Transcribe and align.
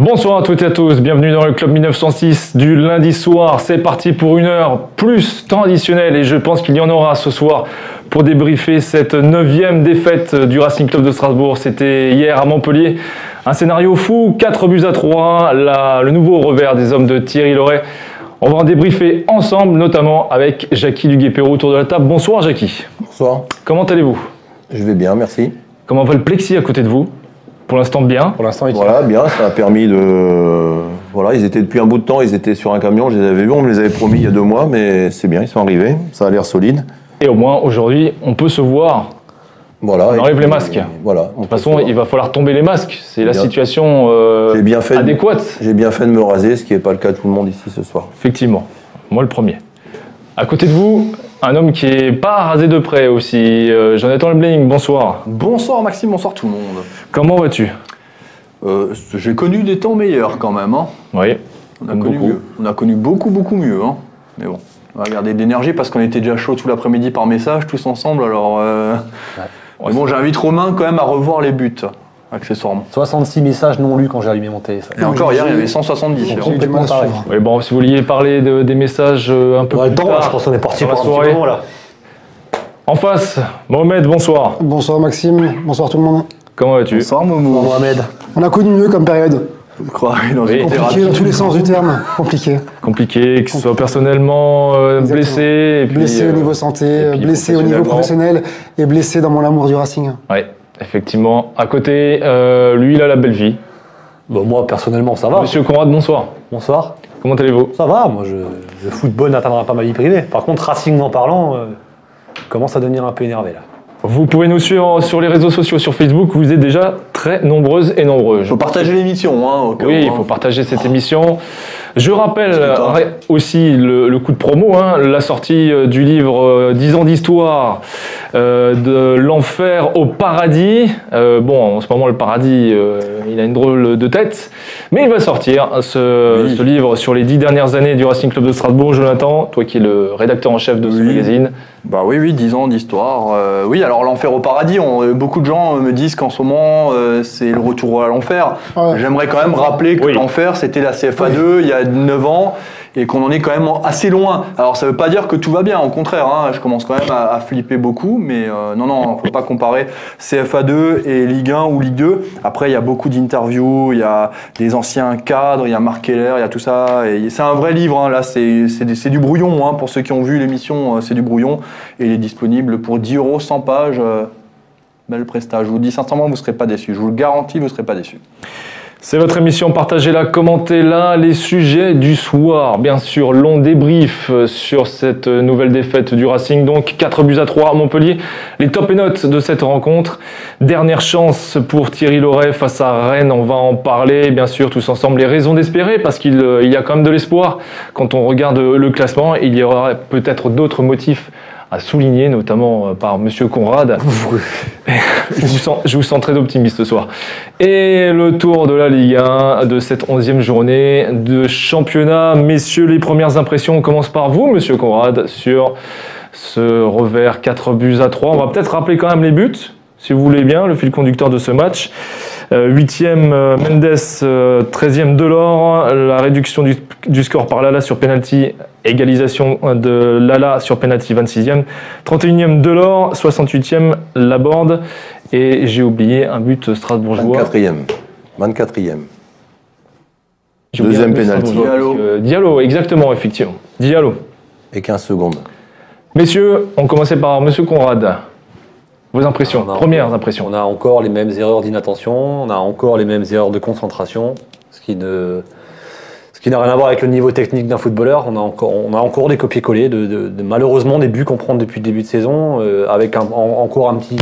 Bonsoir 0.00 0.38
à 0.38 0.42
toutes 0.42 0.62
et 0.62 0.64
à 0.64 0.70
tous, 0.70 0.98
bienvenue 1.02 1.30
dans 1.30 1.44
le 1.44 1.52
Club 1.52 1.72
1906 1.72 2.56
du 2.56 2.74
lundi 2.74 3.12
soir. 3.12 3.60
C'est 3.60 3.76
parti 3.76 4.14
pour 4.14 4.38
une 4.38 4.46
heure 4.46 4.86
plus 4.96 5.46
traditionnelle 5.46 6.16
et 6.16 6.24
je 6.24 6.36
pense 6.36 6.62
qu'il 6.62 6.74
y 6.74 6.80
en 6.80 6.88
aura 6.88 7.14
ce 7.16 7.30
soir 7.30 7.64
pour 8.08 8.22
débriefer 8.22 8.80
cette 8.80 9.12
neuvième 9.12 9.82
défaite 9.82 10.34
du 10.34 10.58
Racing 10.58 10.88
Club 10.88 11.02
de 11.02 11.10
Strasbourg. 11.10 11.58
C'était 11.58 12.12
hier 12.12 12.40
à 12.40 12.46
Montpellier. 12.46 12.96
Un 13.44 13.52
scénario 13.52 13.94
fou, 13.94 14.34
4 14.38 14.68
buts 14.68 14.86
à 14.88 14.92
3, 14.92 15.52
le 15.52 16.10
nouveau 16.12 16.40
revers 16.40 16.74
des 16.76 16.94
hommes 16.94 17.06
de 17.06 17.18
Thierry 17.18 17.52
Loret. 17.52 17.82
On 18.40 18.48
va 18.48 18.56
en 18.56 18.64
débriefer 18.64 19.26
ensemble, 19.28 19.76
notamment 19.76 20.30
avec 20.30 20.66
Jackie 20.72 21.08
Duguay-Perrault 21.08 21.52
autour 21.52 21.72
de 21.72 21.76
la 21.76 21.84
table. 21.84 22.06
Bonsoir 22.06 22.40
Jackie. 22.40 22.86
Bonsoir. 23.00 23.42
Comment 23.66 23.84
allez-vous? 23.84 24.18
Je 24.72 24.82
vais 24.82 24.94
bien, 24.94 25.14
merci. 25.14 25.52
Comment 25.84 26.04
va 26.04 26.14
le 26.14 26.22
plexi 26.22 26.56
à 26.56 26.62
côté 26.62 26.82
de 26.82 26.88
vous? 26.88 27.06
Pour 27.70 27.78
l'instant, 27.78 28.02
bien. 28.02 28.30
Pour 28.30 28.44
l'instant, 28.44 28.66
Voilà, 28.74 29.02
bien. 29.02 29.28
Ça 29.28 29.46
a 29.46 29.50
permis 29.50 29.86
de. 29.86 30.80
Voilà, 31.12 31.34
ils 31.34 31.44
étaient 31.44 31.60
depuis 31.60 31.78
un 31.78 31.86
bout 31.86 31.98
de 31.98 32.02
temps, 32.02 32.20
ils 32.20 32.34
étaient 32.34 32.56
sur 32.56 32.74
un 32.74 32.80
camion, 32.80 33.10
je 33.10 33.18
les 33.18 33.26
avais 33.28 33.42
vus, 33.44 33.50
on 33.52 33.62
me 33.62 33.68
les 33.70 33.78
avait 33.78 33.90
promis 33.90 34.18
il 34.18 34.24
y 34.24 34.26
a 34.26 34.32
deux 34.32 34.42
mois, 34.42 34.66
mais 34.68 35.12
c'est 35.12 35.28
bien, 35.28 35.42
ils 35.42 35.48
sont 35.48 35.60
arrivés. 35.60 35.94
Ça 36.10 36.26
a 36.26 36.30
l'air 36.30 36.44
solide. 36.44 36.84
Et 37.20 37.28
au 37.28 37.34
moins, 37.34 37.58
aujourd'hui, 37.58 38.12
on 38.22 38.34
peut 38.34 38.48
se 38.48 38.60
voir. 38.60 39.10
Voilà. 39.80 40.08
On 40.08 40.18
enlève 40.18 40.40
les 40.40 40.48
masques. 40.48 40.80
voilà. 41.04 41.30
De 41.36 41.42
toute 41.42 41.50
façon, 41.50 41.78
il 41.78 41.94
va 41.94 42.06
falloir 42.06 42.32
tomber 42.32 42.52
les 42.54 42.62
masques. 42.62 42.98
C'est 43.04 43.24
la 43.24 43.34
situation 43.34 44.08
euh, 44.10 44.60
bien 44.62 44.80
fait 44.80 44.96
adéquate. 44.96 45.58
J'ai 45.60 45.72
bien 45.74 45.92
fait 45.92 46.06
de 46.06 46.10
me 46.10 46.22
raser, 46.22 46.56
ce 46.56 46.64
qui 46.64 46.72
n'est 46.72 46.80
pas 46.80 46.90
le 46.90 46.98
cas 46.98 47.12
de 47.12 47.18
tout 47.18 47.28
le 47.28 47.32
monde 47.32 47.48
ici 47.48 47.70
ce 47.72 47.84
soir. 47.84 48.08
Effectivement. 48.18 48.66
Moi, 49.12 49.22
le 49.22 49.28
premier. 49.28 49.58
À 50.36 50.44
côté 50.44 50.66
de 50.66 50.72
vous, 50.72 51.12
un 51.42 51.56
homme 51.56 51.72
qui 51.72 51.86
est 51.86 52.12
pas 52.12 52.44
rasé 52.44 52.68
de 52.68 52.78
près 52.78 53.06
aussi. 53.06 53.36
Euh, 53.70 53.96
Jonathan 53.96 54.30
Leblanc, 54.30 54.66
bonsoir. 54.66 55.22
Bonsoir 55.26 55.82
Maxime, 55.82 56.10
bonsoir 56.10 56.34
tout 56.34 56.46
le 56.46 56.52
monde. 56.52 56.84
Comment 57.10 57.36
vas-tu? 57.36 57.68
Euh, 58.64 58.92
J'ai 59.14 59.34
connu 59.34 59.62
des 59.62 59.78
temps 59.78 59.94
meilleurs 59.94 60.38
quand 60.38 60.52
même. 60.52 60.74
Hein. 60.74 60.88
Oui. 61.14 61.36
On 61.82 61.88
a, 61.88 61.96
connu 61.96 62.18
beaucoup. 62.18 62.40
on 62.60 62.66
a 62.66 62.74
connu 62.74 62.94
beaucoup, 62.94 63.30
beaucoup 63.30 63.56
mieux. 63.56 63.82
Hein. 63.82 63.96
Mais 64.36 64.44
bon, 64.44 64.58
on 64.94 64.98
va 64.98 65.04
garder 65.04 65.32
de 65.32 65.38
l'énergie 65.38 65.72
parce 65.72 65.88
qu'on 65.88 66.00
était 66.00 66.20
déjà 66.20 66.36
chaud 66.36 66.56
tout 66.56 66.68
l'après-midi 66.68 67.10
par 67.10 67.26
message, 67.26 67.66
tous 67.66 67.86
ensemble. 67.86 68.22
Alors, 68.22 68.58
euh... 68.60 68.96
bon, 69.80 70.06
j'invite 70.06 70.36
Romain 70.36 70.74
quand 70.76 70.84
même 70.84 70.98
à 70.98 71.04
revoir 71.04 71.40
les 71.40 71.52
buts 71.52 71.74
accessoirement. 72.32 72.84
66 72.90 73.40
messages 73.40 73.78
non 73.78 73.96
lus 73.96 74.08
quand 74.08 74.20
j'ai 74.20 74.28
allumé 74.28 74.48
mon 74.48 74.60
téléphone. 74.60 74.96
Et 75.00 75.04
encore 75.04 75.32
hier, 75.32 75.44
il 75.46 75.50
y 75.50 75.56
avait 75.56 75.66
170. 75.66 76.34
Oui, 77.28 77.38
bon, 77.40 77.60
si 77.60 77.70
vous 77.70 77.76
vouliez 77.76 78.02
parler 78.02 78.40
de, 78.40 78.62
des 78.62 78.74
messages 78.74 79.28
euh, 79.30 79.60
un 79.60 79.64
peu 79.64 79.78
plus 79.78 79.94
tard, 79.94 80.22
je 80.22 80.30
pense 80.30 80.44
qu'on 80.44 80.52
est 80.52 80.58
parti 80.58 80.84
pour 80.84 80.94
la 80.94 81.00
soirée. 81.00 81.32
là. 81.46 81.60
En 82.86 82.96
face, 82.96 83.38
Mohamed, 83.68 84.06
bonsoir. 84.06 84.56
Bonsoir 84.60 84.98
Maxime, 84.98 85.54
bonsoir 85.64 85.88
tout 85.88 85.98
le 85.98 86.02
monde. 86.02 86.24
Comment 86.56 86.74
vas-tu? 86.74 86.96
Bonsoir 86.96 87.24
Momo. 87.24 87.62
Mohamed. 87.62 87.98
On 88.34 88.42
a 88.42 88.50
connu 88.50 88.70
mieux 88.70 88.88
comme 88.88 89.04
période. 89.04 89.48
Je 89.82 89.90
crois, 89.90 90.16
dans 90.34 90.42
Compliqué 90.42 91.04
dans 91.06 91.12
tous 91.12 91.24
les 91.24 91.32
sens 91.32 91.54
du 91.54 91.62
terme. 91.62 92.02
Compliqué. 92.16 92.58
Compliqué, 92.82 93.44
que 93.44 93.50
ce 93.50 93.58
soit 93.58 93.74
personnellement 93.74 94.74
euh, 94.74 95.00
blessé. 95.00 95.88
blessé 95.90 96.28
au 96.28 96.32
niveau 96.32 96.52
santé, 96.52 97.12
blessé 97.16 97.56
au 97.56 97.62
niveau 97.62 97.82
professionnel 97.82 98.42
et 98.76 98.84
blessé 98.84 99.20
dans 99.20 99.30
mon 99.30 99.44
amour 99.44 99.66
du 99.66 99.74
Racing. 99.74 100.10
Ouais. 100.28 100.46
Effectivement. 100.80 101.52
À 101.56 101.66
côté, 101.66 102.20
euh, 102.22 102.76
lui, 102.76 102.94
il 102.94 103.02
a 103.02 103.06
la 103.06 103.16
belle 103.16 103.32
vie. 103.32 103.56
Bon, 104.28 104.44
moi, 104.44 104.66
personnellement, 104.66 105.16
ça 105.16 105.28
va. 105.28 105.42
Monsieur 105.42 105.62
Conrad, 105.62 105.90
bonsoir. 105.90 106.26
Bonsoir. 106.50 106.94
Comment 107.20 107.34
allez-vous? 107.34 107.70
Ça 107.76 107.84
va, 107.84 108.08
moi, 108.08 108.24
je, 108.24 108.36
le 108.36 108.90
football 108.90 109.30
n'atteindra 109.30 109.64
pas 109.64 109.74
ma 109.74 109.82
vie 109.82 109.92
privée. 109.92 110.22
Par 110.22 110.44
contre, 110.44 110.62
racingement 110.62 111.10
parlant, 111.10 111.54
euh, 111.54 111.66
commence 112.48 112.76
à 112.76 112.80
devenir 112.80 113.04
un 113.04 113.12
peu 113.12 113.24
énervé, 113.24 113.52
là. 113.52 113.60
Vous 114.02 114.24
pouvez 114.24 114.48
nous 114.48 114.58
suivre 114.58 115.02
sur 115.02 115.20
les 115.20 115.28
réseaux 115.28 115.50
sociaux, 115.50 115.78
sur 115.78 115.94
Facebook. 115.94 116.30
Vous 116.32 116.50
êtes 116.52 116.60
déjà 116.60 116.94
très 117.12 117.42
nombreuses 117.42 117.92
et 117.98 118.06
nombreux. 118.06 118.38
Il 118.40 118.46
faut 118.46 118.56
partager 118.56 118.94
l'émission. 118.94 119.46
Hein, 119.46 119.76
oui, 119.84 120.04
il 120.04 120.10
faut 120.10 120.24
partager 120.24 120.64
cette 120.64 120.86
émission. 120.86 121.36
Je 121.96 122.10
rappelle 122.10 122.58
aussi 123.28 123.72
le, 123.72 124.18
coup 124.18 124.32
de 124.32 124.38
promo, 124.38 124.74
hein, 124.74 124.96
la 124.96 125.20
sortie 125.20 125.70
euh, 125.70 125.86
du 125.86 126.02
livre 126.02 126.72
10 126.72 126.94
ans 126.94 127.04
d'histoire 127.04 127.82
euh, 128.34 128.74
de 128.74 129.18
l'enfer 129.18 129.96
au 129.96 130.06
paradis. 130.06 130.88
Euh, 131.12 131.40
bon, 131.40 131.76
en 131.76 131.80
ce 131.80 131.88
moment, 131.90 132.06
le 132.06 132.14
paradis, 132.14 132.70
euh, 132.72 133.00
il 133.28 133.40
a 133.40 133.44
une 133.44 133.52
drôle 133.52 133.96
de 133.96 134.06
tête, 134.06 134.50
mais 134.92 135.02
il 135.02 135.10
va 135.10 135.18
sortir 135.18 135.68
ce, 135.80 136.54
ce, 136.56 136.62
livre 136.62 136.94
sur 136.94 137.12
les 137.12 137.24
dix 137.24 137.38
dernières 137.38 137.74
années 137.74 137.96
du 137.96 138.04
Racing 138.04 138.30
Club 138.30 138.46
de 138.46 138.52
Strasbourg. 138.52 138.94
Jonathan, 138.94 139.46
toi 139.46 139.64
qui 139.64 139.78
es 139.78 139.80
le 139.80 140.12
rédacteur 140.14 140.52
en 140.52 140.58
chef 140.58 140.80
de 140.80 140.90
ce 140.90 141.02
magazine. 141.02 141.50
Bah 141.84 142.02
oui, 142.04 142.18
oui, 142.18 142.32
10 142.32 142.54
ans 142.54 142.68
d'histoire. 142.68 143.36
oui, 143.66 143.82
alors 143.82 144.04
l'enfer 144.04 144.32
au 144.32 144.40
paradis, 144.40 144.78
on, 144.78 145.12
beaucoup 145.12 145.40
de 145.40 145.46
gens 145.46 145.76
me 145.76 145.92
disent 145.92 146.14
qu'en 146.14 146.30
ce 146.30 146.42
moment, 146.42 146.92
c'est 147.22 147.50
le 147.50 147.60
retour 147.60 148.04
à 148.04 148.08
l'enfer. 148.08 148.56
J'aimerais 148.96 149.26
quand 149.26 149.38
même 149.38 149.54
rappeler 149.54 149.96
que 149.96 150.06
l'enfer, 150.06 150.56
c'était 150.56 150.82
la 150.82 150.92
CFA2 150.92 151.60
il 151.60 151.66
y 151.66 151.72
a 151.72 151.84
9 151.84 152.26
ans 152.26 152.54
et 152.96 153.06
qu'on 153.06 153.22
en 153.22 153.30
est 153.30 153.40
quand 153.40 153.52
même 153.52 153.68
assez 153.84 154.10
loin. 154.10 154.46
Alors 154.58 154.76
ça 154.76 154.86
veut 154.86 154.96
pas 154.96 155.08
dire 155.08 155.28
que 155.28 155.36
tout 155.36 155.52
va 155.52 155.62
bien, 155.62 155.78
au 155.80 155.90
contraire, 155.90 156.26
hein, 156.26 156.50
je 156.52 156.60
commence 156.60 156.84
quand 156.84 156.98
même 156.98 157.10
à, 157.10 157.40
flipper 157.40 157.76
beaucoup, 157.76 158.18
mais 158.18 158.46
euh, 158.48 158.74
non, 158.74 158.86
non, 158.86 159.16
faut 159.18 159.30
pas 159.30 159.42
comparer 159.42 159.86
CFA2 160.20 161.06
et 161.06 161.26
Ligue 161.26 161.50
1 161.50 161.64
ou 161.64 161.80
Ligue 161.80 161.94
2. 161.94 162.28
Après, 162.44 162.68
il 162.68 162.72
y 162.72 162.76
a 162.76 162.80
beaucoup 162.80 163.08
d'interviews, 163.08 163.92
il 163.92 164.00
y 164.00 164.02
a 164.02 164.32
des 164.58 164.74
anciens 164.74 165.16
cadres, 165.16 165.66
il 165.66 165.70
y 165.70 165.74
a 165.74 165.80
Marc 165.80 166.02
Keller, 166.02 166.34
il 166.36 166.40
y 166.40 166.44
a 166.44 166.48
tout 166.48 166.58
ça. 166.58 167.04
C'est 167.28 167.42
un 167.42 167.54
vrai 167.54 167.72
livre, 167.72 167.98
hein, 167.98 168.08
là, 168.08 168.22
c'est 168.22 169.10
du 169.10 169.18
brouillon, 169.18 169.66
hein, 169.66 169.74
pour 169.74 169.88
ceux 169.88 170.02
qui 170.02 170.12
ont 170.12 170.22
vu 170.22 170.38
l'émission, 170.38 170.96
euh, 170.96 171.00
c'est 171.00 171.14
du 171.14 171.22
brouillon, 171.22 171.60
et 171.98 172.06
il 172.06 172.12
est 172.12 172.18
disponible 172.18 172.80
pour 172.80 172.98
10 172.98 173.16
euros, 173.16 173.40
100 173.40 173.60
pages. 173.60 173.98
Euh, 174.00 174.24
belle 175.08 175.26
prestage. 175.26 175.66
Je 175.66 175.70
vous 175.70 175.78
dis 175.78 175.90
sincèrement, 175.90 176.24
vous 176.24 176.30
ne 176.30 176.36
serez 176.36 176.52
pas 176.52 176.66
déçus. 176.66 176.94
Je 176.94 177.00
vous 177.00 177.08
le 177.08 177.14
garantis, 177.14 177.58
vous 177.58 177.64
ne 177.64 177.68
serez 177.68 177.82
pas 177.82 177.96
déçus. 177.96 178.20
C'est 179.02 179.16
votre 179.16 179.38
émission, 179.38 179.72
partagez-la, 179.72 180.26
commentez-la. 180.26 181.16
Les 181.16 181.32
sujets 181.32 181.94
du 181.94 182.16
soir, 182.16 182.76
bien 182.76 182.98
sûr, 182.98 183.32
long 183.32 183.56
débrief 183.56 184.30
sur 184.44 184.86
cette 184.88 185.26
nouvelle 185.26 185.72
défaite 185.72 186.12
du 186.12 186.26
Racing. 186.26 186.66
Donc 186.66 186.96
4 186.98 187.22
buts 187.22 187.38
à 187.38 187.46
3 187.46 187.70
à 187.70 187.72
Montpellier. 187.72 188.18
Les 188.58 188.68
top 188.68 188.90
et 188.90 188.94
notes 188.94 189.24
de 189.24 189.40
cette 189.40 189.62
rencontre. 189.62 190.20
Dernière 190.60 191.00
chance 191.00 191.56
pour 191.66 191.90
Thierry 191.90 192.20
Loret 192.20 192.52
face 192.52 192.82
à 192.82 193.08
Rennes, 193.08 193.32
on 193.32 193.44
va 193.44 193.54
en 193.54 193.74
parler, 193.74 194.32
bien 194.32 194.46
sûr, 194.46 194.68
tous 194.68 194.86
ensemble. 194.90 195.20
Les 195.20 195.26
raisons 195.26 195.54
d'espérer, 195.54 195.98
parce 195.98 196.18
qu'il 196.18 196.38
y 196.64 196.76
a 196.76 196.82
quand 196.82 196.96
même 196.96 197.04
de 197.04 197.10
l'espoir. 197.10 197.56
Quand 197.94 198.12
on 198.12 198.26
regarde 198.26 198.58
le 198.58 198.90
classement, 198.90 199.34
il 199.34 199.56
y 199.56 199.62
aura 199.62 199.94
peut-être 199.94 200.50
d'autres 200.50 200.82
motifs 200.82 201.30
à 201.70 201.78
souligner, 201.78 202.28
notamment 202.28 202.88
euh, 202.88 202.94
par 202.94 203.18
Monsieur 203.18 203.48
Conrad. 203.48 203.98
je, 205.36 205.46
vous 205.46 205.58
sens, 205.58 205.78
je 205.84 205.96
vous 205.96 206.02
sens 206.02 206.20
très 206.20 206.36
optimiste 206.36 206.78
ce 206.78 206.84
soir. 206.84 207.08
Et 207.60 208.12
le 208.12 208.38
tour 208.38 208.66
de 208.66 208.74
la 208.74 208.88
Ligue 208.88 209.16
1 209.16 209.66
de 209.66 209.78
cette 209.78 210.08
onzième 210.08 210.40
journée 210.40 211.06
de 211.12 211.46
championnat. 211.46 212.34
Messieurs, 212.34 212.86
les 212.86 212.98
premières 212.98 213.36
impressions, 213.36 213.76
on 213.76 213.82
commence 213.82 214.08
par 214.08 214.30
vous, 214.30 214.48
Monsieur 214.48 214.76
Conrad, 214.76 215.26
sur 215.26 215.74
ce 216.32 216.82
revers 216.82 217.40
4 217.40 217.72
buts 217.72 217.98
à 218.00 218.08
3. 218.08 218.34
On 218.34 218.38
va 218.38 218.48
peut-être 218.48 218.72
rappeler 218.72 218.96
quand 218.96 219.08
même 219.08 219.22
les 219.22 219.32
buts, 219.32 219.72
si 219.98 220.12
vous 220.12 220.22
voulez 220.22 220.44
bien, 220.44 220.66
le 220.66 220.74
fil 220.74 220.90
conducteur 220.90 221.30
de 221.30 221.38
ce 221.38 221.50
match. 221.50 221.90
8e 222.52 223.32
euh, 223.32 223.56
Mendes, 223.56 223.84
13e 223.84 224.24
euh, 224.24 225.14
Delors, 225.14 225.94
la 225.94 226.16
réduction 226.18 226.64
du, 226.64 227.24
score 227.24 227.46
par 227.46 227.62
Lala 227.62 227.80
sur 227.80 227.98
penalty, 227.98 228.54
égalisation 228.84 229.58
de 229.74 230.18
Lala 230.20 230.60
sur 230.60 230.78
penalty 230.78 231.14
26e, 231.14 231.64
31e 232.06 232.60
Delors, 232.60 233.14
68e 233.14 233.94
Laborde 234.14 234.80
et 235.32 235.66
j'ai 235.66 235.82
oublié 235.82 236.26
un 236.26 236.40
but 236.40 236.74
strasbourgeois. 236.74 237.44
24e. 237.44 237.74
24e. 238.38 238.98
Deuxième 240.78 241.14
penalty. 241.14 241.52
Diallo. 241.52 242.18
Diallo, 242.18 242.60
exactement, 242.60 243.12
effectivement. 243.12 243.54
Diallo. 243.78 244.14
Et 244.72 244.80
15 244.80 245.02
secondes. 245.02 245.36
Messieurs, 246.14 246.68
on 246.76 246.86
commençait 246.86 247.16
par 247.16 247.40
Monsieur 247.40 247.64
Conrad. 247.64 248.18
Vos 249.12 249.26
impressions, 249.26 249.64
premières 249.64 250.14
impressions. 250.14 250.46
On 250.48 250.54
a 250.54 250.62
encore 250.62 251.02
les 251.02 251.08
mêmes 251.08 251.30
erreurs 251.30 251.62
d'inattention, 251.62 252.44
on 252.44 252.48
a 252.48 252.54
encore 252.54 252.96
les 252.96 253.04
mêmes 253.04 253.24
erreurs 253.32 253.50
de 253.50 253.58
concentration, 253.58 254.36
ce 254.70 254.80
qui 254.80 254.94
ne, 254.94 255.42
ce 256.40 256.44
qui 256.44 256.50
n'a 256.50 256.58
rien 256.58 256.72
à 256.72 256.74
voir 256.74 256.86
avec 256.86 257.02
le 257.02 257.08
niveau 257.08 257.32
technique 257.32 257.66
d'un 257.66 257.76
footballeur. 257.76 258.24
On 258.26 258.34
a 258.34 258.40
encore, 258.40 258.72
on 258.74 258.94
a 258.94 258.98
encore 258.98 259.28
des 259.28 259.36
copier-coller 259.36 259.90
de, 259.90 260.32
malheureusement 260.42 260.98
des 260.98 261.08
buts 261.08 261.26
qu'on 261.26 261.36
prend 261.36 261.54
depuis 261.54 261.80
le 261.80 261.84
début 261.84 262.00
de 262.00 262.06
saison, 262.06 262.62
euh, 262.62 262.88
avec 262.88 263.14
encore 263.14 263.90
un 263.90 263.96
petit 263.96 264.16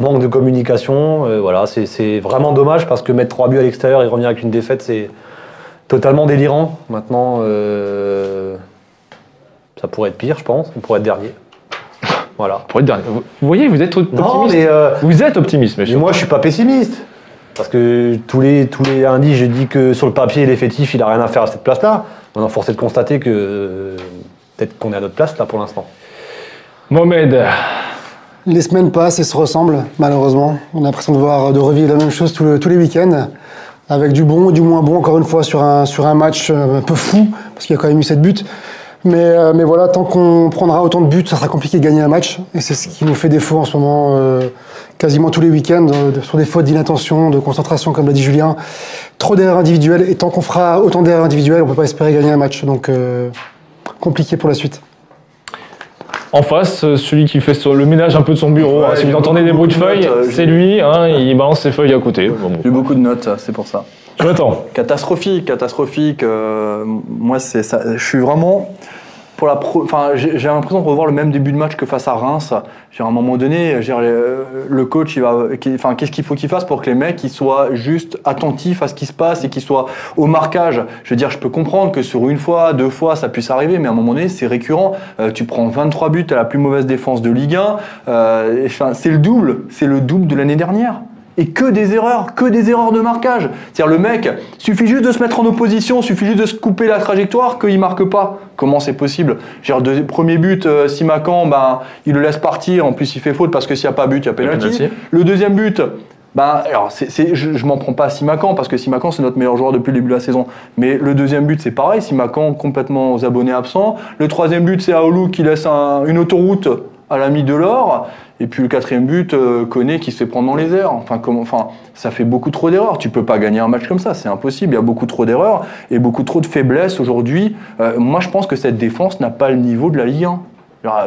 manque 0.00 0.22
de 0.22 0.28
communication. 0.28 1.26
Euh, 1.26 1.40
voilà, 1.40 1.66
c'est 1.66 2.20
vraiment 2.20 2.52
dommage 2.52 2.86
parce 2.86 3.02
que 3.02 3.12
mettre 3.12 3.28
trois 3.28 3.48
buts 3.48 3.58
à 3.58 3.62
l'extérieur 3.62 4.02
et 4.02 4.06
revenir 4.06 4.30
avec 4.30 4.42
une 4.42 4.48
défaite, 4.48 4.80
c'est 4.80 5.10
totalement 5.88 6.24
délirant. 6.24 6.78
Maintenant, 6.88 7.40
euh, 7.42 8.56
ça 9.78 9.88
pourrait 9.88 10.08
être 10.08 10.16
pire, 10.16 10.38
je 10.38 10.44
pense. 10.44 10.72
On 10.74 10.80
pourrait 10.80 11.00
être 11.00 11.04
dernier. 11.04 11.32
Voilà. 12.38 12.64
Pour 12.68 12.80
être 12.80 12.86
dernier. 12.86 13.02
Vous, 13.06 13.22
voyez, 13.42 13.68
vous 13.68 13.82
êtes 13.82 13.94
optimiste. 13.94 14.56
Vous 15.02 15.22
êtes 15.22 15.36
optimiste, 15.36 15.76
monsieur. 15.76 15.96
Mais 15.96 16.00
moi, 16.00 16.12
je 16.12 16.18
suis 16.18 16.28
pas 16.28 16.38
pessimiste. 16.38 17.02
Parce 17.58 17.68
que 17.68 18.16
tous 18.28 18.40
les, 18.40 18.68
tous 18.68 18.84
les 18.84 19.02
lundis, 19.02 19.34
je 19.34 19.44
dis 19.44 19.66
que 19.66 19.92
sur 19.92 20.06
le 20.06 20.12
papier, 20.12 20.46
l'effectif, 20.46 20.94
il 20.94 21.02
a 21.02 21.08
rien 21.08 21.20
à 21.20 21.26
faire 21.26 21.42
à 21.42 21.48
cette 21.48 21.64
place-là. 21.64 22.04
On 22.36 22.44
a 22.44 22.48
forcé 22.48 22.70
de 22.72 22.76
constater 22.76 23.18
que 23.18 23.28
euh, 23.28 23.96
peut-être 24.56 24.78
qu'on 24.78 24.92
est 24.92 24.96
à 24.96 25.00
notre 25.00 25.14
place 25.14 25.36
là 25.36 25.44
pour 25.44 25.58
l'instant. 25.58 25.84
Mohamed. 26.88 27.44
Les 28.46 28.62
semaines 28.62 28.92
passent 28.92 29.18
et 29.18 29.24
se 29.24 29.36
ressemblent, 29.36 29.84
malheureusement. 29.98 30.56
On 30.72 30.82
a 30.82 30.84
l'impression 30.84 31.12
de 31.12 31.18
voir, 31.18 31.52
de 31.52 31.58
revivre 31.58 31.88
la 31.88 31.96
même 31.96 32.12
chose 32.12 32.32
tous 32.32 32.68
les 32.68 32.76
week-ends. 32.76 33.28
avec 33.88 34.12
du 34.12 34.22
bon 34.22 34.50
et 34.50 34.52
du 34.52 34.60
moins 34.60 34.82
bon, 34.82 34.96
encore 34.96 35.18
une 35.18 35.24
fois, 35.24 35.42
sur 35.42 35.60
un, 35.60 35.84
sur 35.84 36.06
un 36.06 36.14
match 36.14 36.50
un 36.50 36.80
peu 36.80 36.94
fou, 36.94 37.26
parce 37.54 37.66
qu'il 37.66 37.74
y 37.74 37.78
a 37.78 37.82
quand 37.82 37.88
même 37.88 37.98
eu 37.98 38.04
7 38.04 38.22
buts. 38.22 38.44
Mais, 39.04 39.52
mais 39.52 39.64
voilà, 39.64 39.88
tant 39.88 40.04
qu'on 40.04 40.48
prendra 40.50 40.82
autant 40.84 41.00
de 41.00 41.08
buts, 41.08 41.26
ça 41.26 41.34
sera 41.34 41.48
compliqué 41.48 41.80
de 41.80 41.84
gagner 41.84 42.02
un 42.02 42.08
match. 42.08 42.38
Et 42.54 42.60
c'est 42.60 42.74
ce 42.74 42.86
qui 42.86 43.04
nous 43.04 43.14
fait 43.16 43.28
défaut 43.28 43.58
en 43.58 43.64
ce 43.64 43.76
moment, 43.76 44.40
quasiment 44.98 45.30
tous 45.30 45.40
les 45.40 45.50
week-ends, 45.50 45.86
sur 46.22 46.38
des 46.38 46.44
fautes 46.44 46.64
d'inattention, 46.64 47.30
de 47.30 47.38
concentration, 47.38 47.92
comme 47.92 48.06
l'a 48.06 48.12
dit 48.12 48.22
Julien. 48.22 48.56
Trop 49.18 49.36
d'erreurs 49.36 49.58
individuelles. 49.58 50.08
Et 50.08 50.16
tant 50.16 50.30
qu'on 50.30 50.42
fera 50.42 50.80
autant 50.82 51.02
d'erreurs 51.02 51.24
individuelles, 51.24 51.62
on 51.62 51.66
ne 51.66 51.70
peut 51.70 51.76
pas 51.76 51.84
espérer 51.84 52.12
gagner 52.12 52.30
un 52.30 52.36
match. 52.36 52.64
Donc, 52.64 52.90
compliqué 54.00 54.36
pour 54.36 54.48
la 54.48 54.54
suite. 54.54 54.80
En 56.32 56.42
face, 56.42 56.84
euh, 56.84 56.96
celui 56.96 57.24
qui 57.24 57.40
fait 57.40 57.64
le 57.64 57.86
ménage 57.86 58.14
un 58.14 58.22
peu 58.22 58.32
de 58.32 58.38
son 58.38 58.50
bureau, 58.50 58.84
hein. 58.84 58.94
si 58.96 59.06
vous 59.06 59.14
entendez 59.14 59.42
des 59.42 59.52
bruits 59.52 59.68
de 59.68 59.72
feuilles, 59.72 60.06
euh, 60.06 60.24
c'est 60.30 60.44
lui, 60.44 60.80
hein, 60.80 61.08
il 61.08 61.34
balance 61.36 61.60
ses 61.60 61.72
feuilles 61.72 61.94
à 61.94 61.98
côté. 61.98 62.30
J'ai 62.62 62.70
beaucoup 62.70 62.94
de 62.94 63.00
notes, 63.00 63.28
c'est 63.38 63.52
pour 63.52 63.66
ça. 63.66 63.84
Jonathan 64.20 64.64
Catastrophique, 64.74 65.46
catastrophique. 65.46 66.22
Euh, 66.22 66.84
moi, 66.84 67.38
c'est 67.38 67.62
ça. 67.62 67.80
Je 67.96 68.04
suis 68.04 68.18
vraiment 68.18 68.68
pour 69.38 69.46
la 69.46 69.60
enfin, 69.76 70.10
j'ai 70.16 70.48
l'impression 70.48 70.80
de 70.80 70.84
revoir 70.84 71.06
le 71.06 71.12
même 71.12 71.30
début 71.30 71.52
de 71.52 71.56
match 71.56 71.76
que 71.76 71.86
face 71.86 72.08
à 72.08 72.14
Reims. 72.14 72.52
à 72.52 72.64
un 73.04 73.10
moment 73.12 73.36
donné, 73.36 73.74
le 73.78 74.84
coach, 74.84 75.14
il 75.14 75.22
va, 75.22 75.46
enfin, 75.74 75.94
qu'est-ce 75.94 76.10
qu'il 76.10 76.24
faut 76.24 76.34
qu'il 76.34 76.48
fasse 76.48 76.64
pour 76.64 76.82
que 76.82 76.90
les 76.90 76.96
mecs 76.96 77.22
ils 77.22 77.30
soient 77.30 77.72
juste 77.72 78.18
attentifs 78.24 78.82
à 78.82 78.88
ce 78.88 78.94
qui 78.94 79.06
se 79.06 79.12
passe 79.12 79.44
et 79.44 79.48
qu'ils 79.48 79.62
soient 79.62 79.86
au 80.16 80.26
marquage? 80.26 80.82
Je 81.04 81.10
veux 81.10 81.16
dire, 81.16 81.30
je 81.30 81.38
peux 81.38 81.50
comprendre 81.50 81.92
que 81.92 82.02
sur 82.02 82.28
une 82.28 82.36
fois, 82.36 82.72
deux 82.72 82.90
fois, 82.90 83.14
ça 83.14 83.28
puisse 83.28 83.48
arriver, 83.48 83.78
mais 83.78 83.86
à 83.86 83.92
un 83.92 83.94
moment 83.94 84.12
donné, 84.12 84.28
c'est 84.28 84.48
récurrent. 84.48 84.96
Euh, 85.20 85.30
tu 85.30 85.44
prends 85.44 85.68
23 85.68 86.08
buts 86.08 86.26
à 86.30 86.34
la 86.34 86.44
plus 86.44 86.58
mauvaise 86.58 86.84
défense 86.84 87.22
de 87.22 87.30
Ligue 87.30 87.54
1. 87.54 87.76
Euh, 88.08 88.68
c'est 88.92 89.10
le 89.10 89.18
double, 89.18 89.66
c'est 89.70 89.86
le 89.86 90.00
double 90.00 90.26
de 90.26 90.34
l'année 90.34 90.56
dernière 90.56 91.02
et 91.38 91.46
que 91.46 91.70
des 91.70 91.94
erreurs, 91.94 92.34
que 92.34 92.44
des 92.44 92.68
erreurs 92.68 92.92
de 92.92 93.00
marquage. 93.00 93.48
C'est-à-dire 93.72 93.96
le 93.96 93.98
mec, 93.98 94.28
suffit 94.58 94.88
juste 94.88 95.04
de 95.04 95.12
se 95.12 95.22
mettre 95.22 95.40
en 95.40 95.46
opposition, 95.46 96.02
suffit 96.02 96.26
juste 96.26 96.38
de 96.38 96.46
se 96.46 96.54
couper 96.54 96.88
la 96.88 96.98
trajectoire 96.98 97.58
qu'il 97.58 97.78
marque 97.78 98.04
pas. 98.04 98.40
Comment 98.56 98.80
c'est 98.80 98.92
possible? 98.92 99.38
Genre 99.62 99.80
premier 100.08 100.36
but, 100.36 100.66
euh, 100.66 100.88
Simacan, 100.88 101.46
ben 101.46 101.80
il 102.04 102.14
le 102.14 102.20
laisse 102.20 102.38
partir. 102.38 102.84
En 102.84 102.92
plus, 102.92 103.14
il 103.14 103.22
fait 103.22 103.32
faute 103.32 103.52
parce 103.52 103.68
que 103.68 103.76
s'il 103.76 103.88
n'y 103.88 103.94
a 103.94 103.96
pas 103.96 104.08
but, 104.08 104.24
il 104.24 104.26
y 104.26 104.28
a 104.28 104.34
pénalty. 104.34 104.82
Le 105.10 105.24
deuxième 105.24 105.54
but. 105.54 105.80
Ben, 106.34 106.62
alors, 106.66 106.90
je, 106.90 107.48
ne 107.48 107.66
m'en 107.66 107.78
prends 107.78 107.94
pas 107.94 108.04
à 108.04 108.10
Simacan 108.10 108.54
parce 108.54 108.68
que 108.68 108.76
Simacan 108.76 109.10
c'est 109.10 109.22
notre 109.22 109.38
meilleur 109.38 109.56
joueur 109.56 109.72
depuis 109.72 109.90
le 109.92 109.98
début 109.98 110.10
de 110.10 110.14
la 110.14 110.20
saison. 110.20 110.46
Mais 110.76 110.98
le 110.98 111.14
deuxième 111.14 111.46
but 111.46 111.60
c'est 111.60 111.70
pareil, 111.70 112.02
Simacan 112.02 112.52
complètement 112.52 113.14
aux 113.14 113.24
abonnés 113.24 113.52
absents. 113.52 113.96
Le 114.18 114.28
troisième 114.28 114.64
but 114.64 114.80
c'est 114.82 114.92
Aoulou 114.92 115.28
qui 115.28 115.42
laisse 115.42 115.66
une 115.66 116.18
autoroute 116.18 116.68
à 117.10 117.18
l'ami 117.18 117.42
de 117.42 117.54
l'or. 117.54 118.08
Et 118.40 118.46
puis 118.46 118.62
le 118.62 118.68
quatrième 118.68 119.06
but, 119.06 119.34
euh, 119.34 119.66
qui 120.00 120.12
se 120.12 120.18
fait 120.18 120.26
prendre 120.26 120.48
dans 120.48 120.56
les 120.56 120.74
airs. 120.74 120.92
Enfin, 120.92 121.20
enfin, 121.26 121.68
ça 121.94 122.10
fait 122.10 122.24
beaucoup 122.24 122.50
trop 122.50 122.70
d'erreurs. 122.70 122.98
Tu 122.98 123.08
peux 123.08 123.24
pas 123.24 123.38
gagner 123.38 123.60
un 123.60 123.68
match 123.68 123.88
comme 123.88 123.98
ça, 123.98 124.14
c'est 124.14 124.28
impossible. 124.28 124.74
Il 124.74 124.76
y 124.76 124.78
a 124.78 124.82
beaucoup 124.82 125.06
trop 125.06 125.26
d'erreurs 125.26 125.66
et 125.90 125.98
beaucoup 125.98 126.22
trop 126.22 126.40
de 126.40 126.46
faiblesses 126.46 127.00
aujourd'hui. 127.00 127.56
Euh, 127.80 127.98
moi, 127.98 128.20
je 128.20 128.28
pense 128.28 128.46
que 128.46 128.56
cette 128.56 128.78
défense 128.78 129.20
n'a 129.20 129.30
pas 129.30 129.50
le 129.50 129.56
niveau 129.56 129.90
de 129.90 129.98
la 129.98 130.04
Ligue 130.04 130.24
1. 130.24 130.40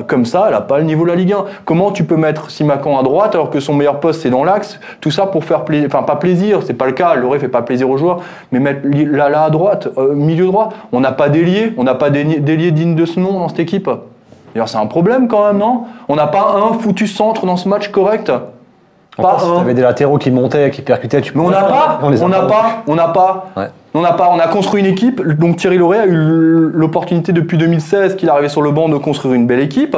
Comme 0.08 0.26
ça, 0.26 0.44
elle 0.48 0.54
n'a 0.54 0.62
pas 0.62 0.80
le 0.80 0.84
niveau 0.84 1.06
de 1.06 1.10
la 1.10 1.16
Ligue 1.16 1.32
1. 1.32 1.46
Comment 1.64 1.92
tu 1.92 2.04
peux 2.04 2.18
mettre 2.18 2.52
Simacan 2.52 3.00
à 3.00 3.04
droite 3.04 3.36
alors 3.36 3.50
que 3.50 3.62
son 3.62 3.74
meilleur 3.74 4.02
poste 4.02 4.22
c'est 4.22 4.30
dans 4.30 4.44
l'axe? 4.44 4.80
Tout 5.00 5.12
ça 5.12 5.26
pour 5.28 5.46
faire 5.46 5.64
plaisir, 5.64 5.88
enfin 5.88 6.04
pas 6.04 6.18
plaisir, 6.18 6.60
c'est 6.66 6.74
pas 6.74 6.88
le 6.88 6.92
cas. 6.92 7.16
Loré 7.16 7.40
fait 7.40 7.48
pas 7.48 7.62
plaisir 7.62 7.90
aux 7.90 7.98
joueurs, 7.98 8.22
mais 8.52 8.60
mettre 8.60 8.82
là 8.86 9.46
à 9.46 9.50
droite, 9.50 9.88
euh, 9.98 10.14
milieu 10.14 10.46
droit. 10.46 10.70
On 10.92 11.00
n'a 11.00 11.14
pas 11.14 11.30
d'ailier, 11.30 11.74
on 11.78 11.84
n'a 11.84 11.96
pas 11.96 12.10
d'ailier 12.10 12.72
digne 12.72 12.96
de 12.96 13.06
ce 13.06 13.20
nom 13.20 13.32
dans 13.32 13.48
cette 13.48 13.62
équipe. 13.62 13.90
D'ailleurs, 14.54 14.70
c'est 14.70 14.78
un 14.78 14.86
problème 14.86 15.28
quand 15.28 15.48
même, 15.48 15.58
non? 15.58 15.86
On 16.08 16.16
n'a 16.16 16.28
pas 16.28 16.56
un 16.56 16.74
foutu 16.80 17.08
centre 17.08 17.46
dans 17.46 17.58
ce 17.58 17.68
match 17.70 17.90
correct? 17.90 18.32
Pas 19.18 19.46
un. 19.46 19.60
avait 19.60 19.74
des 19.74 19.82
latéraux 19.82 20.18
qui 20.18 20.32
montaient, 20.32 20.72
qui 20.72 20.82
percutaient. 20.82 21.22
Tu 21.22 21.34
Mais 21.36 21.44
on 21.44 21.50
n'a 21.50 21.64
pas, 21.64 22.00
on 22.02 22.10
n'a 22.10 22.42
pas, 22.42 22.84
on 22.88 22.96
n'a 22.96 23.08
pas, 23.10 23.48
on 23.94 24.02
n'a 24.02 24.14
pas. 24.14 24.30
On 24.34 24.40
a 24.40 24.48
construit 24.48 24.82
une 24.82 24.88
équipe. 24.88 25.22
Donc 25.22 25.58
Thierry 25.58 25.78
Lauré 25.78 26.00
a 26.00 26.06
eu 26.06 26.70
l'opportunité 26.74 27.34
depuis 27.34 27.58
2016 27.58 28.16
qu'il 28.16 28.30
arrivé 28.30 28.48
sur 28.48 28.62
le 28.62 28.72
banc 28.72 28.88
de 28.90 28.98
construire 28.98 29.36
une 29.36 29.48
belle 29.48 29.60
équipe. 29.60 29.98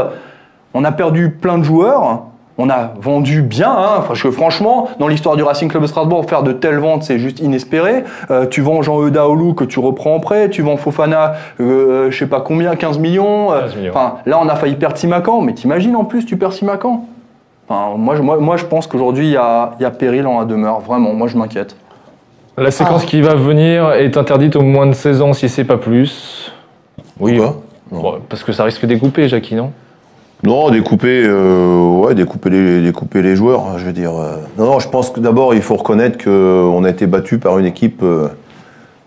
On 0.73 0.83
a 0.83 0.91
perdu 0.91 1.29
plein 1.29 1.59
de 1.59 1.63
joueurs 1.63 2.23
on 2.57 2.69
a 2.69 2.93
vendu 2.99 3.41
bien, 3.41 3.71
hein, 3.71 4.03
parce 4.07 4.21
que 4.21 4.29
franchement, 4.29 4.89
dans 4.99 5.07
l'histoire 5.07 5.35
du 5.35 5.43
Racing 5.43 5.69
Club 5.69 5.81
de 5.81 5.87
Strasbourg, 5.87 6.25
faire 6.29 6.43
de 6.43 6.51
telles 6.51 6.77
ventes, 6.77 7.03
c'est 7.03 7.17
juste 7.17 7.39
inespéré. 7.39 8.03
Euh, 8.29 8.45
tu 8.45 8.61
vends 8.61 8.81
Jean-Euda 8.83 9.27
Olou 9.27 9.53
que 9.53 9.63
tu 9.63 9.79
reprends 9.79 10.15
en 10.15 10.19
prêt, 10.19 10.49
tu 10.49 10.61
vends 10.61 10.77
Fofana, 10.77 11.33
euh, 11.59 12.11
je 12.11 12.17
sais 12.17 12.27
pas 12.27 12.41
combien, 12.41 12.75
15 12.75 12.99
millions. 12.99 13.51
Euh, 13.51 13.67
enfin, 13.89 14.15
là, 14.25 14.39
on 14.41 14.47
a 14.47 14.55
failli 14.55 14.75
perdre 14.75 14.97
Simacan, 14.97 15.41
mais 15.41 15.53
t'imagines 15.53 15.95
en 15.95 16.05
plus, 16.05 16.25
tu 16.25 16.37
perds 16.37 16.53
Simacan. 16.53 17.05
Enfin, 17.67 17.97
moi, 17.97 18.19
moi, 18.19 18.37
moi, 18.37 18.57
je 18.57 18.65
pense 18.65 18.85
qu'aujourd'hui, 18.85 19.27
il 19.27 19.31
y 19.31 19.37
a, 19.37 19.71
y 19.79 19.85
a, 19.85 19.91
péril 19.91 20.27
en 20.27 20.39
la 20.39 20.45
demeure. 20.45 20.79
Vraiment, 20.81 21.13
moi, 21.13 21.27
je 21.27 21.37
m'inquiète. 21.37 21.75
La 22.55 22.69
séquence 22.69 23.01
ah. 23.03 23.09
qui 23.09 23.21
va 23.21 23.33
venir 23.33 23.93
est 23.93 24.15
interdite 24.15 24.55
au 24.55 24.61
moins 24.61 24.85
de 24.85 24.93
16 24.93 25.21
ans 25.23 25.33
si 25.33 25.49
c'est 25.49 25.63
pas 25.63 25.77
plus. 25.77 26.53
Oui. 27.19 27.39
parce 28.29 28.43
que 28.43 28.51
ça 28.51 28.63
risque 28.63 28.85
d'écouper, 28.85 29.27
Jackie, 29.27 29.55
non? 29.55 29.71
Non, 30.43 30.69
découper, 30.71 31.23
euh, 31.25 32.01
ouais, 32.01 32.15
découper 32.15 32.49
les, 32.49 32.81
découper 32.81 33.21
les 33.21 33.37
joueurs, 33.37 33.61
hein, 33.61 33.75
je 33.77 33.85
veux 33.85 33.93
dire. 33.93 34.11
Euh. 34.11 34.35
Non, 34.57 34.65
non, 34.65 34.79
je 34.79 34.89
pense 34.89 35.09
que 35.09 35.21
d'abord, 35.21 35.53
il 35.53 35.61
faut 35.61 35.77
reconnaître 35.77 36.21
qu'on 36.21 36.83
a 36.83 36.89
été 36.89 37.07
battu 37.07 37.37
par 37.37 37.59
une 37.59 37.65
équipe 37.65 38.01
euh, 38.03 38.27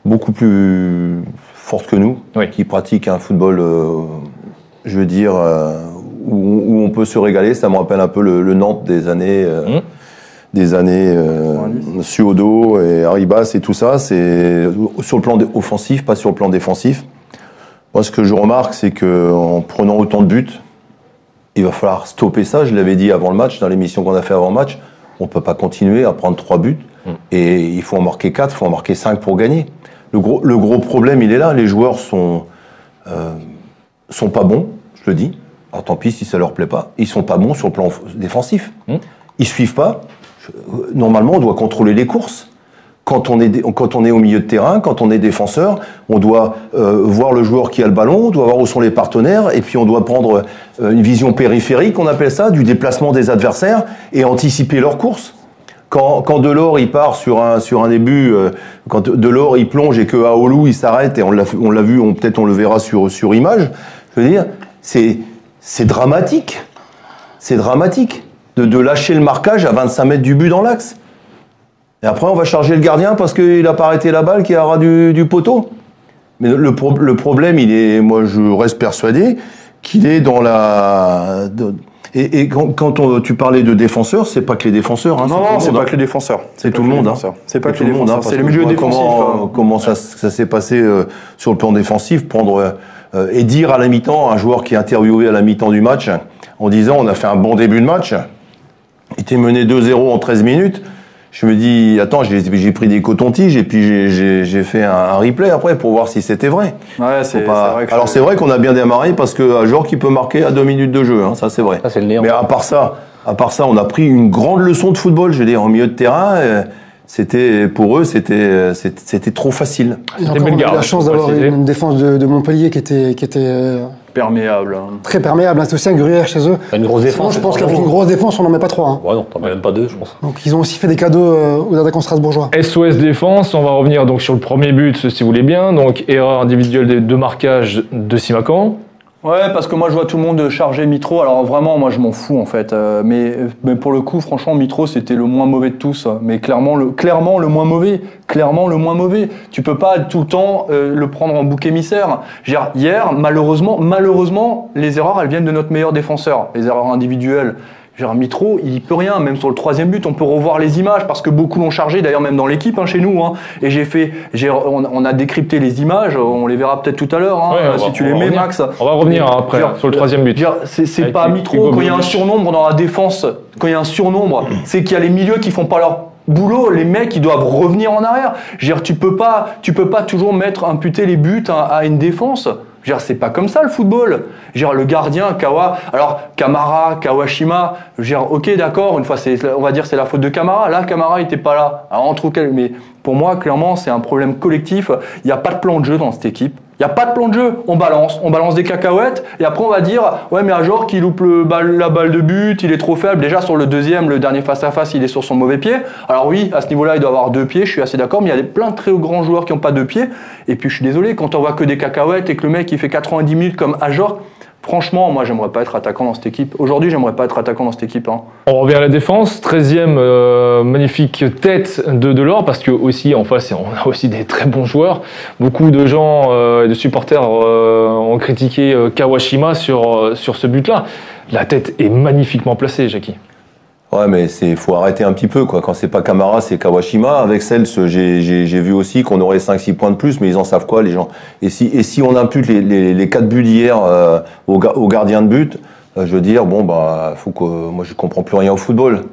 beaucoup 0.07 0.33
plus 0.33 1.19
forte 1.55 1.87
que 1.89 1.97
nous, 1.97 2.19
qui 2.53 2.65
pratique 2.65 3.07
un 3.07 3.19
football, 3.19 3.61
je 4.85 4.99
veux 4.99 5.05
dire, 5.05 5.35
où, 6.25 6.81
on 6.81 6.91
peut 6.91 7.05
se 7.05 7.19
régaler. 7.19 7.55
Ça 7.55 7.69
me 7.69 7.77
rappelle 7.77 8.01
un 8.01 8.09
peu 8.09 8.23
le, 8.23 8.55
Nantes 8.55 8.85
des 8.85 9.09
années, 9.09 9.45
mmh. 9.45 9.81
des 10.55 10.75
années 10.75 11.13
Suodo 12.03 12.81
et 12.81 13.05
Arribas 13.05 13.51
et 13.55 13.61
tout 13.61 13.73
ça. 13.73 13.99
C'est 13.99 14.69
sur 15.01 15.17
le 15.17 15.23
plan 15.23 15.39
offensif, 15.55 16.05
pas 16.05 16.15
sur 16.15 16.31
le 16.31 16.37
plan 16.37 16.49
défensif. 16.49 17.05
Moi, 17.95 18.05
ce 18.05 18.13
que 18.13 18.23
je 18.23 18.35
remarque, 18.35 18.75
c'est 18.75 18.93
qu'en 18.93 19.61
prenant 19.61 19.97
autant 19.97 20.23
de 20.23 20.27
buts, 20.27 20.61
il 21.57 21.65
va 21.65 21.73
falloir 21.73 22.07
stopper 22.07 22.45
ça. 22.45 22.65
Je 22.65 22.75
l'avais 22.75 22.97
dit 22.97 23.11
avant 23.11 23.31
le 23.31 23.37
match, 23.37 23.59
dans 23.59 23.69
l'émission 23.69 24.05
qu'on 24.05 24.15
a 24.15 24.23
fait 24.23 24.35
avant 24.35 24.49
le 24.49 24.55
match. 24.55 24.79
On 25.19 25.25
ne 25.25 25.29
peut 25.29 25.41
pas 25.41 25.55
continuer 25.55 26.05
à 26.05 26.13
prendre 26.13 26.37
trois 26.37 26.59
buts. 26.59 26.79
Mm. 27.07 27.11
Et 27.33 27.69
il 27.69 27.83
faut 27.83 27.97
en 27.97 28.03
marquer 28.03 28.33
quatre, 28.33 28.55
il 28.55 28.57
faut 28.59 28.67
en 28.67 28.71
marquer 28.71 28.95
cinq 28.95 29.21
pour 29.21 29.37
gagner. 29.37 29.67
Le 30.13 30.21
gros, 30.21 30.43
le 30.45 30.57
gros 30.57 30.79
problème, 30.79 31.23
il 31.23 31.33
est 31.33 31.39
là. 31.39 31.55
Les 31.55 31.67
joueurs 31.67 31.99
sont, 31.99 32.45
euh, 33.07 33.35
sont 34.11 34.29
pas 34.29 34.45
bons, 34.45 34.69
je 35.03 35.11
le 35.11 35.15
dis. 35.15 35.39
Alors 35.73 35.85
tant 35.85 35.97
pis 35.97 36.13
si 36.13 36.25
ça 36.25 36.39
leur 36.39 36.53
plaît 36.53 36.67
pas. 36.67 36.93
Ils 36.99 37.07
sont 37.07 37.23
pas 37.23 37.39
bons 37.39 37.55
sur 37.55 37.69
le 37.69 37.73
plan 37.73 37.89
défensif. 38.15 38.73
Mm. 38.87 38.97
Ils 39.39 39.47
suivent 39.47 39.75
pas. 39.75 40.03
Normalement, 40.95 41.33
on 41.35 41.41
doit 41.41 41.55
contrôler 41.55 41.95
les 41.95 42.07
courses 42.07 42.51
quand 43.07 43.31
on, 43.31 43.41
est, 43.41 44.11
au 44.11 44.19
milieu 44.19 44.41
de 44.41 44.47
terrain, 44.47 44.81
quand 44.81 45.01
on 45.01 45.13
est 45.13 45.19
défenseur, 45.19 45.79
on 46.09 46.19
doit 46.19 46.57
euh, 46.75 47.03
voir 47.05 47.33
le 47.33 47.45
joueur 47.45 47.71
qui 47.71 47.81
a 47.85 47.87
le 47.87 47.93
ballon, 47.93 48.27
on 48.27 48.31
doit 48.31 48.47
voir 48.47 48.59
où 48.59 48.67
sont 48.67 48.81
les 48.81 48.91
partenaires, 48.91 49.55
et 49.55 49.61
puis 49.61 49.77
on 49.77 49.87
doit 49.87 50.05
prendre 50.05 50.43
euh, 50.83 50.91
une 50.91 51.03
vision 51.03 51.33
périphérique, 51.33 52.01
on 52.01 52.09
appelle 52.09 52.33
ça, 52.33 52.51
du 52.51 52.65
déplacement 52.65 53.13
des 53.13 53.31
adversaires, 53.31 53.85
et 54.13 54.25
anticiper 54.25 54.81
leur 54.81 54.99
course. 54.99 55.35
Quand, 55.89 56.41
Delors 56.41 56.81
il 56.81 56.91
part 56.91 57.15
sur 57.15 57.41
un 57.41 57.89
début, 57.89 58.35
euh, 58.35 58.51
quand 58.89 59.09
Delors 59.09 59.57
il 59.57 59.69
plonge 59.69 60.01
et 60.01 60.07
que 60.07 60.17
Aoulou 60.17 60.67
il 60.67 60.75
s'arrête 60.75 61.17
et 61.17 61.23
on 61.23 61.31
l'a 61.31 61.83
vu, 61.83 62.15
peut-être 62.15 62.41
on 62.41 62.45
le 62.45 62.53
verra 62.53 62.81
sur 62.81 63.35
image. 63.35 63.71
Je 64.17 64.21
veux 64.21 64.29
dire, 64.29 64.47
c'est 64.83 65.19
c'est 65.61 65.85
dramatique, 65.85 66.61
c'est 67.39 67.57
dramatique 67.57 68.25
de, 68.57 68.65
de 68.65 68.79
lâcher 68.79 69.15
le 69.15 69.21
marquage 69.21 69.65
à 69.65 69.71
25 69.71 70.05
mètres 70.05 70.23
du 70.23 70.35
but 70.35 70.49
dans 70.49 70.61
l'axe. 70.61 70.97
Et 72.07 72.09
après, 72.09 72.29
on 72.29 72.35
va 72.35 72.45
charger 72.45 72.77
le 72.77 72.81
gardien 72.81 73.17
parce 73.17 73.35
qu'il 73.35 73.63
n'a 73.63 73.75
pas 73.75 73.87
arrêté 73.87 74.13
la 74.13 74.23
balle 74.23 74.45
qui 74.45 74.55
aura 74.55 74.79
du, 74.79 75.13
du 75.13 75.27
poteau. 75.27 75.71
Mais 76.39 76.51
le, 76.51 76.57
le, 76.57 77.17
problème, 77.17 77.59
il 77.59 77.73
est, 77.73 78.01
moi, 78.01 78.25
je 78.25 78.41
reste 78.41 78.79
persuadé 78.79 79.39
qu'il 79.83 80.07
est 80.07 80.21
dans 80.21 80.41
la. 80.41 81.49
et, 82.15 82.43
et, 82.43 82.49
quand, 82.49 82.93
tu 83.25 83.35
parlais 83.35 83.65
de 83.65 83.75
défenseurs, 83.75 84.29
c'est 84.29 84.43
pas 84.43 84.55
que 84.55 84.67
les 84.67 84.71
défenseurs. 84.71 85.21
Hein, 85.21 85.27
non, 85.29 85.41
non, 85.41 85.59
c'est 85.59 85.73
pas 85.73 85.85
que 85.85 85.91
les 85.91 85.97
défenseurs. 85.97 86.43
C'est 86.57 86.71
tout, 86.71 86.85
le 86.85 86.89
monde. 86.89 87.09
Hein. 87.09 87.15
C'est 87.47 87.59
pas 87.59 87.73
que 87.73 87.83
les 87.83 87.91
défenseurs. 87.91 88.23
C'est 88.23 88.37
le 88.37 88.45
milieu 88.45 88.67
défensif. 88.67 89.01
Comment, 89.01 89.45
hein. 89.47 89.51
comment 89.53 89.79
ça, 89.81 89.97
ça 89.97 90.31
s'est 90.31 90.47
passé 90.47 90.79
euh, 90.79 91.07
sur 91.37 91.51
le 91.51 91.59
plan 91.59 91.73
défensif 91.73 92.29
Prendre 92.29 92.77
euh, 93.17 93.31
et 93.33 93.43
dire 93.43 93.73
à 93.73 93.79
la 93.79 93.89
mi-temps, 93.89 94.31
un 94.31 94.37
joueur 94.37 94.63
qui 94.63 94.75
est 94.75 94.79
interviewé 94.79 95.27
à 95.27 95.33
la 95.33 95.43
mi-temps 95.43 95.73
du 95.73 95.81
match, 95.81 96.09
en 96.61 96.69
disant 96.69 96.99
on 97.01 97.09
a 97.09 97.15
fait 97.15 97.27
un 97.27 97.35
bon 97.35 97.57
début 97.57 97.81
de 97.81 97.87
match, 97.87 98.15
il 99.17 99.23
était 99.23 99.37
mené 99.37 99.65
2-0 99.65 99.95
en 99.95 100.19
13 100.21 100.45
minutes 100.45 100.83
je 101.39 101.45
me 101.45 101.55
dis, 101.55 102.01
attends, 102.01 102.23
j'ai 102.25 102.73
pris 102.73 102.89
des 102.89 103.03
cotons-tiges 103.03 103.59
et 103.59 103.63
puis 103.63 104.09
j'ai 104.09 104.63
fait 104.63 104.83
un, 104.83 105.17
replay 105.17 105.51
après 105.51 105.77
pour 105.77 105.91
voir 105.91 106.09
si 106.09 106.23
c'était 106.23 106.49
vrai. 106.49 106.75
Ouais, 106.99 107.25
c'est 107.25 107.43
vrai 107.43 107.87
Alors 107.91 108.09
c'est 108.09 108.21
vrai 108.21 108.37
qu'on 108.37 108.49
a 108.49 108.57
bien 108.57 108.73
démarré 108.73 109.13
parce 109.13 109.35
que 109.35 109.67
joueur 109.67 109.87
qui 109.87 109.99
peut 109.99 110.09
marquer 110.09 110.45
à 110.45 110.51
deux 110.51 110.65
minutes 110.65 110.93
de 110.93 111.05
jeu, 111.05 111.25
hein, 111.25 111.35
ça 111.35 111.51
c'est 111.51 111.61
vrai. 111.61 111.83
Ça, 111.87 112.01
le 112.01 112.07
Mais 112.07 112.31
à 112.31 112.45
part 112.45 112.65
ça, 112.65 112.95
à 113.27 113.35
part 113.35 113.53
ça, 113.53 113.67
on 113.67 113.77
a 113.77 113.85
pris 113.85 114.07
une 114.07 114.31
grande 114.31 114.61
leçon 114.61 114.93
de 114.93 114.97
football. 114.97 115.33
Je 115.33 115.41
veux 115.41 115.45
dire, 115.45 115.63
en 115.63 115.69
milieu 115.69 115.89
de 115.89 115.93
terrain, 115.93 116.37
euh, 116.37 116.63
c'était 117.07 117.69
pour 117.69 117.99
eux, 117.99 118.05
c'était 118.05 118.73
c'était 118.73 119.31
trop 119.31 119.51
facile. 119.51 119.99
C'était 120.19 120.41
on 120.41 120.47
a 120.47 120.51
eu 120.51 120.57
la 120.57 120.81
chance 120.81 121.05
d'avoir 121.05 121.31
une 121.31 121.67
défense 121.67 121.99
de, 121.99 122.25
Montpellier 122.25 122.71
qui 122.71 122.79
était 122.79 123.15
qui 123.15 123.27
était 123.27 123.41
euh, 123.43 123.85
perméable. 124.17 124.75
Hein. 124.75 124.99
Très 125.03 125.21
perméable, 125.21 125.61
hein. 125.61 125.65
c'est 125.67 125.75
aussi 125.75 125.91
un 125.91 125.95
gruyère 125.95 126.27
chez 126.27 126.49
eux. 126.49 126.57
Une 126.73 126.87
grosse 126.87 127.03
défense. 127.03 127.35
je 127.35 127.39
pense 127.39 127.59
qu'avec 127.59 127.77
une 127.77 127.85
grosse 127.85 128.07
défense, 128.07 128.41
on 128.41 128.45
n'en 128.45 128.49
met 128.49 128.59
pas 128.59 128.67
trois. 128.67 128.89
Hein. 128.89 129.01
Ouais, 129.05 129.15
non, 129.15 129.25
t'en 129.25 129.41
mets 129.41 129.51
même 129.51 129.61
pas 129.61 129.73
deux, 129.73 129.89
je 129.89 129.95
pense. 129.95 130.17
Donc 130.23 130.41
ils 130.47 130.57
ont 130.57 130.61
aussi 130.61 130.79
fait 130.79 130.89
des 130.89 130.97
cadeaux 130.97 131.35
euh, 131.35 131.59
aux 131.59 131.77
attaquants 131.77 132.01
strasbourgeois. 132.01 132.51
SOS 132.59 132.97
Défense, 132.97 133.53
on 133.53 133.63
va 133.63 133.73
revenir 133.73 134.07
donc 134.07 134.23
sur 134.23 134.33
le 134.33 134.41
premier 134.41 134.73
but, 134.73 135.11
si 135.11 135.23
vous 135.23 135.29
voulez 135.29 135.43
bien. 135.43 135.75
Donc 135.75 136.05
erreur 136.09 136.41
individuelle 136.41 136.87
des 136.87 137.01
deux 137.01 137.19
marquages 137.19 137.85
de 137.93 138.17
Simacan. 138.17 138.79
Ouais, 139.27 139.53
parce 139.53 139.67
que 139.67 139.75
moi 139.75 139.89
je 139.89 139.95
vois 139.95 140.07
tout 140.07 140.19
le 140.19 140.23
monde 140.23 140.49
charger 140.51 140.87
Mitro. 140.87 141.21
Alors 141.21 141.45
vraiment, 141.45 141.79
moi 141.79 141.91
je 141.91 141.99
m'en 141.99 142.13
fous 142.13 142.39
en 142.39 142.47
fait. 142.47 142.73
Euh, 142.73 143.03
mais, 143.05 143.37
mais 143.65 143.75
pour 143.75 143.91
le 143.91 144.01
coup, 144.01 144.21
franchement, 144.21 144.55
Mitro 144.55 144.87
c'était 144.87 145.17
le 145.17 145.25
moins 145.25 145.47
mauvais 145.47 145.71
de 145.71 145.75
tous. 145.75 146.07
Mais 146.23 146.39
clairement 146.39 146.77
le, 146.77 146.93
clairement 146.93 147.41
le 147.41 147.49
moins 147.49 147.65
mauvais. 147.65 148.03
Clairement 148.29 148.69
le 148.69 148.77
moins 148.77 148.95
mauvais. 148.95 149.29
Tu 149.51 149.63
peux 149.63 149.79
pas 149.79 149.99
tout 149.99 150.21
le 150.21 150.27
temps 150.27 150.69
euh, 150.71 150.95
le 150.95 151.11
prendre 151.11 151.35
en 151.35 151.43
bouc 151.43 151.67
émissaire. 151.67 152.21
Dire, 152.47 152.71
hier, 152.77 153.15
malheureusement, 153.15 153.79
malheureusement, 153.81 154.71
les 154.77 154.99
erreurs 154.99 155.21
elles 155.21 155.29
viennent 155.29 155.45
de 155.45 155.51
notre 155.51 155.73
meilleur 155.73 155.93
défenseur. 155.93 156.51
Les 156.55 156.69
erreurs 156.69 156.87
individuelles. 156.87 157.57
Genre 157.97 158.15
Mitro, 158.15 158.61
il 158.63 158.83
peut 158.83 158.95
rien, 158.95 159.19
même 159.21 159.37
sur 159.37 159.49
le 159.49 159.55
troisième 159.55 159.89
but, 159.89 160.05
on 160.05 160.13
peut 160.13 160.25
revoir 160.25 160.59
les 160.59 160.79
images 160.79 161.07
parce 161.07 161.23
que 161.23 161.31
beaucoup 161.31 161.61
l'ont 161.61 161.71
chargé, 161.71 162.03
d'ailleurs 162.03 162.21
même 162.21 162.37
dans 162.37 162.47
l'équipe 162.47 162.79
hein, 162.79 162.85
chez 162.85 163.01
nous. 163.01 163.23
Hein. 163.25 163.33
Et 163.63 163.71
j'ai 163.71 163.87
fait, 163.87 164.13
j'ai, 164.35 164.51
on, 164.51 165.05
a 165.07 165.13
décrypté 165.15 165.59
les 165.61 165.81
images, 165.81 166.15
on 166.15 166.47
les 166.47 166.57
verra 166.57 166.83
peut-être 166.83 166.97
tout 166.97 167.17
à 167.17 167.19
l'heure, 167.19 167.43
hein, 167.43 167.79
si 167.79 167.93
tu 167.93 168.05
les 168.05 168.13
mets, 168.13 168.31
Max. 168.31 168.61
On 168.81 168.85
va 168.85 168.93
revenir 168.93 169.27
après 169.27 169.63
sur 169.79 169.89
le 169.89 169.95
troisième 169.95 170.25
but. 170.25 170.45
C'est 170.65 171.11
pas 171.11 171.29
Mitro 171.29 171.71
quand 171.71 171.81
il 171.81 171.87
y 171.87 171.91
a 171.91 171.95
un 171.95 172.03
surnombre 172.03 172.53
dans 172.53 172.69
la 172.69 172.75
défense, 172.75 173.27
quand 173.59 173.67
il 173.67 173.71
y 173.71 173.75
a 173.75 173.81
un 173.81 173.85
surnombre, 173.85 174.47
c'est 174.65 174.85
qu'il 174.85 174.93
y 174.93 175.01
a 175.01 175.03
les 175.03 175.09
milieux 175.09 175.39
qui 175.39 175.51
font 175.51 175.65
pas 175.65 175.79
leur 175.79 176.01
boulot, 176.29 176.69
les 176.69 176.85
mecs 176.85 177.17
ils 177.17 177.23
doivent 177.23 177.45
revenir 177.45 177.93
en 177.93 178.03
arrière. 178.03 178.35
Je 178.59 178.67
veux 178.67 178.75
dire, 178.75 178.83
tu 178.83 178.95
peux 178.95 179.17
pas, 179.17 179.57
tu 179.63 179.73
peux 179.73 179.89
pas 179.89 180.03
toujours 180.03 180.35
mettre 180.35 180.65
imputer 180.65 181.07
les 181.07 181.17
buts 181.17 181.45
à 181.49 181.87
une 181.87 181.97
défense 181.97 182.47
c'est 182.99 183.15
pas 183.17 183.31
comme 183.31 183.49
ça 183.49 183.63
le 183.63 183.69
football. 183.69 184.27
Dire, 184.55 184.73
le 184.73 184.85
gardien, 184.85 185.35
Kawa, 185.35 185.79
alors 185.93 186.21
Kamara, 186.37 186.97
Kawashima, 187.01 187.75
dire, 187.99 188.31
ok, 188.31 188.57
d'accord, 188.57 188.99
une 188.99 189.05
fois, 189.05 189.17
on 189.57 189.63
va 189.63 189.73
dire 189.73 189.87
c'est 189.87 189.97
la 189.97 190.07
faute 190.07 190.21
de 190.21 190.29
Kamara. 190.29 190.69
Là, 190.69 190.85
Kamara 190.85 191.21
était 191.21 191.37
pas 191.37 191.55
là. 191.55 191.89
Entre 191.91 192.31
mais 192.53 192.73
pour 193.03 193.15
moi, 193.15 193.37
clairement, 193.37 193.77
c'est 193.77 193.91
un 193.91 194.01
problème 194.01 194.37
collectif. 194.37 194.91
Il 195.25 195.27
n'y 195.27 195.33
a 195.33 195.37
pas 195.37 195.55
de 195.55 195.59
plan 195.59 195.81
de 195.81 195.85
jeu 195.85 195.99
dans 195.99 196.13
cette 196.13 196.27
équipe. 196.27 196.59
Il 196.79 196.85
n'y 196.85 196.91
a 196.91 196.95
pas 196.95 197.07
de 197.07 197.15
plan 197.15 197.29
de 197.29 197.35
jeu. 197.35 197.55
On 197.69 197.77
balance, 197.77 198.21
on 198.23 198.31
balance 198.31 198.55
des 198.55 198.63
cacahuètes 198.63 199.25
et 199.41 199.47
après 199.47 199.65
on 199.65 199.71
va 199.71 199.81
dire 199.81 200.03
ouais 200.31 200.43
mais 200.43 200.53
joueur 200.63 200.87
qui 200.87 201.01
loupe 201.01 201.21
le 201.21 201.47
la 201.79 201.89
balle 201.89 202.11
de 202.11 202.21
but, 202.21 202.63
il 202.63 202.71
est 202.71 202.77
trop 202.77 202.97
faible. 202.97 203.23
Déjà 203.23 203.41
sur 203.41 203.57
le 203.57 203.67
deuxième, 203.67 204.11
le 204.11 204.19
dernier 204.19 204.43
face 204.43 204.63
à 204.63 204.71
face, 204.71 204.93
il 204.93 205.03
est 205.03 205.09
sur 205.09 205.25
son 205.25 205.37
mauvais 205.37 205.57
pied. 205.57 205.77
Alors 206.07 206.27
oui, 206.27 206.51
à 206.53 206.61
ce 206.61 206.69
niveau-là, 206.69 206.97
il 206.97 207.01
doit 207.01 207.09
avoir 207.09 207.31
deux 207.31 207.47
pieds. 207.47 207.65
Je 207.65 207.73
suis 207.73 207.81
assez 207.81 207.97
d'accord, 207.97 208.21
mais 208.21 208.29
il 208.29 208.37
y 208.37 208.39
a 208.39 208.43
plein 208.43 208.71
de 208.71 208.77
très 208.77 208.93
grands 208.93 209.23
joueurs 209.23 209.47
qui 209.47 209.55
n'ont 209.55 209.59
pas 209.59 209.73
deux 209.73 209.87
pieds. 209.87 210.05
Et 210.49 210.57
puis 210.57 210.69
je 210.69 210.77
suis 210.77 210.85
désolé 210.85 211.15
quand 211.15 211.35
on 211.35 211.41
voit 211.41 211.55
que 211.55 211.65
des 211.65 211.79
cacahuètes 211.79 212.29
et 212.29 212.37
que 212.37 212.43
le 212.43 212.53
mec 212.53 212.71
il 212.71 212.79
fait 212.79 212.91
90 212.91 213.35
minutes 213.35 213.57
comme 213.57 213.79
Ajor, 213.81 214.21
Franchement, 214.67 215.13
moi, 215.13 215.25
j'aimerais 215.25 215.51
pas 215.51 215.63
être 215.63 215.77
attaquant 215.77 216.07
dans 216.07 216.15
cette 216.15 216.27
équipe. 216.27 216.57
Aujourd'hui, 216.59 216.91
j'aimerais 216.91 217.15
pas 217.15 217.25
être 217.25 217.39
attaquant 217.39 217.65
dans 217.65 217.71
cette 217.71 217.85
équipe. 217.85 218.09
Hein. 218.09 218.23
On 218.49 218.59
revient 218.59 218.75
à 218.75 218.81
la 218.81 218.89
défense. 218.89 219.41
13e 219.41 219.95
euh, 219.97 220.65
magnifique 220.65 221.25
tête 221.41 221.85
de 221.89 222.13
Delors, 222.13 222.45
parce 222.45 222.59
que 222.59 222.73
aussi 222.73 223.15
en 223.15 223.23
face, 223.23 223.53
on 223.53 223.81
a 223.81 223.87
aussi 223.87 224.09
des 224.09 224.25
très 224.25 224.47
bons 224.47 224.65
joueurs. 224.65 225.03
Beaucoup 225.39 225.71
de 225.71 225.87
gens 225.87 226.31
euh, 226.31 226.65
et 226.65 226.69
de 226.69 226.75
supporters 226.75 227.23
euh, 227.23 227.89
ont 227.91 228.19
critiqué 228.19 228.77
Kawashima 228.97 229.55
sur, 229.55 230.17
sur 230.17 230.35
ce 230.35 230.49
but-là. 230.49 230.87
La 231.31 231.45
tête 231.45 231.77
est 231.79 231.89
magnifiquement 231.89 232.57
placée, 232.57 232.89
Jackie. 232.89 233.15
Ouais, 233.93 234.09
mais 234.09 234.27
c'est 234.27 234.57
faut 234.57 234.75
arrêter 234.75 235.05
un 235.05 235.13
petit 235.13 235.29
peu 235.29 235.45
quoi. 235.45 235.61
Quand 235.63 235.73
c'est 235.73 235.89
pas 235.89 236.03
Kamara, 236.03 236.41
c'est 236.41 236.59
Kawashima. 236.59 237.21
Avec 237.21 237.41
celle, 237.41 237.67
j'ai 237.67 238.61
vu 238.61 238.73
aussi 238.73 239.05
qu'on 239.05 239.21
aurait 239.21 239.39
5-6 239.39 239.75
points 239.75 239.91
de 239.93 239.97
plus, 239.97 240.21
mais 240.21 240.29
ils 240.29 240.37
en 240.37 240.45
savent 240.45 240.67
quoi 240.67 240.83
les 240.83 240.91
gens? 240.91 241.09
Et 241.41 241.51
si 241.51 241.67
et 241.73 241.83
si 241.85 242.03
on 242.03 242.17
impute 242.17 242.49
les, 242.49 242.61
les, 242.95 243.09
4 243.09 243.29
buts 243.29 243.45
d'hier 243.45 243.79
euh, 243.85 244.21
aux, 244.49 244.61
aux, 244.61 244.89
gardiens 244.89 245.23
de 245.23 245.29
but, 245.29 245.59
euh, 245.97 246.05
je 246.05 246.15
veux 246.15 246.21
dire 246.21 246.47
bon 246.47 246.65
bah 246.65 247.15
faut 247.17 247.31
que 247.31 247.45
moi 247.45 247.85
je 247.85 247.95
comprends 247.95 248.25
plus 248.25 248.37
rien 248.37 248.53
au 248.53 248.57
football. 248.57 249.05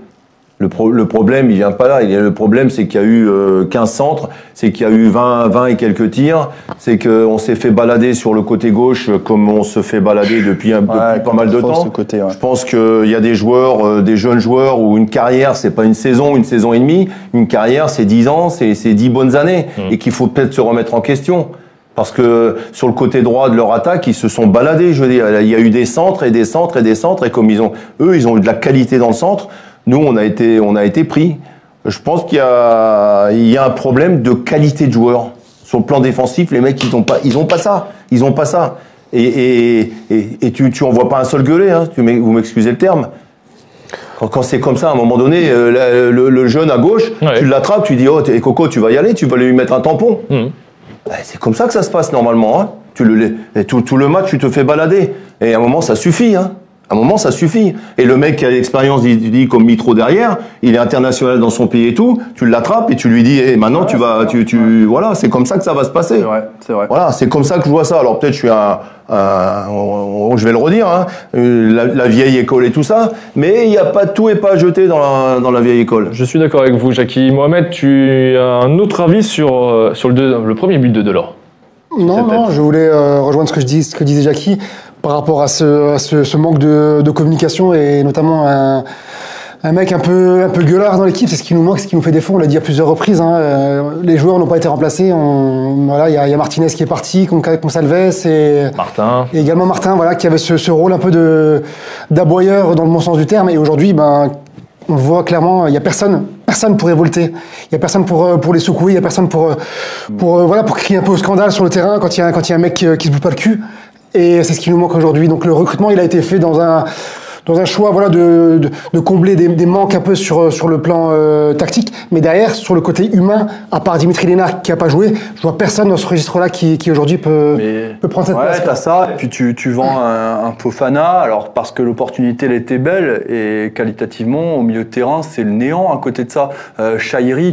Le, 0.63 0.91
le, 0.91 1.05
problème, 1.05 1.51
il 1.51 1.58
vient 1.58 1.72
pas 1.72 1.88
là. 1.88 2.03
Il 2.03 2.12
y 2.12 2.15
a, 2.15 2.22
le 2.22 2.34
problème, 2.34 2.70
c'est 2.70 2.88
qu'il 2.88 3.01
y 3.01 3.03
a 3.03 3.05
eu 3.05 3.27
15 3.70 3.84
euh, 3.84 3.86
centres, 3.86 4.29
c'est 4.53 4.72
qu'il 4.72 4.88
y 4.88 4.89
a 4.89 4.93
eu 4.93 5.08
20, 5.08 5.50
20 5.50 5.65
et 5.67 5.75
quelques 5.75 6.12
tirs, 6.12 6.50
c'est 6.77 6.98
qu'on 6.98 7.38
s'est 7.38 7.55
fait 7.55 7.72
balader 7.72 8.13
sur 8.13 8.34
le 8.34 8.41
côté 8.41 8.72
gauche 8.72 9.10
comme 9.25 9.50
on 9.50 9.63
se 9.63 9.82
fait 9.82 10.00
balader 10.00 10.41
depuis, 10.41 10.74
un, 10.74 10.82
depuis 10.82 11.24
pas 11.24 11.34
mal 11.34 11.50
de 11.50 11.60
temps. 11.60 11.86
Côté, 11.89 12.22
ouais. 12.22 12.32
Je 12.32 12.38
pense 12.38 12.63
qu'il 12.63 13.05
y 13.05 13.15
a 13.15 13.20
des 13.20 13.36
joueurs, 13.36 13.86
euh, 13.86 14.01
des 14.01 14.15
jeunes 14.15 14.39
joueurs 14.39 14.79
où 14.79 14.98
une 14.98 15.10
carrière, 15.10 15.55
c'est 15.55 15.75
pas 15.75 15.84
une 15.84 15.93
saison, 15.93 16.38
une 16.38 16.46
saison 16.46 16.72
et 16.74 16.79
demie. 16.79 17.10
Une 17.34 17.48
carrière, 17.48 17.89
c'est 17.89 18.05
10 18.05 18.27
ans, 18.29 18.50
c'est 18.50 18.74
10 18.74 19.10
bonnes 19.10 19.36
années, 19.36 19.67
mmh. 19.77 19.82
et 19.91 19.98
qu'il 19.98 20.13
faut 20.13 20.27
peut-être 20.27 20.53
se 20.53 20.62
remettre 20.62 20.93
en 20.93 21.01
question. 21.01 21.50
Parce 21.96 22.12
que 22.12 22.58
sur 22.72 22.88
le 22.88 22.93
côté 22.93 23.22
droit 23.22 23.50
de 23.50 23.55
leur 23.55 23.72
attaque, 23.72 24.08
ils 24.08 24.15
se 24.15 24.27
sont 24.27 24.48
baladés. 24.48 24.93
Je 24.93 25.03
veux 25.03 25.10
dire, 25.10 25.41
il 25.41 25.48
y 25.48 25.55
a 25.55 25.60
eu 25.60 25.70
des 25.70 25.86
centres 25.86 26.24
et 26.24 26.32
des 26.32 26.46
centres 26.46 26.77
et 26.77 26.82
des 26.82 26.96
centres, 26.96 27.25
et 27.25 27.29
comme 27.29 27.50
ils 27.50 27.62
ont, 27.62 27.74
eux, 28.00 28.15
ils 28.15 28.27
ont 28.27 28.38
eu 28.38 28.39
de 28.39 28.48
la 28.48 28.55
qualité 28.55 28.98
dans 28.98 29.10
le 29.10 29.13
centre. 29.13 29.50
Nous, 29.86 29.98
on 29.98 30.16
a 30.16 30.24
été, 30.24 30.60
on 30.60 30.75
a 30.75 30.86
été 30.86 31.04
pris. 31.04 31.38
Je 31.86 32.00
pense 32.00 32.25
qu'il 32.25 32.38
y 32.38 32.42
a, 32.42 33.32
il 33.32 33.50
y 33.50 33.58
a 33.58 33.66
un 33.66 33.70
problème 33.70 34.22
de 34.22 34.32
qualité 34.34 34.88
de 34.88 34.94
joueurs. 34.94 35.32
Sur 35.66 35.80
le 35.80 35.86
plan 35.86 36.00
défensif, 36.00 36.52
les 36.52 36.62
mecs, 36.62 36.82
ils 36.84 36.96
ont 36.96 37.04
pas, 37.04 37.18
ils 37.24 37.38
ont 37.38 37.46
pas 37.46 37.58
ça. 37.58 37.90
Ils 38.12 38.24
ont 38.24 38.32
pas 38.32 38.46
ça. 38.46 38.78
Et, 39.12 39.24
et, 39.24 39.94
et, 40.10 40.38
et 40.42 40.52
tu, 40.52 40.70
tu 40.72 40.84
en 40.84 40.90
vois 40.90 41.10
pas 41.10 41.20
un 41.20 41.24
seul 41.24 41.44
gueuler, 41.44 41.70
hein, 41.70 41.88
tu 41.94 42.02
vous 42.02 42.32
m'excusez 42.32 42.72
le 42.72 42.78
terme. 42.78 43.10
Quand, 44.20 44.28
quand 44.28 44.42
c'est 44.42 44.60
comme 44.60 44.78
ça, 44.78 44.90
à 44.90 44.94
un 44.94 44.96
moment 44.96 45.18
donné, 45.18 45.50
euh, 45.50 46.12
le, 46.12 46.30
le, 46.30 46.48
jeune 46.48 46.72
à 46.72 46.78
gauche, 46.78 47.12
tu 47.38 47.46
l'attrapes, 47.46 47.86
tu 47.86 47.96
dis, 47.96 48.08
oh, 48.08 48.22
Coco, 48.42 48.68
tu 48.68 48.80
vas 48.80 48.92
y 48.92 48.98
aller, 48.98 49.13
tu 49.13 49.25
vas 49.25 49.38
lui 49.38 49.54
mettre 49.54 49.74
un 49.74 49.82
tampon. 49.82 50.20
Mmh. 50.30 50.46
C'est 51.24 51.38
comme 51.40 51.54
ça 51.54 51.68
que 51.68 51.74
ça 51.74 51.84
se 51.84 51.92
passe 51.92 52.12
normalement. 52.12 52.62
Hein. 52.62 52.70
Tu 52.96 53.04
le, 53.04 53.63
tout, 53.66 53.82
tout, 53.82 53.98
le 53.98 54.08
match, 54.08 54.30
tu 54.30 54.38
te 54.38 54.50
fais 54.50 54.63
balader. 54.63 55.13
Et 55.42 55.54
à 55.54 55.58
un 55.58 55.62
moment, 55.62 55.82
ça 55.82 55.96
suffit. 55.96 56.36
Hein. 56.36 56.54
À 56.90 56.96
un 56.96 56.98
moment, 56.98 57.18
ça 57.18 57.32
suffit. 57.32 57.74
Et 57.98 58.04
le 58.04 58.18
mec 58.18 58.36
qui 58.36 58.46
a 58.46 58.50
l'expérience, 58.50 59.02
dit, 59.04 59.48
comme 59.48 59.63
Mitro 59.63 59.96
derrière, 59.96 60.38
il 60.62 60.75
est 60.75 60.78
international 60.78 61.40
dans 61.40 61.50
son 61.50 61.68
pays 61.68 61.88
et 61.88 61.94
tout, 61.94 62.22
tu 62.36 62.46
l'attrapes 62.46 62.92
et 62.92 62.96
tu 62.96 63.08
lui 63.08 63.24
dis, 63.24 63.40
et 63.40 63.56
maintenant 63.56 63.86
tu 63.86 63.96
vas, 63.96 64.25
tu, 64.25 64.46
tu, 64.46 64.86
voilà, 64.86 65.16
c'est 65.16 65.30
comme 65.30 65.46
ça 65.46 65.58
que 65.58 65.63
ça 65.63 65.74
va 65.74 65.86
se 65.86 65.90
passer. 65.90 66.18
C'est 66.18 66.24
vrai, 66.24 66.50
c'est 66.60 66.74
vrai. 66.74 66.88
Voilà, 66.90 67.12
c'est 67.12 67.30
comme 67.30 67.46
ça 67.46 67.58
que 67.58 67.66
je 67.66 67.70
vois 67.70 67.86
ça. 67.86 68.00
Alors 68.00 68.20
peut-être 68.20 68.34
je 68.34 68.40
suis 68.40 68.50
un, 68.50 68.80
je 69.10 70.46
vais 70.46 70.52
le 70.52 70.58
redire, 70.58 70.88
hein, 70.88 71.06
la, 71.34 72.08
vieille 72.08 72.38
école 72.38 72.66
et 72.66 72.72
tout 72.72 72.84
ça, 72.84 73.12
mais 73.36 73.66
il 73.66 73.70
n'y 73.70 73.78
a 73.78 73.86
pas 73.86 74.06
tout 74.06 74.30
et 74.30 74.36
pas 74.36 74.58
jeté 74.58 74.88
dans 74.88 75.00
la, 75.00 75.40
dans 75.40 75.52
la 75.52 75.62
vieille 75.62 75.82
école. 75.82 76.10
Je 76.12 76.24
suis 76.25 76.40
d'accord 76.40 76.62
avec 76.62 76.75
vous, 76.75 76.92
Jackie. 76.92 77.32
Mohamed, 77.32 77.70
tu 77.70 78.36
as 78.38 78.44
un 78.44 78.78
autre 78.80 79.02
avis 79.02 79.24
sur, 79.24 79.56
euh, 79.56 79.94
sur 79.94 80.10
le, 80.10 80.46
le 80.46 80.56
premier 80.56 80.78
but 80.78 80.92
de 80.92 81.02
Delors? 81.02 81.36
Non, 81.98 82.25
non, 82.25 82.50
je 82.50 82.60
voulais 82.60 82.88
euh, 82.88 83.22
rejoindre 83.22 83.50
ce 83.50 83.54
que, 83.54 83.62
je 83.62 83.66
dis, 83.66 83.84
ce 83.84 83.96
que 83.96 84.04
disait 84.04 84.24
Jackie 84.24 84.58
par 85.03 85.12
rapport 85.12 85.43
à 85.43 85.50
ce, 85.50 85.98
ce, 86.00 86.38
manque 86.38 86.60
de, 86.60 87.01
de, 87.03 87.12
communication 87.12 87.74
et 87.74 88.03
notamment 88.03 88.48
un, 88.48 88.86
un, 89.63 89.72
mec 89.74 89.91
un 89.91 90.00
peu, 90.00 90.43
un 90.43 90.50
peu 90.50 90.63
gueulard 90.63 90.98
dans 90.98 91.03
l'équipe. 91.03 91.27
C'est 91.27 91.36
ce 91.36 91.43
qui 91.43 91.53
nous 91.53 91.62
manque, 91.62 91.79
ce 91.79 91.88
qui 91.88 91.98
nous 91.98 92.01
fait 92.01 92.13
défaut. 92.13 92.36
On 92.36 92.38
l'a 92.38 92.48
dit 92.48 92.55
à 92.55 92.62
plusieurs 92.62 92.88
reprises. 92.88 93.19
Hein. 93.19 93.33
Euh, 93.36 93.91
les 94.01 94.17
joueurs 94.17 94.39
n'ont 94.39 94.48
pas 94.48 94.55
été 94.55 94.69
remplacés. 94.69 95.12
voilà, 95.12 96.10
il 96.10 96.13
y, 96.13 96.31
y, 96.31 96.33
a 96.33 96.38
Martinez 96.38 96.67
qui 96.67 96.83
est 96.83 96.88
parti, 96.88 97.27
Consalves 97.27 98.25
et, 98.25 98.67
Martin. 98.77 99.25
et 99.33 99.41
également 99.41 99.65
Martin, 99.65 99.95
voilà, 99.95 100.15
qui 100.15 100.25
avait 100.25 100.38
ce, 100.38 100.55
ce 100.55 100.72
rôle 100.72 100.93
un 100.93 101.00
peu 101.00 101.12
de 101.12 101.63
d'aboyeur 102.10 102.74
dans 102.74 102.86
le 102.86 102.89
bon 102.89 103.01
sens 103.01 103.17
du 103.17 103.25
terme. 103.25 103.50
Et 103.50 103.57
aujourd'hui, 103.57 103.91
ben, 103.91 104.31
on 104.88 104.95
voit 104.95 105.24
clairement, 105.25 105.67
il 105.67 105.72
n'y 105.72 105.77
a 105.77 105.81
personne, 105.81 106.27
personne 106.45 106.77
pour 106.77 106.88
révolter. 106.88 107.24
Il 107.25 107.67
n'y 107.74 107.75
a 107.75 107.79
personne 107.79 108.05
pour, 108.05 108.24
euh, 108.24 108.38
pour 108.38 108.53
les 108.53 108.62
secouer, 108.62 108.93
il 108.93 108.95
n'y 108.95 109.00
a 109.00 109.01
personne 109.01 109.27
pour, 109.27 109.51
euh, 109.51 109.55
pour, 110.17 110.48
voilà, 110.48 110.63
pour 110.63 110.77
crier 110.77 111.00
un 111.00 111.03
peu 111.03 111.12
au 111.12 111.17
scandale 111.17 111.51
sur 111.51 111.65
le 111.65 111.69
terrain 111.69 112.00
quand 112.00 112.15
il 112.15 112.22
y 112.22 112.24
a, 112.24 112.31
quand 112.31 112.48
il 112.48 112.51
y 112.51 112.53
a 112.53 112.55
un 112.55 112.60
mec 112.60 112.74
qui, 112.74 112.86
qui 112.98 113.07
se 113.07 113.12
bout 113.12 113.19
pas 113.19 113.29
le 113.29 113.36
cul. 113.36 113.62
Et 114.13 114.43
c'est 114.43 114.53
ce 114.53 114.60
qui 114.60 114.70
nous 114.70 114.77
manque 114.77 114.96
aujourd'hui. 114.96 115.27
Donc 115.27 115.46
le 115.46 115.53
recrutement, 115.53 115.89
il 115.91 116.00
a 116.00 116.03
été 116.03 116.22
fait 116.22 116.39
dans 116.39 116.60
un 116.60 116.86
dans 117.46 117.60
un 117.60 117.65
choix 117.65 117.91
voilà 117.91 118.10
de, 118.10 118.58
de, 118.62 118.70
de 118.93 119.00
combler 119.00 119.36
des, 119.36 119.48
des, 119.48 119.65
manques 119.65 119.96
un 119.96 120.01
peu 120.01 120.15
sur 120.15 120.51
sur 120.51 120.67
le 120.67 120.82
plan 120.82 121.10
euh, 121.12 121.53
tactique, 121.53 121.93
mais 122.12 122.22
derrière 122.22 122.51
sur 122.51 122.75
le 122.75 122.82
côté 122.82 123.13
humain, 123.13 123.48
à 123.72 123.79
part 123.79 123.98
Dimitri 123.98 124.27
Lénard 124.27 124.62
qui 124.62 124.72
a 124.72 124.77
pas 124.77 124.89
joué, 124.89 125.13
je 125.36 125.41
vois 125.41 125.58
personne 125.58 125.89
dans 125.89 125.98
ce 125.98 126.08
registre-là 126.08 126.50
qui, 126.50 126.77
qui 126.77 126.91
aujourd'hui 126.91 127.17
peut, 127.17 127.58
peut 128.00 128.08
prendre 128.08 128.27
cette 128.27 128.36
ouais, 128.36 128.46
place. 128.46 128.63
T'as 128.63 128.75
ça, 128.75 129.10
et 129.12 129.15
puis 129.17 129.29
tu, 129.29 129.55
tu 129.55 129.72
vends 129.72 130.00
un, 130.00 130.46
un 130.46 130.53
Fofana, 130.58 131.20
alors 131.20 131.53
parce 131.53 131.72
que 131.72 131.84
l'opportunité 131.84 132.46
elle 132.46 132.53
était 132.53 132.77
belle 132.77 133.25
et 133.27 133.72
qualitativement 133.75 134.55
au 134.55 134.62
milieu 134.62 134.86
de 134.86 134.89
terrain 134.89 135.22
c'est 135.22 135.43
le 135.43 135.51
néant 135.51 135.93
à 135.93 135.98
côté 135.98 136.24
de 136.24 136.32
ça. 136.32 136.50
Euh, 136.79 136.98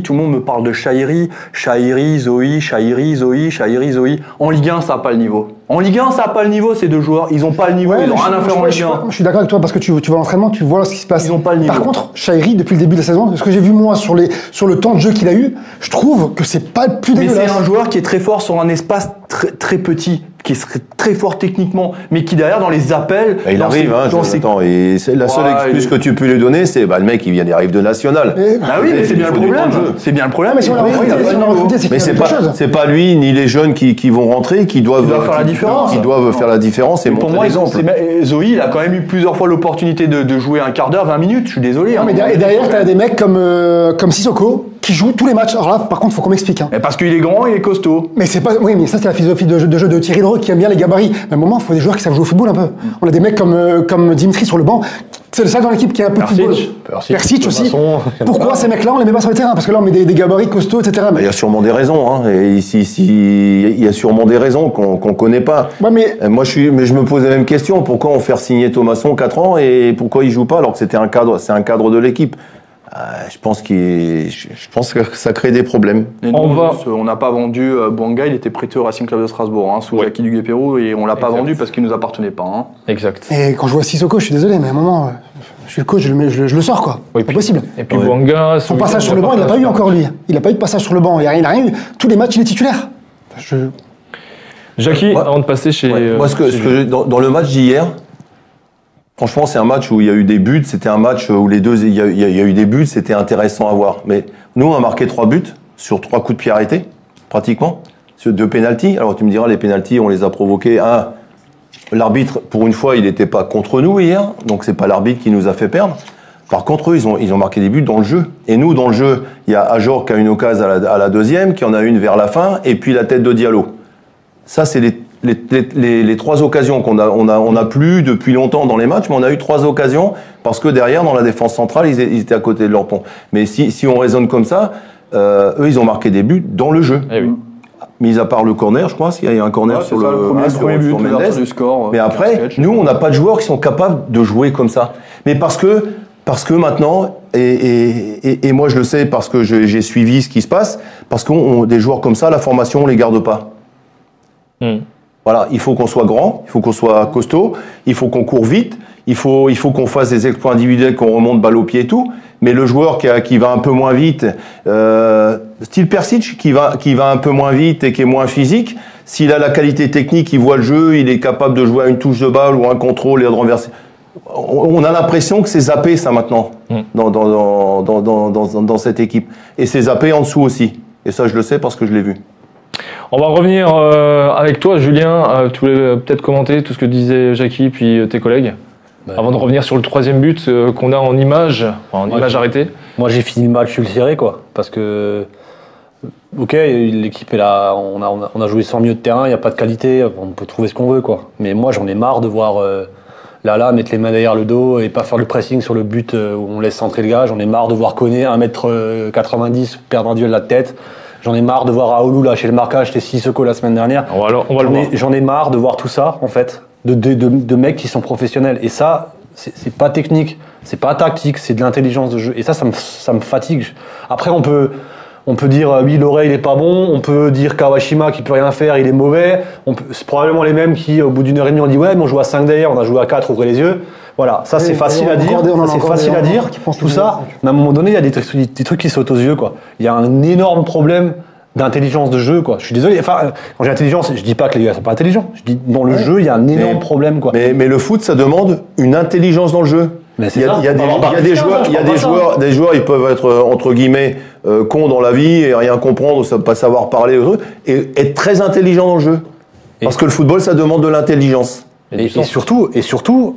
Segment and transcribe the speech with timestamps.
[0.05, 4.21] tout le monde me parle de Chahiri, Chahiri, Zoé, Chahiri, Zoé, Chahiri, Zoé.
[4.39, 5.49] En Ligue 1 ça n'a pas le niveau.
[5.71, 7.77] En Ligue 1 ça n'a pas le niveau ces deux joueurs, ils ont pas le
[7.77, 9.05] niveau, ils ont rien à faire en Ligue 1.
[9.09, 10.97] Je suis d'accord avec toi parce que tu, tu vois l'entraînement, tu vois ce qui
[10.97, 11.27] se passe.
[11.27, 11.73] Ils ont pas le niveau.
[11.73, 14.17] Par contre, Shairi, depuis le début de la saison, ce que j'ai vu moi sur,
[14.17, 16.99] les, sur le temps de jeu qu'il a eu, je trouve que c'est pas le
[16.99, 20.25] plus Mais c'est un joueur qui est très fort sur un espace très, très petit.
[20.43, 23.95] Qui serait très fort techniquement, mais qui derrière dans les appels, il dans arrive, ses-
[23.95, 26.27] hein, dans je- ses- attends, et c'est la seule Ouais, excuse il- que tu peux
[26.27, 28.35] lui donner, c'est bah, le mec il vient, il arrive de national.
[28.37, 29.71] Mais- Ah oui, mais c'est bien le problème.
[29.99, 30.55] C'est bien le problème.
[30.57, 32.51] mais si on l'a recruté, c'est Mais c'est quelque pas, chose.
[32.55, 35.39] c'est pas lui ni les jeunes qui, qui vont rentrer qui doivent, Qui doivent faire
[35.39, 35.93] la différence.
[35.93, 37.77] qui doivent faire la différence et Mais pour montrer moi, l'exemple.
[38.25, 41.07] Zoé, il a quand même eu plusieurs fois l'opportunité de, de jouer un quart d'heure,
[41.07, 41.47] 20 minutes.
[41.47, 41.95] Je suis désolé.
[41.97, 42.05] Non, hein.
[42.07, 45.35] mais derrière, et derrière, t'as des mecs comme, euh, comme Sissoko qui jouent tous les
[45.35, 45.55] matchs.
[45.55, 46.61] Alors là, par contre, faut qu'on m'explique.
[46.63, 46.69] hein.
[46.73, 48.11] Mais Parce qu'il est grand, il est costaud.
[48.17, 48.53] Mais c'est pas.
[48.61, 50.59] Oui, mais ça, c'est la philosophie de jeu, de jeu de Thierry Dreux qui aime
[50.59, 51.11] bien les gabarits.
[51.13, 52.69] Mais à un moment, il faut des joueurs qui savent jouer au football un peu.
[53.03, 54.81] On a des mecs comme, euh, comme Dimitri sur le banc.
[55.33, 56.55] C'est le seul dans l'équipe qui a un peu de football.
[56.89, 57.73] Persic, Persic aussi.
[58.27, 59.53] Pourquoi ces mecs-là, on les met pas sur le terrain?
[59.55, 61.03] Parce que là, on met des, des gabarits costauds, etc.
[61.03, 62.11] Bah, Mais, Il y a sûrement des raisons.
[62.11, 65.69] Hein, et ici, ici, il y a sûrement des raisons qu'on qu'on connaît pas.
[65.81, 67.83] Ouais, mais Et Moi, je suis, mais je me pose la même question.
[67.83, 70.97] Pourquoi on fait signer Thomasson 4 ans et pourquoi il joue pas alors que c'était
[70.97, 72.35] un cadre, c'est un cadre de l'équipe?
[72.97, 72.99] Euh,
[73.31, 76.07] Je pense qu'il, je pense que ça crée des problèmes.
[76.25, 79.23] Et On va- on n'a pas vendu euh, Bouanga, il était prêté au Racing Club
[79.23, 80.07] de Strasbourg, hein, sous Ouais.
[80.07, 82.43] Jackie Duguay-Pérou, et on l'a pas vendu parce qu'il nous appartenait pas.
[82.45, 82.67] hein.
[82.89, 83.29] Exact.
[83.31, 85.11] Et quand je vois Sissoko, je suis désolé, mais à un moment, euh,
[85.69, 86.95] je suis le coach, je le, mets- je le- je le sors, quoi.
[87.15, 87.63] Oui, c'est pas puis- possible.
[87.79, 88.05] Et puis Ouais.
[88.05, 90.05] Bouanga, Son passage sur le banc, il l'a pas eu encore, lui.
[90.29, 91.21] Il a pas eu de passage sur le banc.
[91.21, 91.73] Il a rien, il a rien eu.
[91.97, 92.89] Tous les matchs, il est titulaire.
[93.37, 93.69] Je...
[94.79, 95.17] Jackie, Ouais.
[95.21, 95.93] avant de passer chez.
[95.93, 96.01] Ouais.
[96.01, 96.65] euh, Moi, ce que, chez ce lui.
[96.65, 97.87] que j'ai- dans, dans le match d'hier,
[99.21, 100.63] franchement, c'est un match où il y a eu des buts.
[100.65, 102.87] C'était un match où les deux, il y a, eu des buts.
[102.87, 103.99] C'était intéressant à voir.
[104.07, 104.25] Mais
[104.57, 106.87] nous, on a marqué trois buts sur trois coups de pied arrêtés,
[107.29, 107.83] pratiquement,
[108.17, 108.97] sur deux pénalties.
[108.97, 110.79] Alors tu me diras, les pénalties, on les a provoqués.
[110.79, 111.09] Un,
[111.93, 115.31] l'arbitre, pour une fois, il n'était pas contre nous hier, donc c'est pas l'arbitre qui
[115.31, 115.99] nous a fait perdre.
[116.49, 118.25] Par contre, eux, ils ont, ils ont marqué des buts dans le jeu.
[118.49, 120.93] Et nous, dans le jeu, il y a Ajor qui a une occasion à la,
[120.93, 123.35] à la deuxième, qui en a une vers la fin, et puis la tête de
[123.35, 123.67] Diallo.
[124.47, 127.65] Ça, c'est les, les, les, les- les trois occasions qu'on a, on a, on a
[127.65, 131.05] plus depuis longtemps dans les matchs, mais on a eu trois occasions parce que derrière,
[131.05, 133.03] dans la défense centrale, ils, ils étaient à côté de leur pont.
[133.33, 134.73] Mais si, si on raisonne comme ça,
[135.13, 137.01] euh, eux, ils ont marqué des buts dans le jeu.
[137.13, 137.31] Eh oui.
[138.01, 140.05] Mis à part le corner, je crois, s'il y a un corner Ouais, sur c'est
[140.07, 141.35] ça, le, premier, le sur- premier but, sur Mendes.
[141.37, 141.91] du score.
[141.93, 142.59] Mais après, sketch.
[142.59, 144.95] nous, on n'a pas de joueurs qui sont capables de jouer comme ça.
[145.27, 145.85] Mais parce que,
[146.25, 150.23] parce que maintenant, et, et, et, et moi je le sais parce que j'ai suivi
[150.23, 150.79] ce qui se passe,
[151.11, 153.51] parce qu'on on- des joueurs comme ça, la formation, on les garde pas.
[154.63, 154.79] Hmm.
[155.25, 157.53] Voilà, il faut qu'on soit grand, il faut qu'on soit costaud,
[157.87, 161.15] il faut qu'on court vite, il faut, il faut qu'on fasse des exploits individuels, qu'on
[161.15, 162.11] remonte balle au pied et tout.
[162.41, 164.25] Mais le joueur qui, a- qui va un peu moins vite,
[164.67, 168.27] euh, style Persic, qui va, qui va un peu moins vite et qui est moins
[168.27, 171.85] physique, s'il a la qualité technique, il voit le jeu, il est capable de jouer
[171.85, 173.69] à une touche de balle ou un contrôle et de renverser.
[174.35, 176.81] On a l'impression que c'est zappé ça maintenant Mm.
[176.95, 179.29] dans, dans, dans, dans cette équipe.
[179.59, 180.79] Et c'est zappé en dessous aussi.
[181.05, 182.15] Et ça, je le sais parce que je l'ai vu.
[183.13, 185.25] On va revenir euh, avec toi, Julien.
[185.29, 188.55] Euh, tu voulais euh, peut-être commenter tout ce que disait Jackie puis tes collègues
[189.05, 192.17] Bah, Avant de revenir sur le troisième but euh, qu'on a en image, enfin, en
[192.17, 192.69] image arrêtée.
[192.99, 194.43] Moi, j'ai fini le match ulcéré, quoi.
[194.55, 195.25] Parce que,
[196.39, 199.35] ok, l'équipe est là, on a, on a, joué sans milieu de terrain, il n'y
[199.35, 201.31] a pas de qualité, on peut trouver ce qu'on veut, quoi.
[201.41, 202.85] Mais moi, j'en ai marre de voir euh,
[203.43, 206.15] Lala mettre les mains derrière le dos et pas faire le pressing sur le but
[206.15, 207.27] où on laisse centrer le gars.
[207.27, 210.77] J'en ai marre de voir Koné, 1m90, perdre un duel la tête.
[211.23, 214.07] J'en ai marre de voir Aoulou lâcher le marquage, c'était Sissoko la semaine dernière.
[214.15, 214.85] On va, alors- on va le J'en voir.
[214.93, 217.77] ai, j'en ai marre de voir tout ça, en fait, de, de, de, de mecs
[217.77, 218.59] qui sont professionnels.
[218.63, 222.33] Et ça, c'est pas technique, c'est pas tactique, c'est de l'intelligence de jeu.
[222.37, 223.67] Et ça, ça me, ça me fatigue.
[224.09, 224.71] Après, on peut,
[225.27, 226.89] on peut dire, euh, oui, l'oreille, il est pas bon.
[226.93, 229.43] On peut dire Kawashima qui peut rien faire, il est mauvais.
[229.93, 232.03] C'est probablement les mêmes qui, au bout d'une heure et demie, ont dit, ouais, mais
[232.03, 233.85] on joue à 5 derrière, on a joué à 4, ouvrez les yeux.
[234.21, 237.23] Voilà, ça c'est facile à a dire, c'est facile à dire, tout ça.
[237.43, 239.17] Mais à un moment donné, il y a des trucs, des trucs qui sautent aux
[239.17, 239.55] yeux, quoi.
[239.79, 241.15] Il y a un énorme problème
[241.57, 242.57] d'intelligence de jeu, quoi.
[242.59, 243.01] Je suis désolé.
[243.01, 245.31] Enfin, quand j'ai intelligence, je dis pas que les gars sont pas intelligents.
[245.33, 247.33] Je dis dans le jeu, il y a un énorme Mais- problème, quoi.
[247.33, 249.89] Mais, mais le foot, ça demande une intelligence dans le jeu.
[250.19, 250.57] Mais c'est il y a, ça.
[250.59, 251.95] il y a des, Alors, il y a des Barthez, joueurs, il y a parle
[251.95, 255.45] des joueurs, des joueurs, ils peuvent être euh, entre guillemets euh, cons dans la vie
[255.45, 257.19] et rien comprendre, ou pas savoir parler,
[257.67, 259.21] et être très intelligent dans le jeu.
[259.81, 261.65] Et- Parce que le football, ça demande de l'intelligence.
[261.91, 263.37] Et, et surtout, et surtout,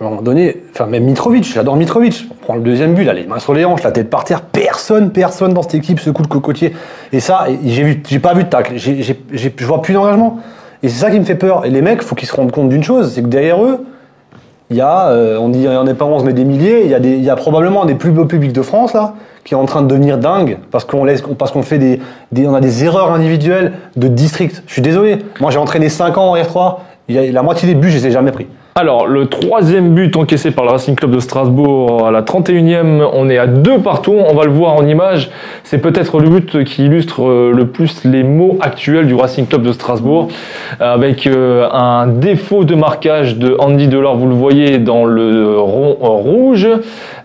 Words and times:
à 0.00 0.04
un 0.04 0.08
moment 0.10 0.22
donné, 0.22 0.56
enfin 0.72 0.86
même 0.86 1.04
Mitrovic, 1.04 1.44
j'adore 1.54 1.76
Mitrovic. 1.76 2.26
On 2.30 2.34
prend 2.44 2.54
le 2.54 2.60
deuxième 2.62 2.94
but, 2.94 3.04
là, 3.04 3.12
les 3.12 3.24
mains 3.26 3.38
sur 3.38 3.54
les 3.54 3.64
hanches, 3.64 3.82
la 3.82 3.92
tête 3.92 4.10
par 4.10 4.24
terre. 4.24 4.42
Personne, 4.42 5.10
personne 5.10 5.52
dans 5.54 5.62
cette 5.62 5.74
équipe 5.76 6.00
secoue 6.00 6.22
le 6.22 6.28
cocotier. 6.28 6.74
Et 7.12 7.20
ça, 7.20 7.46
j'ai 7.64 8.00
j'ai 8.06 8.18
pas 8.18 8.34
vu 8.34 8.44
de 8.44 8.48
tacle. 8.48 8.74
Je 8.76 9.64
vois 9.66 9.82
plus 9.82 9.94
d'engagement. 9.94 10.38
Et 10.82 10.88
c'est 10.88 10.98
ça 11.00 11.10
qui 11.10 11.20
me 11.20 11.24
fait 11.24 11.34
peur. 11.34 11.66
Et 11.66 11.70
les 11.70 11.82
mecs, 11.82 12.02
faut 12.02 12.14
qu'ils 12.14 12.28
se 12.28 12.34
rendent 12.34 12.52
compte 12.52 12.68
d'une 12.68 12.82
chose, 12.82 13.12
c'est 13.14 13.22
que 13.22 13.28
derrière 13.28 13.62
eux, 13.64 13.84
il 14.70 14.76
y 14.76 14.80
a, 14.80 15.08
euh, 15.08 15.36
on 15.38 15.48
dit, 15.48 15.66
on 15.68 15.84
n'est 15.84 15.94
pas 15.94 16.04
11 16.04 16.24
mais 16.24 16.32
des 16.32 16.44
milliers. 16.44 16.82
Il 16.84 16.90
y 16.90 16.94
a 16.94 16.98
il 16.98 17.22
y 17.24 17.30
a 17.30 17.36
probablement 17.36 17.84
des 17.84 17.94
plus 17.96 18.12
beaux 18.12 18.24
publics 18.24 18.52
de 18.52 18.62
France 18.62 18.92
là, 18.94 19.14
qui 19.44 19.54
est 19.54 19.56
en 19.56 19.66
train 19.66 19.82
de 19.82 19.88
devenir 19.88 20.16
dingue 20.18 20.58
parce 20.70 20.84
qu'on 20.84 21.04
laisse, 21.04 21.22
parce 21.38 21.50
qu'on 21.52 21.62
fait 21.62 21.78
des, 21.78 22.00
des- 22.32 22.46
on 22.46 22.54
a 22.54 22.60
des 22.60 22.84
erreurs 22.84 23.12
individuelles 23.12 23.72
de 23.96 24.08
district. 24.08 24.62
Je 24.66 24.72
suis 24.72 24.82
désolé. 24.82 25.18
Moi, 25.40 25.50
j'ai 25.50 25.58
entraîné 25.58 25.88
5 25.88 26.16
ans 26.18 26.30
en 26.32 26.36
R3. 26.36 26.76
Il 27.08 27.14
y 27.16 27.18
a, 27.18 27.30
la 27.32 27.42
moitié 27.42 27.68
des 27.68 27.74
buts, 27.74 27.90
je 27.90 27.96
les 27.96 28.06
ai 28.06 28.10
jamais 28.12 28.30
pris. 28.32 28.46
Alors, 28.76 29.08
le 29.08 29.26
troisième 29.26 29.94
but 29.94 30.16
encaissé 30.16 30.52
par 30.52 30.64
le 30.64 30.70
Racing 30.70 30.94
Club 30.94 31.10
de 31.10 31.18
Strasbourg 31.18 32.06
à 32.06 32.12
la 32.12 32.22
31e, 32.22 33.04
on 33.12 33.28
est 33.28 33.36
à 33.36 33.48
deux 33.48 33.80
partout, 33.80 34.12
on 34.12 34.32
va 34.32 34.44
le 34.44 34.52
voir 34.52 34.74
en 34.74 34.86
image. 34.86 35.28
C'est 35.64 35.78
peut-être 35.78 36.20
le 36.20 36.28
but 36.28 36.62
qui 36.62 36.84
illustre 36.84 37.24
euh, 37.24 37.52
le 37.52 37.66
plus 37.66 38.04
les 38.04 38.22
mots 38.22 38.58
actuels 38.60 39.08
du 39.08 39.14
Racing 39.16 39.48
Club 39.48 39.62
de 39.62 39.72
Strasbourg, 39.72 40.28
avec 40.78 41.26
euh, 41.26 41.68
un 41.72 42.06
défaut 42.06 42.62
de 42.62 42.76
marquage 42.76 43.38
de 43.38 43.56
Andy 43.58 43.88
Delors, 43.88 44.16
vous 44.16 44.28
le 44.28 44.36
voyez 44.36 44.78
dans 44.78 45.04
le 45.04 45.58
rond 45.58 45.96
rouge. 46.00 46.68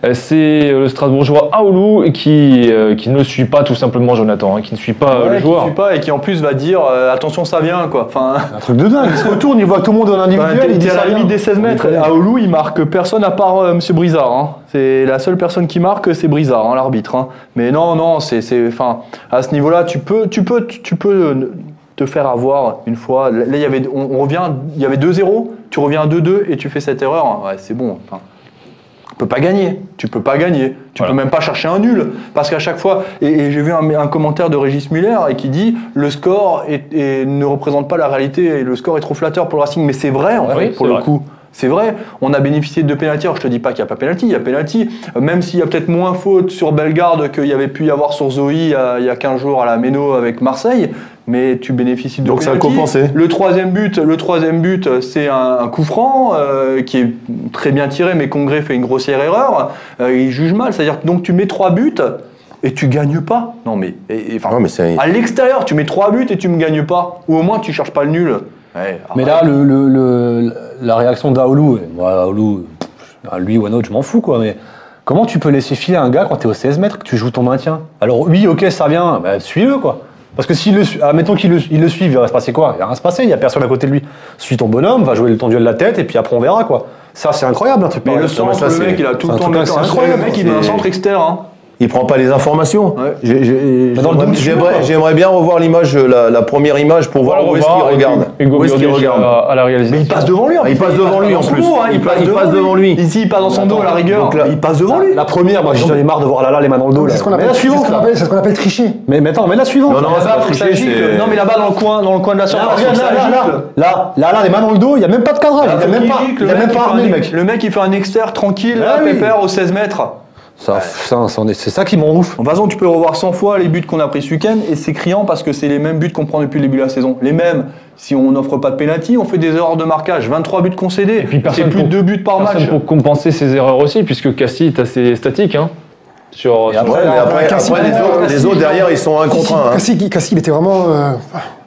Euh, 0.04 0.14
c'est 0.14 0.72
le 0.72 0.88
Strasbourgeois 0.88 1.50
Aoulou 1.52 2.10
qui, 2.12 2.72
qui 2.98 3.08
ne 3.08 3.22
suit 3.22 3.44
pas 3.44 3.62
tout 3.62 3.76
simplement 3.76 4.16
Jonathan, 4.16 4.56
hein, 4.56 4.62
qui 4.62 4.74
ne 4.74 4.78
suit 4.78 4.94
pas 4.94 5.28
le 5.30 5.38
joueur. 5.38 5.60
Qui 5.60 5.66
suit 5.66 5.74
pas 5.76 5.94
et 5.94 6.00
qui 6.00 6.10
en 6.10 6.18
plus 6.18 6.42
va 6.42 6.54
dire 6.54 6.80
attention 7.12 7.44
ça 7.44 7.60
vient 7.60 7.86
quoi. 7.88 8.06
Enfin, 8.08 8.34
un 8.56 8.58
truc 8.58 8.76
de 8.78 8.88
dingue, 8.88 9.10
il 9.12 9.16
se 9.16 9.28
retourne, 9.28 9.60
il 9.60 9.64
voit 9.64 9.80
tout 9.80 9.92
le 9.92 9.98
monde 9.98 10.10
en 10.10 10.18
individuel, 10.18 10.70
il 10.70 10.78
dit 10.78 10.90
à 10.90 10.96
la 10.96 11.06
limite 11.06 11.35
des 11.36 11.42
16 11.42 11.58
mètres. 11.58 11.86
À 11.86 12.12
Oulu, 12.12 12.42
il 12.42 12.50
marque 12.50 12.82
personne 12.84 13.24
à 13.24 13.30
part 13.30 13.68
M. 13.68 13.76
Monsieur 13.76 13.94
Brizard. 13.94 14.32
Hein. 14.32 14.54
C'est 14.68 15.04
la 15.04 15.18
seule 15.18 15.36
personne 15.36 15.66
qui 15.66 15.80
marque, 15.80 16.14
c'est 16.14 16.28
Brizard, 16.28 16.66
hein, 16.66 16.74
l'arbitre. 16.74 17.14
Hein. 17.14 17.28
Mais 17.54 17.70
non, 17.70 17.94
non, 17.94 18.20
c'est, 18.20 18.40
enfin, 18.66 19.00
à 19.30 19.42
ce 19.42 19.52
niveau-là, 19.52 19.84
tu 19.84 19.98
peux, 19.98 20.28
tu 20.28 20.42
peux, 20.42 20.66
tu 20.66 20.96
peux 20.96 21.52
te 21.96 22.06
faire 22.06 22.26
avoir 22.26 22.78
une 22.86 22.96
fois. 22.96 23.30
Là, 23.30 23.44
il 23.48 23.58
y 23.58 23.64
avait, 23.64 23.82
on, 23.92 24.18
revient, 24.18 24.42
il 24.74 24.82
y 24.82 24.86
avait 24.86 24.96
2-0, 24.96 25.48
tu 25.70 25.80
reviens 25.80 26.02
à 26.02 26.06
2-2 26.06 26.50
et 26.50 26.56
tu 26.56 26.68
fais 26.68 26.80
cette 26.80 27.02
erreur. 27.02 27.42
Ouais, 27.44 27.54
c'est 27.58 27.74
bon. 27.74 27.98
Enfin, 28.06 28.20
peux 29.18 29.26
pas 29.26 29.40
gagner. 29.40 29.80
Tu 29.96 30.08
peux 30.08 30.20
pas 30.20 30.38
gagner. 30.38 30.74
Tu 30.94 31.02
peux 31.02 31.12
même 31.12 31.30
pas 31.30 31.40
chercher 31.40 31.68
un 31.68 31.78
nul. 31.78 32.12
Parce 32.34 32.50
qu'à 32.50 32.58
chaque 32.58 32.78
fois, 32.78 33.04
et, 33.20 33.50
j'ai 33.50 33.62
vu 33.62 33.72
un, 33.72 34.06
commentaire 34.08 34.50
de 34.50 34.56
Régis 34.56 34.90
Muller 34.90 35.16
et 35.28 35.36
qui 35.36 35.48
dit 35.48 35.76
le 35.94 36.10
score 36.10 36.64
ne 36.68 37.44
représente 37.44 37.88
pas 37.88 37.96
la 37.96 38.08
réalité 38.08 38.44
et 38.44 38.62
le 38.62 38.76
score 38.76 38.98
est 38.98 39.00
trop 39.00 39.14
flatteur 39.14 39.48
pour 39.48 39.58
le 39.58 39.62
Racing. 39.62 39.84
Mais 39.84 39.92
c'est 39.92 40.10
vrai, 40.10 40.38
en 40.38 40.48
fait, 40.48 40.70
pour 40.70 40.86
le 40.86 40.98
coup. 40.98 41.22
C'est 41.52 41.68
vrai, 41.68 41.94
on 42.20 42.34
a 42.34 42.40
bénéficié 42.40 42.82
de 42.82 42.94
pénalty. 42.94 43.24
Alors 43.26 43.36
je 43.36 43.40
te 43.40 43.48
dis 43.48 43.60
pas 43.60 43.70
qu'il 43.72 43.78
n'y 43.82 43.84
a 43.84 43.86
pas 43.86 43.96
pénalty, 43.96 44.26
il 44.26 44.32
y 44.32 44.34
a 44.34 44.40
pénalty. 44.40 44.90
Même 45.18 45.40
s'il 45.40 45.58
y 45.58 45.62
a 45.62 45.66
peut-être 45.66 45.88
moins 45.88 46.12
faute 46.12 46.50
sur 46.50 46.70
Bellegarde 46.72 47.32
qu'il 47.32 47.46
y 47.46 47.52
avait 47.54 47.68
pu 47.68 47.86
y 47.86 47.90
avoir 47.90 48.12
sur 48.12 48.30
Zoe 48.30 48.52
il 48.52 48.68
y 48.68 48.74
a 48.74 49.16
15 49.16 49.40
jours 49.40 49.62
à 49.62 49.64
la 49.64 49.78
Méno 49.78 50.12
avec 50.12 50.42
Marseille, 50.42 50.90
mais 51.26 51.58
tu 51.58 51.72
bénéficies 51.72 52.22
de 52.22 52.26
Donc 52.26 52.42
ça 52.42 52.52
a 52.52 52.56
compensé. 52.56 53.04
Le 53.14 53.28
troisième 53.28 53.70
but, 53.70 53.98
le 53.98 54.16
troisième 54.16 54.60
but, 54.60 55.00
c'est 55.00 55.28
un, 55.28 55.68
coup 55.68 55.84
franc 55.84 56.32
euh, 56.34 56.82
qui 56.82 56.98
est 56.98 57.12
très 57.52 57.72
bien 57.72 57.88
tiré, 57.88 58.14
mais 58.14 58.28
Congrès 58.28 58.62
fait 58.62 58.74
une 58.74 58.82
grossière 58.82 59.20
erreur. 59.20 59.72
Euh, 60.00 60.16
il 60.16 60.30
juge 60.30 60.52
mal, 60.52 60.72
c'est-à-dire 60.72 60.98
donc 61.04 61.22
tu 61.22 61.32
mets 61.32 61.46
trois 61.46 61.70
buts 61.70 61.94
et 62.62 62.72
tu 62.72 62.88
gagnes 62.88 63.20
pas. 63.20 63.54
Non 63.64 63.76
mais, 63.76 63.94
enfin, 64.36 64.58
mais 64.60 64.98
à 64.98 65.06
l'extérieur, 65.06 65.64
tu 65.64 65.74
mets 65.74 65.84
trois 65.84 66.10
buts 66.10 66.26
et 66.30 66.36
tu 66.36 66.48
me 66.48 66.58
gagnes 66.58 66.84
pas, 66.84 67.20
ou 67.28 67.36
au 67.36 67.42
moins 67.42 67.58
tu 67.58 67.72
cherches 67.72 67.92
pas 67.92 68.04
le 68.04 68.10
nul 68.10 68.36
mais 69.14 69.24
là, 69.24 69.42
le, 69.44 70.52
la 70.82 70.96
réaction 70.96 71.30
d'Aoulou, 71.32 71.78
moi, 71.94 72.22
Aoulou, 72.22 72.66
lui 73.38 73.58
ou 73.58 73.66
un 73.66 73.72
autre, 73.72 73.88
je 73.88 73.92
m'en 73.92 74.02
fous, 74.02 74.20
quoi. 74.20 74.38
Mais 74.38 74.56
comment 75.04 75.26
tu 75.26 75.38
peux 75.38 75.48
laisser 75.48 75.74
filer 75.74 75.96
un 75.96 76.10
gars 76.10 76.26
quand 76.28 76.36
tu 76.36 76.46
es 76.46 76.50
au 76.50 76.54
16 76.54 76.78
mètres, 76.78 76.98
que 76.98 77.04
tu 77.04 77.16
joues 77.16 77.30
ton 77.30 77.42
maintien? 77.42 77.80
Alors, 78.00 78.20
oui, 78.20 78.46
ok, 78.46 78.66
ça 78.70 78.88
vient, 78.88 79.20
bah, 79.20 79.40
suis-le, 79.40 79.78
quoi. 79.78 80.02
Parce 80.36 80.46
que 80.46 80.54
s'il 80.54 80.76
le, 80.76 80.84
admettons 81.02 81.34
qu'il 81.34 81.50
le, 81.50 81.58
il 81.70 81.80
le 81.80 81.88
suive, 81.88 82.12
il 82.12 82.18
va 82.18 82.28
se 82.28 82.32
passer 82.32 82.52
quoi? 82.52 82.74
Il 82.76 82.78
va 82.78 82.86
rien 82.86 82.94
se 82.94 83.00
passer, 83.00 83.22
il 83.22 83.26
n'y 83.26 83.32
a 83.32 83.38
personne 83.38 83.62
à 83.62 83.66
côté 83.66 83.86
de 83.86 83.92
lui. 83.92 84.02
Suis 84.38 84.56
ton 84.56 84.68
bonhomme, 84.68 85.02
va 85.02 85.14
jouer 85.14 85.30
le 85.30 85.38
ton 85.38 85.48
duel 85.48 85.60
de 85.60 85.64
la 85.64 85.74
tête, 85.74 85.98
et 85.98 86.04
puis 86.04 86.18
après 86.18 86.36
on 86.36 86.40
verra, 86.40 86.64
quoi. 86.64 86.86
Ça, 87.14 87.32
c'est 87.32 87.46
incroyable, 87.46 87.84
un 87.84 87.88
truc 87.88 88.02
Mais 88.04 88.16
le 88.16 88.28
centre, 88.28 88.68
le 88.68 88.78
mec, 88.78 88.96
il 88.98 89.06
a 89.06 89.14
tout 89.14 89.30
le 89.30 89.38
temps 89.38 89.48
le 89.48 90.16
mec, 90.18 90.36
il 90.36 90.44
met 90.44 90.54
un 90.54 90.62
centre 90.62 90.84
externe. 90.84 91.38
Hein 91.78 91.84
il 91.84 91.88
prend 91.88 92.06
pas 92.06 92.16
les 92.16 92.32
informations. 92.32 92.96
J'aimerais 93.22 95.14
bien 95.14 95.28
revoir 95.28 95.58
l'image, 95.58 95.96
la, 95.96 96.42
première 96.42 96.78
image 96.78 97.08
pour 97.08 97.24
voir 97.24 97.48
où 97.48 97.56
est-ce 97.56 97.66
qu'il 97.66 97.94
regarde. 97.94 98.26
Hugo 98.38 98.58
où 98.58 98.64
est-ce 98.64 98.74
qu'il 98.74 98.88
regarde 98.88 99.22
à, 99.22 99.54
la 99.54 99.64
réalisation. 99.64 99.96
Mais 99.96 100.02
il 100.02 100.08
passe 100.08 100.24
devant 100.24 100.48
lui. 100.48 100.56
il 100.68 100.76
passe 100.76 100.94
devant 100.94 101.20
lui 101.20 101.34
en 101.34 101.40
plus. 101.40 101.62
il, 101.92 102.00
passe, 102.00 102.50
devant 102.50 102.74
lui. 102.74 102.92
Ici, 102.92 103.22
il 103.22 103.28
passe 103.28 103.40
dans 103.40 103.50
son 103.50 103.66
dos 103.66 103.80
à 103.80 103.84
la 103.84 103.92
rigueur. 103.92 104.30
il 104.48 104.58
passe 104.58 104.78
devant 104.78 105.00
lui. 105.00 105.14
La 105.14 105.24
première, 105.24 105.62
moi 105.62 105.74
j'en 105.74 105.94
ai 105.94 106.02
marre 106.02 106.20
de 106.20 106.26
voir 106.26 106.42
là, 106.42 106.50
là 106.50 106.60
les 106.60 106.68
mains 106.68 106.78
dans 106.78 106.88
le 106.88 106.94
dos. 106.94 107.08
C'est 107.08 107.18
ce 107.18 107.24
qu'on 107.24 107.32
appelle, 107.32 107.50
c'est 107.54 108.24
ce 108.24 108.28
qu'on 108.28 108.36
appelle 108.36 108.54
tricher. 108.54 108.90
Mais 109.08 109.26
attends, 109.28 109.46
mais 109.46 109.56
la 109.56 109.64
suivante. 109.64 109.92
Non, 109.92 110.00
non, 110.00 110.08
Non, 110.08 111.24
mais 111.28 111.36
là-bas 111.36 111.54
dans 111.58 111.68
le 111.68 111.74
coin, 111.74 112.02
dans 112.02 112.14
le 112.14 112.20
coin 112.20 112.34
de 112.34 112.40
la 112.40 112.46
surface. 112.46 112.82
Là, 113.76 114.12
là, 114.16 114.32
là, 114.32 114.42
les 114.42 114.48
mains 114.48 114.60
dans 114.60 114.70
le 114.70 114.78
dos, 114.78 114.96
il 114.96 115.02
y 115.02 115.04
a 115.04 115.08
même 115.08 115.22
pas 115.22 115.32
de 115.32 115.38
cadrage. 115.38 115.68
Il 115.82 116.46
y 116.46 116.50
a 116.50 116.54
même 116.54 116.70
pas 116.70 116.80
armé 116.80 117.02
le 117.02 117.08
mec. 117.08 117.32
Le 117.32 117.44
mec, 117.44 117.62
il 117.62 117.70
fait 117.70 117.80
un 117.80 117.92
externe 117.92 118.32
tranquille, 118.32 118.82
pépère 119.04 119.42
au 119.42 119.48
16 119.48 119.72
mètres. 119.72 120.02
Ça, 120.58 120.80
c'est 120.80 121.70
ça 121.70 121.84
qui 121.84 121.96
m'en 121.96 122.14
ouf. 122.14 122.32
De 122.32 122.36
toute 122.36 122.48
façon, 122.48 122.66
tu 122.66 122.76
peux 122.76 122.88
revoir 122.88 123.14
100 123.14 123.32
fois 123.32 123.58
les 123.58 123.68
buts 123.68 123.82
qu'on 123.82 124.00
a 124.00 124.08
pris 124.08 124.22
ce 124.22 124.30
week-end 124.30 124.56
et 124.70 124.74
c'est 124.74 124.94
criant 124.94 125.24
parce 125.24 125.42
que 125.42 125.52
c'est 125.52 125.68
les 125.68 125.78
mêmes 125.78 125.98
buts 125.98 126.10
qu'on 126.10 126.24
prend 126.24 126.40
depuis 126.40 126.58
le 126.58 126.66
début 126.66 126.78
de 126.78 126.82
la 126.82 126.88
saison. 126.88 127.18
Les 127.22 127.32
mêmes. 127.32 127.66
Si 127.98 128.14
on 128.14 128.30
n'offre 128.30 128.58
pas 128.58 128.70
de 128.70 128.76
pénalty, 128.76 129.16
on 129.16 129.24
fait 129.24 129.38
des 129.38 129.54
erreurs 129.54 129.76
de 129.76 129.84
marquage. 129.84 130.28
23 130.28 130.62
buts 130.62 130.70
concédés. 130.70 131.18
Et 131.18 131.22
puis 131.24 131.42
c'est 131.52 131.64
plus 131.64 131.82
de 131.82 131.88
2 131.88 132.02
buts 132.02 132.22
par 132.22 132.40
match. 132.40 132.66
pour 132.68 132.84
compenser 132.84 133.30
ces 133.30 133.54
erreurs 133.54 133.78
aussi, 133.78 134.02
puisque 134.02 134.34
Cassie 134.34 134.66
est 134.66 134.78
assez 134.78 135.14
statique. 135.16 135.54
Hein. 135.54 135.70
Sur, 136.30 136.72
après, 136.76 137.04
les, 138.28 138.44
autres, 138.44 138.58
derrière, 138.58 138.90
ils 138.90 138.98
sont 138.98 139.20
un 139.20 139.28
contre 139.28 139.54
un. 139.54 139.72
Cassie, 139.72 140.10
Cassie, 140.10 140.34
il 140.34 140.38
était 140.38 140.50
vraiment. 140.50 140.86
Euh... 140.88 141.12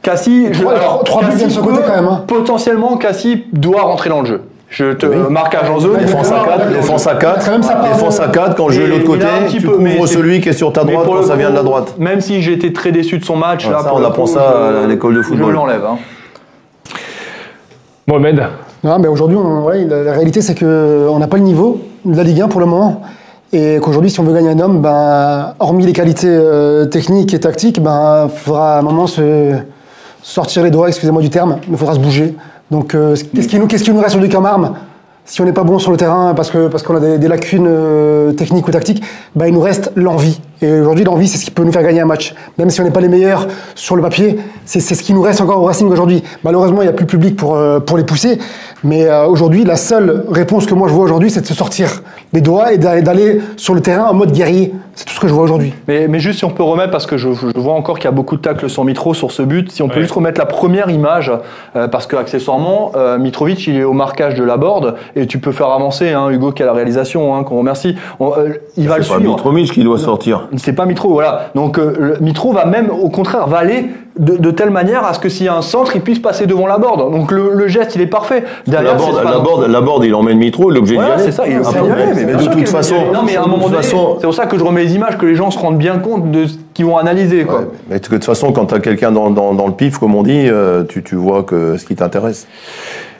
Cassie, 0.01 0.47
je, 0.51 0.65
alors, 0.65 1.03
3 1.03 1.23
buts 1.23 1.43
de 1.45 1.49
ce 1.49 1.59
côté 1.59 1.79
quand 1.85 1.95
même. 1.95 2.07
Hein. 2.07 2.23
Potentiellement, 2.27 2.97
Cassie 2.97 3.45
doit 3.51 3.81
rentrer 3.81 4.09
dans 4.09 4.21
le 4.21 4.27
jeu. 4.27 4.41
Je 4.69 4.93
te 4.93 5.05
marquage 5.05 5.69
en 5.69 5.79
zone, 5.79 5.97
défense 5.97 6.31
à 6.31 6.43
4, 6.45 6.69
défense 6.69 7.07
à 7.07 7.15
4, 7.15 7.91
défense 7.91 8.19
à 8.19 8.27
4, 8.27 8.55
quand 8.55 8.69
je 8.69 8.81
vais 8.81 8.87
de 8.87 8.91
l'autre 8.91 9.05
côté, 9.05 9.25
tu 9.49 9.61
peu, 9.61 9.77
couvres 9.77 10.07
celui 10.07 10.41
qui 10.41 10.49
est 10.49 10.53
sur 10.53 10.71
ta 10.71 10.83
droite 10.83 11.05
quand 11.07 11.23
ça 11.23 11.35
vient 11.35 11.49
de 11.49 11.55
la 11.55 11.63
droite. 11.63 11.95
Même 11.97 12.21
si 12.21 12.41
j'ai 12.41 12.53
été 12.53 12.71
très 12.71 12.91
déçu 12.91 13.17
de 13.17 13.25
son 13.25 13.35
match, 13.35 13.67
là, 13.67 13.79
ça, 13.81 13.93
on 13.93 14.03
apprend 14.03 14.27
ça 14.27 14.83
à 14.83 14.87
l'école 14.87 15.15
de 15.15 15.21
football. 15.23 15.49
Je 15.49 15.55
l'enlève. 15.55 15.85
Hein. 15.85 15.97
Mohamed 18.07 18.47
non, 18.81 18.97
mais 18.97 19.09
aujourd'hui, 19.09 19.37
la 19.89 20.13
réalité, 20.13 20.41
c'est 20.41 20.57
qu'on 20.57 21.19
n'a 21.19 21.27
pas 21.27 21.35
le 21.35 21.43
niveau 21.43 21.81
de 22.05 22.15
la 22.15 22.23
Ligue 22.23 22.41
1 22.41 22.47
pour 22.47 22.61
le 22.61 22.65
moment. 22.65 23.01
Et 23.51 23.79
qu'aujourd'hui, 23.81 24.09
si 24.09 24.19
on 24.19 24.23
veut 24.23 24.33
gagner 24.33 24.49
un 24.49 24.59
homme, 24.59 24.81
ben, 24.81 25.53
hormis 25.59 25.85
les 25.85 25.91
qualités 25.91 26.27
euh, 26.29 26.85
techniques 26.85 27.33
et 27.33 27.39
tactiques, 27.39 27.81
ben, 27.81 28.29
il 28.31 28.37
faudra 28.37 28.75
à 28.75 28.79
un 28.79 28.81
moment 28.81 29.07
se 29.07 29.53
sortir 30.21 30.63
les 30.63 30.71
doigts, 30.71 30.87
excusez-moi 30.87 31.21
du 31.21 31.29
terme, 31.29 31.57
mais 31.67 31.73
il 31.73 31.77
faudra 31.77 31.95
se 31.95 31.99
bouger. 31.99 32.35
Donc, 32.71 32.93
euh, 32.93 33.15
qu'est-ce 33.33 33.47
qui, 33.47 33.57
nous, 33.91 33.99
reste 33.99 34.11
sur 34.11 34.19
du 34.19 34.29
Camarme 34.29 34.75
Si 35.25 35.41
on 35.41 35.45
n'est 35.45 35.53
pas 35.53 35.63
bon 35.63 35.79
sur 35.79 35.91
le 35.91 35.97
terrain 35.97 36.33
parce 36.35 36.51
que 36.51 36.67
parce 36.67 36.83
qu'on 36.83 36.95
a 36.95 37.17
des, 37.17 37.27
lacunes 37.27 37.67
euh, 37.67 38.31
techniques 38.31 38.67
ou 38.67 38.71
tactiques, 38.71 39.03
bah, 39.35 39.47
il 39.47 39.53
nous 39.53 39.59
reste 39.59 39.91
l'envie. 39.95 40.39
Et 40.61 40.71
aujourd'hui, 40.79 41.03
l'envie, 41.03 41.27
c'est 41.27 41.37
ce 41.37 41.45
qui 41.45 41.51
peut 41.51 41.63
nous 41.63 41.71
faire 41.71 41.81
gagner 41.81 42.01
un 42.01 42.05
match. 42.05 42.35
Même 42.57 42.69
si 42.69 42.79
on 42.81 42.83
n'est 42.83 42.91
pas 42.91 43.01
les 43.01 43.07
meilleurs 43.07 43.47
sur 43.73 43.95
le 43.95 44.01
papier, 44.03 44.37
c'est, 44.65 44.81
ce 44.81 45.01
qui 45.01 45.13
nous 45.13 45.21
reste 45.21 45.41
encore 45.41 45.61
au 45.61 45.65
Racing 45.65 45.89
aujourd'hui. 45.89 46.23
Malheureusement, 46.43 46.81
il 46.81 46.85
n'y 46.85 46.89
a 46.89 46.93
plus 46.93 47.05
de 47.05 47.11
public 47.11 47.35
pour, 47.35 47.55
euh, 47.55 47.79
pour 47.79 47.97
les 47.97 48.03
pousser. 48.03 48.37
Mais 48.83 49.11
aujourd'hui, 49.27 49.65
la 49.65 49.75
seule 49.75 50.25
réponse 50.29 50.65
que 50.65 50.73
moi 50.73 50.87
je 50.87 50.93
vois 50.93 51.03
aujourd'hui, 51.03 51.29
c'est 51.29 51.41
de 51.41 51.45
se 51.45 51.53
sortir 51.53 52.01
les 52.31 52.39
doigts 52.39 52.71
et 52.71 52.77
d'aller 52.77 53.41
sur 53.57 53.73
le 53.73 53.81
terrain 53.81 54.05
en 54.05 54.13
mode 54.13 54.31
guerrier. 54.31 54.73
C'est 54.99 55.05
tout 55.05 55.13
ce 55.13 55.19
que 55.21 55.29
je 55.29 55.33
vois 55.33 55.43
aujourd'hui. 55.43 55.73
Mais, 55.87 56.09
mais, 56.09 56.19
juste 56.19 56.39
si 56.39 56.45
on 56.45 56.49
peut 56.49 56.61
remettre, 56.61 56.91
parce 56.91 57.05
que 57.05 57.15
je, 57.15 57.29
vois 57.29 57.73
encore 57.73 57.99
qu'il 57.99 58.03
y 58.03 58.09
a 58.09 58.11
beaucoup 58.11 58.35
de 58.35 58.41
tacles 58.41 58.69
sur 58.69 58.83
Mitro 58.83 59.13
sur 59.13 59.31
ce 59.31 59.41
but, 59.41 59.71
si 59.71 59.81
on 59.81 59.87
peut 59.87 60.01
juste 60.01 60.11
remettre 60.11 60.41
la 60.41 60.45
première 60.45 60.89
image, 60.89 61.31
euh, 61.77 61.87
parce 61.87 62.05
que 62.05 62.17
accessoirement, 62.17 62.91
euh, 62.97 63.17
Mitrovic 63.17 63.65
il 63.67 63.77
est 63.77 63.85
au 63.85 63.93
marquage 63.93 64.35
de 64.35 64.43
la 64.43 64.57
board 64.57 64.95
et 65.15 65.25
tu 65.25 65.39
peux 65.39 65.53
faire 65.53 65.67
avancer 65.69 66.11
hein, 66.11 66.29
Hugo 66.29 66.51
qui 66.51 66.63
a 66.63 66.65
la 66.65 66.73
réalisation, 66.73 67.33
hein, 67.33 67.45
qu'on 67.45 67.59
remercie. 67.59 67.95
Euh, 68.19 68.55
il 68.75 68.89
va 68.89 68.97
le 68.97 69.03
suivre. 69.03 69.19
C'est 69.19 69.23
pas 69.23 69.29
Mitrovic 69.29 69.71
qui 69.71 69.85
doit 69.85 69.99
sortir. 69.99 70.49
C'est 70.57 70.73
pas 70.73 70.85
Mitro, 70.85 71.13
voilà. 71.13 71.51
Donc 71.55 71.79
Mitro 72.19 72.51
va 72.51 72.65
même, 72.65 72.89
au 72.89 73.07
contraire, 73.07 73.47
va 73.47 73.59
aller 73.59 73.85
de, 74.17 74.51
telle 74.51 74.69
manière 74.69 75.05
à 75.05 75.13
ce 75.13 75.19
que 75.19 75.29
s'il 75.29 75.45
y 75.45 75.49
a 75.49 75.55
un 75.55 75.61
centre, 75.61 75.95
il 75.95 76.01
puisse 76.01 76.19
passer 76.19 76.45
devant 76.45 76.67
la 76.67 76.77
board. 76.77 77.11
Donc 77.11 77.31
le, 77.31 77.67
geste, 77.67 77.95
il 77.95 78.01
est 78.01 78.07
parfait. 78.07 78.43
Derrière, 78.67 78.93
la, 78.93 79.39
board, 79.39 79.67
la, 79.69 79.81
board, 79.81 80.03
il 80.03 80.13
emmène 80.13 80.37
Mitro, 80.37 80.69
l'objet 80.69 80.95
voilà, 80.95 81.17
c'est 81.19 81.31
ça, 81.31 81.43
il 81.47 81.53
est 81.53 82.25
mais, 82.25 82.33
de 82.33 82.51
toute 82.51 82.67
façon, 82.67 82.95
non, 83.13 83.21
mais 83.25 83.35
à 83.35 83.43
un 83.43 83.47
moment 83.47 83.69
donné, 83.69 83.83
c'est 83.83 83.95
pour 83.95 84.33
ça 84.33 84.45
que 84.45 84.57
je 84.57 84.63
remets 84.63 84.83
les 84.83 84.95
images, 84.95 85.17
que 85.17 85.25
les 85.25 85.35
gens 85.35 85.51
se 85.51 85.59
rendent 85.59 85.77
bien 85.77 85.99
compte 85.99 86.31
de 86.31 86.47
ce 86.47 86.57
qu'ils 86.73 86.85
vont 86.85 86.97
analyser. 86.97 87.45
Quoi. 87.45 87.65
mais 87.89 87.99
de 87.99 88.05
toute 88.05 88.25
façon, 88.25 88.51
quand 88.51 88.67
tu 88.67 88.75
as 88.75 88.79
quelqu'un 88.79 89.11
dans, 89.11 89.67
le 89.67 89.73
pif, 89.73 89.97
comme 89.97 90.15
on 90.15 90.23
dit, 90.23 90.47
euh, 90.47 90.83
tu, 90.83 91.03
tu 91.03 91.15
vois 91.15 91.43
que 91.43 91.77
ce 91.77 91.85
qui 91.85 91.95
t'intéresse. 91.95 92.47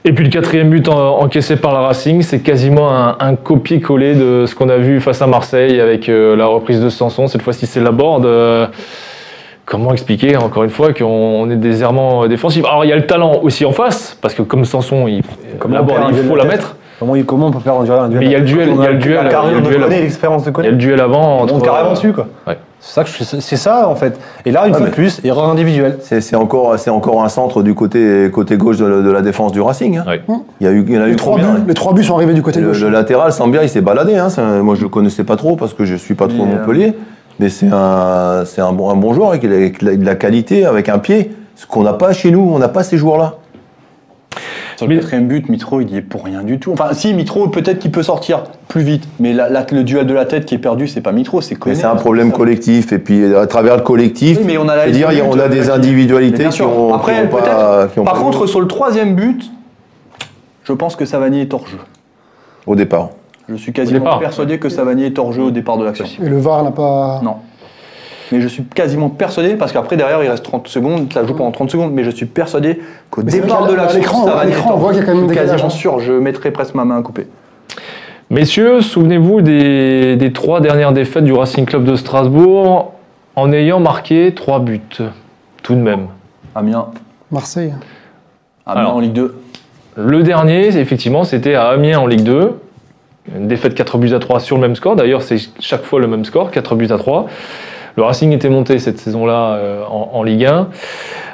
Et 0.05 0.13
puis 0.13 0.23
le 0.23 0.29
quatrième 0.29 0.69
but 0.69 0.87
encaissé 0.87 1.57
par 1.57 1.73
la 1.73 1.81
Racing, 1.81 2.21
c'est 2.21 2.39
quasiment 2.39 3.19
un, 3.19 3.35
copier-coller 3.35 4.15
de 4.15 4.45
ce 4.47 4.55
qu'on 4.55 4.69
a 4.69 4.77
vu 4.77 5.01
face 5.01 5.21
à 5.21 5.27
Marseille 5.27 5.81
avec 5.81 6.07
euh, 6.07 6.37
la 6.37 6.45
reprise 6.45 6.79
de 6.79 6.89
Sanson. 6.89 7.27
Cette 7.27 7.41
fois-ci, 7.41 7.65
c'est 7.65 7.81
la 7.81 7.91
board. 7.91 8.25
Euh, 9.69 9.77
comment 9.79 9.91
expliquer 9.91 10.37
encore 10.37 10.63
une 10.63 10.69
fois 10.69 10.93
qu'on 10.93 11.49
est 11.49 11.55
des 11.55 11.81
errements 11.81 12.27
défensifs 12.27 12.65
Alors 12.65 12.85
il 12.85 12.89
y 12.89 12.93
a 12.93 12.95
le 12.95 13.05
talent 13.05 13.39
aussi 13.41 13.65
en 13.65 13.71
face, 13.71 14.17
parce 14.21 14.33
que 14.33 14.41
comme 14.41 14.65
Sanson, 14.65 15.07
il, 15.07 15.17
il 15.17 16.23
faut 16.27 16.35
la 16.35 16.45
mettre. 16.45 16.75
Comment, 16.99 17.13
comment 17.25 17.47
on 17.47 17.51
peut 17.51 17.59
faire 17.59 17.75
un 17.75 18.09
duel 18.09 18.19
Mais 18.19 18.25
il 18.25 18.31
y 18.31 18.35
a 18.35 18.39
le 18.39 18.45
duel, 18.45 18.71
il 18.75 18.83
y 18.83 18.85
a 18.85 18.91
le 18.91 18.97
duel, 18.97 19.29
l'expérience 19.89 20.43
de 20.43 20.51
Il 20.59 20.65
y 20.65 20.67
a 20.67 20.71
le 20.71 20.77
duel 20.77 20.99
avant. 20.99 21.43
On 21.43 21.47
monte 21.47 21.63
carrément 21.63 21.93
dessus, 21.93 22.11
quoi. 22.11 22.27
C'est 22.81 23.03
ça, 23.03 23.39
c'est 23.41 23.57
ça 23.57 23.89
en 23.89 23.95
fait. 23.95 24.17
Et 24.45 24.51
là, 24.51 24.65
une 24.65 24.73
fois 24.73 24.85
de 24.85 24.91
plus, 24.91 25.19
erreur 25.25 25.49
individuelle. 25.49 25.97
C'est 26.01 26.35
encore, 26.35 26.79
c'est 26.79 26.89
encore 26.89 27.23
un 27.23 27.29
centre 27.29 27.61
du 27.61 27.73
côté 27.73 28.29
côté 28.33 28.55
gauche 28.55 28.77
de, 28.77 29.11
la 29.11 29.21
défense 29.21 29.51
du 29.51 29.59
Racing. 29.59 29.97
Hein. 29.97 30.05
Il 30.61 30.65
y 30.65 30.69
a 30.69 30.71
eu, 30.71 30.85
il 30.87 30.93
y 30.93 30.97
en 30.97 31.01
a 31.01 31.05
les 31.05 31.13
eu 31.13 31.15
trois 31.15 31.37
buts, 31.37 31.43
Les 31.67 31.73
trois 31.73 31.93
buts 31.93 32.03
sont 32.03 32.15
arrivés 32.15 32.33
du 32.33 32.41
côté 32.41 32.61
gauche. 32.61 32.81
Le, 32.81 32.89
latéral, 32.89 33.33
Sambia, 33.33 33.63
il 33.63 33.69
s'est 33.69 33.81
baladé. 33.81 34.15
Hein. 34.15 34.29
Moi, 34.61 34.75
je 34.75 34.83
le 34.83 34.89
connaissais 34.89 35.25
pas 35.25 35.35
trop 35.35 35.55
parce 35.55 35.73
que 35.73 35.83
je 35.85 35.95
suis 35.95 36.15
pas 36.15 36.27
trop 36.27 36.45
Montpellier. 36.45 36.93
Mais 37.39 37.49
c'est 37.49 37.69
un, 37.71 38.43
c'est 38.45 38.61
un 38.61 38.73
bon, 38.73 38.89
un 38.89 38.95
bon 38.95 39.13
joueur 39.13 39.29
avec, 39.29 39.43
de 39.47 40.05
la 40.05 40.15
qualité, 40.15 40.65
avec 40.65 40.89
un 40.89 40.99
pied. 40.99 41.31
Ce 41.55 41.65
qu'on 41.65 41.83
n'a 41.83 41.93
pas 41.93 42.13
chez 42.13 42.31
nous, 42.31 42.41
on 42.53 42.59
n'a 42.59 42.67
pas 42.69 42.83
ces 42.83 42.97
joueurs-là. 42.97 43.35
Sur 44.77 44.87
le 44.87 44.95
quatrième 44.95 45.27
but, 45.27 45.49
Mitro, 45.49 45.81
il 45.81 45.89
y 45.89 45.97
est 45.97 46.01
pour 46.01 46.23
rien 46.23 46.41
du 46.41 46.57
tout. 46.57 46.71
Enfin, 46.71 46.93
si, 46.93 47.13
Mitro, 47.13 47.49
peut-être 47.49 47.79
qu'il 47.79 47.91
peut 47.91 48.03
sortir 48.03 48.43
plus 48.69 48.81
vite. 48.81 49.03
Mais 49.19 49.33
la- 49.33 49.49
la- 49.49 49.65
le 49.71 49.83
duel 49.83 50.07
de 50.07 50.13
la 50.13 50.23
tête 50.25 50.45
qui 50.45 50.55
est 50.55 50.59
perdu, 50.59 50.87
c'est 50.87 51.01
pas 51.01 51.11
Mitro, 51.11 51.41
c'est 51.41 51.55
Mais 51.55 51.59
Koné. 51.59 51.75
c'est 51.75 51.83
un 51.85 51.95
problème 51.97 52.31
collectif. 52.31 52.93
Et 52.93 52.99
puis, 52.99 53.35
à 53.35 53.45
travers 53.47 53.75
le 53.75 53.83
collectif, 53.83 54.37
Oui, 54.39 54.43
mais 54.47 54.57
on 54.57 54.69
a 54.69 54.87
dire, 54.87 55.09
on 55.29 55.37
a 55.37 55.49
des 55.49 55.69
individualités 55.69 56.47
qui 56.47 56.61
ont, 56.61 56.93
Après, 56.93 57.13
qui 57.15 57.19
ont 57.21 57.27
pas. 57.27 57.41
peut-être. 57.41 57.93
qui 57.93 57.99
ont 57.99 58.05
Par 58.05 58.13
pas- 58.13 58.19
contre, 58.21 58.47
sur 58.47 58.61
le 58.61 58.67
troisième 58.67 59.15
but, 59.15 59.51
je 60.63 60.71
pense 60.73 60.95
que 60.95 61.03
Savani 61.05 61.41
est 61.41 61.53
hors 61.53 61.67
jeu. 61.67 61.79
au 62.67 62.75
départ. 62.75 63.09
Je 63.49 63.55
suis 63.55 63.73
quasiment 63.73 63.99
départ. 63.99 64.19
persuadé 64.19 64.59
que 64.59 64.69
Savani 64.69 65.05
est 65.05 65.17
hors 65.17 65.33
jeu 65.33 65.43
au 65.43 65.51
départ 65.51 65.77
de 65.77 65.85
l'action. 65.85 66.05
Et 66.23 66.29
le 66.29 66.37
VAR 66.37 66.63
n'a 66.63 66.71
pas. 66.71 67.19
Non. 67.23 67.35
Mais 68.31 68.41
je 68.41 68.47
suis 68.47 68.63
quasiment 68.63 69.09
persuadé, 69.09 69.55
parce 69.55 69.71
qu'après 69.71 69.97
derrière 69.97 70.23
il 70.23 70.29
reste 70.29 70.43
30 70.43 70.67
secondes, 70.67 71.11
ça 71.11 71.25
joue 71.25 71.33
pendant 71.33 71.51
30 71.51 71.71
secondes, 71.71 71.91
mais 71.93 72.03
je 72.03 72.11
suis 72.11 72.27
persuadé 72.27 72.79
qu'au 73.09 73.23
départ 73.23 73.65
de 73.65 73.73
l'action, 73.73 73.99
l'écran, 73.99 74.23
à 74.27 74.29
Savani 74.29 74.51
est 74.51 74.55
l'écran, 74.55 74.69
on 74.69 74.73
hors 74.73 74.77
voit 74.79 74.93
jeu. 74.93 74.99
qu'il 74.99 75.07
y 75.07 75.09
a 75.09 75.13
quand 75.13 75.19
même 75.19 75.27
Je 75.29 75.31
suis 75.33 75.39
un 75.39 75.41
décalage, 75.43 75.61
quasiment 75.61 75.67
hein. 75.67 75.77
sûr, 75.95 75.99
je 75.99 76.13
mettrai 76.13 76.51
presque 76.51 76.75
ma 76.75 76.85
main 76.85 76.99
à 76.99 77.01
couper. 77.01 77.27
Messieurs, 78.29 78.81
souvenez-vous 78.81 79.41
des, 79.41 80.15
des 80.15 80.31
trois 80.31 80.61
dernières 80.61 80.91
défaites 80.91 81.23
du 81.23 81.33
Racing 81.33 81.65
Club 81.65 81.83
de 81.85 81.95
Strasbourg 81.95 82.93
en 83.35 83.51
ayant 83.51 83.79
marqué 83.79 84.35
trois 84.35 84.59
buts, 84.59 84.81
tout 85.63 85.73
de 85.73 85.79
même. 85.81 86.05
Amiens, 86.53 86.87
Marseille. 87.31 87.73
Amiens 88.67 88.81
Alors. 88.81 88.95
en 88.97 88.99
Ligue 88.99 89.13
2. 89.13 89.35
Le 89.97 90.21
dernier, 90.21 90.67
effectivement, 90.67 91.23
c'était 91.23 91.55
à 91.55 91.69
Amiens 91.69 91.99
en 91.99 92.05
Ligue 92.05 92.21
2. 92.23 92.59
Une 93.37 93.47
défaite 93.47 93.75
4 93.75 93.97
buts 93.97 94.13
à 94.13 94.19
3 94.19 94.39
sur 94.39 94.55
le 94.55 94.61
même 94.61 94.75
score. 94.75 94.95
D'ailleurs, 94.95 95.21
c'est 95.21 95.37
chaque 95.59 95.83
fois 95.83 95.99
le 95.99 96.07
même 96.07 96.25
score, 96.25 96.51
4 96.51 96.75
buts 96.75 96.87
à 96.89 96.97
3. 96.97 97.27
Le 97.95 98.03
Racing 98.03 98.31
était 98.31 98.49
monté 98.49 98.79
cette 98.79 98.97
saison-là 98.97 99.55
euh, 99.55 99.83
en, 99.89 100.11
en 100.13 100.23
Ligue 100.23 100.45
1. 100.45 100.69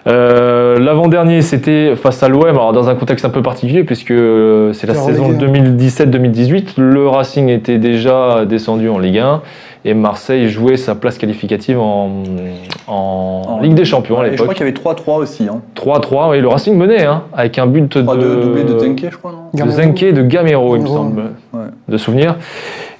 Euh, 0.07 0.79
L'avant-dernier, 0.79 1.41
c'était 1.41 1.95
face 1.95 2.23
à 2.23 2.29
l'OM, 2.29 2.43
alors 2.45 2.73
dans 2.73 2.89
un 2.89 2.95
contexte 2.95 3.25
un 3.25 3.29
peu 3.29 3.41
particulier, 3.41 3.83
puisque 3.83 4.11
euh, 4.11 4.73
c'est 4.73 4.87
la 4.87 4.95
saison 4.95 5.29
Ligue 5.29 5.41
2017-2018. 5.79 6.73
Le 6.77 7.07
Racing 7.07 7.49
était 7.49 7.77
déjà 7.77 8.45
descendu 8.45 8.89
en 8.89 8.97
Ligue 8.97 9.19
1 9.19 9.41
et 9.87 9.93
Marseille 9.93 10.49
jouait 10.49 10.77
sa 10.77 10.95
place 10.95 11.17
qualificative 11.17 11.79
en, 11.79 12.09
en 12.87 13.59
Ligue 13.61 13.75
des 13.75 13.85
Champions 13.85 14.19
à 14.19 14.27
Et 14.27 14.31
je 14.31 14.35
crois 14.35 14.53
l'époque. 14.53 14.57
qu'il 14.57 14.65
y 14.65 14.69
avait 14.69 14.95
3-3 15.01 15.21
aussi. 15.21 15.47
Hein. 15.47 15.61
3-3, 15.75 16.35
et 16.35 16.41
le 16.41 16.47
Racing 16.47 16.75
menait, 16.75 17.05
hein, 17.05 17.23
avec 17.33 17.57
un 17.59 17.67
but 17.67 17.87
3 18.03 18.15
de, 18.17 18.21
de 18.21 18.35
doublé 18.41 18.63
de 18.63 18.77
Zenke, 18.79 19.05
je 19.11 19.17
crois, 19.17 19.31
non 19.31 19.37
de 19.53 19.57
Gamero. 19.59 19.77
Zenke 19.77 20.03
et 20.03 20.11
de 20.13 20.23
Gamero, 20.23 20.75
il 20.75 20.81
me 20.81 20.87
semble, 20.87 21.21
Ouais. 21.53 21.61
de 21.87 21.97
souvenir. 21.97 22.35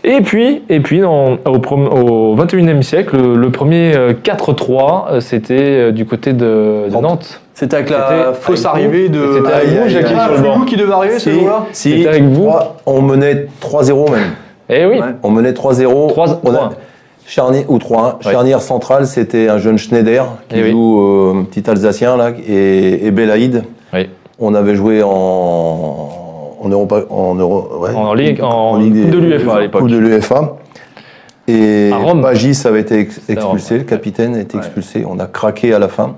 Et 0.03 0.21
puis, 0.21 0.61
et 0.69 0.79
puis 0.81 0.99
dans- 0.99 1.33
au, 1.45 1.57
prom- 1.57 1.87
au 1.87 2.35
21e 2.35 2.83
siècle, 2.83 3.17
le, 3.17 3.35
le 3.35 3.49
premier 3.49 3.95
euh, 3.95 4.13
4-3, 4.13 5.05
euh, 5.09 5.19
c'était 5.19 5.55
euh, 5.59 5.91
du 5.91 6.05
côté 6.05 6.31
de, 6.33 6.85
de 6.89 7.01
Nantes. 7.01 7.41
C'était 7.55 7.77
avec 7.77 7.89
la 7.89 8.33
fausse 8.33 8.65
arrivée 8.65 9.09
de. 9.09 9.33
C'était 9.37 9.51
avec 9.51 9.67
Aïe, 9.69 9.77
vous, 9.81 9.89
Jackie, 9.89 10.09
sur 10.13 10.17
le 10.17 10.37
Ah, 10.37 10.41
banc. 10.41 10.61
Qui 10.65 10.75
devait 10.77 10.93
arriver 10.93 11.17
ce 11.19 11.29
Si, 11.71 11.91
C'était 11.97 12.07
avec 12.09 12.23
vous. 12.23 12.49
on 12.85 13.01
menait 13.01 13.47
3-0 13.61 14.11
même. 14.11 14.21
Eh 14.69 14.85
oui, 14.85 14.99
Ouais. 14.99 15.05
On 15.23 15.29
menait 15.31 15.51
3-0. 15.53 16.07
Trois- 16.09 16.39
On 16.43 16.53
a-. 16.53 16.71
Charnier, 17.27 17.65
ou 17.67 17.79
3 17.79 18.19
Ouais. 18.23 18.31
Charnière 18.31 18.61
centrale, 18.61 19.07
c'était 19.07 19.47
un 19.49 19.57
jeune 19.57 19.77
Schneider 19.79 20.25
qui 20.49 20.57
Eh 20.59 20.63
oui. 20.63 20.71
joue 20.71 21.01
euh, 21.01 21.43
petit 21.49 21.67
Alsacien 21.69 22.17
là, 22.17 22.31
et, 22.47 23.07
et 23.07 23.11
Belaïd. 23.11 23.63
Oui. 23.93 24.09
On 24.39 24.53
avait 24.53 24.75
joué 24.75 25.01
en, 25.01 25.09
en 26.61 26.69
Europa, 26.69 27.01
en, 27.09 27.35
Euro, 27.35 27.67
ouais. 27.79 27.93
En 27.95 28.13
Ligue- 28.13 28.41
en 28.43 28.77
Ligue 28.77 29.09
de 29.09 29.17
l'UEFA 29.17 29.55
à 29.55 29.59
l'époque. 29.61 29.87
De 29.87 29.97
l'UEFA. 29.97 30.57
Et. 31.47 31.91
Bagis 32.21 32.63
avait 32.65 32.81
été 32.81 32.99
ex- 32.99 33.17
à 33.17 33.21
Rome, 33.33 33.37
expulsé, 33.55 33.77
le 33.79 33.83
capitaine 33.83 34.35
a 34.35 34.39
été 34.41 34.57
expulsé. 34.57 35.03
On 35.07 35.19
a 35.19 35.25
craqué 35.27 35.73
à 35.73 35.79
la 35.79 35.87
fin. 35.87 36.15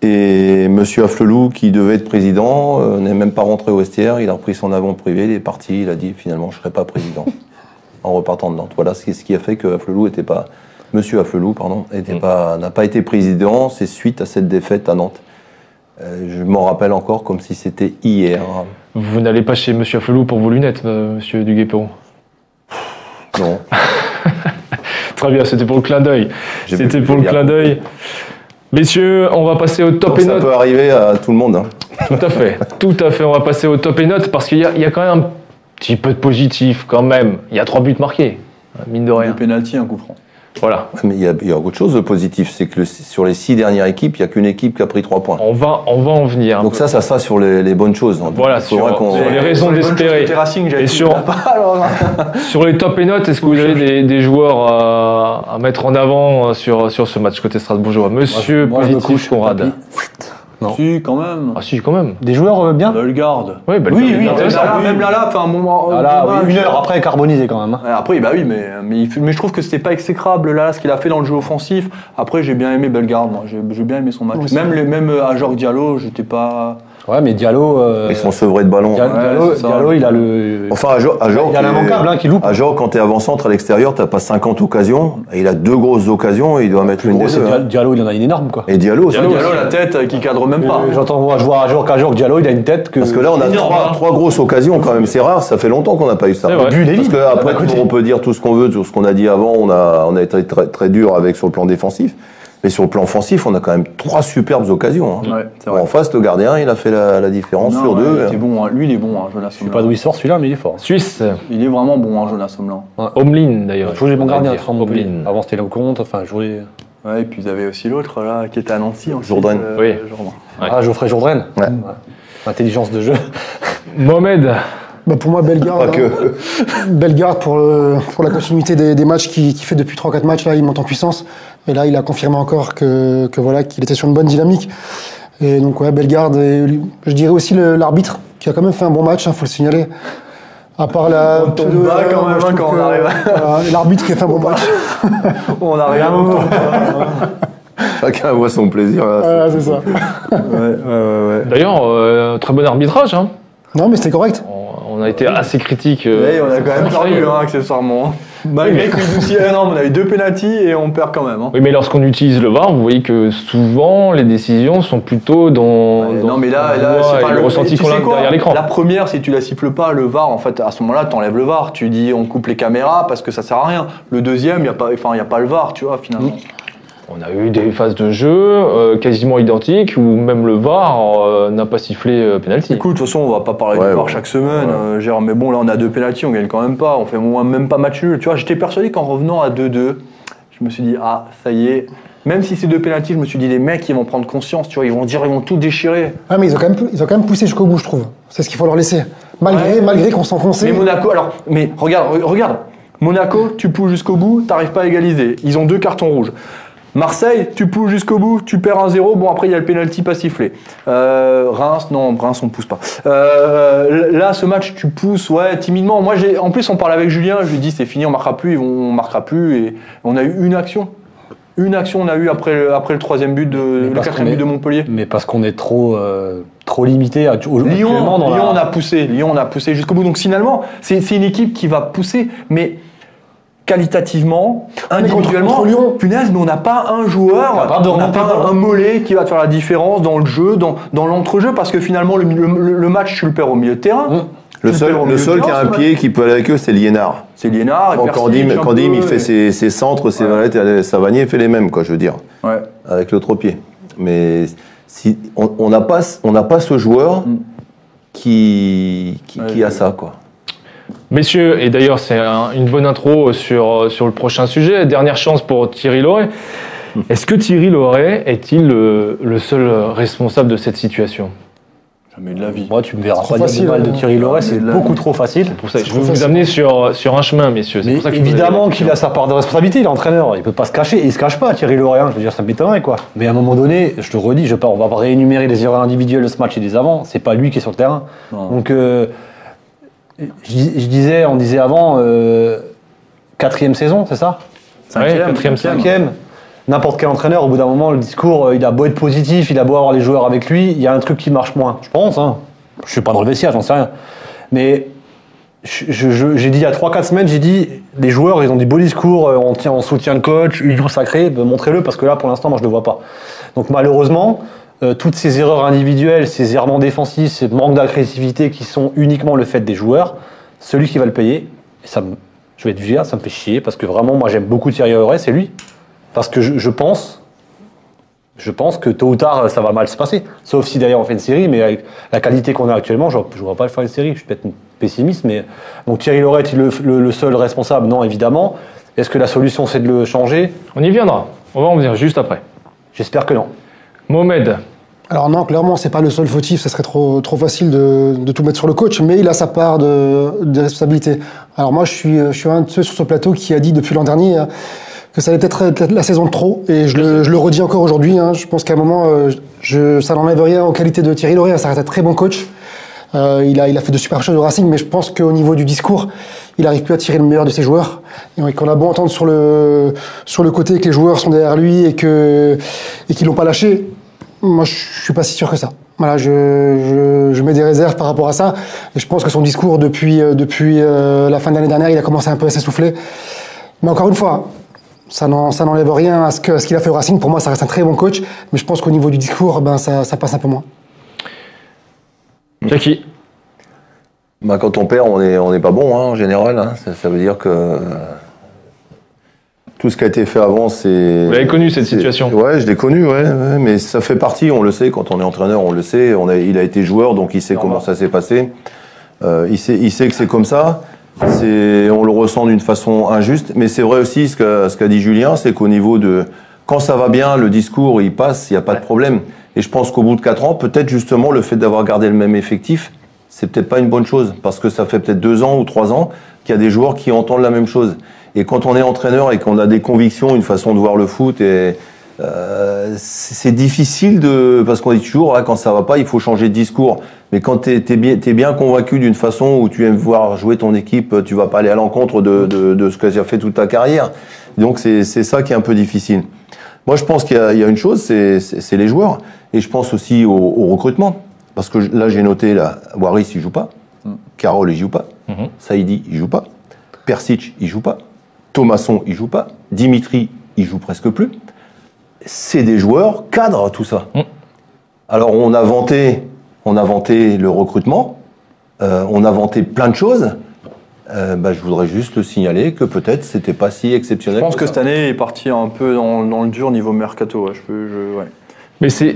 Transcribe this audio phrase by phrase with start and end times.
[0.00, 4.20] Et Monsieur Afflelou, qui devait être président, euh, n'est même pas rentré au vestiaire.
[4.20, 5.82] Il a repris son avion privé, il est parti.
[5.82, 7.24] Il a dit finalement, je ne serai pas président
[8.08, 8.72] en repartant de Nantes.
[8.76, 10.46] Voilà ce qui, a fait que Afflelou était pas,
[10.94, 12.20] Monsieur Afflelou, pardon, était Mm.
[12.20, 13.68] pas, n'a pas été président.
[13.68, 15.20] C'est suite à cette défaite à Nantes.
[16.02, 18.40] Euh, je m'en rappelle encore comme si c'était hier.
[18.94, 21.88] vous n'allez pas chez Monsieur Felou pour vos lunettes, euh, Monsieur Duguay-Perron.
[23.38, 23.58] Non.
[25.16, 26.28] Très bien, c'était pour le clin d'œil.
[26.66, 27.80] C'était pour le clin d'œil.
[28.72, 30.42] Messieurs, on va passer au top Donc et ça notes.
[30.42, 31.56] peut arriver à tout le monde.
[31.56, 31.64] hein.
[32.06, 33.24] Tout à fait, tout à fait.
[33.24, 35.30] On va passer au top et notes parce qu'il y, y a quand même un
[35.78, 37.38] petit peu de positif quand même.
[37.50, 38.38] Il y a trois buts marqués,
[38.86, 39.32] mine de Un rien.
[39.32, 40.14] penalty, un coup franc.
[40.60, 40.88] Voilà.
[40.94, 42.84] Ouais, Mais il y, a, il y a autre chose de positif, c'est que le-
[42.84, 45.36] sur les six dernières équipes, il n'y a qu'une équipe qui a pris trois points.
[45.40, 46.58] On va, on va en venir.
[46.58, 46.78] un Donc peu.
[46.78, 48.20] ça, ça sera sur les, les bonnes choses.
[48.20, 48.32] hein.
[48.34, 50.24] Voilà, sur- sur les raisons d'espérer.
[50.24, 55.58] Et sur- les top et notes, est-ce que vous avez des, des joueurs à, à
[55.60, 58.08] mettre en avant euh, sur, sur ce match côté Strasbourgeois?
[58.10, 59.72] Monsieur Moi, me Positif Conrad.
[60.60, 60.74] Non.
[60.74, 61.52] Si, quand même.
[61.54, 62.14] Ah si, quand même.
[62.20, 63.58] Des joueurs euh, bien Bellegarde.
[63.68, 65.88] Oui, bah, Oui, le- oui, le- même là, même là, là, fait un moment.
[65.92, 67.74] Ah là, oui, une heure après, carbonisé quand même.
[67.74, 67.80] hein.
[67.84, 70.90] Ouais, Après, bah oui, mais, mais, je trouve que c'était pas exécrable là, ce qu'il
[70.90, 71.88] a fait dans le jeu offensif.
[72.16, 73.44] Après, j'ai bien aimé Bellegarde, moi.
[73.46, 74.50] J'ai bien aimé son match.
[74.52, 76.78] Même, les, même euh, à Jorge Diallo, j'étais pas.
[77.08, 77.78] Ouais, mais Diallo.
[77.80, 78.94] euh, Ils sont sevrés de ballon.
[78.94, 79.68] Diallo, Ouais, Diallo, c'est ça.
[79.68, 80.68] Diallo, il a le.
[80.70, 82.44] Enfin, à Jor, à Jor, il y a l'immanquable hein, qui loupe.
[82.44, 85.20] à Jor, quand tu es avant-centre à l'extérieur, tu pas 50 occasions.
[85.32, 87.30] Et il a deux grosses occasions et il doit mettre une des deux.
[87.30, 87.60] Diallo, hein.
[87.60, 88.64] Diallo, il en a une énorme quoi.
[88.68, 89.38] Et Diallo, Diallo, aussi.
[89.38, 90.82] Diallo, la tête euh, qui cadre même pas.
[90.92, 93.00] J'entends voir joueur à jour qu'à jour Diallo, il a une tête que.
[93.00, 93.92] Parce que là, on a trois, hein.
[93.94, 95.06] trois grosses occasions quand même.
[95.06, 96.48] C'est rare, ça fait longtemps qu'on n'a pas eu ça.
[96.48, 96.74] Parce
[97.08, 99.54] que après, on peut dire tout ce qu'on veut, tout ce qu'on a dit avant,
[99.58, 102.14] on a, on a été très, très dur avec sur le plan défensif.
[102.64, 105.20] Mais sur le plan offensif, on a quand même trois superbes occasions.
[105.24, 105.30] hein.
[105.36, 108.02] Ouais, Bon, en face, le gardien, il a fait la, la différence Non, sur ouais,
[108.02, 108.18] deux.
[108.22, 108.68] il était bon, hein.
[108.72, 110.52] Lui, il est bon, hein, Jonas Je sais pas d'où il sort celui-là, mais il
[110.54, 110.74] est fort.
[110.78, 112.84] Suisse, Il est vraiment bon, hein, Jonas Somlan.
[113.14, 113.90] Omlin d'ailleurs.
[113.94, 114.62] Je jouais mon on va gardien dire.
[114.68, 115.04] à Montpellier.
[115.06, 115.26] Omlin.
[115.30, 116.62] Avant c'était Lecomte, enfin jouais.
[117.04, 119.12] Ouais, et puis vous avez aussi l'autre là, qui était à Nancy.
[119.14, 119.56] ensuite, Jourdain.
[119.56, 119.94] euh, Oui.
[120.08, 120.32] Jourdain.
[120.60, 120.68] Ouais.
[120.70, 121.44] Ah, Geoffrey Jourdain.
[121.56, 121.66] Ouais.
[122.46, 123.12] Intelligence de jeu.
[123.96, 124.52] Mohamed,
[125.06, 125.78] Bah, pour moi, Bellegarde.
[125.80, 125.90] Pas hein.
[125.90, 126.34] que.
[126.90, 130.44] Bellegarde pour, le- pour la continuité des, des matchs qu'il qui fait depuis 3-4 matchs,
[130.44, 131.24] là, il monte en puissance.
[131.68, 134.68] Et là, il a confirmé encore que, que voilà, qu'il était sur une bonne dynamique.
[135.40, 138.90] Et donc, ouais, Bellegarde, et je dirais aussi l'arbitre, qui a quand même fait un
[138.90, 139.86] bon match, il faut le signaler.
[140.78, 141.42] À part la.
[141.46, 143.72] On tombe bas quand moi, même, hein, quand on arrive.
[143.72, 144.60] L'arbitre qui a fait un bon match.
[145.60, 146.40] On arrive à un moment.
[148.00, 149.04] Chacun voit son plaisir.
[149.04, 149.20] là.
[149.20, 149.80] Voilà, c'est ça.
[150.30, 151.42] Ouais, ouais, ouais, ouais.
[151.50, 153.12] d'ailleurs, euh, très bon arbitrage.
[153.14, 153.28] hein.
[153.74, 154.44] Non, mais c'était correct.
[154.48, 156.06] On, on a été assez critique.
[156.06, 158.14] euh, on a quand même perdu, hein, accessoirement.
[158.52, 161.40] Malgré que nous énorme, on a eu deux pénalties et on perd quand même.
[161.42, 161.50] hein.
[161.54, 166.08] Oui, mais lorsqu'on utilise le VAR, vous voyez que souvent les décisions sont plutôt dans,
[166.08, 168.52] Ouais, dans non mais là, là c'est pas le ressenti qu'on a quoi derrière l'écran.
[168.54, 171.36] La première, si tu la siffles pas, le VAR, en fait, à ce moment-là, t'enlèves
[171.36, 171.72] le VAR.
[171.72, 173.86] Tu dis on coupe les caméras parce que ça sert à rien.
[174.10, 175.98] Le deuxième, il y a pas, enfin, il y a pas le VAR, tu vois,
[176.02, 176.32] finalement.
[177.10, 181.50] On a eu des phases de jeu euh, quasiment identiques où même le VAR euh,
[181.50, 182.74] n'a pas sifflé euh, penalty.
[182.74, 184.12] Écoute, de toute façon, on va pas parler Ouais, du VAR ouais.
[184.12, 186.76] chaque semaine, euh, Gérard, mais bon, là, on a deux pénaltys, on gagne quand même
[186.76, 188.18] pas, on fait moins- même pas match nul.
[188.18, 189.98] Tu vois, j'étais persuadé qu'en revenant à 2-2,
[190.58, 191.86] je me suis dit, ah, ça y est.
[192.26, 194.68] Même si c'est deux pénaltys, je me suis dit, les mecs, ils vont prendre conscience,
[194.68, 196.12] tu vois, ils vont dire, ils vont tout déchirer.
[196.28, 198.04] Ah, mais ils ont quand même, ils ont quand même poussé jusqu'au bout, je trouve.
[198.28, 199.02] C'est ce qu'il faut leur laisser.
[199.40, 199.80] Malgré, Ouais.
[199.80, 200.66] malgré qu'on s'enfonçait.
[200.72, 202.56] Mais Monaco, alors, mais regarde, re- regarde.
[203.00, 205.36] Monaco, tu pousses jusqu'au bout, t'arrives pas à égaliser.
[205.44, 206.32] Ils ont deux cartons rouges.
[206.98, 209.64] Marseille, tu pousses jusqu'au bout, tu perds un 0 Bon, après, il y a le
[209.64, 210.52] pénalty pas sifflé.
[210.88, 212.80] Euh, Reims, non, Reims, on pousse pas.
[213.06, 216.02] Euh, là, ce match, tu pousses, ouais, timidement.
[216.02, 218.36] Moi, j'ai, en plus, on parle avec Julien, je lui dis, c'est fini, on marquera
[218.36, 219.56] plus, on marquera plus.
[219.58, 220.88] Et on a eu une action.
[221.56, 223.58] Une action, on a eu après, le- après le troisième but, de,
[223.92, 224.84] le quatrième but de Montpellier.
[224.88, 228.66] Mais parce qu'on est trop, euh, trop limité à, au- Lyon, Lyon la- on a
[228.66, 230.04] poussé, Lyon on a poussé jusqu'au bout.
[230.04, 232.78] Donc finalement, c'est c'est une équipe qui va pousser, mais
[233.68, 238.48] qualitativement, contre- individuellement, contre Lyon- punaise, mais on n'a pas un joueur, On n'a pas
[238.48, 241.70] un, mollet qui va te faire la différence dans le jeu, dans, dans l'entrejeu, parce
[241.70, 244.08] que finalement, le, le- le match, tu le perds au milieu de terrain.
[244.08, 244.22] Mmh.
[244.62, 247.26] Le seul, le qui a un pied qui peut aller avec eux, c'est Liénard.
[247.36, 248.12] C'est Liénard, Persic,
[248.60, 250.30] Candim, il fait et- ses, ses centres, ses Ouais.
[250.30, 252.60] valettes, et Savanier fait les mêmes, quoi, je veux dire, Ouais.
[252.88, 253.58] avec l'autre pied.
[253.98, 254.46] Mais
[254.88, 257.36] si, on on n'a pas, on n'a pas ce joueur Mm.
[258.12, 260.12] qui, qui, Ouais, qui a ça, quoi.
[261.10, 265.42] Messieurs, et d'ailleurs c'est un- une bonne intro sur, sur le prochain sujet, dernière chance
[265.42, 266.28] pour Thierry Loret.
[267.10, 271.30] Est-ce que Thierry Loret est-il le, le seul responsable de cette situation?
[272.16, 272.66] Jamais de la vie.
[272.68, 273.92] Moi, tu me verras pas dire facile, du mal de hein.
[273.92, 275.50] Thierry Loret, c'est beaucoup trop facile.
[275.52, 276.24] pour ça, Je veux vous facile.
[276.24, 277.82] amener sur, sur un chemin, messieurs.
[277.82, 280.34] C'est Mais pour ça que évidemment qu'il a sa part de responsabilité, il est entraîneur,
[280.36, 282.32] il peut pas se cacher, il se cache pas, Thierry Loret, hein, je veux dire,
[282.32, 282.96] ça m'étonnerait quoi.
[283.14, 285.46] Mais à un moment donné, je te redis, je vais pas, on va pas réénumérer
[285.46, 287.70] les erreurs individuelles de ce match et des avant, c'est pas lui qui est sur
[287.70, 288.04] le terrain.
[288.32, 288.48] Non.
[288.48, 289.06] Donc, euh,
[290.18, 292.60] je, dis- je disais, on disait avant, euh,
[293.38, 294.38] quatrième saison, c'est ça?
[294.96, 296.12] Ouais, quatrième, Cinquième.
[296.66, 299.50] N'importe quel entraîneur, au bout d'un moment, le discours, euh, il a beau être positif,
[299.50, 301.54] il a beau avoir les joueurs avec lui, il y a un truc qui marche
[301.56, 301.78] moins.
[301.82, 302.36] Je pense, hein.
[302.84, 303.90] Je suis pas dans le vestiaire, j'en sais rien.
[304.52, 304.88] Mais
[305.62, 308.78] j'ai dit il y a 3-4 semaines, j'ai dit, les joueurs, ils ont des beaux
[308.78, 312.16] discours, euh, on, tient, on soutient le coach, union sacré, ben, montrez-le, parce que là,
[312.16, 313.00] pour l'instant, moi, je le vois pas.
[313.56, 314.40] Donc malheureusement,
[314.82, 319.44] euh, toutes ces erreurs individuelles, ces errements défensifs, ces manques d'agressivité qui sont uniquement le
[319.44, 320.16] fait des joueurs,
[320.60, 321.48] celui qui va le payer,
[321.84, 322.16] et ça me,
[322.56, 324.94] je vais être vulgaire, ça me fait chier, parce que vraiment, moi, j'aime beaucoup Thierry
[324.96, 325.50] Henry, c'est lui.
[326.14, 327.22] Parce que je, je pense,
[328.36, 330.24] je pense que tôt ou tard, ça va mal se passer.
[330.44, 333.18] Sauf si d'ailleurs on fait une série, mais avec la qualité qu'on a actuellement, je
[333.18, 334.12] ne vois pas le faire une série.
[334.12, 334.46] Je suis peut-être
[334.78, 335.44] pessimiste, mais
[335.86, 338.56] donc Thierry Loret est le, le- le seul responsable Non, évidemment.
[338.96, 340.52] Est-ce que la solution c'est de le changer?
[340.74, 341.26] On y viendra.
[341.54, 342.40] On va en venir juste après.
[342.94, 343.46] J'espère que non.
[344.08, 344.56] Mohamed,
[345.10, 348.32] Alors non, clairement, c'est pas le seul fautif, ça serait trop, trop facile de, de
[348.32, 351.18] tout mettre sur le coach, mais il a sa part de, de responsabilité.
[351.56, 353.72] Alors moi, je suis, je suis un de ceux sur ce plateau qui a dit
[353.72, 354.48] depuis l'an dernier hein,
[355.12, 357.60] que ça allait peut-être être la saison de trop, et je, le, je le redis
[357.62, 358.18] encore aujourd'hui.
[358.18, 358.32] hein.
[358.32, 361.56] je pense qu'à un moment, euh, je, ça n'enlève rien aux qualités de Thierry Lauré,
[361.58, 362.46] ça reste un très bon coach.
[363.14, 365.32] Euh, il, a, il a fait de super choses au Racing, mais je pense qu'au
[365.32, 366.08] niveau du discours,
[366.58, 368.02] il n'arrive plus à tirer le meilleur de ses joueurs.
[368.36, 369.94] Et qu'on a beau entendre sur le,
[370.26, 372.58] sur le côté que les joueurs sont derrière lui et que
[373.08, 373.88] et qu'ils l'ont pas lâché,
[374.42, 375.70] moi je suis pas si sûr que ça.
[375.98, 378.54] Voilà, je, je, je mets des réserves par rapport à ça.
[378.94, 381.90] Et je pense que son discours depuis, euh, depuis euh, la fin de l'année dernière,
[381.90, 382.94] il a commencé un peu à s'essouffler.
[383.82, 384.48] Mais encore une fois,
[385.08, 387.18] ça n'en- ça n'enlève rien à ce que- ce qu'il a fait au Racing.
[387.18, 388.20] Pour moi, ça reste un très bon coach.
[388.52, 390.62] Mais je pense qu'au niveau du discours, ben, ça, ça passe un peu moins.
[392.62, 393.04] Jackie.
[394.40, 396.58] Bah, quand on perd, on n'est on n'est pas bon hein, en général.
[396.58, 396.74] hein.
[396.84, 397.78] Ça, ça veut dire que euh,
[399.78, 401.26] tout ce qui a été fait avant, c'est.
[401.26, 402.32] Vous l'avez connu, cette situation?
[402.34, 405.20] Ouais, je l'ai connu, ouais, ouais, mais ça fait partie, on le sait, quand on
[405.20, 406.14] est entraîneur, on le sait.
[406.14, 408.50] On a, il a été joueur, donc il sait comment ça s'est passé.
[409.22, 410.82] Euh, il, sait, il sait que c'est comme ça.
[411.26, 414.86] C'est, on le ressent d'une façon injuste, mais c'est vrai aussi ce qu'a ce qu'a
[414.86, 416.24] dit Julien, c'est qu'au niveau de
[416.66, 419.20] quand ça va bien, le discours il passe, il n'y a pas de problème.
[419.56, 422.14] Et je pense qu'au bout de quatre ans, peut-être justement le fait d'avoir gardé le
[422.14, 422.92] même effectif,
[423.28, 425.92] c'est peut-être pas une bonne chose parce que ça fait peut-être deux ans ou trois
[425.92, 426.10] ans
[426.44, 427.96] qu'il y a des joueurs qui entendent la même chose.
[428.34, 431.06] Et quand on est entraîneur et qu'on a des convictions, une façon de voir le
[431.06, 431.76] foot, et
[432.20, 436.18] euh, c'est difficile de parce qu'on dit toujours ah, quand ça va pas, il faut
[436.18, 437.00] changer de discours.
[437.32, 440.56] Mais quand tu es, bien, t'es bien convaincu d'une façon où tu aimes voir jouer
[440.56, 443.24] ton équipe, tu vas pas aller à l'encontre de, de, de ce que tu as
[443.24, 444.10] fait toute ta carrière.
[444.56, 446.22] Donc c'est ça qui est un peu difficile.
[446.86, 449.18] Moi, je pense qu'il y, a- il y a une chose, c'est- les joueurs.
[449.52, 451.22] Et je pense aussi au, au recrutement.
[451.54, 453.68] Parce que je- là, j'ai noté, là, Waris, il joue pas.
[454.38, 455.04] Carole, il joue pas.
[455.28, 455.48] Mhm.
[455.58, 456.44] Saïdi, il joue pas.
[457.04, 457.98] Persic, il joue pas.
[458.58, 459.46] Thomasson, il joue pas.
[459.70, 461.30] Dimitri, il joue presque plus.
[462.26, 464.08] C'est des joueurs cadres, tout ça.
[464.16, 464.22] Mm.
[465.08, 466.24] Alors, on a vanté,
[466.64, 468.18] on a vanté le recrutement.
[468.82, 470.32] euh, on a vanté plein de choses.
[471.10, 474.40] euh, bah, je voudrais juste signaler que peut-être c'était pas si exceptionnel.
[474.40, 477.46] Je pense que, cette année est parti un peu dans, dans le dur niveau mercato.
[477.46, 477.54] ouais.
[477.54, 478.26] Je peux, je, ouais.
[478.80, 479.14] Mais c'est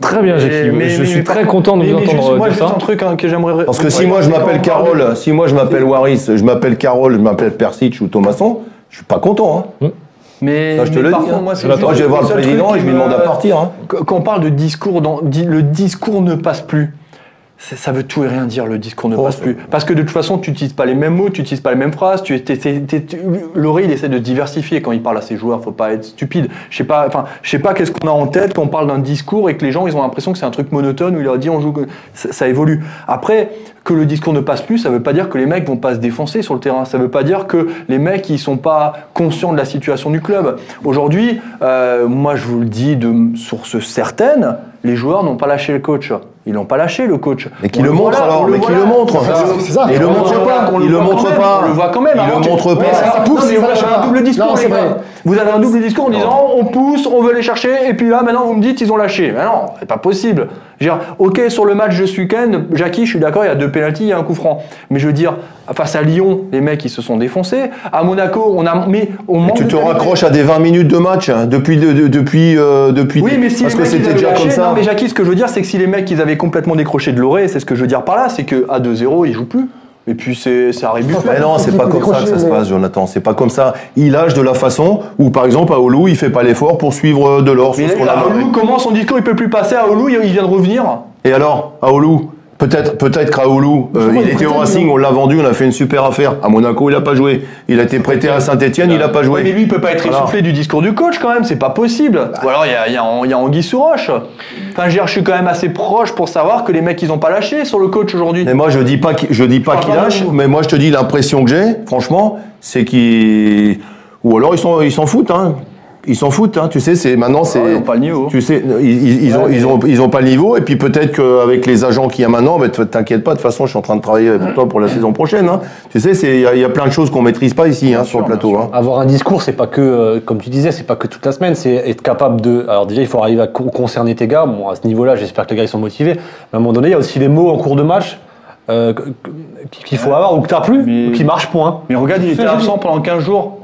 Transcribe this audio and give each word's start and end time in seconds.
très 0.00 0.22
bien, 0.22 0.38
Jackie. 0.38 0.70
Mais- 0.72 0.88
je 0.88 1.00
mais- 1.00 1.06
suis 1.06 1.18
mais 1.18 1.24
très 1.24 1.40
par- 1.42 1.46
content 1.48 1.76
de 1.76 1.82
mais- 1.84 1.92
vous 1.92 1.98
mais 1.98 2.04
entendre 2.08 2.22
juste, 2.22 2.36
moi, 2.36 2.48
dire 2.48 2.56
juste 2.56 2.68
ça. 2.68 2.74
un 2.74 2.78
truc 2.78 3.02
hein, 3.02 3.16
que 3.16 3.28
j'aimerais. 3.28 3.64
Parce 3.64 3.78
que 3.78 3.90
si 3.90 4.06
moi 4.06 4.20
je 4.22 4.30
m'appelle 4.30 4.60
Carole, 4.60 5.16
si 5.16 5.32
moi 5.32 5.46
je 5.46 5.54
m'appelle 5.54 5.84
Waris, 5.84 6.26
je 6.34 6.42
m'appelle 6.44 6.76
Carole, 6.76 7.14
je 7.14 7.18
m'appelle 7.18 7.52
Persic 7.56 8.00
ou 8.00 8.06
Thomasson, 8.08 8.60
je 8.90 8.96
suis 8.96 9.04
pas 9.04 9.18
content. 9.18 9.66
Hein. 9.82 9.88
Mais, 10.42 10.78
Ça, 10.78 10.86
je 10.86 10.90
te 10.92 10.96
mais 10.96 11.02
le 11.02 11.10
par 11.10 11.20
dis, 11.20 11.26
contre, 11.26 11.38
hein. 11.38 11.42
moi, 11.42 11.54
c'est 11.54 11.66
Moi, 11.66 11.76
juste 11.76 11.94
je 11.96 12.02
vais 12.02 12.08
voir 12.08 12.22
le 12.22 12.28
président 12.28 12.74
et 12.74 12.80
je 12.80 12.84
lui 12.86 12.92
demande 12.94 13.12
à 13.12 13.18
partir. 13.20 13.58
Hein. 13.58 13.72
Quand 13.88 14.16
on 14.16 14.22
parle 14.22 14.40
de 14.42 14.48
discours, 14.48 15.02
dans, 15.02 15.20
le 15.20 15.62
discours 15.62 16.22
ne 16.22 16.34
passe 16.34 16.62
plus. 16.62 16.94
Ça 17.62 17.92
veut 17.92 18.04
tout 18.04 18.24
et 18.24 18.28
rien 18.28 18.46
dire, 18.46 18.64
le 18.64 18.78
discours 18.78 19.10
ne 19.10 19.16
Oh, 19.16 19.24
passe 19.24 19.36
plus. 19.36 19.54
Parce 19.54 19.84
que 19.84 19.92
de 19.92 20.00
toute 20.00 20.10
façon, 20.10 20.38
tu 20.38 20.50
n'utilises 20.50 20.72
pas 20.72 20.86
les 20.86 20.94
mêmes 20.94 21.14
mots, 21.14 21.28
tu 21.28 21.42
n'utilises 21.42 21.60
pas 21.60 21.70
les 21.70 21.76
mêmes 21.76 21.92
phrases. 21.92 22.22
Tu, 22.22 22.42
Loré, 23.54 23.84
il 23.84 23.90
essaie 23.90 24.08
de 24.08 24.18
diversifier 24.18 24.80
quand 24.80 24.92
il 24.92 25.02
parle 25.02 25.18
à 25.18 25.20
ses 25.20 25.36
joueurs. 25.36 25.62
faut 25.62 25.70
pas 25.70 25.92
être 25.92 26.04
stupide. 26.04 26.48
Je 26.70 26.78
sais 26.78 26.84
pas, 26.84 27.06
enfin, 27.06 27.26
je 27.42 27.50
sais 27.50 27.58
pas 27.58 27.74
qu'est-ce 27.74 27.92
qu'on 27.92 28.08
a 28.08 28.12
en 28.12 28.26
tête 28.28 28.54
quand 28.54 28.62
on 28.62 28.68
parle 28.68 28.86
d'un 28.86 28.98
discours 28.98 29.50
et 29.50 29.58
que 29.58 29.64
les 29.64 29.72
gens, 29.72 29.86
ils 29.86 29.94
ont 29.94 30.00
l'impression 30.00 30.32
que 30.32 30.38
c'est 30.38 30.46
un 30.46 30.50
truc 30.50 30.72
monotone 30.72 31.16
où 31.16 31.18
il 31.18 31.24
leur 31.24 31.36
dit 31.36 31.50
on 31.50 31.60
joue. 31.60 31.74
ça 32.14 32.48
évolue. 32.48 32.82
Après, 33.06 33.50
que 33.84 33.92
le 33.92 34.06
discours 34.06 34.32
ne 34.32 34.40
passe 34.40 34.62
plus, 34.62 34.78
ça 34.78 34.88
veut 34.88 35.02
pas 35.02 35.12
dire 35.12 35.28
que 35.28 35.36
les 35.36 35.46
mecs 35.46 35.66
vont 35.66 35.76
pas 35.76 35.94
se 35.94 36.00
défoncer 36.00 36.40
sur 36.40 36.54
le 36.54 36.60
terrain. 36.60 36.86
Ça 36.86 36.96
veut 36.96 37.10
pas 37.10 37.24
dire 37.24 37.46
que 37.46 37.68
les 37.90 37.98
mecs, 37.98 38.30
ils 38.30 38.38
sont 38.38 38.56
pas 38.56 38.94
conscients 39.12 39.52
de 39.52 39.58
la 39.58 39.66
situation 39.66 40.10
du 40.10 40.22
club. 40.22 40.58
Aujourd'hui, 40.82 41.40
euh, 41.60 42.08
moi, 42.08 42.36
je 42.36 42.44
vous 42.44 42.60
le 42.60 42.66
dis 42.66 42.96
de 42.96 43.36
sources 43.36 43.78
certaines, 43.80 44.56
les 44.82 44.96
joueurs 44.96 45.24
n'ont 45.24 45.36
pas 45.36 45.46
lâché 45.46 45.74
le 45.74 45.78
coach. 45.78 46.12
Ils 46.50 46.54
n'ont 46.54 46.64
pas 46.64 46.76
lâché 46.76 47.06
le 47.06 47.16
coach. 47.16 47.48
Mais 47.62 47.68
qui 47.68 47.80
le 47.80 47.92
montre 47.92 48.20
alors, 48.20 48.48
mais 48.48 48.58
qui 48.58 48.72
le 48.72 48.84
montre. 48.84 49.14
Il 49.88 50.00
le 50.00 50.06
On 50.08 50.10
montre 50.10 50.44
pas. 50.44 50.68
Il 50.82 50.90
le 50.90 50.98
montre 50.98 51.36
pas. 51.36 51.60
On 51.62 51.68
le 51.68 51.72
voit 51.74 51.90
quand 51.94 52.00
même. 52.00 52.16
Il 52.20 52.34
le 52.38 52.40
tu- 52.42 52.50
montre 52.50 52.74
pas. 52.74 52.82
vous 53.24 53.38
avez 53.38 53.56
un 53.94 54.04
double 54.04 54.22
discours, 54.24 54.56
les 54.58 54.68
gars. 54.68 54.96
Vous 55.24 55.38
avez 55.38 55.50
un 55.52 55.58
double 55.60 55.80
discours 55.80 56.06
en 56.06 56.10
disant 56.10 56.50
on 56.56 56.64
pousse, 56.64 57.06
on 57.06 57.22
veut 57.22 57.34
les 57.34 57.42
chercher, 57.42 57.88
et 57.88 57.94
puis 57.94 58.08
là 58.08 58.22
maintenant 58.22 58.46
vous 58.46 58.54
me 58.54 58.62
dites 58.62 58.80
ils 58.80 58.90
ont 58.92 58.96
lâché. 58.96 59.30
Mais 59.32 59.44
non, 59.44 59.66
c'est 59.78 59.86
pas 59.86 59.98
possible. 59.98 60.48
Je 60.80 60.88
veux 60.88 60.92
dire, 60.96 61.00
ok, 61.18 61.42
sur 61.48 61.66
le 61.66 61.74
match 61.74 61.98
de 62.00 62.06
ce 62.06 62.18
week-end, 62.18 62.62
Jackie, 62.72 63.04
je 63.04 63.10
suis 63.10 63.18
d'accord, 63.18 63.44
il 63.44 63.48
y 63.48 63.50
a 63.50 63.54
deux 63.54 63.70
pénalties, 63.70 64.04
il 64.04 64.08
y 64.08 64.12
a 64.12 64.18
un 64.18 64.22
coup 64.22 64.34
franc. 64.34 64.62
Mais 64.88 64.98
je 64.98 65.06
veux 65.06 65.12
dire, 65.12 65.36
face 65.74 65.94
à 65.94 66.00
Lyon, 66.00 66.44
les 66.52 66.62
mecs 66.62 66.82
ils 66.82 66.88
se 66.88 67.02
sont 67.02 67.18
défoncés. 67.18 67.64
À 67.92 68.02
Monaco, 68.02 68.54
on 68.56 68.64
a 68.64 68.86
mais 68.88 69.10
on 69.28 69.40
manque 69.40 69.56
Tu 69.56 69.66
te 69.66 69.76
raccroches 69.76 70.22
à 70.24 70.30
des 70.30 70.42
20 70.42 70.58
minutes 70.58 70.88
de 70.88 70.96
match 70.96 71.28
hein, 71.28 71.44
depuis 71.44 71.76
de- 71.76 71.92
de- 71.92 72.08
depuis 72.08 72.56
euh, 72.56 72.92
depuis 72.92 73.20
Oui, 73.20 73.32
mais 73.38 73.50
si 73.50 73.62
parce 73.64 73.74
les 73.74 73.80
que 73.82 73.86
c'était 73.86 74.14
déjà 74.14 74.30
lâché- 74.32 74.40
comme 74.42 74.50
ça. 74.50 74.68
Non, 74.68 74.72
mais 74.74 74.82
Jackie, 74.82 75.10
ce 75.10 75.12
que 75.14 75.22
je 75.22 75.28
veux 75.28 75.34
dire, 75.34 75.50
c'est 75.50 75.60
que 75.60 75.66
si 75.66 75.76
les 75.76 75.86
mecs 75.86 76.10
ils 76.10 76.22
avaient 76.22 76.38
complètement 76.38 76.76
décroché 76.76 77.12
de 77.12 77.20
l'orée, 77.20 77.46
c'est 77.48 77.60
ce 77.60 77.66
que 77.66 77.74
je 77.74 77.82
veux 77.82 77.86
dire 77.86 78.02
par 78.02 78.16
là, 78.16 78.30
c'est 78.30 78.44
que 78.44 78.64
à 78.70 78.80
2-0, 78.80 79.26
ils 79.26 79.34
jouent 79.34 79.44
plus. 79.44 79.66
Et 80.10 80.14
puis 80.14 80.34
c'est 80.34 80.70
buffet. 81.04 81.18
Mais 81.34 81.40
non, 81.40 81.56
c'est 81.58 81.76
pas 81.76 81.86
comme 81.86 82.04
ça 82.04 82.20
que 82.22 82.26
ça 82.28 82.38
se 82.40 82.46
passe, 82.46 82.68
Jonathan. 82.68 83.06
C'est 83.06 83.20
pas 83.20 83.32
comme 83.34 83.48
ça. 83.48 83.74
Il 83.94 84.10
lâche 84.10 84.34
de 84.34 84.42
la 84.42 84.54
façon 84.54 85.00
où, 85.20 85.30
par 85.30 85.44
exemple, 85.46 85.72
à 85.72 85.78
Oulu, 85.78 86.10
il 86.10 86.16
fait 86.16 86.30
pas 86.30 86.42
l'effort 86.42 86.78
pour 86.78 86.92
suivre 86.92 87.28
euh, 87.38 87.42
Delors. 87.42 87.76
Mais 87.78 87.84
sur 87.88 87.92
ce 87.96 88.02
qu'on 88.02 88.08
a- 88.08 88.12
à 88.14 88.26
Oulu, 88.26 88.46
comment 88.52 88.80
son 88.80 88.90
discours 88.90 89.18
il 89.18 89.22
peut 89.22 89.36
plus 89.36 89.48
passer? 89.48 89.76
À 89.76 89.88
Oulu, 89.88 90.12
il 90.20 90.30
vient 90.32 90.42
de 90.42 90.48
revenir. 90.48 90.82
Et 91.24 91.32
alors, 91.32 91.74
à 91.80 91.92
Oulu 91.92 92.24
Peut-être, 92.60 92.98
peut-être 92.98 93.34
qu'à 93.34 93.48
Oulu, 93.48 93.86
euh, 93.96 94.10
il 94.14 94.20
qu'il 94.20 94.30
était 94.32 94.44
au 94.44 94.52
Racing, 94.52 94.86
on 94.90 94.98
l'a 94.98 95.08
vendu, 95.10 95.40
on 95.40 95.46
a 95.46 95.54
fait 95.54 95.64
une 95.64 95.72
super 95.72 96.04
affaire. 96.04 96.34
À 96.42 96.50
Monaco, 96.50 96.90
il 96.90 96.94
a 96.94 97.00
pas 97.00 97.14
joué. 97.14 97.42
Il 97.68 97.80
a 97.80 97.84
été 97.84 97.98
prêté 98.00 98.28
à 98.28 98.38
Saint-Etienne, 98.40 98.90
il 98.90 99.00
a 99.02 99.08
pas 99.08 99.22
joué. 99.22 99.42
mais 99.42 99.52
lui, 99.52 99.62
il 99.62 99.68
peut 99.68 99.80
pas 99.80 99.92
être 99.92 100.06
essoufflé 100.06 100.42
du 100.42 100.52
discours 100.52 100.82
du 100.82 100.92
coach 100.92 101.18
quand 101.18 101.32
même, 101.32 101.44
c'est 101.44 101.56
pas 101.56 101.70
possible. 101.70 102.30
Ou 102.44 102.48
alors 102.50 102.66
il 102.66 102.72
y 102.72 102.74
a, 102.74 102.86
il 102.86 102.92
y, 102.92 102.98
a, 102.98 103.04
il 103.24 103.30
y 103.30 103.32
a 103.32 103.38
Anguille 103.38 103.62
sous 103.62 103.80
roche. 103.80 104.10
Enfin, 104.10 104.82
je 104.82 104.88
veux 104.88 104.92
dire, 104.92 105.06
je 105.06 105.12
suis 105.12 105.22
quand 105.24 105.32
même 105.34 105.48
assez 105.48 105.70
proche 105.70 106.12
pour 106.12 106.28
savoir 106.28 106.64
que 106.64 106.72
les 106.72 106.82
mecs, 106.82 107.00
ils 107.00 107.10
ont 107.10 107.18
pas 107.18 107.30
lâché 107.30 107.64
sur 107.64 107.78
le 107.78 107.88
coach 107.88 108.14
aujourd'hui. 108.14 108.44
Mais 108.44 108.52
moi, 108.52 108.68
je 108.68 108.80
dis 108.80 108.98
pas, 108.98 109.14
qu'il- 109.14 109.28
je 109.32 109.44
dis 109.44 109.60
pas 109.60 109.76
Ah, 109.78 109.80
qu'il 109.82 109.94
lâche, 109.94 110.22
mais 110.30 110.46
moi, 110.46 110.60
je 110.62 110.68
te 110.68 110.76
dis 110.76 110.90
l'impression 110.90 111.44
que 111.44 111.48
j'ai, 111.50 111.64
franchement, 111.86 112.40
c'est 112.60 112.84
qu'ils, 112.84 113.78
ou 114.22 114.36
alors 114.36 114.54
ils 114.54 114.58
sont, 114.58 114.82
ils 114.82 114.92
s'en 114.92 115.06
foutent, 115.06 115.30
hein. 115.30 115.54
Ils 116.06 116.16
s'en 116.16 116.30
foutent, 116.30 116.56
hein. 116.56 116.68
Tu 116.68 116.80
sais, 116.80 116.94
c'est 116.96 117.14
maintenant, 117.16 117.44
c'est. 117.44 117.60
ils 117.72 117.76
ont 117.76 117.82
pas 117.82 117.94
le 117.94 118.00
niveau. 118.00 118.26
Tu 118.30 118.40
sais, 118.40 118.64
ils, 118.80 118.88
ils- 118.90 119.24
ils 119.24 119.36
ont, 119.36 119.48
ils 119.48 119.66
ont, 119.66 119.78
ils 119.86 120.00
ont 120.00 120.08
pas 120.08 120.20
le 120.22 120.28
niveau, 120.28 120.56
et 120.56 120.62
puis 120.62 120.76
peut-être 120.76 121.12
qu'avec 121.14 121.66
les 121.66 121.84
agents 121.84 122.08
qu'il 122.08 122.22
y 122.22 122.24
a 122.24 122.28
maintenant, 122.30 122.58
t- 122.58 122.86
t'inquiète 122.86 123.22
pas, 123.22 123.32
de 123.32 123.36
toute 123.36 123.42
façon, 123.42 123.66
je 123.66 123.70
suis 123.70 123.78
en 123.78 123.82
train 123.82 123.96
de 123.96 124.00
travailler 124.00 124.38
pour 124.38 124.54
toi 124.54 124.68
pour 124.68 124.80
la 124.80 124.88
saison 124.88 125.12
prochaine, 125.12 125.48
hein. 125.48 125.60
Tu 125.90 126.00
sais, 126.00 126.14
c'est, 126.14 126.36
il 126.36 126.40
y, 126.40 126.46
a- 126.46 126.54
il 126.54 126.60
y 126.60 126.64
a 126.64 126.70
plein 126.70 126.86
de 126.86 126.90
choses 126.90 127.10
qu'on 127.10 127.20
maîtrise 127.20 127.52
pas 127.52 127.68
ici, 127.68 127.92
hein, 127.94 128.04
sur 128.04 128.20
le 128.20 128.24
plateau, 128.24 128.56
hein. 128.56 128.70
Avoir 128.72 129.00
un 129.00 129.04
discours, 129.04 129.42
c'est 129.42 129.52
pas 129.52 129.66
que, 129.66 129.80
euh, 129.82 130.20
comme 130.24 130.38
tu 130.38 130.48
disais, 130.48 130.72
c'est 130.72 130.86
pas 130.86 130.96
que 130.96 131.06
toute 131.06 131.24
la 131.26 131.32
semaine, 131.32 131.54
c'est 131.54 131.74
être 131.74 132.00
capable 132.02 132.40
de. 132.40 132.64
Alors 132.68 132.86
déjà, 132.86 133.02
il 133.02 133.06
faut 133.06 133.18
arriver 133.18 133.42
à 133.42 133.46
co- 133.46 133.64
concerner 133.64 134.14
tes 134.14 134.26
gars. 134.26 134.46
Bon, 134.46 134.68
à 134.68 134.76
ce 134.76 134.86
niveau-là, 134.86 135.16
j'espère 135.16 135.44
que 135.46 135.50
les 135.50 135.56
gars 135.56 135.64
ils 135.64 135.68
sont 135.68 135.78
motivés. 135.78 136.14
Mais 136.14 136.20
à 136.54 136.56
un 136.56 136.60
moment 136.60 136.72
donné, 136.72 136.88
il 136.88 136.92
y 136.92 136.94
a 136.94 136.98
aussi 136.98 137.18
les 137.18 137.28
mots 137.28 137.50
en 137.50 137.58
cours 137.58 137.76
de 137.76 137.82
match 137.82 138.18
euh, 138.70 138.94
qu'il 139.84 139.98
faut 139.98 140.12
avoir 140.12 140.34
ou 140.36 140.40
que 140.40 140.48
t'as 140.48 140.60
plus, 140.62 140.82
Mais- 140.84 141.08
ou 141.08 141.12
qui 141.12 141.24
marchent 141.24 141.48
point. 141.48 141.80
Mais 141.88 141.96
regarde, 141.96 142.22
il 142.24 142.30
était 142.32 142.44
absent 142.44 142.78
pendant 142.78 143.00
15 143.00 143.22
jours. 143.22 143.58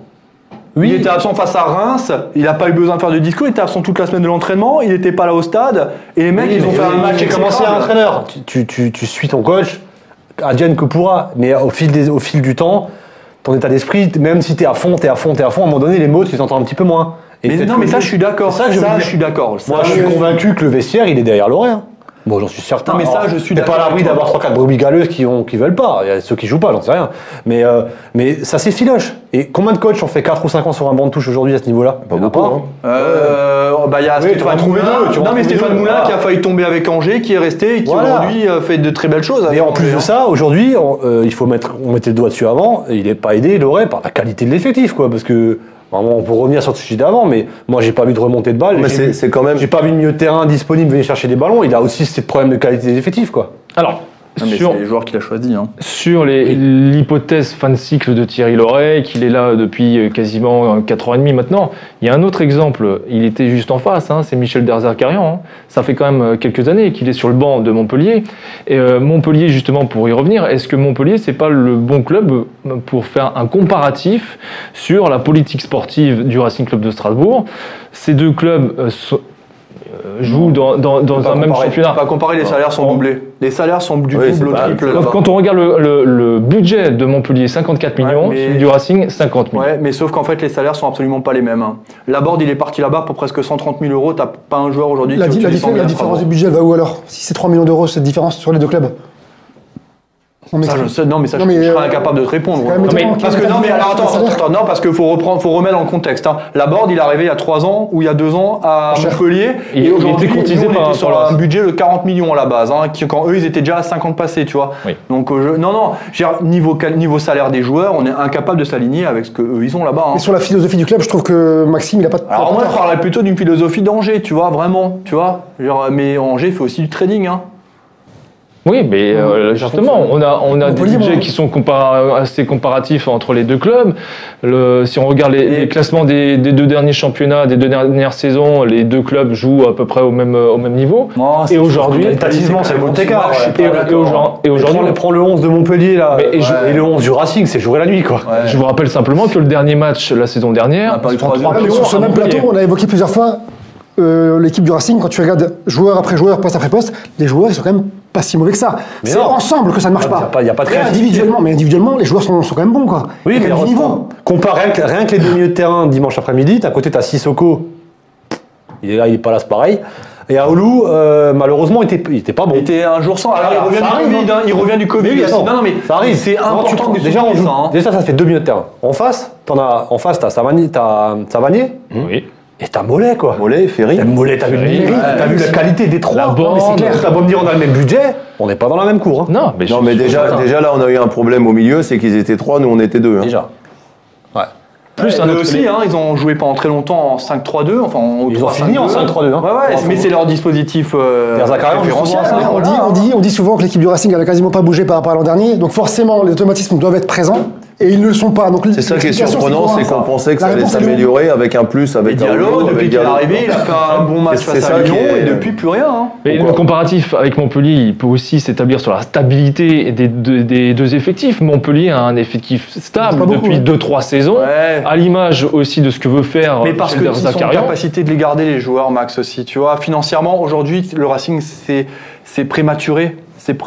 Oui. 0.77 0.91
Il 0.91 0.95
était 0.97 1.09
absent 1.09 1.35
face 1.35 1.57
à 1.57 1.63
Reims, 1.63 2.13
il 2.35 2.43
n'a 2.43 2.53
pas 2.53 2.69
eu 2.69 2.73
besoin 2.73 2.97
de 2.97 3.01
faire 3.01 3.11
de 3.11 3.19
discours, 3.19 3.47
il 3.47 3.51
était 3.51 3.63
absent 3.63 3.81
toute 3.81 3.99
la 3.99 4.07
semaine 4.07 4.23
de 4.23 4.27
l'entraînement, 4.29 4.83
il 4.83 4.91
n'était 4.91 5.13
pas 5.13 5.25
là 5.25 5.33
au 5.33 5.41
stade, 5.41 5.93
et 6.17 6.25
les 6.25 6.33
mecs, 6.33 6.51
ils 6.53 6.65
ont 6.67 6.71
fait 6.71 6.83
un 6.83 6.97
match 6.97 7.23
Et 7.23 7.27
comme 7.27 7.45
ancien 7.45 7.61
exécrable. 7.61 7.83
entraîneur, 7.83 8.25
tu, 8.25 8.45
tu, 8.45 8.67
tu, 8.67 8.93
tu 8.93 9.07
suis 9.07 9.27
ton 9.29 9.41
coach, 9.43 9.81
advienne 10.43 10.77
que 10.77 10.85
pourra. 10.85 11.31
Mais 11.37 11.55
au 11.55 11.71
fil, 11.71 11.91
des, 11.91 12.09
au 12.11 12.19
fil 12.19 12.43
du 12.43 12.55
temps, 12.55 12.91
ton 13.43 13.55
état 13.55 13.69
d'esprit, 13.69 14.11
même 14.19 14.43
si 14.43 14.57
t'es 14.57 14.67
à 14.67 14.75
fond, 14.75 14.97
t'es 14.97 15.09
à 15.09 15.15
fond, 15.15 15.33
t'es 15.33 15.45
à 15.45 15.51
fond, 15.51 15.63
à 15.63 15.65
un 15.65 15.71
moment 15.71 15.81
donné, 15.81 15.99
les 15.99 16.09
mots, 16.09 16.25
tu 16.25 16.33
les 16.33 16.41
entends 16.41 16.59
un 16.59 16.63
petit 16.63 16.75
peu 16.75 16.85
moins. 16.85 17.15
Et 17.43 17.49
Mais 17.49 17.65
non, 17.65 17.77
mais 17.79 17.87
ça, 17.87 18.01
je 18.01 18.07
suis 18.07 18.19
d'accord. 18.19 18.53
Ça 18.53 18.71
je 18.71 19.05
suis 19.05 19.19
d'accord. 19.19 19.57
Moi, 19.69 19.81
je 19.85 19.93
suis 19.93 20.03
convaincu 20.03 20.55
que 20.55 20.65
le 20.65 20.71
vestiaire, 20.71 21.07
il 21.07 21.19
est 21.19 21.23
derrière 21.23 21.49
l'Orient. 21.49 21.85
Bon, 22.27 22.41
j'en 22.41 22.49
suis 22.49 22.63
certain. 22.63 22.93
Non, 22.93 22.99
mais 22.99 23.05
ça, 23.07 23.23
je 23.29 23.37
suis 23.37 23.55
pas 23.55 23.75
à 23.75 23.79
l'abri 23.79 24.03
d'avoir 24.03 24.33
3-4 24.33 24.53
brebis 24.53 24.77
galeuses 24.77 25.09
qui, 25.09 25.25
ont, 25.25 25.45
qui 25.45 25.57
veulent 25.57 25.77
pas. 25.77 26.01
Il 26.03 26.09
y 26.09 26.11
a 26.11 26.21
ceux 26.21 26.35
qui 26.35 26.49
jouent 26.49 26.59
pas, 26.59 26.73
j'en 26.73 26.83
sais 26.83 26.91
rien. 26.91 27.11
Mais, 27.45 27.63
euh, 27.63 27.83
mais 28.15 28.43
ça, 28.45 28.59
c'est 28.59 28.73
filoche. 28.73 29.13
Et 29.33 29.47
combien 29.47 29.73
de 29.73 29.79
coachs 29.79 30.03
ont 30.03 30.09
fait 30.09 30.25
4 30.25 30.45
ou 30.45 30.49
5 30.49 30.67
ans 30.67 30.73
sur 30.73 30.89
un 30.89 30.95
banc 30.95 31.07
de 31.07 31.11
touche 31.11 31.29
aujourd'hui 31.29 31.55
à 31.55 31.59
ce 31.59 31.67
niveau-là? 31.67 32.01
Pas 32.09 32.17
beaucoup, 32.17 32.41
hein. 32.41 32.63
Euh, 32.85 33.87
bah, 33.89 34.01
il 34.01 34.07
y 34.07 34.09
a 34.09 34.19
Oui, 34.21 34.31
Stéphane 34.31 34.57
trouver 34.57 34.81
Moulin. 34.81 35.23
non, 35.25 35.33
mais 35.35 35.45
Stéphane 35.45 35.73
deux, 35.73 35.79
Moulin 35.79 36.03
qui 36.05 36.13
a 36.13 36.19
failli 36.19 36.41
tomber 36.41 36.65
avec 36.65 36.89
Angers, 36.89 37.21
qui 37.21 37.35
est 37.35 37.39
resté 37.39 37.79
et 37.79 37.85
qui 37.85 37.93
Voilà. 37.93 38.17
aujourd'hui 38.17 38.49
euh, 38.49 38.61
fait 38.61 38.79
de 38.79 38.91
très 38.91 39.09
belles 39.09 39.23
choses. 39.23 39.49
Et 39.53 39.61
en 39.61 39.73
plus 39.73 39.91
de 39.93 39.97
hein. 39.97 40.01
ça, 40.01 40.27
aujourd'hui, 40.27 40.75
on, 40.77 40.99
euh, 41.05 41.23
il 41.25 41.33
faut 41.33 41.47
mettre, 41.47 41.75
on 41.85 41.93
mettait 41.93 42.11
le 42.11 42.15
doigt 42.17 42.29
dessus 42.29 42.47
avant, 42.47 42.85
et 42.89 42.97
il 42.97 43.07
n'est 43.07 43.15
pas 43.15 43.35
aidé, 43.35 43.55
il 43.55 43.65
aurait, 43.65 43.89
par 43.89 44.01
la 44.03 44.11
qualité 44.11 44.45
de 44.45 44.51
l'effectif, 44.51 44.95
quoi, 44.95 45.09
parce 45.11 45.23
que, 45.23 45.59
vraiment, 45.91 46.19
on 46.19 46.23
peut 46.23 46.33
revenir 46.33 46.63
sur 46.63 46.77
ce 46.77 46.83
sujet 46.83 46.97
d'avant, 46.97 47.27
mais 47.27 47.47
moi, 47.69 47.81
j'ai 47.81 47.93
pas 47.93 48.05
vu 48.05 48.13
de 48.13 48.21
remontée 48.21 48.53
de 48.53 48.59
balle. 48.59 48.79
Mais 48.79 48.89
c'est, 48.89 49.31
quand 49.31 49.43
même. 49.43 49.59
J'ai 49.59 49.67
pas 49.67 49.83
vu 49.83 49.91
de 49.91 49.97
milieu 49.97 50.13
de 50.13 50.19
terrain 50.19 50.47
disponible 50.47 50.91
venir 50.91 51.05
chercher 51.05 51.29
des 51.29 51.37
ballons. 51.37 51.63
Il 51.65 51.75
a 51.75 51.81
aussi 51.81 52.07
ces 52.07 52.23
problèmes 52.23 52.51
de 52.51 52.57
qualité 52.57 52.89
des 52.89 52.99
effectifs, 52.99 53.31
quoi. 53.31 53.53
Alors, 53.77 54.03
Non, 54.41 54.47
mais 54.51 54.57
sur, 54.57 54.73
c'est 54.73 54.81
les 54.81 54.87
joueurs 54.87 55.05
qu'il 55.05 55.17
a 55.17 55.21
choisis. 55.21 55.55
Hein. 55.55 55.69
sur 55.81 56.25
l'hypothèse 56.25 57.53
fin 57.53 57.71
de 57.71 57.77
cycle 57.77 58.15
de 58.15 58.25
Thierry 58.25 58.57
Loret, 58.57 59.03
qu'il 59.03 59.25
est 59.25 59.31
là 59.31 59.55
depuis 59.55 59.99
euh, 59.99 60.11
quasiment 60.11 60.81
4 60.83 61.09
ans 61.09 61.15
et 61.15 61.19
demi 61.19 61.33
maintenant, 61.33 61.71
il 62.03 62.09
y 62.09 62.11
a 62.11 62.15
un 62.15 62.23
autre 62.23 62.43
exemple, 62.43 63.01
il 63.09 63.25
était 63.25 63.49
juste 63.49 63.71
en 63.71 63.79
face, 63.79 64.11
hein, 64.11 64.23
c'est 64.23 64.37
Michel 64.37 64.65
Derzakarian. 64.65 65.27
Hein. 65.27 65.41
Ça 65.69 65.83
fait 65.83 65.95
quand 65.95 66.11
même 66.11 66.23
euh, 66.23 66.37
quelques 66.37 66.69
années 66.69 66.93
qu'il 66.93 67.09
est 67.09 67.13
sur 67.13 67.29
le 67.29 67.35
banc 67.35 67.61
de 67.61 67.71
Montpellier. 67.71 68.25
Et 68.67 68.79
euh, 68.79 69.01
Montpellier, 69.01 69.49
justement, 69.49 69.87
pour 69.87 70.09
y 70.09 70.13
revenir, 70.13 70.47
est-ce 70.47 70.69
que 70.69 70.77
Montpellier, 70.77 71.19
c'est 71.19 71.33
pas 71.33 71.49
le 71.49 71.77
bon 71.77 72.03
club 72.03 72.31
euh, 72.31 72.77
pour 72.85 73.07
faire 73.07 73.33
un 73.37 73.47
comparatif 73.47 74.39
sur 74.75 75.09
la 75.09 75.19
politique 75.19 75.63
sportive 75.63 76.27
du 76.27 76.39
Racing 76.39 76.67
Club 76.67 76.81
de 76.81 76.91
Strasbourg? 76.91 77.45
Ces 77.93 78.15
deux 78.15 78.33
clubs 78.33 78.75
euh, 78.79 78.91
euh, 79.13 79.17
jouent 80.21 80.51
dans, 80.51 80.77
dans- 80.77 80.99
un 80.99 81.35
même 81.35 81.49
comparer, 81.51 81.67
championnat. 81.67 81.93
Pas 81.93 82.07
comparer, 82.07 82.37
les 82.37 82.45
salaires 82.45 82.73
sont 82.73 82.91
doublés. 82.93 83.23
Les 83.41 83.51
salaires 83.51 83.83
sont 83.83 83.99
du 83.99 84.17
Oui, 84.17 84.33
double 84.33 84.55
triple. 84.55 84.93
Quand, 85.13 85.29
on 85.29 85.35
regarde 85.37 85.57
le, 85.59 85.77
le- 85.79 86.05
le 86.05 86.39
budget 86.39 86.91
de 86.91 87.05
Montpellier, 87.05 87.49
54 87.49 87.99
millions, 87.99 88.29
mais- 88.29 88.47
celui 88.47 88.59
du 88.59 88.67
Racing, 88.67 89.09
50 89.11 89.53
millions. 89.53 89.65
Ouais, 89.65 89.79
mais 89.81 89.93
sauf 89.93 90.11
qu'en 90.11 90.25
fait, 90.25 90.41
les 90.41 90.49
salaires 90.49 90.75
sont 90.77 90.89
absolument 90.89 91.21
pas 91.21 91.33
les 91.33 91.43
mêmes. 91.43 91.63
Hein. 91.63 91.77
Laborde, 92.09 92.41
il 92.43 92.49
est 92.49 92.55
parti 92.55 92.81
là-bas 92.81 93.03
pour 93.07 93.15
presque 93.17 93.43
130 93.45 93.79
000 93.81 93.93
euros. 93.93 94.13
T'as 94.15 94.27
pas 94.49 94.57
un 94.59 94.71
joueur 94.71 94.89
aujourd'hui 94.91 95.17
La, 95.17 95.29
qui 95.29 95.41
la 95.41 95.49
au-dessus 95.49 95.51
des 95.51 95.57
diffé- 95.57 95.61
100 95.63 95.67
000 95.69 95.77
la 95.79 95.83
à 95.83 95.87
différence 95.87 96.19
du 96.21 96.25
budget, 96.25 96.47
elle 96.47 96.53
va 96.53 96.63
où 96.63 96.73
alors? 96.73 97.03
Si 97.07 97.25
c'est 97.27 97.35
3 97.35 97.51
millions 97.51 97.65
d'euros, 97.65 97.87
cette 97.87 98.03
différence 98.03 98.37
sur 98.39 98.53
les 98.53 98.59
deux 98.59 98.69
clubs? 98.69 98.91
On 100.53 100.63
Ça, 100.63 100.75
je 100.81 100.87
sais, 100.89 101.05
non, 101.05 101.19
mais 101.19 101.27
ça, 101.27 101.39
Non, 101.39 101.45
je, 101.45 101.49
mais, 101.49 101.57
je 101.65 101.71
serais 101.71 101.83
euh, 101.83 101.87
incapable 101.87 102.21
de 102.21 102.25
te 102.25 102.31
répondre. 102.31 102.59
c'est 102.63 102.65
quand 102.69 102.73
même 102.81 102.83
Non, 102.87 102.93
mais- 102.95 103.21
parce 103.21 103.35
que 103.37 103.47
non, 103.47 103.57
mais 103.61 103.71
alors 103.71 103.93
attends, 103.95 104.27
attends, 104.27 104.49
non, 104.51 104.61
parce 104.65 104.81
qu'il 104.81 104.93
faut 104.93 105.09
reprendre, 105.09 105.43
faut 105.43 105.51
remettre 105.51 105.75
dans 105.75 105.83
le 105.83 105.91
contexte. 105.91 106.25
Hein. 106.27 106.37
Laborde, 106.55 106.91
il 106.93 106.99
est 106.99 107.01
arrivé 107.01 107.25
il 107.25 107.27
y 107.27 107.31
a 107.31 107.35
3 107.35 107.65
ans 107.67 107.89
ou 107.93 108.03
il 108.03 108.05
y 108.05 108.09
a 108.09 108.15
2 108.15 108.35
ans 108.35 108.61
à. 108.63 108.95
Montpellier. 109.03 109.51
Il- 109.75 109.83
et 109.83 109.87
il 109.87 109.93
aujourd'hui, 109.93 110.27
était 110.27 110.35
par- 110.35 110.91
était 110.91 110.95
sur 110.99 111.11
par 111.11 111.31
le 111.31 111.35
un 111.35 111.37
budget 111.39 111.63
de 111.67 111.71
40 111.73 112.05
millions 112.05 112.33
à 112.33 112.37
la 112.37 112.47
base, 112.47 112.71
hein, 112.71 112.89
qui- 112.93 113.07
quand 113.09 113.27
eux, 113.29 113.37
ils 113.37 113.45
étaient 113.45 113.61
déjà 113.61 113.79
à 113.79 113.83
50 113.83 114.17
passés, 114.17 114.45
tu 114.45 114.57
vois. 114.57 114.73
Oui. 114.87 114.95
Donc, 115.11 115.33
euh, 115.33 115.55
je- 115.55 115.61
non, 115.61 115.73
non, 115.73 115.91
niveau, 116.43 116.79
niveau 116.95 117.19
salaire 117.19 117.51
des 117.51 117.63
joueurs, 117.63 117.95
on 117.99 118.07
est 118.07 118.11
incapable 118.11 118.59
de 118.59 118.65
s'aligner 118.65 119.05
avec 119.05 119.27
ce 119.27 119.31
qu'eux, 119.33 119.61
ils 119.63 119.77
ont 119.77 119.85
là-bas. 119.85 120.05
hein. 120.11 120.13
Et 120.17 120.19
sur 120.21 120.33
la 120.33 120.39
philosophie 120.41 120.77
du 120.77 120.87
club, 120.87 121.03
je 121.03 121.09
trouve 121.09 121.25
que 121.25 121.65
Maxime, 121.65 122.01
il 122.01 122.07
a 122.07 122.09
pas 122.11 122.19
de. 122.19 122.25
Alors 122.31 122.53
moi, 122.53 122.63
je 122.71 122.77
parlerais 122.77 123.01
plutôt 123.01 123.23
d'une 123.23 123.37
philosophie 123.37 123.83
d'Angers, 123.83 124.23
tu 124.23 124.33
vois, 124.35 124.51
vraiment, 124.51 124.99
tu 125.05 125.15
vois. 125.17 125.41
Genre, 125.59 125.89
mais 125.91 126.19
Angers 126.19 126.53
fait 126.53 126.63
aussi 126.63 126.81
du 126.83 126.89
trading, 126.89 127.27
hein. 127.27 127.41
Oui, 128.67 128.83
mais 128.89 129.13
euh, 129.15 129.55
justement, 129.55 130.07
on 130.11 130.21
a, 130.21 130.41
on 130.45 130.61
a 130.61 130.73
des 130.73 130.83
budgets 130.83 131.19
qui 131.21 131.31
sont 131.31 131.47
compara- 131.47 132.19
assez 132.19 132.45
comparatifs 132.47 133.07
entre 133.07 133.33
les 133.33 133.45
deux 133.45 133.59
clubs. 133.59 133.95
Le, 134.43 134.85
si 134.87 134.99
on 134.99 135.07
regarde 135.07 135.33
les, 135.33 135.49
les 135.61 135.69
classements 135.69 136.05
des, 136.05 136.37
des 136.37 136.51
deux 136.53 136.67
derniers 136.67 136.93
championnats, 136.93 137.47
des 137.47 137.57
deux 137.57 137.69
dernières 137.69 138.13
saisons, 138.13 138.65
les 138.65 138.83
deux 138.83 139.03
clubs 139.03 139.33
jouent 139.35 139.67
à 139.69 139.77
peu 139.77 139.87
près 139.87 140.01
au 140.01 140.11
même, 140.11 140.35
au 140.35 140.59
même 140.59 140.73
niveau. 140.75 141.11
Non, 141.17 141.47
et 141.47 141.59
aujourd'hui, 141.59 142.03
qualitativement, 142.03 142.65
c'est 142.65 142.79
bon 142.79 142.93
écart. 142.93 143.31
et, 143.59 143.95
aujourd'hui, 143.95 144.41
et 144.45 144.51
aujourd'hui, 144.51 144.81
Prends, 144.83 144.93
prends 144.95 145.11
le 145.13 145.23
11 145.23 145.41
de 145.41 145.49
Montpellier 145.49 145.97
là, 145.97 146.17
Mais- 146.19 146.39
et 146.71 146.73
le 146.73 146.83
11 146.83 147.03
du 147.03 147.11
Racing, 147.11 147.47
c'est 147.47 147.61
jour 147.61 147.77
et 147.77 147.79
la 147.79 147.87
nuit 147.87 148.03
quoi. 148.03 148.17
Ouais. 148.17 148.47
je 148.49 148.57
vous 148.57 148.65
rappelle 148.65 148.89
simplement 148.89 149.29
que 149.29 149.39
le 149.39 149.45
dernier 149.45 149.77
match 149.77 150.11
la 150.13 150.27
saison 150.27 150.49
On 150.49 150.53
dernière, 150.53 151.01
prend 151.01 151.11
zéro. 151.37 151.53
Ouais, 151.53 151.59
mais 151.63 151.67
pions 151.69 151.75
sur 151.75 151.87
ce 151.87 151.97
même 151.99 152.13
plateau, 152.13 152.39
on 152.53 152.57
a 152.57 152.63
évoqué 152.63 152.87
plusieurs 152.89 153.11
fois 153.11 153.37
euh, 153.99 154.39
l'équipe 154.41 154.65
du 154.65 154.71
Racing. 154.73 154.99
Quand 155.01 155.09
tu 155.09 155.21
regardes 155.21 155.55
joueur 155.67 155.97
après 155.99 156.17
joueur, 156.17 156.41
poste 156.41 156.57
après 156.57 156.69
poste, 156.69 156.93
les 157.19 157.27
joueurs, 157.27 157.51
ils 157.51 157.55
sont 157.55 157.63
quand 157.63 157.73
même 157.73 157.85
pas 158.17 158.23
si 158.23 158.37
mauvais 158.39 158.53
que 158.53 158.59
ça. 158.59 158.77
Mais 159.05 159.11
C'est 159.11 159.19
ensemble 159.19 159.73
que 159.73 159.81
ça 159.81 159.89
ne 159.89 159.95
marche 159.95 160.09
pas. 160.09 160.23
pas- 160.23 160.43
il 160.43 160.47
y 160.47 160.51
a 160.51 160.55
pas 160.55 160.65
de 160.65 160.69
créativité. 160.71 161.01
individuellement, 161.05 161.41
mais 161.41 161.53
individuellement, 161.53 161.97
les 161.97 162.05
joueurs 162.05 162.23
sont, 162.23 162.43
sont 162.43 162.55
quand 162.55 162.63
même 162.63 162.73
bons, 162.73 162.87
quoi. 162.87 163.05
Oui, 163.27 163.39
mais 163.41 163.51
niveau. 163.65 164.09
Compare 164.25 164.55
rien 164.57 164.71
que, 164.71 164.83
rien 164.83 165.05
que 165.05 165.13
les 165.13 165.19
deux 165.19 165.33
milieux 165.33 165.49
de 165.49 165.53
terrain 165.55 165.87
dimanche 165.87 166.19
après-midi, 166.19 166.59
d'un 166.61 166.71
côté 166.71 166.91
t'as 166.91 167.03
Sissoko, 167.03 167.69
il 168.83 168.91
est 168.93 168.97
là, 168.97 169.09
il 169.09 169.15
est 169.15 169.19
pas 169.19 169.31
là, 169.33 169.39
c'est 169.39 169.49
pareil. 169.49 169.81
Et 170.29 170.39
Aoulou, 170.39 170.85
euh, 170.87 171.33
malheureusement, 171.33 171.83
il 171.83 171.93
était, 171.93 172.03
il 172.11 172.17
était 172.19 172.33
pas 172.33 172.47
bon. 172.47 172.55
Il 172.57 172.61
était 172.63 172.83
un 172.83 173.01
jour 173.01 173.17
sans. 173.17 173.33
Alors, 173.33 173.53
il 173.53 173.59
revient 173.65 173.79
ça 173.79 173.83
du 173.83 173.87
arrive, 173.93 174.07
Covid. 174.13 174.31
hein. 174.33 174.35
hein, 174.39 174.43
Il 174.49 174.55
revient 174.55 174.77
du 174.79 174.87
Covid. 174.89 175.23
Non, 175.31 175.45
non, 175.45 175.63
mais 175.63 175.75
ça 175.87 175.97
arrive. 175.97 176.17
C'est 176.17 176.35
tu 176.35 176.43
important 176.43 176.91
que 176.93 177.01
déjà, 177.01 177.23
on 177.23 177.33
joue- 177.35 177.45
ça. 177.45 177.51
hein. 177.51 177.71
déjà, 177.73 177.93
ça 177.93 178.01
fait 178.01 178.13
deux 178.13 178.25
milieux 178.25 178.41
de 178.41 178.45
terrain. 178.45 178.65
En 178.83 178.93
face, 178.93 179.31
t'en 179.45 179.57
as, 179.59 179.87
en 179.89 179.99
face, 179.99 180.19
t'as 180.19 180.31
Savanier, 180.31 181.73
Oui. 181.95 182.25
Et 182.59 182.69
t'as 182.69 182.83
Mollet, 182.83 183.17
quoi. 183.17 183.37
Mollet, 183.39 183.69
Ferry. 183.69 183.97
T'as 183.99 184.05
Mollet, 184.05 184.39
t'as 184.39 184.49
vu, 184.49 184.57
mérite, 184.57 184.89
ouais, 184.89 184.95
t'as 185.19 185.27
vu 185.27 185.37
la 185.37 185.49
qualité 185.49 185.87
des 185.89 186.01
trois. 186.01 186.17
La 186.17 186.29
mais 186.29 186.61
c'est 186.61 186.77
clair. 186.77 186.93
T'as 187.03 187.11
beau 187.11 187.21
me 187.21 187.27
dire, 187.29 187.39
on 187.43 187.47
a 187.47 187.53
le 187.53 187.59
même 187.59 187.73
budget, 187.73 188.15
on 188.39 188.47
n'est 188.47 188.55
pas 188.57 188.69
dans 188.69 188.77
la 188.77 188.87
même 188.87 188.99
cour. 188.99 189.23
hein. 189.23 189.27
Non, 189.29 189.53
mais, 189.59 189.67
Non, 189.67 189.81
je 189.81 189.85
mais 189.85 189.95
déjà, 189.95 190.33
déjà 190.33 190.61
là, 190.61 190.73
on 190.75 190.81
a 190.81 190.89
eu 190.91 190.97
un 190.97 191.07
problème 191.09 191.47
au 191.47 191.53
milieu, 191.53 191.83
c'est 191.83 191.99
qu'ils 191.99 192.17
étaient 192.17 192.37
trois, 192.39 192.59
nous 192.61 192.69
on 192.69 192.79
était 192.81 193.01
deux. 193.01 193.19
hein. 193.19 193.23
Déjà. 193.25 193.49
Ouais. 194.35 194.43
plus 194.97 195.15
Ouais, 195.15 195.21
un 195.21 195.27
eux 195.27 195.33
autre 195.33 195.41
aussi, 195.43 195.67
hein, 195.69 195.77
ils 195.85 195.95
ont 195.95 196.17
joué 196.17 196.35
pendant 196.35 196.55
très 196.55 196.69
longtemps 196.71 197.13
en 197.13 197.17
5-3-2, 197.19 197.81
enfin 197.83 197.99
en 197.99 198.29
Ils 198.31 198.43
ont 198.43 198.49
3-5-2. 198.49 198.53
fini 198.65 198.79
en 198.79 198.87
5-3-2, 198.89 199.35
hein. 199.35 199.43
Ouais, 199.43 199.51
ouais, 199.51 199.83
mais 199.87 199.97
c'est 199.97 200.09
leur 200.09 200.25
dispositif 200.25 200.93
euh, 200.95 201.37
référentiel. 201.45 202.21
hein, 202.25 202.49
On 202.51 202.61
dit, 202.61 202.71
on, 202.89 202.91
dit, 202.93 203.13
on 203.15 203.21
dit 203.21 203.31
souvent 203.31 203.59
que 203.59 203.63
l'équipe 203.65 203.81
du 203.83 203.87
Racing 203.89 204.15
elle 204.15 204.21
a 204.23 204.25
quasiment 204.25 204.51
pas 204.51 204.63
bougé 204.63 204.87
par 204.87 204.97
rapport 204.97 205.13
à 205.13 205.15
l'an 205.17 205.23
dernier, 205.25 205.57
donc 205.57 205.73
forcément 205.73 206.23
les 206.25 206.33
automatismes 206.33 206.79
doivent 206.79 206.95
être 206.97 207.07
présents 207.07 207.49
et 207.79 207.91
ils 207.91 208.01
ne 208.01 208.07
le 208.09 208.15
sont 208.15 208.31
pas. 208.31 208.51
Donc 208.51 208.67
C'est 208.73 208.81
ça 208.83 208.97
qui 208.97 209.09
est 209.09 209.13
surprenant, 209.13 209.69
c'est 209.69 209.85
qu'on 209.85 210.03
pensait 210.03 210.35
que 210.35 210.41
ça 210.41 210.49
allait 210.49 210.65
s'améliorer 210.67 211.29
avec 211.29 211.55
un 211.55 211.65
plus, 211.65 211.95
Et 211.95 211.99
avec 211.99 212.17
Diallo, 212.17 212.47
Aoulou, 212.47 212.63
depuis 212.69 212.77
qu'il 212.77 212.87
est 212.87 212.89
Diallo. 213.01 213.11
arrivé, 213.11 213.39
il 213.45 213.51
a 213.51 213.59
fait 213.59 213.73
un 213.99 214.03
bon 214.05 214.21
match 214.23 214.41
face 214.41 214.71
à 214.71 214.79
Lyon 214.83 214.97
est- 214.97 215.21
et 215.21 215.25
depuis 215.25 215.53
plus 215.53 215.69
rien. 215.69 215.87
hein. 215.89 216.09
Mais 216.25 216.37
Pourquoi 216.37 216.53
le 216.53 216.57
comparatif 216.57 217.15
avec 217.15 217.37
Montpellier, 217.37 217.73
il 217.75 217.95
peut 217.95 218.07
aussi 218.07 218.41
s'établir 218.41 218.81
sur 218.81 218.93
la 218.93 219.03
stabilité 219.03 219.93
des 219.93 220.09
deux, 220.09 220.43
des 220.43 220.73
deux 220.75 220.95
effectifs. 220.95 221.41
Montpellier 221.41 221.91
a 221.91 222.01
un 222.01 222.17
effectif 222.17 222.71
stable 222.79 223.27
depuis 223.27 223.57
hein. 223.57 223.61
2-3 223.61 224.01
saisons, 224.01 224.39
Ouais. 224.39 224.83
à 224.85 224.97
l'image 224.97 225.45
aussi 225.45 225.81
de 225.83 225.91
ce 225.91 225.99
que 225.99 226.09
veut 226.09 226.23
faire 226.23 226.63
Mais 226.65 226.73
parce 226.73 226.95
que 226.95 227.13
sont 227.13 227.27
en 227.45 227.49
capacité 227.51 228.05
de 228.05 228.11
les 228.11 228.17
garder 228.17 228.45
les 228.45 228.61
joueurs, 228.61 228.91
Max 228.91 229.19
aussi. 229.19 229.45
Tu 229.45 229.59
vois, 229.59 229.77
financièrement, 229.77 230.41
aujourd'hui, 230.41 230.89
le 230.97 231.07
Racing 231.07 231.41
c'est 231.41 231.87
c'est 232.25 232.45
prématuré. 232.45 233.17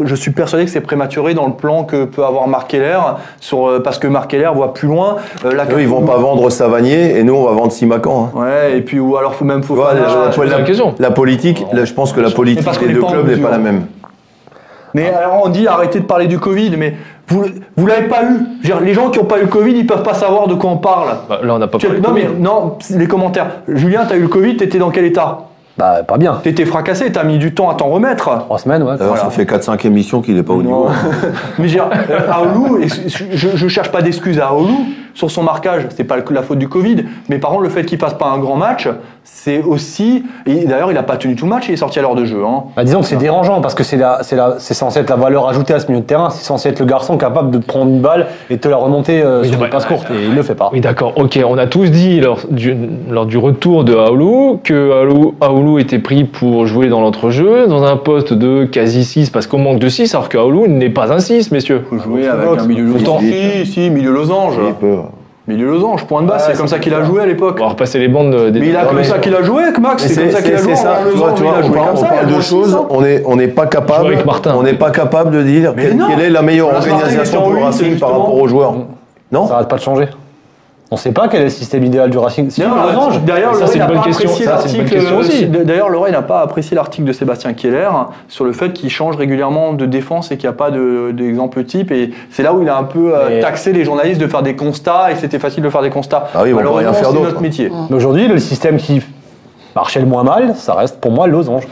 Je 0.05 0.15
suis 0.15 0.31
persuadé 0.31 0.65
que 0.65 0.71
c'est 0.71 0.81
prématuré 0.81 1.33
dans 1.33 1.47
le 1.47 1.53
plan 1.53 1.83
que 1.83 2.05
peut 2.05 2.23
avoir 2.25 2.47
Marc 2.47 2.69
Keller, 2.71 2.99
sur, 3.39 3.67
euh, 3.67 3.79
parce 3.81 3.97
que 3.99 4.07
Marc 4.07 4.29
Keller 4.31 4.49
voit 4.53 4.73
plus 4.73 4.87
loin. 4.87 5.17
Euh, 5.45 5.53
là, 5.53 5.65
Eux, 5.71 5.81
ils 5.81 5.87
vont 5.87 6.01
pas 6.05 6.17
vendre 6.17 6.49
Savanier 6.49 7.17
et 7.17 7.23
nous, 7.23 7.33
on 7.35 7.45
va 7.45 7.51
vendre 7.51 7.71
Simacan. 7.71 8.31
hein. 8.35 8.39
Ouais, 8.39 8.77
et 8.77 8.81
puis 8.81 8.99
ou 8.99 9.15
alors 9.17 9.35
faut 9.35 9.45
même 9.45 9.63
faut 9.63 9.75
Tu 9.75 9.79
vois, 9.81 9.93
la, 9.93 10.01
la- 10.45 10.57
la 10.57 10.63
question. 10.63 10.95
la 10.99 11.11
politique, 11.11 11.65
là, 11.73 11.85
je 11.85 11.93
pense 11.93 12.13
que 12.13 12.21
la 12.21 12.29
politique 12.31 12.79
des 12.79 12.93
deux 12.93 13.01
clubs 13.01 13.27
n'est 13.27 13.37
pas 13.37 13.51
la 13.51 13.57
même. 13.57 13.85
Mais 14.95 15.09
alors 15.11 15.41
on 15.45 15.49
dit 15.49 15.67
arrêtez 15.67 15.99
de 15.99 16.05
parler 16.05 16.25
du 16.25 16.39
Covid, 16.39 16.71
mais 16.75 16.95
vous 17.27 17.45
vous 17.77 17.85
l'avez 17.85 18.07
pas 18.07 18.23
eu. 18.23 18.39
Dire, 18.63 18.79
les 18.79 18.95
gens 18.95 19.11
qui 19.11 19.19
ont 19.19 19.25
pas 19.25 19.37
eu 19.37 19.41
le 19.41 19.47
Covid, 19.47 19.71
ils 19.77 19.85
peuvent 19.85 20.01
pas 20.01 20.15
savoir 20.15 20.47
de 20.47 20.55
quoi 20.55 20.71
on 20.71 20.77
parle. 20.77 21.09
Bah, 21.29 21.39
là, 21.43 21.53
on 21.53 21.59
n'a 21.59 21.67
pas 21.67 21.77
Tu- 21.77 21.85
parlé 21.85 22.01
non 22.01 22.09
mais 22.11 22.27
non, 22.39 22.77
les 22.89 23.05
commentaires. 23.07 23.47
Julien, 23.67 24.05
t'as 24.09 24.15
eu 24.15 24.21
le 24.21 24.27
Covid, 24.27 24.57
t'étais 24.57 24.79
dans 24.79 24.89
quel 24.89 25.05
état? 25.05 25.41
Bah, 25.79 26.03
pas 26.05 26.17
bien. 26.17 26.41
T'étais 26.43 26.65
fracassé, 26.65 27.09
t'as 27.09 27.23
mis 27.23 27.37
du 27.37 27.53
temps 27.53 27.69
à 27.69 27.75
t'en 27.75 27.87
remettre. 27.87 28.37
Trois 28.39 28.59
semaines, 28.59 28.83
ouais. 28.83 29.01
Alors, 29.01 29.17
ça 29.17 29.29
fait 29.29 29.45
4-5 29.45 29.87
émissions 29.87 30.21
qu'il 30.21 30.35
n'est 30.35 30.43
pas 30.43 30.51
au 30.51 30.61
niveau. 30.61 30.89
Non. 30.89 30.91
mais 31.57 31.69
je 31.69 31.79
veux 31.79 31.85
dire, 31.85 31.89
euh, 32.09 32.29
Aoulou, 32.29 32.79
et 32.79 32.89
je, 32.89 33.55
je 33.55 33.67
cherche 33.69 33.89
pas 33.89 34.01
d'excuses 34.01 34.41
à 34.41 34.47
Aoulou 34.47 34.87
sur 35.13 35.31
son 35.31 35.43
marquage, 35.43 35.87
c'est 35.95 36.03
pas 36.03 36.17
la 36.29 36.43
faute 36.43 36.59
du 36.59 36.69
Covid, 36.69 37.05
mais 37.27 37.39
par 37.39 37.51
contre 37.51 37.63
le 37.63 37.69
fait 37.69 37.83
qu'il 37.85 37.97
passe 37.97 38.13
pas 38.13 38.27
un 38.27 38.39
grand 38.39 38.55
match, 38.55 38.87
c'est 39.31 39.61
aussi. 39.63 40.23
Et 40.45 40.65
d'ailleurs, 40.65 40.91
il 40.91 40.97
a 40.97 41.03
pas 41.03 41.17
tenu 41.17 41.35
tout 41.35 41.45
le 41.45 41.51
match, 41.51 41.65
il 41.69 41.73
est 41.73 41.77
sorti 41.77 41.99
à 41.99 42.01
l'heure 42.01 42.15
de 42.15 42.25
jeu. 42.25 42.43
Hein. 42.45 42.63
Bah, 42.75 42.83
disons 42.83 43.01
que 43.01 43.05
c'est 43.05 43.15
dérangeant 43.15 43.61
parce 43.61 43.73
que 43.73 43.83
c'est 43.83 43.99
censé 44.73 44.99
être 44.99 45.09
la 45.09 45.15
valeur 45.15 45.47
ajoutée 45.47 45.73
à 45.73 45.79
ce 45.79 45.87
milieu 45.87 46.01
de 46.01 46.05
terrain. 46.05 46.29
C'est 46.29 46.43
censé 46.43 46.69
être 46.69 46.79
le 46.79 46.85
garçon 46.85 47.17
capable 47.17 47.51
de 47.51 47.57
prendre 47.57 47.89
une 47.89 48.01
balle 48.01 48.27
et 48.49 48.55
de 48.57 48.59
te 48.61 48.67
la 48.67 48.77
remonter 48.77 49.21
euh, 49.21 49.43
sur 49.43 49.63
une 49.63 49.69
passe 49.69 49.85
courte. 49.85 50.07
Et 50.11 50.25
il 50.25 50.35
le 50.35 50.43
fait 50.43 50.55
pas. 50.55 50.69
Oui, 50.73 50.81
d'accord. 50.81 51.13
Ok, 51.15 51.39
on 51.47 51.57
a 51.57 51.67
tous 51.67 51.89
dit 51.89 52.19
lors 52.19 52.39
du, 52.49 52.75
lors 53.09 53.25
du 53.25 53.37
retour 53.37 53.83
de 53.83 53.95
Aoulou 53.95 54.59
que 54.63 54.91
Aoulou, 54.91 55.35
Aoulou 55.41 55.79
était 55.79 55.99
pris 55.99 56.25
pour 56.25 56.65
jouer 56.65 56.89
dans 56.89 57.01
l'entrejeu, 57.01 57.67
dans 57.67 57.83
un 57.83 57.97
poste 57.97 58.33
de 58.33 58.65
quasi 58.65 59.05
6, 59.05 59.29
parce 59.29 59.47
qu'on 59.47 59.59
manque 59.59 59.79
de 59.79 59.89
6, 59.89 60.13
alors 60.15 60.29
qu'Aoulou 60.29 60.67
n'est 60.67 60.89
pas 60.89 61.13
un 61.13 61.19
6, 61.19 61.51
messieurs. 61.51 61.83
Faut 61.89 61.97
jouer 61.97 62.27
Ah, 62.27 62.33
avec 62.33 62.59
un 62.59 62.65
milieu 62.65 62.85
losange. 62.85 63.23
Si, 63.23 63.65
si, 63.65 63.89
milieu 63.89 64.11
losange. 64.11 64.55
Il 64.67 64.73
peut. 64.73 64.97
Milieu 65.49 65.65
losange, 65.65 66.05
point 66.05 66.21
de 66.21 66.27
base, 66.27 66.45
c'est 66.45 66.55
comme 66.55 66.67
ça 66.67 66.77
qu'il 66.77 66.93
a 66.93 67.03
joué 67.03 67.23
à 67.23 67.25
l'époque. 67.25 67.57
On 67.59 67.63
va 67.63 67.69
repasser 67.69 67.97
les 67.97 68.07
bandes 68.07 68.31
de- 68.31 68.49
des 68.51 68.59
Mais 68.59 68.67
il 68.67 68.77
a 68.77 68.85
comme 68.85 68.97
mais- 68.97 69.03
ça 69.03 69.17
qu'il 69.17 69.33
a 69.33 69.41
joué, 69.41 69.63
Max. 69.81 70.03
Mais 70.03 70.09
C'est 70.13 70.21
comme 70.21 70.31
ça 70.31 70.41
qu'il 70.43 70.53
a 70.53 70.57
joué. 70.57 70.75
c'est 70.75 70.81
ça, 70.83 70.99
en 71.03 71.09
tu 71.11 71.17
vois, 71.17 71.31
tu 71.33 71.41
il 71.41 71.47
on 71.47 71.71
parle, 71.71 71.89
on 71.95 72.01
parle 72.03 72.15
il 72.29 72.35
de 72.35 72.39
choses, 72.41 72.77
on 72.91 73.01
n'est 73.01 73.23
on 73.25 73.35
n'est 73.35 73.47
pas 73.47 73.65
capable, 73.65 74.05
avec 74.13 74.19
on 74.55 74.61
n'est 74.61 74.75
pas 74.75 74.91
capable 74.91 75.31
de 75.31 75.41
dire 75.41 75.73
Mais 75.75 75.89
quelle, 76.07 76.21
est 76.21 76.29
la 76.29 76.43
meilleure 76.43 76.69
il 76.71 76.91
organisation 76.91 77.41
pour 77.41 77.63
Racing 77.63 77.97
par 77.97 78.11
rapport 78.11 78.35
aux 78.39 78.47
joueurs. 78.47 78.75
Non 79.31 79.47
Ça 79.47 79.55
arrête 79.55 79.67
pas 79.69 79.77
de 79.77 79.81
changer. 79.81 80.07
On 80.91 80.97
sait 80.97 81.11
pas 81.11 81.27
quel 81.27 81.41
est 81.41 81.43
le 81.45 81.49
système 81.51 81.83
idéal 81.83 82.09
du 82.09 82.17
Racing. 82.17 82.49
Si, 82.49 82.61
Non, 82.61 82.69
le 82.73 82.93
losange. 82.93 83.21
D'ailleurs, 83.23 83.53
Ça, 83.53 83.59
Laurent 83.59 83.67
c'est 83.67 83.73
une 83.75 83.79
n'a 83.81 83.87
bonne 83.87 83.97
pas 83.97 84.03
question. 84.05 84.25
apprécié 84.29 84.45
l'article. 84.47 84.85
question 84.89 85.17
aussi. 85.17 85.45
D'ailleurs, 85.45 85.89
Laurent 85.89 86.09
n'a 86.09 86.21
pas 86.23 86.41
apprécié 86.41 86.75
l'article 86.75 87.05
de 87.07 87.13
Sébastien 87.13 87.53
Keller 87.53 87.89
sur 88.27 88.43
le 88.43 88.53
fait 88.53 88.73
qu'il 88.73 88.89
change 88.89 89.15
régulièrement 89.15 89.73
de 89.73 89.85
défense 89.85 90.31
et 90.31 90.37
qu'il 90.37 90.49
n'y 90.49 90.53
a 90.55 90.57
pas 90.57 90.71
de- 90.71 91.11
d'exemple 91.11 91.63
type. 91.63 91.91
Et 91.91 92.09
c'est 92.31 92.41
là 92.41 92.53
où 92.55 92.63
il 92.63 92.69
a 92.69 92.75
un 92.75 92.83
peu 92.85 93.13
euh, 93.15 93.25
Mais- 93.29 93.39
taxé 93.39 93.71
les 93.71 93.85
journalistes 93.85 94.19
de 94.19 94.25
faire 94.25 94.41
des 94.41 94.55
constats 94.55 95.11
et 95.11 95.13
que 95.13 95.19
c'était 95.19 95.37
facile 95.37 95.61
de 95.61 95.69
faire 95.69 95.83
des 95.83 95.91
constats. 95.91 96.27
Ah 96.33 96.39
oui, 96.43 96.53
on 96.53 96.57
peut 96.57 96.63
rien 96.63 96.71
Malheureusement, 96.71 96.93
faire 96.93 97.05
c'est 97.09 97.13
d'autre. 97.13 97.25
notre 97.25 97.41
métier. 97.41 97.71
Mais 97.91 97.95
aujourd'hui, 97.95 98.27
le 98.27 98.39
système 98.39 98.77
qui 98.77 99.03
marchait 99.75 99.99
le 99.99 100.07
moins 100.07 100.23
mal, 100.23 100.55
ça 100.55 100.73
reste 100.73 100.99
pour 100.99 101.11
moi 101.11 101.27
le 101.27 101.33
losange. 101.33 101.67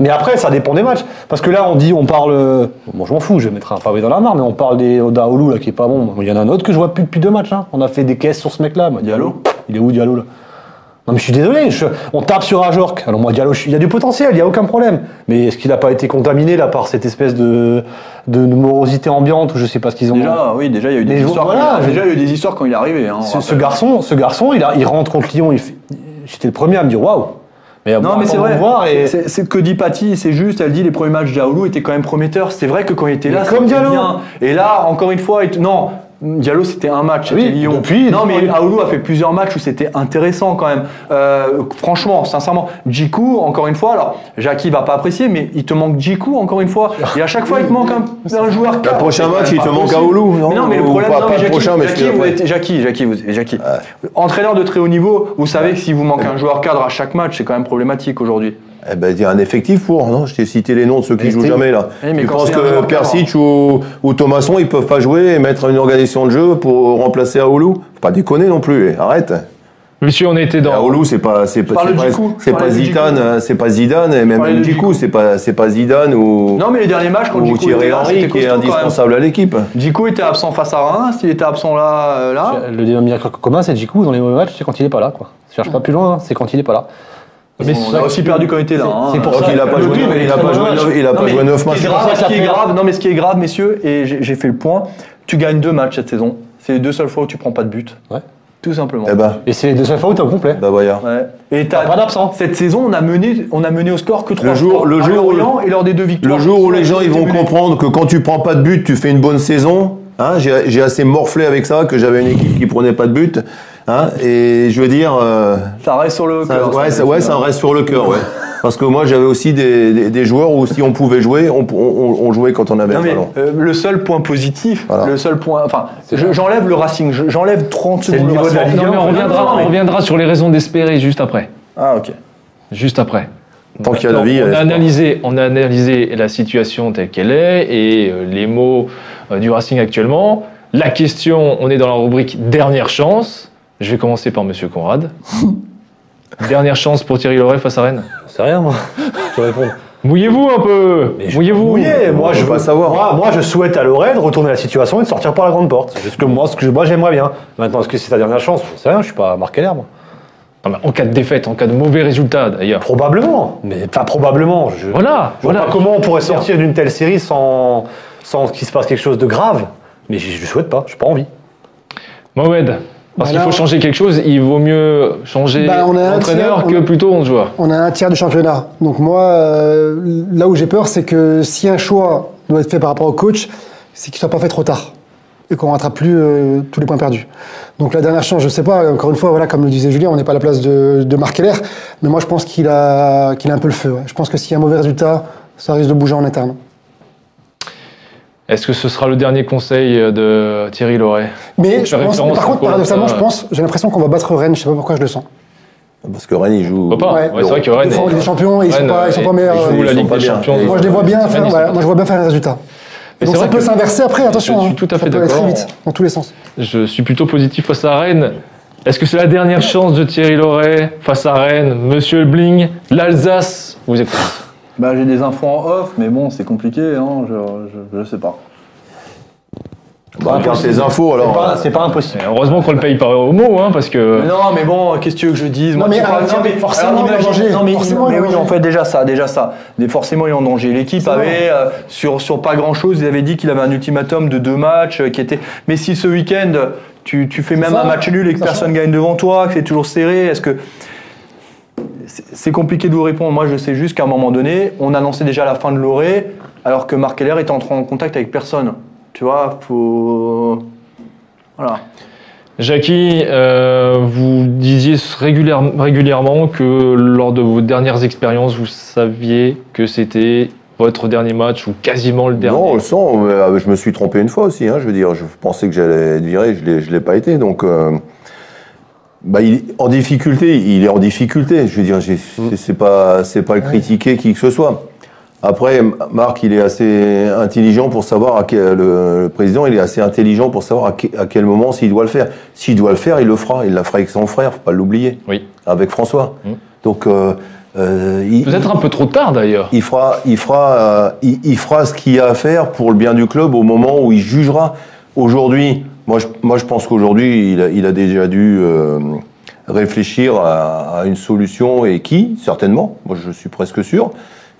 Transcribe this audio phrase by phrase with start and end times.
[0.00, 1.04] Mais après, ça dépend des matchs.
[1.28, 2.68] Parce que là, on dit, on parle.
[2.92, 4.76] Bon, je m'en fous, je vais mettre un pavé dans la mare, mais on parle
[4.76, 6.14] des d'Aoulou là qui est pas bon.
[6.20, 7.52] Il y en a un autre que je vois plus depuis deux matchs.
[7.52, 7.66] hein.
[7.72, 8.90] On a fait des caisses sur ce mec-là.
[9.02, 10.22] Diallo Il est où Diallo là?
[11.08, 13.02] Non mais je suis désolé, je- on tape sur Ajorc.
[13.08, 15.00] Alors moi Diallo, je il y a du potentiel, il y a aucun problème.
[15.26, 17.82] Mais est-ce qu'il n'a pas été contaminé là par cette espèce de,
[18.28, 20.98] de morosité ambiante ou je sais pas ce qu'ils ont Déjà, oui, déjà, il y
[20.98, 21.46] a eu des Mais histoires.
[21.46, 23.08] voilà, quand déjà, il y a eu des histoires quand il est arrivé.
[23.08, 25.50] hein, ce, garçon, ce garçon, il, a, il rentre contre Lyon.
[25.50, 25.74] il fait-
[26.24, 27.24] J'étais le premier à me dire waouh.
[27.84, 28.54] Mais Non, mais c'est vrai.
[28.54, 29.06] de Voir et...
[29.06, 30.60] C'est c'est ce que dit Patty, c'est juste.
[30.60, 32.52] Elle dit les premiers matchs d'Aoulou étaient quand même prometteurs.
[32.52, 34.20] C'est vrai que quand il était là, Mais comme bien.
[34.40, 35.90] Et là, encore une fois, il non.
[36.24, 37.72] Diallo, c'était un match, Oui, Lyon.
[37.74, 40.84] depuis, non, mais Aoulou a fait plusieurs matchs où c'était intéressant quand même.
[41.10, 45.74] Euh, franchement, sincèrement, Djikou, encore une fois, alors Jackie va pas apprécier, mais il te
[45.74, 46.92] manque Djikou, encore une fois.
[47.16, 48.04] Et à chaque fois, il te manque un,
[48.38, 48.74] un joueur.
[48.84, 49.92] Le prochain match, il te manque.
[49.92, 52.24] Aoulou, non Mais non, mais le problème, pas- non, mais Jackie, prochain, mais Jackie, vous
[52.24, 53.58] êtes- Jackie, Jackie, vous, Jackie.
[54.14, 56.88] entraîneur de très haut niveau, vous savez que si vous manque un joueur cadre à
[56.88, 58.56] chaque match, c'est quand même problématique aujourd'hui.
[58.90, 61.04] Eh ben, il y a un effectif pour, non Je t'ai cité les noms de
[61.04, 61.90] ceux qui jouent jamais là.
[62.02, 65.68] Oui, mais tu penses que Persic ou, ou Thomasson, ils peuvent pas jouer et mettre
[65.68, 67.74] une organisation de jeu pour remplacer Aoulou?
[67.74, 69.32] Faut pas déconner non plus, eh, arrête.
[70.00, 70.72] Messieurs, on été dans.
[70.72, 71.84] Aoulou, c'est pas, c'est pas,
[72.38, 76.56] c'est Zidane, hein, c'est pas Zidane et même Djikou, c'est pas, c'est pas Zidane ou,
[76.58, 79.20] Non, mais les derniers matchs, quand ou Djikou était Thierry Henry qui est indispensable à
[79.20, 79.54] l'équipe.
[79.76, 82.54] Djikou était absent face à Reims, il était absent là, euh, là.
[82.76, 85.12] Le dénominateur commun, c'est Djikou dans les mauvais matchs, c'est quand il est pas là.
[85.16, 85.30] Quoi.
[85.50, 86.88] Je cherche pas plus loin, hein, c'est quand il est pas là.
[87.66, 88.86] Mais on a aussi perdu quand il était là.
[89.12, 89.20] C'est hein.
[89.20, 89.98] pour ça qu'il n'a pas joué.
[90.20, 90.98] Il n'a pas joué.
[90.98, 91.78] Il a pas joué 9 matchs.
[92.14, 94.54] Ce qui est grave, non mais ce qui est grave, messieurs, et j'ai fait le
[94.54, 94.84] point.
[95.26, 96.36] Tu gagnes deux matchs cette saison.
[96.58, 97.96] C'est les deux seules fois où tu prends pas de but.
[98.10, 98.18] Ouais.
[98.60, 99.06] Tout simplement.
[99.10, 99.38] Eh ben.
[99.46, 100.54] Et c'est les deux seules fois où tu es au complet.
[100.60, 101.00] Bah voyons.
[101.04, 101.26] Ouais.
[101.50, 102.32] Et t'as pas d'absent.
[102.36, 104.50] Cette saison, on a mené, on a mené au score que trois.
[104.50, 106.38] Le jour, le jour où, et lors des deux victoires.
[106.38, 108.84] Le jour où les gens ils vont comprendre que quand tu prends pas de but,
[108.84, 109.98] tu fais une bonne saison.
[110.18, 113.40] Hein, j'ai assez morflé avec ça que j'avais une équipe qui prenait pas de but.
[113.88, 115.16] Hein, et je veux dire.
[115.20, 116.74] Euh, ça reste sur le cœur.
[116.74, 118.08] Ouais, ça, ouais, ça reste sur le cœur.
[118.08, 118.18] Ouais.
[118.62, 122.16] Parce que moi, j'avais aussi des, des, joueurs où si on pouvait jouer, on, on,
[122.20, 123.28] on jouait quand on avait non, le ballon.
[123.36, 125.86] Euh, le seul point positif, le seul point, enfin,
[126.30, 130.16] j'enlève le Racing, j'enlève 30 secondes le de la Ligue on reviendra, on reviendra sur
[130.16, 131.50] les raisons d'espérer juste après.
[131.76, 132.12] Ah ok.
[132.70, 133.28] Juste après.
[133.82, 134.40] Tant qu'il y a la vie.
[134.44, 138.88] On a, analysé, on a analysé la situation telle qu'elle est et euh, les mots
[139.32, 140.46] euh, du Racing actuellement.
[140.72, 143.51] La question, on est dans la rubrique dernière chance.
[143.82, 145.10] Je vais commencer par Monsieur Conrad.
[146.48, 148.74] dernière chance pour Thierry Loret face à Rennes C'est rien, moi.
[149.36, 149.68] Je réponds.
[150.04, 151.78] Mouillez-vous un peu Mouillez-vous
[152.14, 153.16] Moi, je veux savoir.
[153.16, 155.98] Moi, je souhaite à Lorraine retourner la situation et de sortir par la grande porte.
[156.00, 157.32] C'est ce que moi, ce que moi j'aimerais bien.
[157.58, 158.62] Maintenant, est-ce que c'est ta dernière chance?
[158.76, 159.86] Je sais rien, je suis pas marqué l'air, moi.
[160.64, 162.80] en cas de défaite, en cas de mauvais résultat d'ailleurs.
[162.80, 164.70] Probablement, mais pas probablement.
[164.70, 165.34] Je, voilà.
[165.40, 165.66] Je voilà.
[165.72, 167.84] comment on pourrait sortir d'une telle série sans,
[168.22, 169.66] sans qu'il se passe quelque chose de grave.
[170.08, 171.26] Mais je ne souhaite pas, je n'ai pas envie.
[172.34, 172.78] Mohamed,
[173.16, 177.26] parce qu'il faut changer quelque chose, il vaut mieux changer bah, d'entraîneur que plutôt 11
[177.26, 177.50] joueurs.
[177.58, 178.68] On a un tiers du championnat.
[178.80, 182.78] Donc moi, euh, là où j'ai peur, c'est que si un choix doit être fait
[182.78, 183.48] par rapport au coach,
[183.92, 184.92] c'est qu'il ne soit pas fait trop tard
[185.50, 187.28] et qu'on ne rattrape plus euh, tous les points perdus.
[187.78, 189.90] Donc la dernière chance, je ne sais pas, encore une fois, voilà, comme le disait
[189.90, 191.52] Julien, on n'est pas à la place de, de Marc Keller,
[192.02, 193.96] mais moi je pense qu'il a, qu'il a un peu le feu.
[194.06, 195.24] Je pense que s'il y a un mauvais résultat,
[195.58, 196.54] ça risque de bouger en interne.
[198.48, 202.60] Est-ce que ce sera le dernier conseil de Thierry Loret Mais je pense, par contre,
[202.60, 204.54] paradoxalement, je pense, j'ai l'impression qu'on va battre Rennes.
[204.54, 205.24] Je ne sais pas pourquoi je le sens.
[206.10, 206.96] Parce que Rennes, ils jouent.
[206.96, 207.12] Pas.
[207.12, 207.30] Ouais.
[207.36, 207.90] c'est vrai que Rennes.
[207.90, 209.56] Ils font des champions, ils ne sont pas, ils sont pas meilleurs.
[209.70, 210.58] Ils jouent la Ligue des Champions.
[210.64, 211.42] Moi, je les vois bien faire.
[211.42, 212.58] Moi, je vois bien faire un résultat.
[213.20, 214.54] Donc ça peut s'inverser après, attention.
[214.56, 214.74] Je suis hein.
[214.76, 215.28] tout à fait d'accord.
[215.28, 216.34] très vite, dans tous les sens.
[216.58, 218.32] Je suis plutôt positif face à Rennes.
[218.84, 221.74] Est-ce que c'est la dernière chance de Thierry Loret face à Rennes?
[221.86, 224.18] Monsieur Bling, l'Alsace Vous écoutez
[224.82, 228.36] bah, J'ai des infos en off, mais bon, c'est compliqué, hein, je ne sais pas.
[230.20, 231.56] Bah, ces infos alors.
[231.56, 232.22] C'est pas, impossible.
[232.26, 234.22] heureusement qu'on le paye par au mot, hein, parce que.
[234.26, 235.76] non, mais bon, qu'est-ce que tu veux que je dise?
[235.76, 236.02] Non, mais,
[236.58, 237.50] forcément, il est en danger.
[237.50, 239.54] Non, mais, forcément, mais oui, en fait, déjà ça, déjà ça.
[239.78, 240.72] Mais forcément, il est en danger.
[240.72, 244.28] L'équipe avait, euh, sur, sur pas grand chose, il avait dit qu'il avait un ultimatum
[244.28, 245.38] de deux matchs euh, qui était.
[245.66, 246.52] Mais si ce week-end,
[247.04, 249.64] tu, tu fais même un match nul et que personne gagne devant toi, que c'est
[249.64, 250.56] toujours serré, est-ce que.
[252.06, 253.32] C'est compliqué de vous répondre.
[253.32, 256.26] Moi, je sais juste qu'à un moment donné, on annonçait déjà la fin de l'orée,
[256.64, 258.74] alors que Marc Keller était entré en contact avec personne.
[259.12, 260.58] Tu vois, faut.
[261.56, 261.80] Voilà.
[262.58, 270.50] Jackie, euh, vous disiez régulièrement que lors de vos dernières expériences, vous saviez que c'était
[270.78, 272.58] votre dernier match ou quasiment le dernier.
[272.58, 273.26] Non.
[273.26, 274.68] Euh, je me suis trompé une fois aussi.
[274.68, 277.38] Hein, je veux dire, je pensais que j'allais être viré, je ne l'ai pas été.
[277.38, 277.92] Donc, euh,
[279.24, 281.66] bah, il, en difficulté, il est en difficulté.
[281.66, 282.56] Je veux dire, mm.
[282.56, 284.88] c'est pas, c'est pas le critiquer qui que ce soit.
[285.44, 290.00] Après, Marc, il est assez intelligent pour savoir, à quel, le, président, il est assez
[290.00, 292.28] intelligent pour savoir à, quel moment s'il doit le faire.
[292.54, 293.66] S'il doit le faire, il le fera.
[293.66, 295.18] Il l'a fera avec son frère, faut pas l'oublier.
[295.26, 295.44] Oui.
[295.66, 296.36] Avec François.
[296.44, 296.50] Mmh.
[296.84, 297.34] Donc, euh,
[297.76, 299.68] euh, il, peut-être un peu trop tard d'ailleurs.
[299.72, 302.96] Il fera, il fera, euh, il, fera ce qu'il y a à faire pour le
[302.96, 304.74] bien du club au moment où il jugera.
[305.16, 308.98] Aujourd'hui, moi, je, moi, je pense qu'aujourd'hui, il, a déjà dû euh,
[309.68, 312.96] réfléchir à, une solution et qui, certainement.
[313.06, 314.10] Moi, je suis presque sûr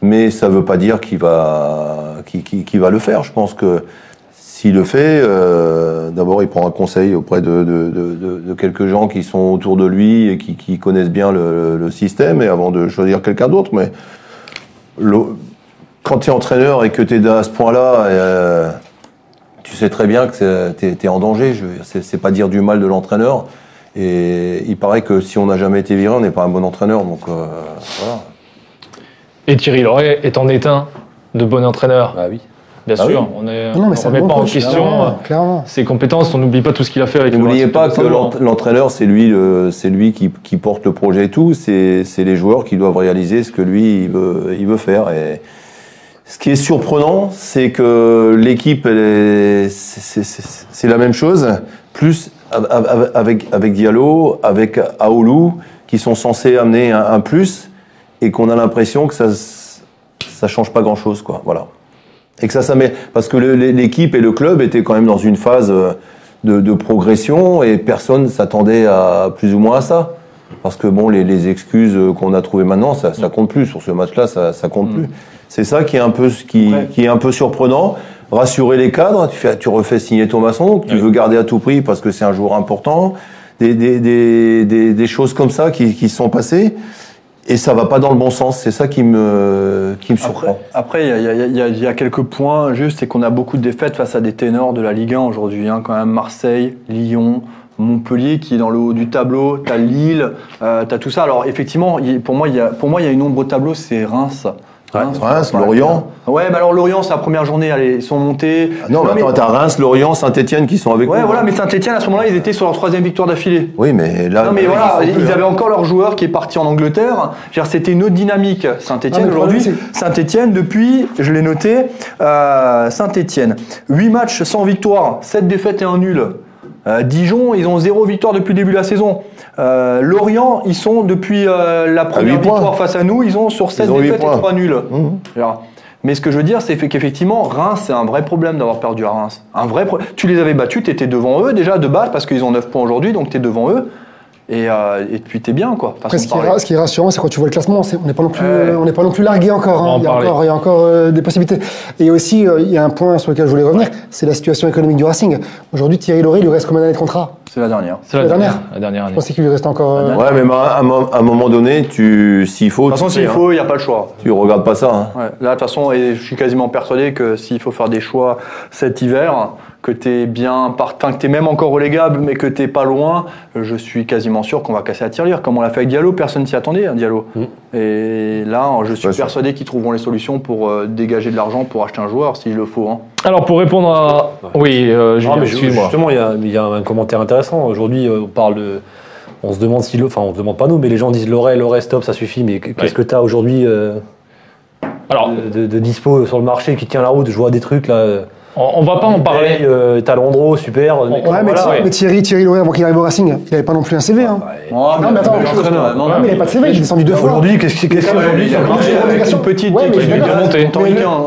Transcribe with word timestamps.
mais 0.03 0.31
ça 0.31 0.49
ne 0.49 0.55
veut 0.55 0.65
pas 0.65 0.77
dire 0.77 1.01
qu'il 1.01 1.19
va, 1.19 2.17
qu'il, 2.27 2.81
va 2.81 2.91
le 2.91 2.99
faire. 2.99 3.23
Je 3.23 3.33
pense 3.33 3.55
que 3.55 3.85
s'il 4.33 4.75
le 4.75 4.85
fait, 4.85 5.21
euh, 5.23 6.11
d'abord 6.11 6.43
il 6.43 6.49
prend 6.49 6.67
un 6.67 6.73
conseil 6.73 7.15
auprès 7.15 7.41
de, 7.41 8.55
quelques 8.59 8.87
gens 8.87 9.07
qui 9.07 9.23
sont 9.23 9.39
autour 9.39 9.77
de 9.77 9.87
lui 9.87 10.29
et 10.29 10.39
qui, 10.39 10.79
connaissent 10.79 11.11
bien 11.11 11.31
le, 11.31 11.79
le, 11.79 11.91
système, 11.91 12.43
et 12.43 12.49
avant 12.49 12.73
de 12.73 12.89
choisir 12.89 13.23
quelqu'un 13.23 13.49
d'autre. 13.49 13.71
Mais 13.73 13.93
quand 16.03 16.19
tu 16.19 16.31
es 16.31 16.33
entraîneur 16.33 16.85
et 16.85 16.91
que 16.91 17.03
tu 17.03 17.15
es 17.15 17.29
à 17.29 17.45
ce 17.45 17.51
point-là, 17.51 18.05
euh, 18.07 18.71
tu 19.63 19.77
sais 19.77 19.91
très 19.91 20.07
bien 20.07 20.27
que 20.27 20.73
tu 20.73 20.87
es, 20.87 21.09
en 21.09 21.19
danger. 21.19 21.55
C'est, 21.83 22.03
c'est 22.03 22.19
pas 22.19 22.31
dire 22.31 22.49
du 22.49 22.61
mal 22.61 22.81
de 22.81 22.87
l'entraîneur. 22.87 23.47
Et 23.95 24.65
il 24.67 24.77
paraît 24.77 25.03
que 25.03 25.21
si 25.21 25.39
on 25.39 25.47
n'a 25.47 25.59
jamais 25.59 25.81
été 25.81 25.97
viré, 25.97 26.15
on 26.15 26.21
n'est 26.21 26.31
pas 26.31 26.45
un 26.45 26.49
bon 26.49 26.65
entraîneur. 26.65 27.05
Donc 27.05 27.21
euh, 27.29 27.47
voilà. 27.99 28.21
Et 29.47 29.57
Thierry 29.57 29.83
Loret 29.83 30.21
est 30.23 30.39
en 30.39 30.49
éteint 30.49 30.89
de 31.35 31.45
bon 31.45 31.65
entraîneur. 31.65 32.15
Ah 32.17 32.27
oui. 32.31 32.41
Bien 32.87 32.97
ah 32.99 33.07
sûr, 33.07 33.29
on 33.37 33.43
ne 33.43 33.73
remet 33.73 34.21
pas 34.21 34.35
en 34.35 34.45
question 34.45 35.15
euh, 35.31 35.59
ses 35.67 35.85
compétences, 35.85 36.35
on 36.35 36.39
n'oublie 36.39 36.63
pas 36.63 36.73
tout 36.73 36.83
ce 36.83 36.91
qu'il 36.91 37.01
a 37.01 37.07
fait 37.07 37.21
avec 37.21 37.33
N'oubliez 37.33 37.69
pas 37.69 37.89
que 37.89 38.01
l'entraîneur, 38.41 38.91
c'est 38.91 39.07
lui, 39.07 39.33
c'est 39.71 39.89
lui 39.89 40.13
qui, 40.13 40.33
qui, 40.43 40.57
porte 40.57 40.85
le 40.85 40.93
projet 40.93 41.27
et 41.27 41.29
tout, 41.29 41.55
c'est 41.55 42.05
les 42.19 42.35
joueurs 42.35 42.65
qui 42.65 42.77
doivent 42.77 42.97
réaliser 42.97 43.45
ce 43.45 43.53
que 43.53 43.63
lui, 43.63 44.03
il 44.03 44.09
veut, 44.09 44.57
il 44.59 44.67
veut 44.67 44.79
faire. 44.79 45.11
Et 45.11 45.41
ce 46.33 46.39
qui 46.39 46.51
est 46.51 46.57
surprenant, 46.57 47.29
c'est 47.31 47.73
que 47.73 48.35
l'équipe, 48.39 48.89
c'est 49.69 50.89
la 50.89 50.97
même 50.97 51.13
chose, 51.13 51.61
plus 51.93 52.31
avec, 52.51 53.73
Diallo, 53.75 54.41
avec 54.43 54.81
Aoulou, 54.99 55.59
qui 55.87 55.99
sont 55.99 56.15
censés 56.15 56.57
amener 56.57 56.91
un 56.91 57.21
plus 57.21 57.69
et 58.23 58.31
qu'on 58.31 58.49
a 58.49 58.57
l'impression 58.57 59.09
que 59.09 59.15
ça 59.15 59.29
ça 60.27 60.49
change 60.49 60.73
pas 60.73 60.81
grand 60.81 60.97
chose 60.97 61.21
quoi 61.21 61.43
voilà. 61.45 61.67
Et 62.41 62.47
que 62.47 62.53
ça 62.55 62.63
ça 62.63 62.77
met 62.77 62.95
parce 63.13 63.29
que 63.29 63.37
l'équipe 63.37 64.15
et 64.15 64.21
le 64.21 64.33
club 64.33 64.63
étaient 64.63 64.83
quand 64.83 64.95
même 64.95 65.05
dans 65.05 65.19
une 65.19 65.37
phase 65.37 65.71
euh, 65.71 65.93
de, 66.45 66.73
progression 66.73 67.63
et 67.63 67.77
personne 67.77 68.31
s'attendait 68.31 68.87
à 68.87 69.35
plus 69.37 69.53
ou 69.53 69.59
moins 69.59 69.77
à 69.77 69.81
ça 69.83 70.15
Parce 70.63 70.77
que 70.77 70.87
bon, 70.87 71.09
les, 71.09 71.25
les 71.25 71.49
excuses 71.49 71.97
qu'on 72.19 72.35
a 72.35 72.43
trouvées 72.43 72.65
maintenant, 72.65 72.95
ça, 72.95 73.15
ça 73.15 73.29
compte 73.29 73.51
plus. 73.51 73.67
Sur 73.67 73.83
ce 73.83 73.91
match-là, 73.91 74.27
ça, 74.27 74.53
ça 74.53 74.69
compte 74.69 74.93
plus. 74.95 75.09
C'est 75.49 75.65
ça 75.65 75.85
qui 75.85 75.97
est 75.97 76.01
un 76.01 76.11
peu, 76.11 76.29
qui, 76.29 76.73
qui 76.93 77.05
est 77.05 77.09
un 77.09 77.19
peu 77.19 77.31
surprenant. 77.31 77.97
Rassurer 78.31 78.79
les 78.79 78.91
cadres, 78.91 79.29
tu, 79.29 79.37
fais, 79.37 79.59
tu 79.59 79.69
refais 79.69 79.99
signer 79.99 80.27
Thomasson, 80.27 80.79
que 80.79 80.87
tu 80.89 80.97
veux 80.97 81.11
garder 81.11 81.37
à 81.37 81.45
tout 81.45 81.59
prix 81.59 81.83
parce 81.83 82.01
que 82.01 82.11
c'est 82.11 82.25
un 82.25 82.33
joueur 82.33 82.55
important. 82.55 83.13
Des, 83.61 83.75
des, 83.75 84.01
des, 84.01 84.65
des, 84.65 84.95
des 84.95 85.07
choses 85.07 85.35
comme 85.35 85.51
ça 85.51 85.71
qui, 85.71 85.95
qui 85.95 86.09
sont 86.09 86.31
passées. 86.31 86.75
Et 87.49 87.57
ça 87.57 87.75
va 87.75 87.87
pas 87.87 87.99
dans 87.99 88.11
le 88.11 88.17
bon 88.17 88.31
sens. 88.31 88.61
C'est 88.61 88.71
ça 88.71 88.89
qui 88.89 89.03
me, 89.03 89.97
qui 90.01 90.13
me 90.13 90.17
surprend. 90.17 90.59
Après, 90.73 91.03
il 91.03 91.09
y 91.09 91.13
a, 91.29 91.35
y, 91.47 91.61
a, 91.61 91.69
y 91.69 91.87
a, 91.87 91.93
quelques 91.93 92.23
points 92.23 92.73
juste, 92.73 93.01
c'est 93.01 93.07
qu'on 93.07 93.23
a 93.23 93.31
beaucoup 93.31 93.57
de 93.59 93.63
défaites 93.63 93.97
face 93.97 94.15
à 94.15 94.21
des 94.21 94.33
ténors 94.33 94.73
de 94.73 94.81
la 94.81 94.93
Ligue 94.93 95.15
1 95.15 95.21
aujourd'hui. 95.21 95.69
Hein, 95.69 95.83
quand 95.85 95.95
même, 95.95 96.09
Marseille, 96.09 96.77
Lyon, 96.89 97.43
Montpellier 97.83 98.39
qui 98.39 98.55
est 98.55 98.59
dans 98.59 98.71
le 98.71 98.79
haut 98.79 98.93
du 98.93 99.11
tableau, 99.11 99.59
t'as 99.59 99.77
Lille, 99.77 100.33
euh, 100.63 100.85
t'as 100.89 100.99
tout 100.99 101.11
ça. 101.11 101.25
Alors 101.25 101.45
effectivement, 101.47 101.99
pour 102.25 102.35
moi, 102.35 102.49
il 102.49 102.55
y 102.55 102.61
a, 102.61 102.69
pour 102.69 102.89
moi, 102.89 103.01
il 103.01 103.05
y 103.05 103.09
a 103.09 103.13
une 103.13 103.23
ombre 103.23 103.39
au 103.39 103.45
tableau, 103.45 103.75
c'est 103.75 104.05
Reims. 104.05 104.47
Reims, 104.93 105.19
Reims 105.19 105.53
Lorient. 105.55 106.07
Ouais, 106.27 106.45
mais 106.51 106.57
alors 106.57 106.75
Lorient, 106.75 107.03
c'est 107.03 107.11
la 107.11 107.19
première 107.19 107.47
journée, 107.47 107.71
allez, 107.71 107.95
ils 107.95 108.03
sont 108.03 108.19
montés. 108.19 108.71
Ah 108.85 108.87
non, 108.91 109.05
mais 109.05 109.23
attends, 109.23 109.33
t'as 109.33 109.47
Reims, 109.47 109.79
Lorient, 109.79 110.13
Saint-Etienne 110.15 110.67
qui 110.67 110.77
sont 110.77 110.93
avec 110.93 111.09
ouais, 111.09 111.21
nous. 111.21 111.27
voilà, 111.27 111.43
mais 111.43 111.53
Saint-Etienne, 111.53 111.95
à 111.95 112.01
ce 112.01 112.07
moment-là, 112.11 112.29
ils 112.29 112.37
étaient 112.37 112.53
sur 112.53 112.67
leur 112.67 112.75
troisième 112.75 113.03
victoire 113.03 113.27
d'affilée. 113.27 113.71
Oui, 113.79 113.95
mais 113.95 114.29
là. 114.29 114.45
Non, 114.45 114.53
mais 114.53 114.67
voilà, 114.67 114.99
ils, 115.03 115.19
ils, 115.19 115.33
avaient 115.33 115.43
encore 115.43 115.71
leur 115.71 115.85
joueur 115.85 116.15
qui 116.15 116.27
est 116.27 116.29
parti 116.29 116.59
en 116.59 116.67
Angleterre. 116.67 117.33
C'était 117.65 117.93
une 117.93 118.03
autre 118.03 118.13
dynamique. 118.13 118.67
Saint-Etienne, 118.81 119.31
aujourd'hui, 119.31 119.63
Saint-Etienne, 119.93 120.53
depuis, 120.53 121.09
je 121.19 121.33
l'ai 121.33 121.43
noté, 121.43 121.87
euh, 122.21 122.91
Saint-Etienne, 122.91 123.57
8 123.89 124.11
matchs 124.11 124.43
sans 124.43 124.65
victoire, 124.65 125.19
7 125.23 125.49
défaites 125.49 125.81
et 125.81 125.87
un 125.87 125.97
nul. 125.97 126.23
Euh, 126.87 127.03
Dijon, 127.03 127.55
ils 127.55 127.67
ont 127.69 127.79
zéro 127.79 128.05
victoire 128.05 128.33
depuis 128.33 128.51
le 128.51 128.57
début 128.57 128.73
de 128.73 128.77
la 128.77 128.83
saison. 128.83 129.23
Euh, 129.59 130.01
Lorient, 130.01 130.63
ils 130.67 130.75
sont 130.75 131.05
depuis 131.05 131.47
euh, 131.47 131.93
la 131.93 132.05
première 132.05 132.41
victoire 132.41 132.77
face 132.77 132.97
à 132.97 133.05
nous, 133.05 133.23
ils 133.23 133.39
ont 133.39 133.51
sur 133.51 133.71
7 133.71 133.89
défaites 133.89 134.23
et 134.23 134.25
3 134.25 134.53
nuls. 134.53 134.77
Mmh. 134.91 135.43
Mais 136.05 136.17
ce 136.17 136.21
que 136.21 136.33
je 136.33 136.37
veux 136.37 136.43
dire, 136.43 136.61
c'est 136.61 136.77
qu'effectivement, 136.77 137.45
Reims, 137.45 137.85
c'est 137.87 137.93
un 137.93 138.05
vrai 138.05 138.25
problème 138.25 138.59
d'avoir 138.59 138.81
perdu 138.81 139.05
à 139.05 139.11
Reims. 139.11 139.45
Un 139.55 139.67
vrai 139.67 139.87
pro... 139.87 139.99
Tu 140.17 140.27
les 140.27 140.41
avais 140.41 140.55
battus, 140.55 140.83
tu 140.83 140.91
étais 140.91 141.07
devant 141.07 141.45
eux 141.45 141.53
déjà 141.53 141.79
de 141.79 141.87
base 141.87 142.11
parce 142.11 142.27
qu'ils 142.27 142.43
ont 142.43 142.51
9 142.51 142.71
points 142.71 142.83
aujourd'hui, 142.83 143.13
donc 143.13 143.31
tu 143.31 143.37
es 143.37 143.41
devant 143.41 143.71
eux. 143.71 143.89
Et, 144.53 144.69
euh, 144.69 145.07
et 145.11 145.19
puis 145.19 145.41
t'es 145.41 145.55
bien 145.55 145.75
quoi. 145.77 145.97
Après, 146.05 146.19
ce, 146.19 146.29
qui 146.29 146.35
est, 146.37 146.59
ce, 146.59 146.67
qui 146.67 146.75
est, 146.75 146.77
rassurant, 146.77 147.11
c'est 147.11 147.19
quand 147.19 147.29
tu 147.29 147.39
vois 147.39 147.49
le 147.49 147.53
classement, 147.53 147.81
on 147.81 148.07
n'est 148.07 148.13
pas 148.13 148.23
non 148.23 148.29
plus, 148.29 148.45
euh, 148.45 148.77
on 148.79 148.85
n'est 148.85 148.93
pas 148.93 149.03
non 149.03 149.11
plus 149.11 149.25
largué 149.25 149.51
encore, 149.51 149.83
hein. 149.83 149.97
il, 149.97 150.05
y 150.05 150.07
encore 150.07 150.45
il, 150.45 150.47
y 150.47 150.51
a 150.51 150.55
encore, 150.55 150.81
euh, 150.83 151.11
des 151.11 151.23
possibilités. 151.23 151.59
Et 151.99 152.11
aussi, 152.11 152.47
euh, 152.47 152.61
il 152.61 152.69
y 152.69 152.77
a 152.77 152.85
un 152.85 152.91
point 152.91 153.17
sur 153.17 153.31
lequel 153.31 153.47
je 153.47 153.51
voulais 153.51 153.63
revenir, 153.63 153.89
c'est 154.11 154.27
la 154.27 154.35
situation 154.35 154.69
économique 154.69 154.99
du 154.99 155.05
Racing. 155.05 155.39
Aujourd'hui, 155.73 155.97
Thierry 155.97 156.21
Lauré, 156.21 156.41
il 156.41 156.43
lui 156.43 156.51
reste 156.51 156.67
combien 156.67 156.83
d'années 156.83 156.93
de 156.93 156.99
contrat? 156.99 157.37
C'est 157.51 157.61
la 157.61 157.69
dernière. 157.69 157.99
C'est 158.03 158.19
la, 158.19 158.25
la, 158.25 158.29
dernière. 158.29 158.61
La 158.75 158.81
dernière 158.81 159.05
année. 159.05 159.13
Je 159.13 159.15
pensais 159.15 159.33
qu'il 159.33 159.45
lui 159.45 159.51
reste 159.51 159.67
encore. 159.67 159.97
Euh, 159.97 160.17
ouais, 160.17 160.33
mais 160.33 160.55
à 160.55 160.81
un, 160.81 161.23
moment 161.23 161.49
donné, 161.49 161.87
tu, 161.87 162.47
s'il 162.47 162.71
faut. 162.71 162.87
De 162.87 162.91
toute 162.91 162.99
façon, 162.99 163.11
s'il 163.11 163.29
faut, 163.29 163.53
il 163.53 163.55
n'y 163.55 163.61
a 163.61 163.65
pas 163.65 163.75
le 163.75 163.79
choix. 163.79 164.13
Tu 164.23 164.31
regardes 164.31 164.65
pas 164.65 164.75
ça. 164.75 164.91
Hein. 164.91 165.09
Ouais. 165.15 165.31
Là, 165.41 165.55
de 165.55 165.61
toute 165.61 165.69
façon, 165.69 165.93
et 165.93 166.15
je 166.15 166.23
suis 166.23 166.37
quasiment 166.37 166.69
persuadé 166.69 167.15
que 167.15 167.37
s'il 167.37 167.61
faut 167.61 167.71
faire 167.71 167.89
des 167.89 168.01
choix 168.01 168.37
cet 168.71 169.01
hiver, 169.01 169.51
que 169.83 169.91
tu 169.91 170.09
es 170.09 170.27
bien 170.27 170.73
partant, 170.77 171.13
que 171.13 171.19
tu 171.19 171.27
es 171.27 171.29
même 171.29 171.49
encore 171.49 171.73
relégable, 171.73 172.21
mais 172.21 172.35
que 172.35 172.47
tu 172.47 172.69
pas 172.69 172.85
loin, 172.85 173.27
je 173.57 173.75
suis 173.75 174.07
quasiment 174.07 174.45
sûr 174.45 174.63
qu'on 174.63 174.73
va 174.73 174.83
casser 174.83 175.03
la 175.03 175.11
tirelire. 175.11 175.43
Comme 175.43 175.59
on 175.59 175.61
l'a 175.61 175.71
fait 175.71 175.79
avec 175.79 175.89
Diallo, 175.89 176.13
personne 176.13 176.47
s'y 176.47 176.55
attendait, 176.55 176.87
hein, 176.87 176.95
Diallo. 176.95 177.27
Mm. 177.35 177.43
Et 177.77 178.45
là, 178.47 178.71
je 178.85 178.95
suis 178.95 179.09
persuadé 179.09 179.55
qu'ils 179.55 179.67
trouveront 179.67 179.91
les 179.91 179.99
solutions 179.99 180.39
pour 180.39 180.69
euh, 180.69 180.87
dégager 180.87 181.33
de 181.33 181.37
l'argent 181.37 181.65
pour 181.65 181.85
acheter 181.85 182.01
un 182.01 182.07
joueur, 182.07 182.37
s'il 182.37 182.55
le 182.55 182.65
faut. 182.65 182.89
Hein. 182.89 183.01
Alors, 183.25 183.45
pour 183.45 183.59
répondre 183.59 183.89
à. 183.89 184.31
Oui, 184.55 184.89
euh, 184.89 185.19
Julien, 185.19 185.45
Justement, 185.45 186.11
il 186.11 186.47
y, 186.47 186.51
y, 186.51 186.57
a 186.57 186.65
un 186.65 186.83
commentaire 186.83 187.21
intéressant. 187.21 187.67
Aujourd'hui, 187.67 188.09
on 188.09 188.29
parle 188.29 188.55
de. 188.55 188.81
On 189.43 189.53
se 189.53 189.59
demande 189.59 189.83
si. 189.83 190.01
Enfin, 190.01 190.21
on 190.21 190.33
se 190.33 190.39
demande 190.39 190.57
pas 190.57 190.69
nous, 190.69 190.79
mais 190.79 190.89
les 190.89 190.97
gens 190.97 191.11
disent 191.11 191.29
l'oreille, 191.29 191.59
l'oreille, 191.59 191.83
stop, 191.83 192.05
ça 192.05 192.13
suffit. 192.13 192.45
Mais 192.45 192.61
qu'est-ce 192.61 192.81
ouais. 192.81 192.91
que 192.91 193.03
tu 193.03 193.15
as 193.17 193.21
aujourd'hui 193.21 193.67
euh, 193.67 193.99
Alors, 195.11 195.31
de, 195.31 195.67
de, 195.67 195.79
dispo 195.81 196.25
sur 196.27 196.39
le 196.39 196.45
marché 196.45 196.77
qui 196.77 196.87
tient 196.87 197.03
la 197.03 197.09
route? 197.09 197.29
Je 197.29 197.37
vois 197.37 197.51
des 197.51 197.61
trucs 197.61 197.89
là. 197.89 198.27
On, 198.55 198.83
va 198.83 198.97
pas 198.97 199.07
en 199.07 199.21
parler. 199.21 199.59
Euh, 199.63 200.03
T'as 200.03 200.15
Landreau, 200.15 200.57
super. 200.57 201.01
Ouais, 201.01 201.09
mais, 201.11 201.23
voilà, 201.25 201.43
Thierry, 201.55 201.71
ouais. 201.71 201.81
mais 201.85 201.91
Thierry, 201.91 202.23
Thierry 202.23 202.45
Lauré, 202.45 202.61
avant 202.61 202.73
qu'il 202.73 202.85
arrive 202.85 202.99
au 202.99 203.03
Racing, 203.03 203.39
il 203.47 203.55
avait 203.55 203.63
pas 203.63 203.73
non 203.73 203.83
plus 203.83 203.97
un 203.97 204.01
CV. 204.01 204.25
Hein. 204.25 204.41
Oh, 204.71 204.91
non, 205.01 205.11
mais 205.11 205.21
attends, 205.21 205.37
non, 205.97 206.09
non, 206.09 206.15
mais 206.21 206.27
il 206.27 206.31
avait 206.31 206.39
pas 206.39 206.45
de 206.45 206.51
CV, 206.51 206.71
il 206.71 206.77
est 206.77 206.81
descendu 206.81 207.05
deux 207.05 207.15
fois. 207.15 207.31
Aujourd'hui, 207.31 207.59
qu'est-ce 207.59 207.77
qu'il 207.77 207.89
qu 207.89 207.99
aujourd'hui 207.99 208.53
Une 208.53 209.39
petite 209.39 209.75
ouais, 209.75 209.89
de 209.89 210.41
montée. 210.43 210.69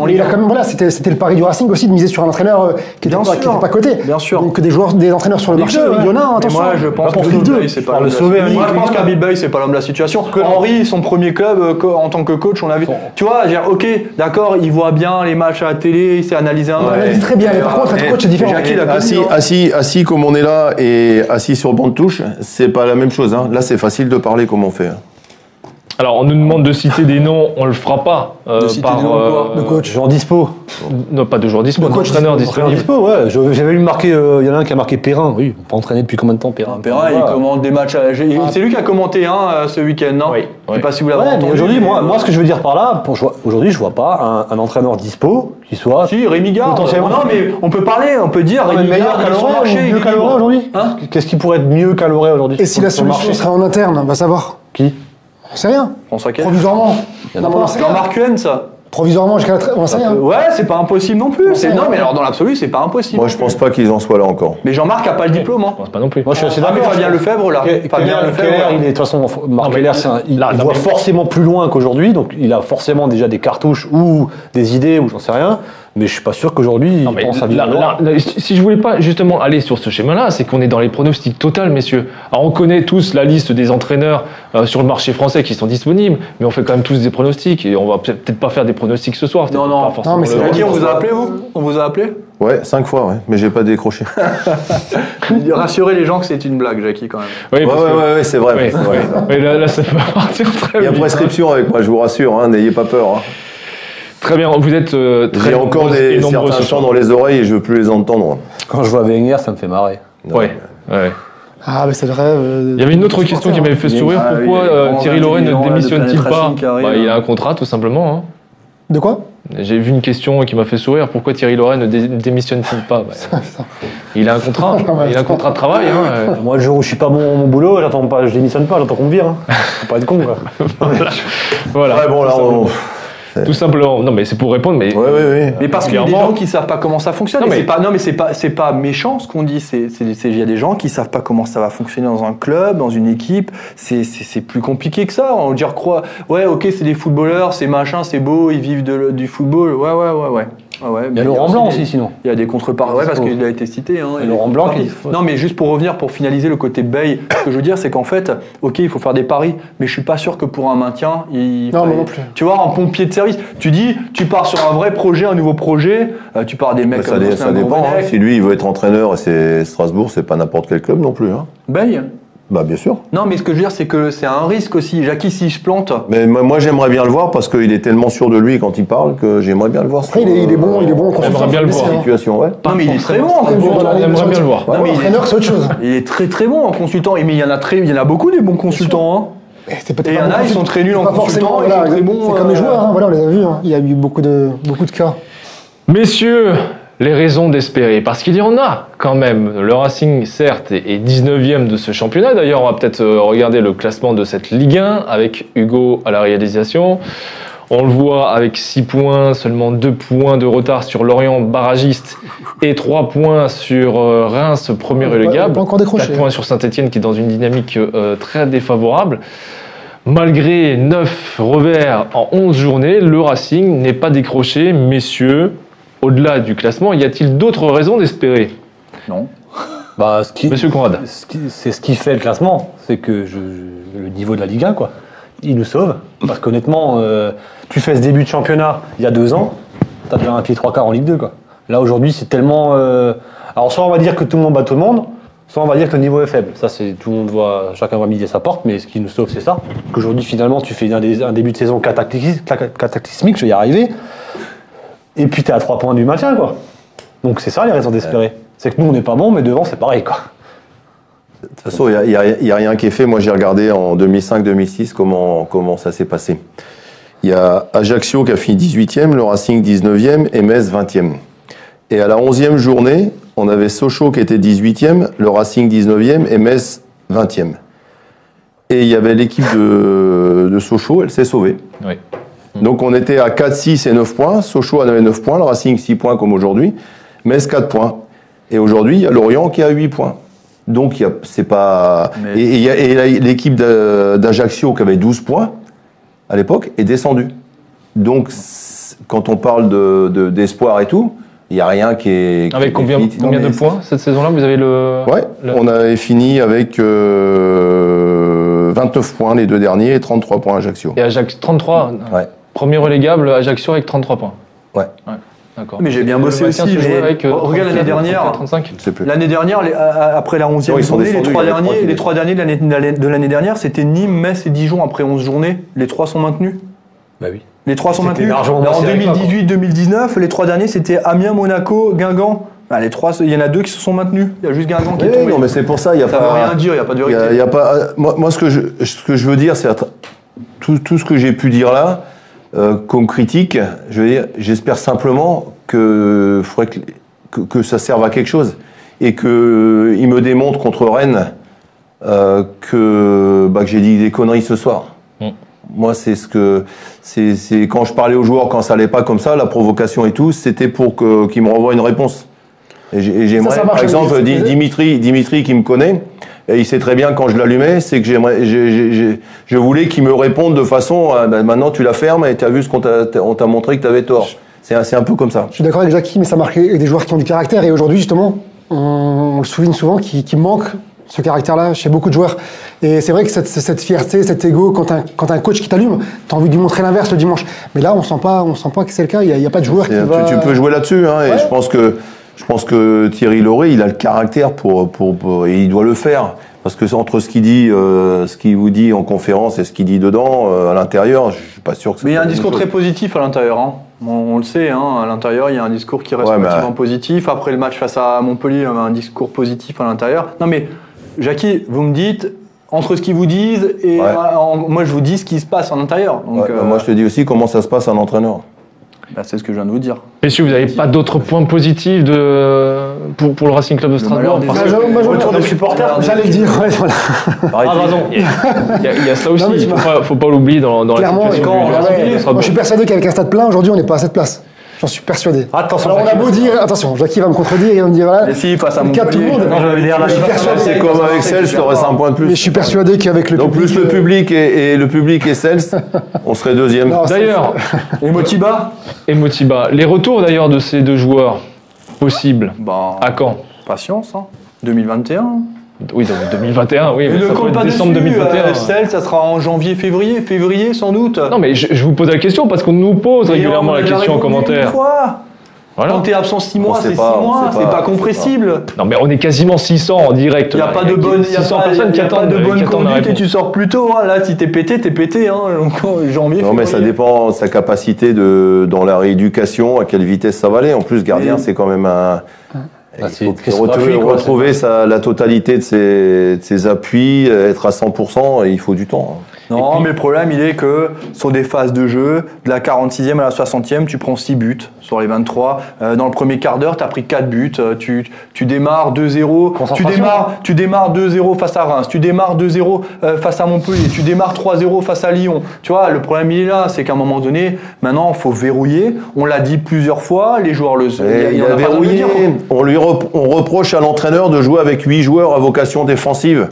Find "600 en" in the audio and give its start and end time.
469.57-470.13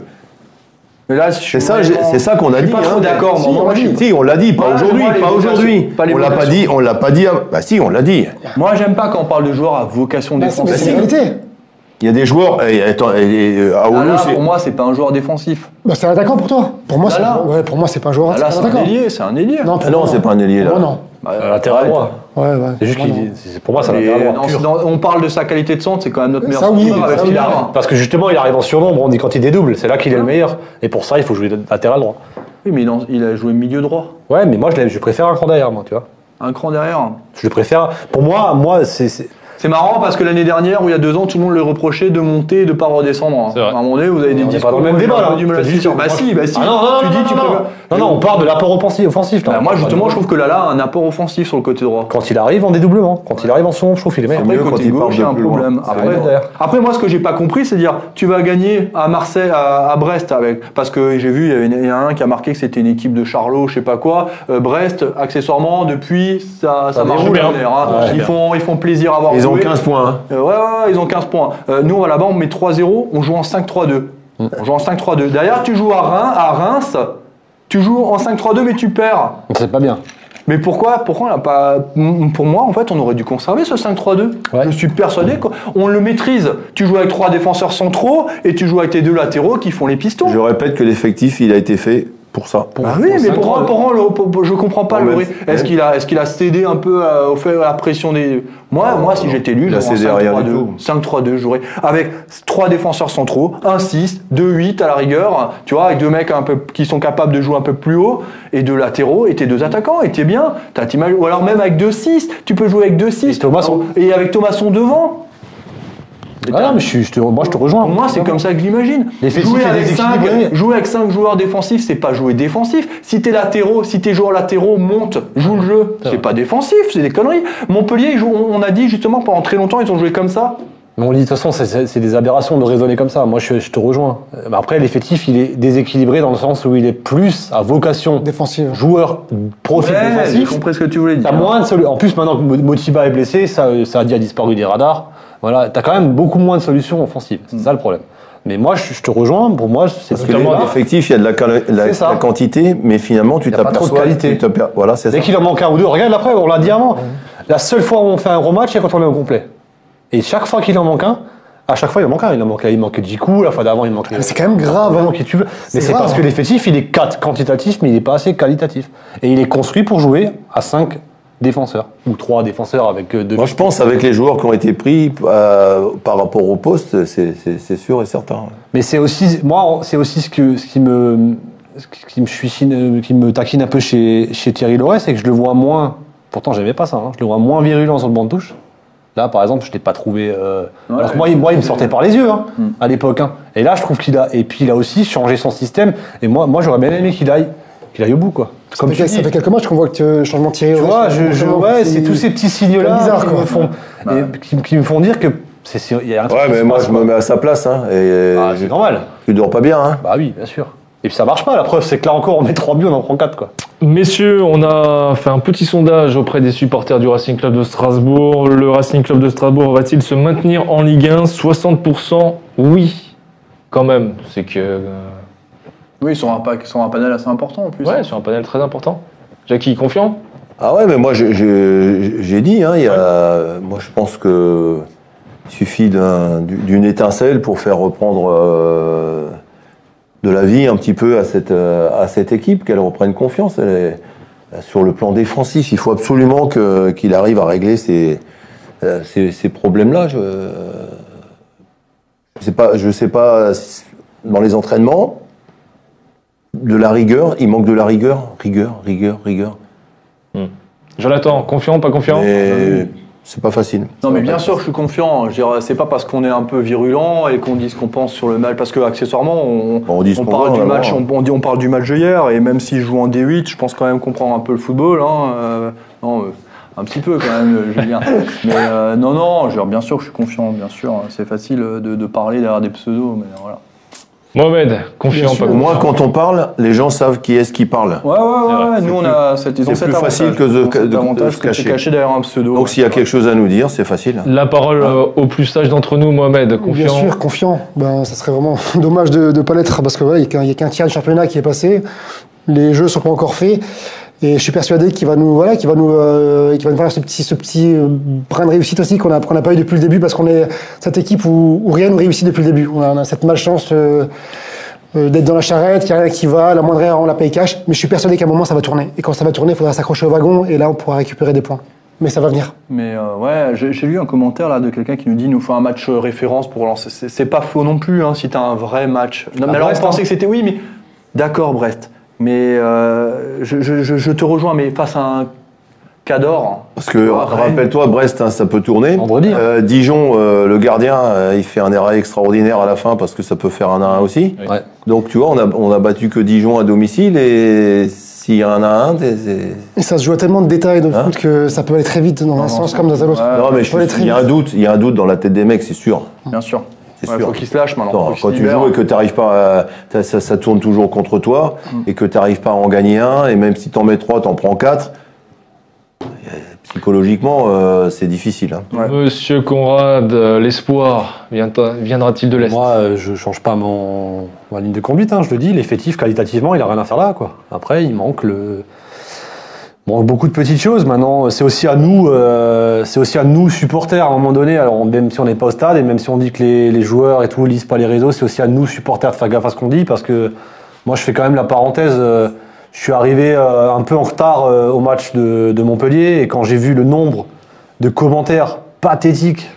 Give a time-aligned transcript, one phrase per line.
[1.08, 2.72] Mais là, C'est ça, c'est ça qu'on a dit.
[2.72, 3.00] pas trop hein.
[3.02, 3.38] d'accord.
[3.38, 3.74] Si, moi.
[3.74, 5.88] je Si, on l'a dit, pas aujourd'hui, pas aujourd'hui.
[5.98, 7.26] On l'a pas dit, on l'a pas dit.
[7.26, 8.26] à- Bah si, on l'a dit.
[8.56, 11.06] Moi, j'aime pas quand on parle de joueurs à vocation bah, défensive.
[11.08, 11.40] c'est.
[12.00, 12.62] Il y a des joueurs.
[12.66, 15.12] et attends, et- et, à Ah, Oulu, là, c'est- pour moi, c'est pas un joueur
[15.12, 15.70] défensif.
[15.84, 16.70] Bah, c'est un attaquant pour toi.
[16.88, 17.42] Pour moi, Là, c'est là.
[17.46, 19.36] ouais, pour moi, c'est pas un joueur, Ah, là, c'est c'est un ailier, c'est un
[19.36, 19.58] ailier.
[19.64, 20.72] Non, Ah non, c'est pas un ailier là.
[20.78, 20.98] Non.
[21.24, 22.10] Bah, Euh, latéral droit.
[22.36, 22.68] Ouais, ouais.
[22.78, 23.82] C'est juste Pour moi, qu'il- c'est- pour moi,
[24.62, 26.88] dans- on parle de sa qualité de centre, c'est quand même notre meilleur Ça, oui,
[26.88, 27.38] centre avec ça, ce qu'il oui.
[27.38, 27.70] a.
[27.72, 30.12] Parce que justement, il arrive en surnombre, on dit quand il dédouble, c'est là qu'il
[30.12, 30.58] est le meilleur.
[30.82, 32.16] Et pour ça, il faut jouer latéral droit.
[32.66, 34.14] Oui, mais non, il a joué milieu droit.
[34.30, 36.04] Ouais, mais moi, je, l'aime, je préfère un cran derrière, moi, tu vois.
[36.40, 37.00] Un cran derrière.
[37.34, 37.90] Je le préfère.
[38.12, 39.08] Pour moi, moi, c'est.
[39.08, 39.28] c'est-
[39.64, 41.54] C'est marrant parce que l'année dernière, ou il y a deux ans, tout le monde
[41.54, 43.48] le reprochait de monter et de pas redescendre.
[43.48, 43.62] Vrai.
[43.62, 44.72] À un moment donné, vous avez des discours.
[44.72, 45.36] pas dans le même débat, là.
[45.36, 45.92] du tout.
[45.96, 46.58] Bah si, bah si.
[46.60, 48.44] Ah non, non, tu non, dis, non, tu non, préfères- non, non, on parle de
[48.44, 49.08] l'apport offensif.
[49.44, 52.04] Bah, moi, justement, je trouve que Lala a un apport offensif sur le côté droit.
[52.10, 54.42] Quand il arrive en dédoublement, quand il arrive en son, je trouve qu'il est meilleur.
[54.42, 55.80] Après, mieux côté quand il part gauche, de il y a un problème.
[55.88, 59.50] Après, après, moi, ce que j'ai pas compris, c'est dire, tu vas gagner à Marseille,
[59.50, 62.26] à, à Brest, avec, parce que j'ai vu, il y, en a un qui a
[62.26, 64.26] marqué que c'était une équipe de Charlot, je sais pas quoi.
[64.50, 67.44] Euh, Brest, accessoirement, depuis, ça, ça, marche bien.
[67.46, 67.70] hein.
[67.70, 68.06] hein.
[68.12, 69.64] Ils, font, ils font plaisir à voir Ils ont jouer.
[69.64, 70.06] 15 points.
[70.08, 70.18] hein.
[70.32, 71.50] Euh, ouais, ouais, ouais, ils ont 15 points.
[71.68, 74.04] Euh, nous, là-bas, on met 3-0, on joue en 5-3-2.
[74.38, 75.30] On joue en 5-3-2.
[75.30, 76.96] Derrière, tu joues à Reims, à Reims,
[77.68, 79.30] tu joues en 5-3-2, mais tu perds.
[79.56, 79.98] C'est pas bien.
[80.46, 81.76] Mais pourquoi, pourquoi on n'a pas.
[82.34, 84.32] Pour moi, en fait, on aurait dû conserver ce 5-3-2.
[84.52, 84.64] Ouais.
[84.66, 86.50] Je suis persuadé qu'on le maîtrise.
[86.74, 89.86] Tu joues avec trois défenseurs centraux et tu joues avec tes deux latéraux qui font
[89.86, 90.28] les pistons.
[90.28, 92.66] Je répète que l'effectif, il a été fait pour ça.
[92.78, 95.14] Bah oui, mais pourquoi, pour- pour- je comprends pas le
[95.46, 98.12] Est-ce qu'il a, est-ce qu'il a cédé un peu euh, au fait à la pression
[98.12, 98.44] des.
[98.72, 99.30] Moi, Non, moi, si non.
[99.32, 100.52] j'étais élu, j'aurais cédé à rien du 5-3-2.
[100.52, 100.68] tout.
[100.78, 101.60] 5-3-2, j'aurais.
[101.80, 102.10] Avec
[102.44, 106.32] trois défenseurs centraux, un 6, deux 8 à la rigueur, tu vois, avec deux mecs
[106.32, 108.22] un peu, qui sont capables de jouer un peu plus haut,
[108.52, 110.54] et deux latéraux, et tes deux attaquants, et t'es bien.
[111.16, 113.36] Ou alors même avec deux 6, tu peux jouer avec deux 6.
[113.36, 113.82] Et Thomasson.
[113.94, 115.23] Et avec Thomasson devant.
[116.52, 117.82] Ah non, mais je, te, moi, je te rejoins.
[117.82, 119.06] Pour moi, c'est comme ça que.
[119.22, 120.56] L'effectif Jouer avec, cinq, déséquilibré.
[120.56, 122.88] jouer avec 5 joueurs défensifs, c'est pas jouer défensif.
[123.02, 127.02] Si tes latéraux, si tes joueurs latéraux montent, jouent le jeu, c'est pas défensif, c'est
[127.02, 127.42] des conneries.
[127.68, 130.56] Montpellier, on a dit justement pendant très longtemps, ils ont joué comme ça.
[130.96, 133.26] Mais on dit de toute façon, c'est- des aberrations de raisonner comme ça.
[133.26, 134.18] Moi, je, je te rejoins.
[134.48, 138.20] Mais après, l'effectif, il est déséquilibré dans le sens où il est plus à vocation
[138.20, 138.70] Défensive.
[138.74, 139.22] joueur
[139.64, 140.50] profil Ouais, j'ai défensif.
[140.50, 141.32] compris ce que tu voulais dire.
[141.32, 144.18] Moins de En plus, maintenant que Mo- Motiba est blessé, ça, ça a dit a
[144.20, 145.10] disparu des radars.
[145.44, 147.40] Voilà, t'as quand même beaucoup moins de solutions offensives.
[147.48, 148.00] C'est ça le problème.
[148.46, 149.50] Mais moi, je, je te rejoins.
[149.50, 151.92] Pour moi, c'est Parce que Notamment l'effectif, il y a de la, cala- la- C'est
[151.92, 152.08] ça.
[152.10, 154.38] la quantité, mais finalement, tu a pas trop de qualité.
[154.38, 155.16] tu Voilà, c'est ça.
[155.16, 156.96] Dès qu'il en manque un ou deux, regarde la preuve, on l'a dit avant.
[157.48, 159.48] La seule fois où on fait un gros match, c'est quand on est au complet.
[160.12, 161.18] Et chaque fois qu'il en manque un,
[161.68, 162.32] à chaque fois il en manque un.
[162.34, 163.02] Il en manque, il manquait
[163.42, 164.14] la fois d'avant il manquait.
[164.16, 164.96] Mais c'est quand même grave.
[164.96, 165.12] Hein.
[165.14, 165.46] qui tu veux.
[165.74, 168.88] Mais c'est parce que l'effectif il est quat- quantitatif, mais il n'est pas assez qualitatif.
[169.22, 170.98] Et il est construit pour jouer à 5
[171.40, 173.36] défenseurs ou 3 défenseurs avec euh, deux.
[173.36, 177.04] Moi, je pense avec les joueurs qui ont été pris euh, par rapport au poste,
[177.04, 178.44] c'est sûr et certain.
[178.72, 181.34] Mais c'est aussi, moi, c'est aussi ce, que, ce qui me,
[181.76, 185.18] ce qui me, chuchine- qui me taquine un peu chez, chez Thierry Loret, c'est que
[185.20, 185.96] je le vois moins.
[186.30, 186.96] Pourtant, j'aimais pas ça.
[186.96, 188.54] hein, je le vois moins virulent sur le banc de touche.
[189.16, 190.28] Là, par exemple, je l'ai pas trouvé.
[190.36, 192.68] euh, Ouais, alors que moi, il, moi, il me sortait par les yeux hein, Hmm.
[192.80, 193.20] à l'époque.
[193.20, 193.32] hein.
[193.54, 194.34] Et là, je trouve qu'il a.
[194.34, 195.92] Et puis, il a aussi changé son système.
[196.22, 197.46] Et moi, moi, j'aurais bien aimé qu'il aille,
[197.94, 198.50] qu'il aille au bout, quoi.
[198.78, 199.24] Comme ça, tu fait, ça dis.
[199.24, 200.74] fait quelques matchs qu'on voit que le changement de Thierry.
[200.74, 203.68] Tu vois, je, je- ouais, c'est tous ces petits signaux-là bizarre, qui, me font,
[204.10, 205.28] et qui, qui me font dire que
[205.62, 207.20] c'est, c'est- il y a un truc Ouais, mais moi, passe, je me mets à
[207.20, 207.66] sa place.
[207.66, 209.00] Hein, et Ah, c'est normal.
[209.26, 209.78] tu dors pas bien.
[209.80, 209.98] Hein.
[210.02, 210.66] Bah oui, bien sûr.
[211.04, 212.86] Et puis ça marche pas, la preuve c'est que là encore on met 3 buts,
[212.86, 213.50] on en prend 4 quoi.
[213.82, 218.48] Messieurs, on a fait un petit sondage auprès des supporters du Racing Club de Strasbourg.
[218.48, 223.14] Le Racing Club de Strasbourg va-t-il se maintenir en Ligue 1 60% oui,
[223.68, 224.14] quand même.
[224.30, 224.80] C'est que.
[226.04, 227.86] Euh, Oui, ils sont un, un panel assez important en plus.
[227.86, 229.00] Ouais, sur un panel très important.
[229.46, 230.18] Jackie, confiant?
[230.60, 231.32] Ah ouais, mais moi j'ai-
[232.42, 234.78] dit, hein, il y a, moi je pense que
[235.46, 239.28] il suffit d'un- d'une étincelle pour faire reprendre euh,
[240.22, 243.58] de la vie un petit peu à cette, euh, à cette équipe, qu'elle reprenne confiance.
[243.58, 244.00] Elle est-
[244.62, 248.20] sur le plan défensif, il faut absolument qu'il arrive à régler ces,
[248.84, 250.06] euh, ces, ces problèmes-là.
[250.08, 250.48] Je ne
[252.40, 253.84] sais pas, je sais pas si-
[254.24, 255.20] dans les entraînements,
[256.64, 259.56] de la rigueur, il manque de la rigueur, rigueur, rigueur, rigueur.
[260.98, 262.20] Jonathan, confiant, pas confiant?
[262.22, 262.88] Mais
[263.24, 263.86] c'est pas facile.
[264.02, 265.24] Non, mais bien sûr, je suis confiant.
[265.24, 267.76] Je veux dire, C'est pas parce qu'on est un peu virulent et qu'on dit ce
[267.76, 271.22] qu'on pense sur le match, parce que accessoirement, on, dit parle du match, on, on
[271.22, 273.86] dit, on parle du match d'hier, et même s'il joue en D8, je pense quand
[273.86, 275.00] même comprendre un peu le football.
[275.00, 275.70] Hein, euh,
[276.02, 276.24] non, euh,
[276.76, 278.00] un petit peu quand même, euh, Julien.
[278.44, 281.02] mais euh, non, non, je dire, bien sûr, que je suis confiant, bien sûr.
[281.08, 283.58] C'est facile de, de parler derrière des pseudos, mais voilà.
[284.34, 288.00] Mohamed, confiant, Bien pas moins, quand on parle, les gens savent qui est-ce qui parle.
[288.02, 288.80] Ouais, ouais, ouais.
[288.82, 290.82] nous, on a cette, ils ont c'est cet plus facile que de- Ils ont cet
[290.82, 291.70] de- de avantage se que c'est cacher.
[291.70, 292.54] caché derrière un pseudo.
[292.56, 294.22] Donc, s'il y a quelque chose à nous dire, c'est facile.
[294.26, 296.88] La parole euh, au plus sage d'entre nous, Mohamed, Bien confiant.
[296.88, 297.60] sûr, confiant.
[297.76, 300.30] Ben, ça serait vraiment dommage de ne pas l'être parce que voilà, il n'y a
[300.30, 301.82] qu'un- il y a qu'un tiers du championnat qui est passé.
[302.48, 303.60] Les jeux sont pas encore faits.
[304.22, 306.76] Et je suis persuadé qu'il va nous, voilà, qu'il va nous, euh, qu'il va nous
[306.76, 307.88] faire ce petit, ce petit euh,
[308.30, 310.26] brin de réussite aussi qu'on a, qu'on n'a pas eu depuis le début parce qu'on
[310.26, 310.48] est
[310.80, 312.68] cette équipe où, où rien ne réussit depuis le début.
[312.72, 314.06] On a, on a cette malchance euh,
[314.96, 317.06] euh, d'être dans la charrette, qu'il n'y a rien qui va, la moindre erreur on
[317.06, 317.58] la paye cash.
[317.66, 318.90] Mais je suis persuadé qu'à un moment ça va tourner.
[318.96, 321.32] Et quand ça va tourner, il faudra s'accrocher au wagon et là on pourra récupérer
[321.32, 321.60] des points.
[322.00, 322.54] Mais ça va venir.
[322.70, 325.30] Mais euh, ouais, j'ai j'ai lu un commentaire là de quelqu'un qui nous dit il
[325.30, 326.90] nous faut un match référence pour relancer.
[326.90, 329.26] C'est c'est pas faux non plus hein, si t'as un vrai match.
[329.38, 330.02] Non, mais alors Brest, on pensait hein.
[330.02, 330.56] que c'était oui, mais
[331.14, 331.90] d'accord Brest.
[332.20, 335.26] Mais euh, je, je- je- je te rejoins, mais face à un
[336.04, 336.66] Cador.
[336.74, 338.96] Parce que, rappelle-toi, Brest, hein, ça peut tourner.
[338.96, 339.30] Vendredi.
[339.32, 343.14] Euh, Dijon, euh, le gardien, euh, il fait un arrêt extraordinaire à la fin parce
[343.14, 344.36] que ça peut faire un 1 aussi.
[344.46, 344.60] Ouais.
[344.86, 348.42] Donc, tu vois, on a, on a battu que Dijon à domicile et s'il y
[348.42, 350.94] a un 1 t'es- c'est- Et ça se joue à tellement de détails dans le
[350.94, 353.22] Hein foot que ça peut aller très vite dans un sens comme dans un autre.
[353.22, 353.62] Ouais, Non, mais
[353.98, 355.62] il y a un doute, il y a un doute dans la tête des mecs,
[355.62, 356.02] c'est sûr.
[356.26, 356.64] Bien sûr.
[357.06, 357.26] C'est Ouais, sûr.
[357.28, 358.12] faut qu'il se lâche maintenant.
[358.20, 358.60] Quand tu libère.
[358.60, 361.76] joues et que tu n'arrives pas à, ça, ça tourne toujours contre toi Mm.
[361.86, 363.98] et que tu n'arrives pas à en gagner un et même si tu en mets
[363.98, 364.92] trois, tu en prends quatre.
[366.62, 368.54] Psychologiquement, euh, c'est difficile.
[368.54, 368.62] hein.
[368.76, 368.88] Ouais.
[368.88, 372.50] Monsieur Conrad, euh, l'espoir viendra- viendra-t-il de l'Est?
[372.50, 375.52] Moi, euh, je change pas mon, ma ligne de conduite, hein, je le dis.
[375.52, 377.12] L'effectif, qualitativement, il a rien à faire là.
[377.16, 377.36] Quoi.
[377.52, 378.64] Après, il manque le.
[379.86, 380.84] Manque beaucoup de petites choses.
[380.86, 384.56] Maintenant, c'est aussi à nous, euh, c'est aussi à nous supporters à un moment donné.
[384.56, 386.70] Alors, même si on n'est pas au stade et même si on dit que les,
[386.70, 389.28] les joueurs et tout lisent pas les réseaux, c'est aussi à nous supporters de faire
[389.28, 390.32] gaffe à ce qu'on dit parce que
[390.86, 391.94] moi, je fais quand même la parenthèse.
[391.96, 392.28] euh,
[392.74, 396.28] je suis arrivé euh, un peu en retard euh, au match de, de Montpellier et
[396.28, 397.26] quand j'ai vu le nombre
[397.80, 399.48] de commentaires pathétiques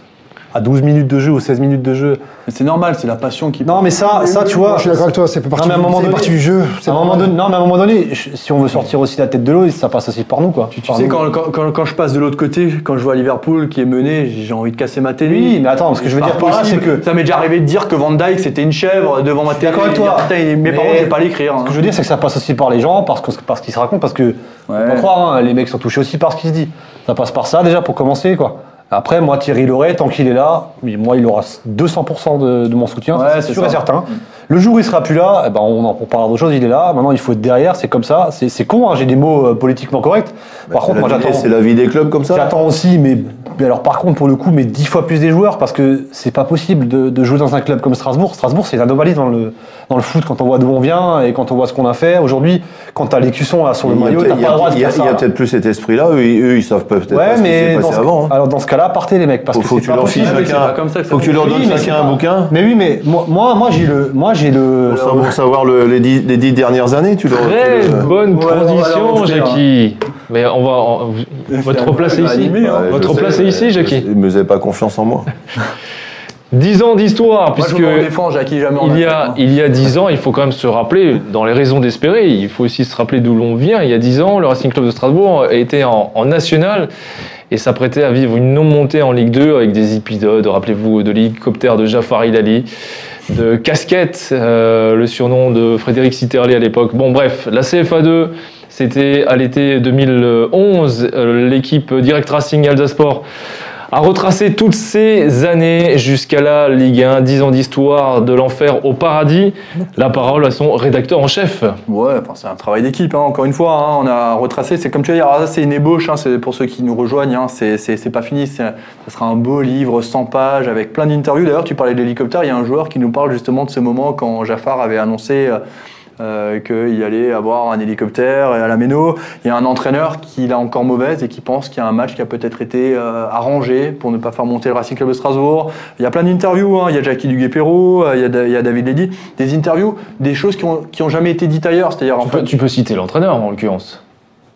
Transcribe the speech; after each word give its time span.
à 0.54 0.62
12 0.62 0.82
minutes 0.82 1.08
de 1.08 1.20
jeu 1.20 1.32
ou 1.32 1.40
16 1.40 1.60
minutes 1.60 1.82
de 1.82 1.94
jeu. 1.94 2.18
Mais 2.48 2.54
c'est 2.56 2.64
normal, 2.64 2.96
c'est 2.98 3.06
la 3.08 3.16
passion 3.16 3.52
qui. 3.52 3.64
Non, 3.66 3.82
mais 3.82 3.90
ça, 3.90 4.22
ça 4.26 4.44
tu 4.44 4.58
vois. 4.58 4.76
Je 4.78 4.82
suis 4.82 4.90
d'accord 4.90 5.04
avec 5.04 5.16
toi, 5.16 5.28
c'est 5.28 5.42
pas 5.42 5.50
partie, 5.50 5.68
Non, 5.68 5.76
mais 5.76 5.76
à 5.76 5.78
un 5.78 5.82
moment 5.82 5.98
c'est 5.98 6.04
donné- 6.04 6.14
partie 6.14 6.30
du 6.30 6.40
jeu. 6.40 6.64
c'est 6.82 6.90
À 6.90 6.94
un 6.94 6.98
moment 6.98 7.18
donné, 7.18 7.34
non, 7.34 7.50
mais 7.50 7.56
à 7.56 7.58
un 7.58 7.62
moment 7.62 7.78
donné, 7.78 8.08
si 8.14 8.52
on 8.52 8.60
veut 8.60 8.68
sortir 8.70 9.00
aussi 9.00 9.18
la 9.20 9.28
tête 9.28 9.44
de 9.44 9.52
l'eau, 9.52 9.70
ça 9.70 9.90
passe 9.90 10.10
aussi 10.10 10.24
par 10.24 10.42
nous, 10.42 10.50
quoi. 10.52 10.70
Tu 10.72 10.82
sais, 10.82 11.04
nous. 11.04 11.08
quand, 11.10 11.30
quand, 11.32 11.52
quand, 11.52 11.72
quand 11.72 11.86
je 11.86 11.94
passe 11.94 12.14
de 12.14 12.20
l'autre 12.20 12.38
côté, 12.38 12.70
quand 12.84 12.98
je 12.98 13.04
vois 13.04 13.16
Liverpool 13.16 13.70
qui 13.70 13.82
est 13.82 13.86
mené, 13.86 14.28
j'ai 14.30 14.54
envie 14.54 14.72
de 14.72 14.78
casser 14.78 15.02
ma 15.02 15.14
télé. 15.14 15.36
Oui, 15.36 15.60
mais 15.62 15.70
attends, 15.70 15.94
ce 15.96 16.02
que 16.02 16.10
je 16.10 16.16
veux 16.16 16.22
dire 16.22 16.38
par 16.38 16.50
là, 16.50 16.62
c'est 16.64 16.78
que- 16.78 17.02
Ça 17.04 17.14
m'est 17.14 17.24
déjà 17.24 17.38
arrivé 17.38 17.60
de 17.60 17.66
dire 17.66 17.88
que 17.88 17.96
Van 17.96 18.12
Dyke 18.12 18.40
c'était 18.40 18.64
une 18.64 18.72
chèvre 18.72 19.22
devant 19.24 19.44
ma 19.44 19.54
télé. 19.56 19.72
d'accord 19.72 19.86
avec 19.86 19.96
toi. 19.98 20.16
Mes 20.30 20.56
Mais- 20.56 20.72
parents, 20.72 20.88
je 20.98 21.04
vais 21.04 21.10
pas 21.10 21.20
l'écrire. 21.20 21.54
hein. 21.56 21.60
Ce 21.62 21.64
que 21.66 21.72
je 21.72 21.76
veux 21.76 21.82
dire, 21.82 21.94
c'est 21.94 22.02
que 22.02 22.08
ça 22.08 22.18
passe 22.18 22.38
aussi 22.38 22.54
par 22.54 22.70
les 22.70 22.80
gens, 22.80 23.04
parce, 23.04 23.22
que, 23.22 23.32
parce 23.46 23.62
qu'ils 23.62 23.74
se 23.74 23.80
racontent, 23.80 24.00
parce 24.00 24.14
que, 24.14 24.34
faut 24.66 24.74
Ouais. 24.74 24.88
pas 24.88 24.96
croire, 24.96 25.34
hein, 25.34 25.42
les 25.42 25.54
mecs 25.54 25.68
sont 25.68 25.78
touchés 25.78 26.00
aussi 26.02 26.18
par 26.18 26.32
ce 26.32 26.38
qui 26.38 26.48
se 26.48 26.54
dit. 26.54 26.70
Ça 27.06 27.14
passe 27.16 27.32
par 27.32 27.48
ça, 27.48 27.64
déjà, 27.64 27.82
pour 27.82 27.96
commencer, 27.96 28.36
quoi. 28.36 28.62
Après, 28.90 29.20
moi, 29.20 29.38
Thierry 29.38 29.66
Loret, 29.66 29.96
tant 29.96 30.08
qu'il 30.08 30.28
est 30.28 30.34
là, 30.34 30.70
moi, 30.82 31.18
il 31.18 31.26
aura 31.26 31.42
200% 31.42 32.40
de, 32.40 32.68
de 32.68 32.76
mon 32.76 32.88
soutien, 32.88 33.18
Ouais, 33.18 33.42
c'est 33.42 33.54
sûr 33.54 33.64
ça. 33.64 33.68
et 33.68 33.72
certain. 33.72 34.06
Le 34.50 34.60
jour 34.60 34.76
où 34.76 34.80
il 34.80 34.86
sera 34.86 35.04
plus 35.04 35.16
là, 35.16 35.44
eh 35.46 35.50
ben, 35.50 35.60
on 35.62 35.84
en 35.84 35.98
on 36.00 36.06
parlera 36.06 36.30
d'autre 36.30 36.40
chose, 36.40 36.54
il 36.56 36.64
est 36.64 36.70
là. 36.70 36.94
Maintenant, 36.96 37.12
il 37.12 37.18
faut 37.18 37.34
être 37.34 37.42
derrière, 37.42 37.76
c'est 37.76 37.90
comme 37.90 38.06
ça. 38.06 38.30
C'est 38.32 38.48
c'est 38.48 38.64
con, 38.64 38.90
hein, 38.90 38.94
j'ai 38.96 39.06
des 39.06 39.18
mots 39.18 39.48
euh, 39.48 39.54
politiquement 39.56 40.00
corrects. 40.00 40.28
Par 40.72 40.82
C'est 40.84 40.88
contre, 40.88 41.00
moi, 41.02 41.10
j'attends. 41.10 41.34
C'est 41.34 41.50
la 41.50 41.60
vie 41.60 41.76
des 41.76 41.88
clubs 41.88 42.10
comme 42.10 42.24
ça. 42.24 42.36
J'attends 42.38 42.66
aussi, 42.66 42.98
mais, 42.98 43.18
mais 43.60 43.66
alors 43.66 43.84
par 43.84 44.00
contre, 44.00 44.16
pour 44.16 44.30
le 44.30 44.38
coup, 44.38 44.52
mais 44.54 44.64
dix 44.64 44.86
fois 44.86 45.06
plus 45.06 45.20
des 45.20 45.32
joueurs, 45.32 45.58
parce 45.58 45.74
que 45.74 46.06
c'est 46.14 46.32
pas 46.32 46.46
possible 46.46 46.88
de, 46.88 47.10
de 47.10 47.24
jouer 47.26 47.38
dans 47.40 47.56
un 47.56 47.62
club 47.62 47.82
comme 47.82 47.94
Strasbourg. 47.94 48.36
Strasbourg, 48.36 48.66
c'est 48.68 48.78
une 48.78 48.82
anomalie 48.84 49.14
dans 49.16 49.28
le, 49.28 49.54
dans 49.90 49.98
le 49.98 50.02
foot 50.02 50.24
quand 50.26 50.40
on 50.42 50.46
voit 50.46 50.60
d'où 50.60 50.70
on 50.70 50.80
vient 50.80 51.20
et 51.24 51.34
quand 51.34 51.52
on 51.52 51.56
voit 51.56 51.68
ce 51.68 51.74
qu'on 51.74 51.86
a 51.86 51.94
fait. 51.94 52.18
Aujourd'hui, 52.18 52.62
quand 52.94 53.08
t'as 53.08 53.20
l'écusson 53.20 53.66
là 53.66 53.74
sur 53.74 53.90
le 53.90 53.96
maillot, 53.96 54.22
t'as 54.24 54.36
il 54.36 54.40
y 54.40 54.44
pas 54.44 54.48
a- 54.48 54.52
le 54.52 54.58
droit 54.58 54.70
de 54.70 54.76
il 54.76 54.82
y 54.82 54.86
a- 54.86 54.90
faire 54.92 55.04
il 55.04 55.08
y 55.08 55.10
a 55.10 55.12
ça. 55.12 55.18
peut-être 55.18 55.34
plus 55.34 55.48
cet 55.48 55.66
esprit-là. 55.66 56.08
Eux, 56.12 56.24
ils- 56.24 56.42
eux, 56.42 56.58
ils 56.58 56.64
savent 56.64 56.86
peut-être 56.86 57.12
Ouais, 57.12 57.18
pas 57.18 57.32
ce 57.32 57.42
qui 57.42 57.50
mais 57.50 57.76
s'est 57.76 57.82
passé 57.82 57.96
avant. 58.00 58.26
hein. 58.26 58.30
alors 58.32 58.48
dans 58.48 58.60
ce 58.60 58.66
cas-là, 58.68 58.88
partez 58.90 59.18
les 59.20 59.28
mecs, 59.28 59.44
parce 59.44 59.58
Faut, 59.58 59.62
que 59.62 59.68
faut 59.68 59.76
c'est 59.76 59.82
que 59.82 59.86
tu 59.88 59.90
pas 59.92 59.98
leur 59.98 60.08
chacun. 60.08 61.04
Faut 61.04 61.18
que 61.18 61.24
tu 61.24 61.34
leur 61.34 61.48
donnes 61.48 61.64
chacun 61.70 61.96
un 62.02 62.10
bouquin. 62.10 62.48
Mais 62.52 62.64
oui, 62.64 62.76
mais 62.76 63.02
moi, 63.04 63.26
moi, 63.28 63.56
moi, 63.56 63.70
j'ai 63.72 63.86
le, 63.86 64.12
moi, 64.14 64.34
j'ai 64.38 64.52
le. 64.52 64.90
Pour 64.96 65.00
savoir, 65.00 65.34
savoir 65.34 65.66
le- 65.66 65.86
les, 65.86 66.00
dix, 66.00 66.22
les 66.26 66.38
dix 66.38 66.54
dernières 66.54 66.94
années, 66.94 67.16
tu 67.16 67.28
leur. 67.28 67.40
Très 67.42 67.82
tu 67.86 67.92
leur- 67.92 68.06
bonne 68.06 68.40
transition, 68.40 69.26
Jackie. 69.26 69.98
Mais 70.30 70.46
on 70.46 70.64
va. 70.64 70.72
on- 70.72 71.14
votre 71.62 71.92
place 71.94 72.18
est 72.18 72.24
ici. 72.24 72.34
animé, 72.34 72.68
hein. 72.68 72.82
Ouais, 72.84 72.90
Votre 72.90 73.14
sais, 73.14 73.20
place 73.20 73.40
est 73.40 73.46
ici, 73.46 73.72
Jackie. 73.72 74.04
Mais 74.06 74.28
vous 74.28 74.36
n'avez 74.36 74.48
pas 74.48 74.60
confiance 74.60 74.98
en 75.00 75.06
moi. 75.06 75.26
10 76.54 76.82
ans 76.82 76.96
d'histoire, 76.96 77.48
je 77.58 77.62
puisque. 77.62 77.80
me 77.80 78.00
défends, 78.00 78.32
Jackie, 78.32 78.60
jamais 78.62 78.80
en 78.80 78.88
Il 78.96 79.02
y, 79.02 79.04
a, 79.04 79.26
hein. 79.32 79.34
il 79.38 79.54
y 79.54 79.62
a 79.62 79.68
10 79.68 79.98
ans, 79.98 80.08
il 80.08 80.16
faut 80.16 80.32
quand 80.32 80.42
même 80.42 80.54
se 80.54 80.66
rappeler, 80.66 81.18
dans 81.34 81.44
les 81.44 81.52
raisons 81.52 81.82
d'espérer, 81.82 82.28
il 82.30 82.48
faut 82.48 82.64
aussi 82.64 82.86
se 82.86 82.96
rappeler 82.96 83.20
d'où 83.20 83.36
l'on 83.36 83.56
vient. 83.56 83.82
Il 83.84 83.90
y 83.90 83.94
a 83.94 83.98
10 83.98 84.22
ans, 84.22 84.40
le 84.40 84.48
Racing 84.48 84.72
Club 84.72 84.86
de 84.86 84.92
Strasbourg 84.92 85.48
était 85.52 85.84
en, 85.84 86.10
en 86.16 86.24
national 86.24 86.88
et 87.52 87.58
s'apprêtait 87.58 88.04
à 88.04 88.12
vivre 88.12 88.38
une 88.38 88.54
non-montée 88.54 89.02
en 89.02 89.12
Ligue 89.12 89.32
2 89.32 89.58
avec 89.58 89.74
des 89.74 89.98
épisodes, 89.98 90.48
rappelez-vous, 90.48 91.04
de 91.04 91.12
l'hélicoptère 91.12 91.76
de 91.76 91.86
Jafar 91.86 92.24
Ilali, 92.24 92.64
de 93.30 93.56
Casquette, 93.56 94.30
euh, 94.32 94.96
le 94.96 95.08
surnom 95.08 95.52
de 95.52 95.78
Frédéric 95.78 96.14
Sitterley 96.14 96.56
à 96.56 96.60
l'époque. 96.60 96.96
Bon, 96.96 97.12
bref, 97.12 97.48
la 97.52 97.62
CFA2, 97.62 98.30
c'était 98.70 99.26
à 99.28 99.36
l'été 99.36 99.80
2011, 99.80 101.10
euh, 101.14 101.50
l'équipe 101.50 101.94
Direct 101.94 102.30
Racing 102.30 102.68
Alsasport 102.68 103.24
à 103.92 104.00
retracer 104.00 104.54
toutes 104.54 104.76
ces 104.76 105.46
années 105.46 105.98
jusqu'à 105.98 106.42
la 106.42 106.68
Ligue 106.68 107.04
1, 107.04 107.22
10 107.22 107.42
ans 107.42 107.52
d'histoire 107.52 108.22
de 108.22 108.34
l'enfer 108.34 108.86
au 108.86 108.94
paradis. 108.94 109.54
La 109.96 110.10
parole 110.10 110.46
à 110.46 110.52
son 110.52 110.74
rédacteur 110.74 111.20
en 111.20 111.28
chef. 111.28 111.64
Ouais, 111.88 112.16
enfin, 112.22 112.34
c'est 112.36 112.48
un 112.48 112.56
travail 112.56 112.82
d'équipe, 112.82 113.14
hein, 113.14 113.20
encore 113.20 113.46
une 113.46 113.54
fois. 113.54 113.74
Hein, 113.74 114.00
on 114.02 114.08
a 114.08 114.34
retracé, 114.36 114.78
c'est 114.78 114.90
comme 114.90 115.04
tu 115.04 115.12
vas 115.12 115.18
dire, 115.18 115.48
c'est 115.48 115.64
une 115.64 115.72
ébauche, 115.72 116.10
hein, 116.10 116.18
c'est 116.18 116.38
pour 116.38 116.54
ceux 116.54 116.66
qui 116.66 116.84
nous 116.84 116.96
rejoignent, 116.96 117.48
c'est 117.48 118.12
pas 118.12 118.22
fini. 118.22 118.48
Ça 118.48 118.74
sera 119.08 119.26
un 119.26 119.36
beau 119.36 119.62
livre, 119.62 120.02
100 120.02 120.26
pages, 120.26 120.68
avec 120.68 120.92
plein 120.92 121.06
d'interviews. 121.06 121.46
D'ailleurs, 121.46 121.64
tu 121.64 121.76
parlais 121.76 121.94
de 121.94 122.02
l'hélicoptère, 122.02 122.44
il 122.44 122.48
y 122.48 122.52
a 122.52 122.58
un 122.58 122.66
joueur 122.66 122.90
qui 122.90 123.00
nous 123.00 123.12
parle 123.12 123.32
justement 123.32 123.64
de 123.64 123.70
ce 123.70 123.80
moment 123.80 124.14
quand 124.14 124.44
Jafar 124.44 124.82
avait 124.82 124.98
annoncé. 124.98 125.48
Euh, 125.48 125.60
euh, 126.20 126.60
qu'il 126.60 127.04
allait 127.04 127.32
avoir 127.32 127.72
un 127.72 127.80
hélicoptère 127.80 128.50
à 128.50 128.68
la 128.68 128.78
Méno. 128.78 129.16
Il 129.46 129.50
y 129.50 129.52
a 129.52 129.56
un 129.56 129.66
entraîneur 129.66 130.20
qui 130.20 130.48
l'a 130.48 130.58
encore 130.58 130.84
mauvaise 130.84 131.24
et 131.24 131.28
qui 131.28 131.42
pense 131.42 131.70
qu'il 131.70 131.78
y 131.78 131.82
a 131.82 131.88
un 131.88 131.92
match 131.92 132.16
qui 132.16 132.22
a 132.22 132.26
peut-être 132.26 132.62
été 132.62 132.96
euh, 132.96 133.28
arrangé 133.30 133.92
pour 133.92 134.12
ne 134.12 134.18
pas 134.18 134.32
faire 134.32 134.46
monter 134.46 134.70
le 134.70 134.76
Racing 134.76 134.98
Club 134.98 135.10
de 135.10 135.14
Strasbourg. 135.14 135.72
Il 136.00 136.04
y 136.04 136.06
a 136.06 136.12
plein 136.12 136.24
d'interviews, 136.24 136.80
hein. 136.80 136.88
il 136.90 136.96
y 136.96 137.00
a 137.00 137.04
Jackie 137.04 137.28
Duguay-Perrault, 137.28 138.06
euh, 138.06 138.16
il, 138.16 138.48
il, 138.48 138.52
y 138.52 138.56
a 138.56 138.62
David 138.62 138.88
Ledy, 138.88 139.12
des 139.38 139.56
interviews, 139.56 139.96
des 140.20 140.34
choses 140.34 140.56
qui 140.56 140.66
ont, 140.66 140.82
qui 140.92 141.04
ont 141.04 141.10
jamais 141.10 141.32
été 141.32 141.46
dites 141.46 141.66
ailleurs. 141.66 141.94
C'est-à-dire, 141.94 142.18
tu, 142.40 142.44
tu 142.46 142.58
peux 142.58 142.68
citer 142.68 142.96
l'entraîneur 142.96 143.36
en 143.36 143.52
l'occurrence. 143.52 144.04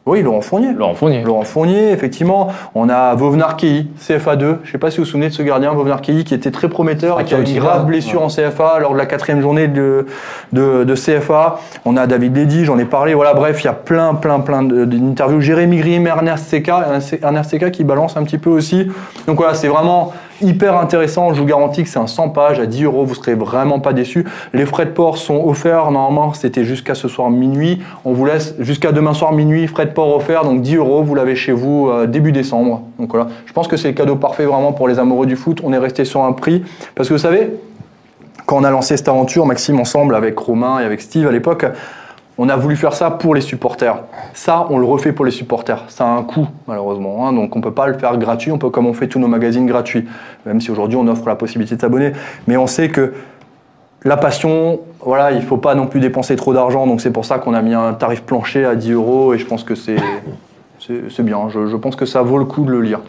Oui, 0.07 0.23
Laurent 0.23 0.41
Fournier. 0.41 0.73
Laurent 0.73 0.95
Fournier. 0.95 1.21
Laurent 1.21 1.43
Fournier, 1.43 1.91
effectivement. 1.91 2.47
On 2.73 2.89
a 2.89 3.13
Vovnar 3.13 3.55
Kei, 3.55 3.85
CFA2. 3.99 4.39
Je 4.39 4.45
ne 4.45 4.71
sais 4.71 4.77
pas 4.79 4.89
si 4.89 4.97
vous 4.97 5.03
vous 5.03 5.09
souvenez 5.09 5.29
de 5.29 5.33
ce 5.33 5.43
gardien, 5.43 5.73
Vovnar 5.73 6.01
Kei, 6.01 6.23
qui 6.23 6.33
était 6.33 6.49
très 6.49 6.69
prometteur 6.69 7.19
et 7.19 7.23
qui 7.23 7.35
a 7.35 7.39
eu 7.39 7.43
une 7.43 7.59
grave 7.59 7.85
blessure 7.85 8.23
en 8.23 8.27
CFA 8.27 8.79
lors 8.79 8.93
de 8.93 8.97
la 8.97 9.05
quatrième 9.05 9.41
journée 9.41 9.67
de, 9.67 10.07
de, 10.53 10.83
de 10.85 10.95
CFA. 10.95 11.59
On 11.85 11.97
a 11.97 12.07
David 12.07 12.35
Ledy, 12.35 12.65
j'en 12.65 12.79
ai 12.79 12.85
parlé. 12.85 13.13
Voilà, 13.13 13.35
bref, 13.35 13.61
il 13.61 13.65
y 13.65 13.69
a 13.69 13.73
plein, 13.73 14.15
plein, 14.15 14.39
plein 14.39 14.63
d'interviews. 14.63 15.39
Jérémy 15.39 15.77
Grimm, 15.77 16.07
Ernest 16.07 16.49
Seca, 16.49 16.83
Ernest 17.21 17.51
Seca 17.51 17.69
qui 17.69 17.83
balance 17.83 18.17
un 18.17 18.23
petit 18.23 18.39
peu 18.39 18.49
aussi. 18.49 18.87
Donc 19.27 19.37
voilà, 19.37 19.53
c'est 19.53 19.67
vraiment 19.67 20.13
hyper 20.41 20.77
intéressant. 20.77 21.33
Je 21.33 21.39
vous 21.39 21.45
garantis 21.45 21.83
que 21.83 21.89
c'est 21.89 21.99
un 21.99 22.07
100 22.07 22.29
pages 22.29 22.59
à 22.59 22.65
10 22.65 22.83
euros. 22.85 23.05
Vous 23.05 23.15
serez 23.15 23.35
vraiment 23.35 23.79
pas 23.79 23.93
déçus. 23.93 24.25
Les 24.53 24.65
frais 24.65 24.85
de 24.85 24.91
port 24.91 25.17
sont 25.17 25.43
offerts. 25.45 25.91
Normalement, 25.91 26.33
c'était 26.33 26.63
jusqu'à 26.63 26.95
ce 26.95 27.07
soir 27.07 27.29
minuit. 27.29 27.81
On 28.05 28.13
vous 28.13 28.25
laisse 28.25 28.55
jusqu'à 28.59 28.91
demain 28.91 29.13
soir 29.13 29.31
minuit. 29.31 29.67
Frais 29.67 29.85
de 29.85 29.91
port 29.91 30.15
offerts. 30.15 30.43
Donc 30.43 30.61
10 30.61 30.75
euros. 30.75 31.03
Vous 31.03 31.15
l'avez 31.15 31.35
chez 31.35 31.51
vous 31.51 31.89
euh, 31.89 32.07
début 32.07 32.31
décembre. 32.31 32.83
Donc 32.99 33.11
voilà. 33.11 33.27
Je 33.45 33.53
pense 33.53 33.67
que 33.67 33.77
c'est 33.77 33.89
le 33.89 33.93
cadeau 33.93 34.15
parfait 34.15 34.45
vraiment 34.45 34.73
pour 34.73 34.87
les 34.87 34.99
amoureux 34.99 35.25
du 35.25 35.35
foot. 35.35 35.61
On 35.63 35.73
est 35.73 35.77
resté 35.77 36.05
sur 36.05 36.23
un 36.23 36.33
prix. 36.33 36.63
Parce 36.95 37.07
que 37.09 37.13
vous 37.13 37.19
savez, 37.19 37.49
quand 38.45 38.57
on 38.57 38.63
a 38.63 38.71
lancé 38.71 38.97
cette 38.97 39.07
aventure, 39.07 39.45
Maxime 39.45 39.79
ensemble 39.79 40.15
avec 40.15 40.37
Romain 40.37 40.79
et 40.79 40.83
avec 40.83 41.01
Steve 41.01 41.27
à 41.27 41.31
l'époque, 41.31 41.65
on 42.37 42.49
a 42.49 42.55
voulu 42.55 42.75
faire 42.75 42.93
ça 42.93 43.11
pour 43.11 43.35
les 43.35 43.41
supporters. 43.41 43.99
Ça, 44.33 44.65
on 44.69 44.77
le 44.77 44.85
refait 44.85 45.11
pour 45.11 45.25
les 45.25 45.31
supporters. 45.31 45.83
Ça 45.89 46.05
a 46.05 46.09
un 46.09 46.23
coût, 46.23 46.47
malheureusement. 46.67 47.27
Hein. 47.27 47.33
donc 47.33 47.55
on 47.55 47.59
ne 47.59 47.63
peut 47.63 47.73
pas 47.73 47.87
le 47.87 47.97
faire 47.97 48.17
gratuit, 48.17 48.51
on 48.51 48.57
peut 48.57 48.69
comme 48.69 48.87
on 48.87 48.93
fait 48.93 49.07
tous 49.07 49.19
nos 49.19 49.27
magazines 49.27 49.67
gratuits. 49.67 50.07
Même 50.45 50.61
si 50.61 50.71
aujourd'hui 50.71 50.97
on 50.97 51.07
offre 51.07 51.27
la 51.27 51.35
possibilité 51.35 51.75
de 51.75 51.81
s'abonner. 51.81 52.13
Mais 52.47 52.57
on 52.57 52.67
sait 52.67 52.89
que 52.89 53.13
la 54.03 54.17
passion, 54.17 54.79
voilà, 55.05 55.31
il 55.31 55.37
ne 55.37 55.45
faut 55.45 55.57
pas 55.57 55.75
non 55.75 55.85
plus 55.85 55.99
dépenser 55.99 56.35
trop 56.35 56.53
d'argent. 56.53 56.87
Donc 56.87 57.01
c'est 57.01 57.11
pour 57.11 57.25
ça 57.25 57.37
qu'on 57.37 57.53
a 57.53 57.61
mis 57.61 57.73
un 57.73 57.93
tarif 57.93 58.23
plancher 58.23 58.65
à 58.65 58.75
10 58.75 58.91
euros. 58.93 59.33
Et 59.33 59.37
je 59.37 59.45
pense 59.45 59.63
que 59.63 59.75
c'est 59.75 59.97
bien. 61.19 61.49
je 61.49 61.75
pense 61.75 61.95
que 61.95 62.05
ça 62.05 62.21
vaut 62.21 62.37
le 62.37 62.45
coup 62.45 62.63
de 62.65 62.71
le 62.71 62.81
lire. 62.81 63.01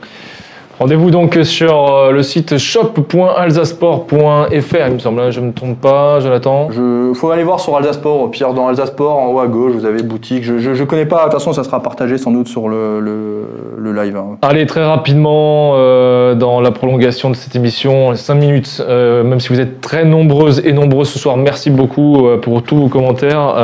Rendez-vous 0.78 1.10
donc 1.10 1.38
sur 1.42 1.94
euh, 1.94 2.12
le 2.12 2.22
site 2.22 2.56
shop.alsasport.fr, 2.56 4.86
il 4.88 4.94
me 4.94 4.98
semble, 4.98 5.20
hein, 5.20 5.30
je 5.30 5.40
ne 5.40 5.48
me 5.48 5.52
trompe 5.52 5.78
pas, 5.80 6.18
Jonathan? 6.20 6.70
Il 6.72 7.14
faut 7.14 7.30
aller 7.30 7.44
voir 7.44 7.60
sur 7.60 7.76
Alsasport, 7.76 8.30
Pierre, 8.30 8.54
dans 8.54 8.68
Alsasport, 8.68 9.18
en 9.18 9.26
haut 9.26 9.40
à 9.40 9.46
gauche, 9.46 9.72
vous 9.72 9.84
avez 9.84 10.02
boutique. 10.02 10.44
Je 10.44 10.70
ne 10.70 10.84
connais 10.84 11.04
pas, 11.04 11.18
de 11.18 11.24
toute 11.24 11.34
façon, 11.34 11.52
ça 11.52 11.62
sera 11.62 11.82
partagé 11.82 12.16
sans 12.16 12.32
doute 12.32 12.48
sur 12.48 12.68
le, 12.68 13.00
le, 13.00 13.92
live. 13.92 14.16
Hein. 14.16 14.38
Allez, 14.40 14.64
très 14.64 14.84
rapidement, 14.84 15.74
euh, 15.76 16.34
dans 16.34 16.62
la 16.62 16.70
prolongation 16.70 17.28
de 17.28 17.36
cette 17.36 17.54
émission, 17.54 18.14
5 18.14 18.34
minutes, 18.34 18.82
euh, 18.88 19.22
même 19.22 19.38
si 19.38 19.50
vous 19.50 19.60
êtes 19.60 19.82
très 19.82 20.06
nombreuses 20.06 20.62
et 20.64 20.72
nombreux 20.72 21.04
ce 21.04 21.18
soir, 21.18 21.36
merci 21.36 21.68
beaucoup 21.68 22.26
pour 22.40 22.62
tous 22.62 22.76
vos 22.76 22.88
commentaires. 22.88 23.54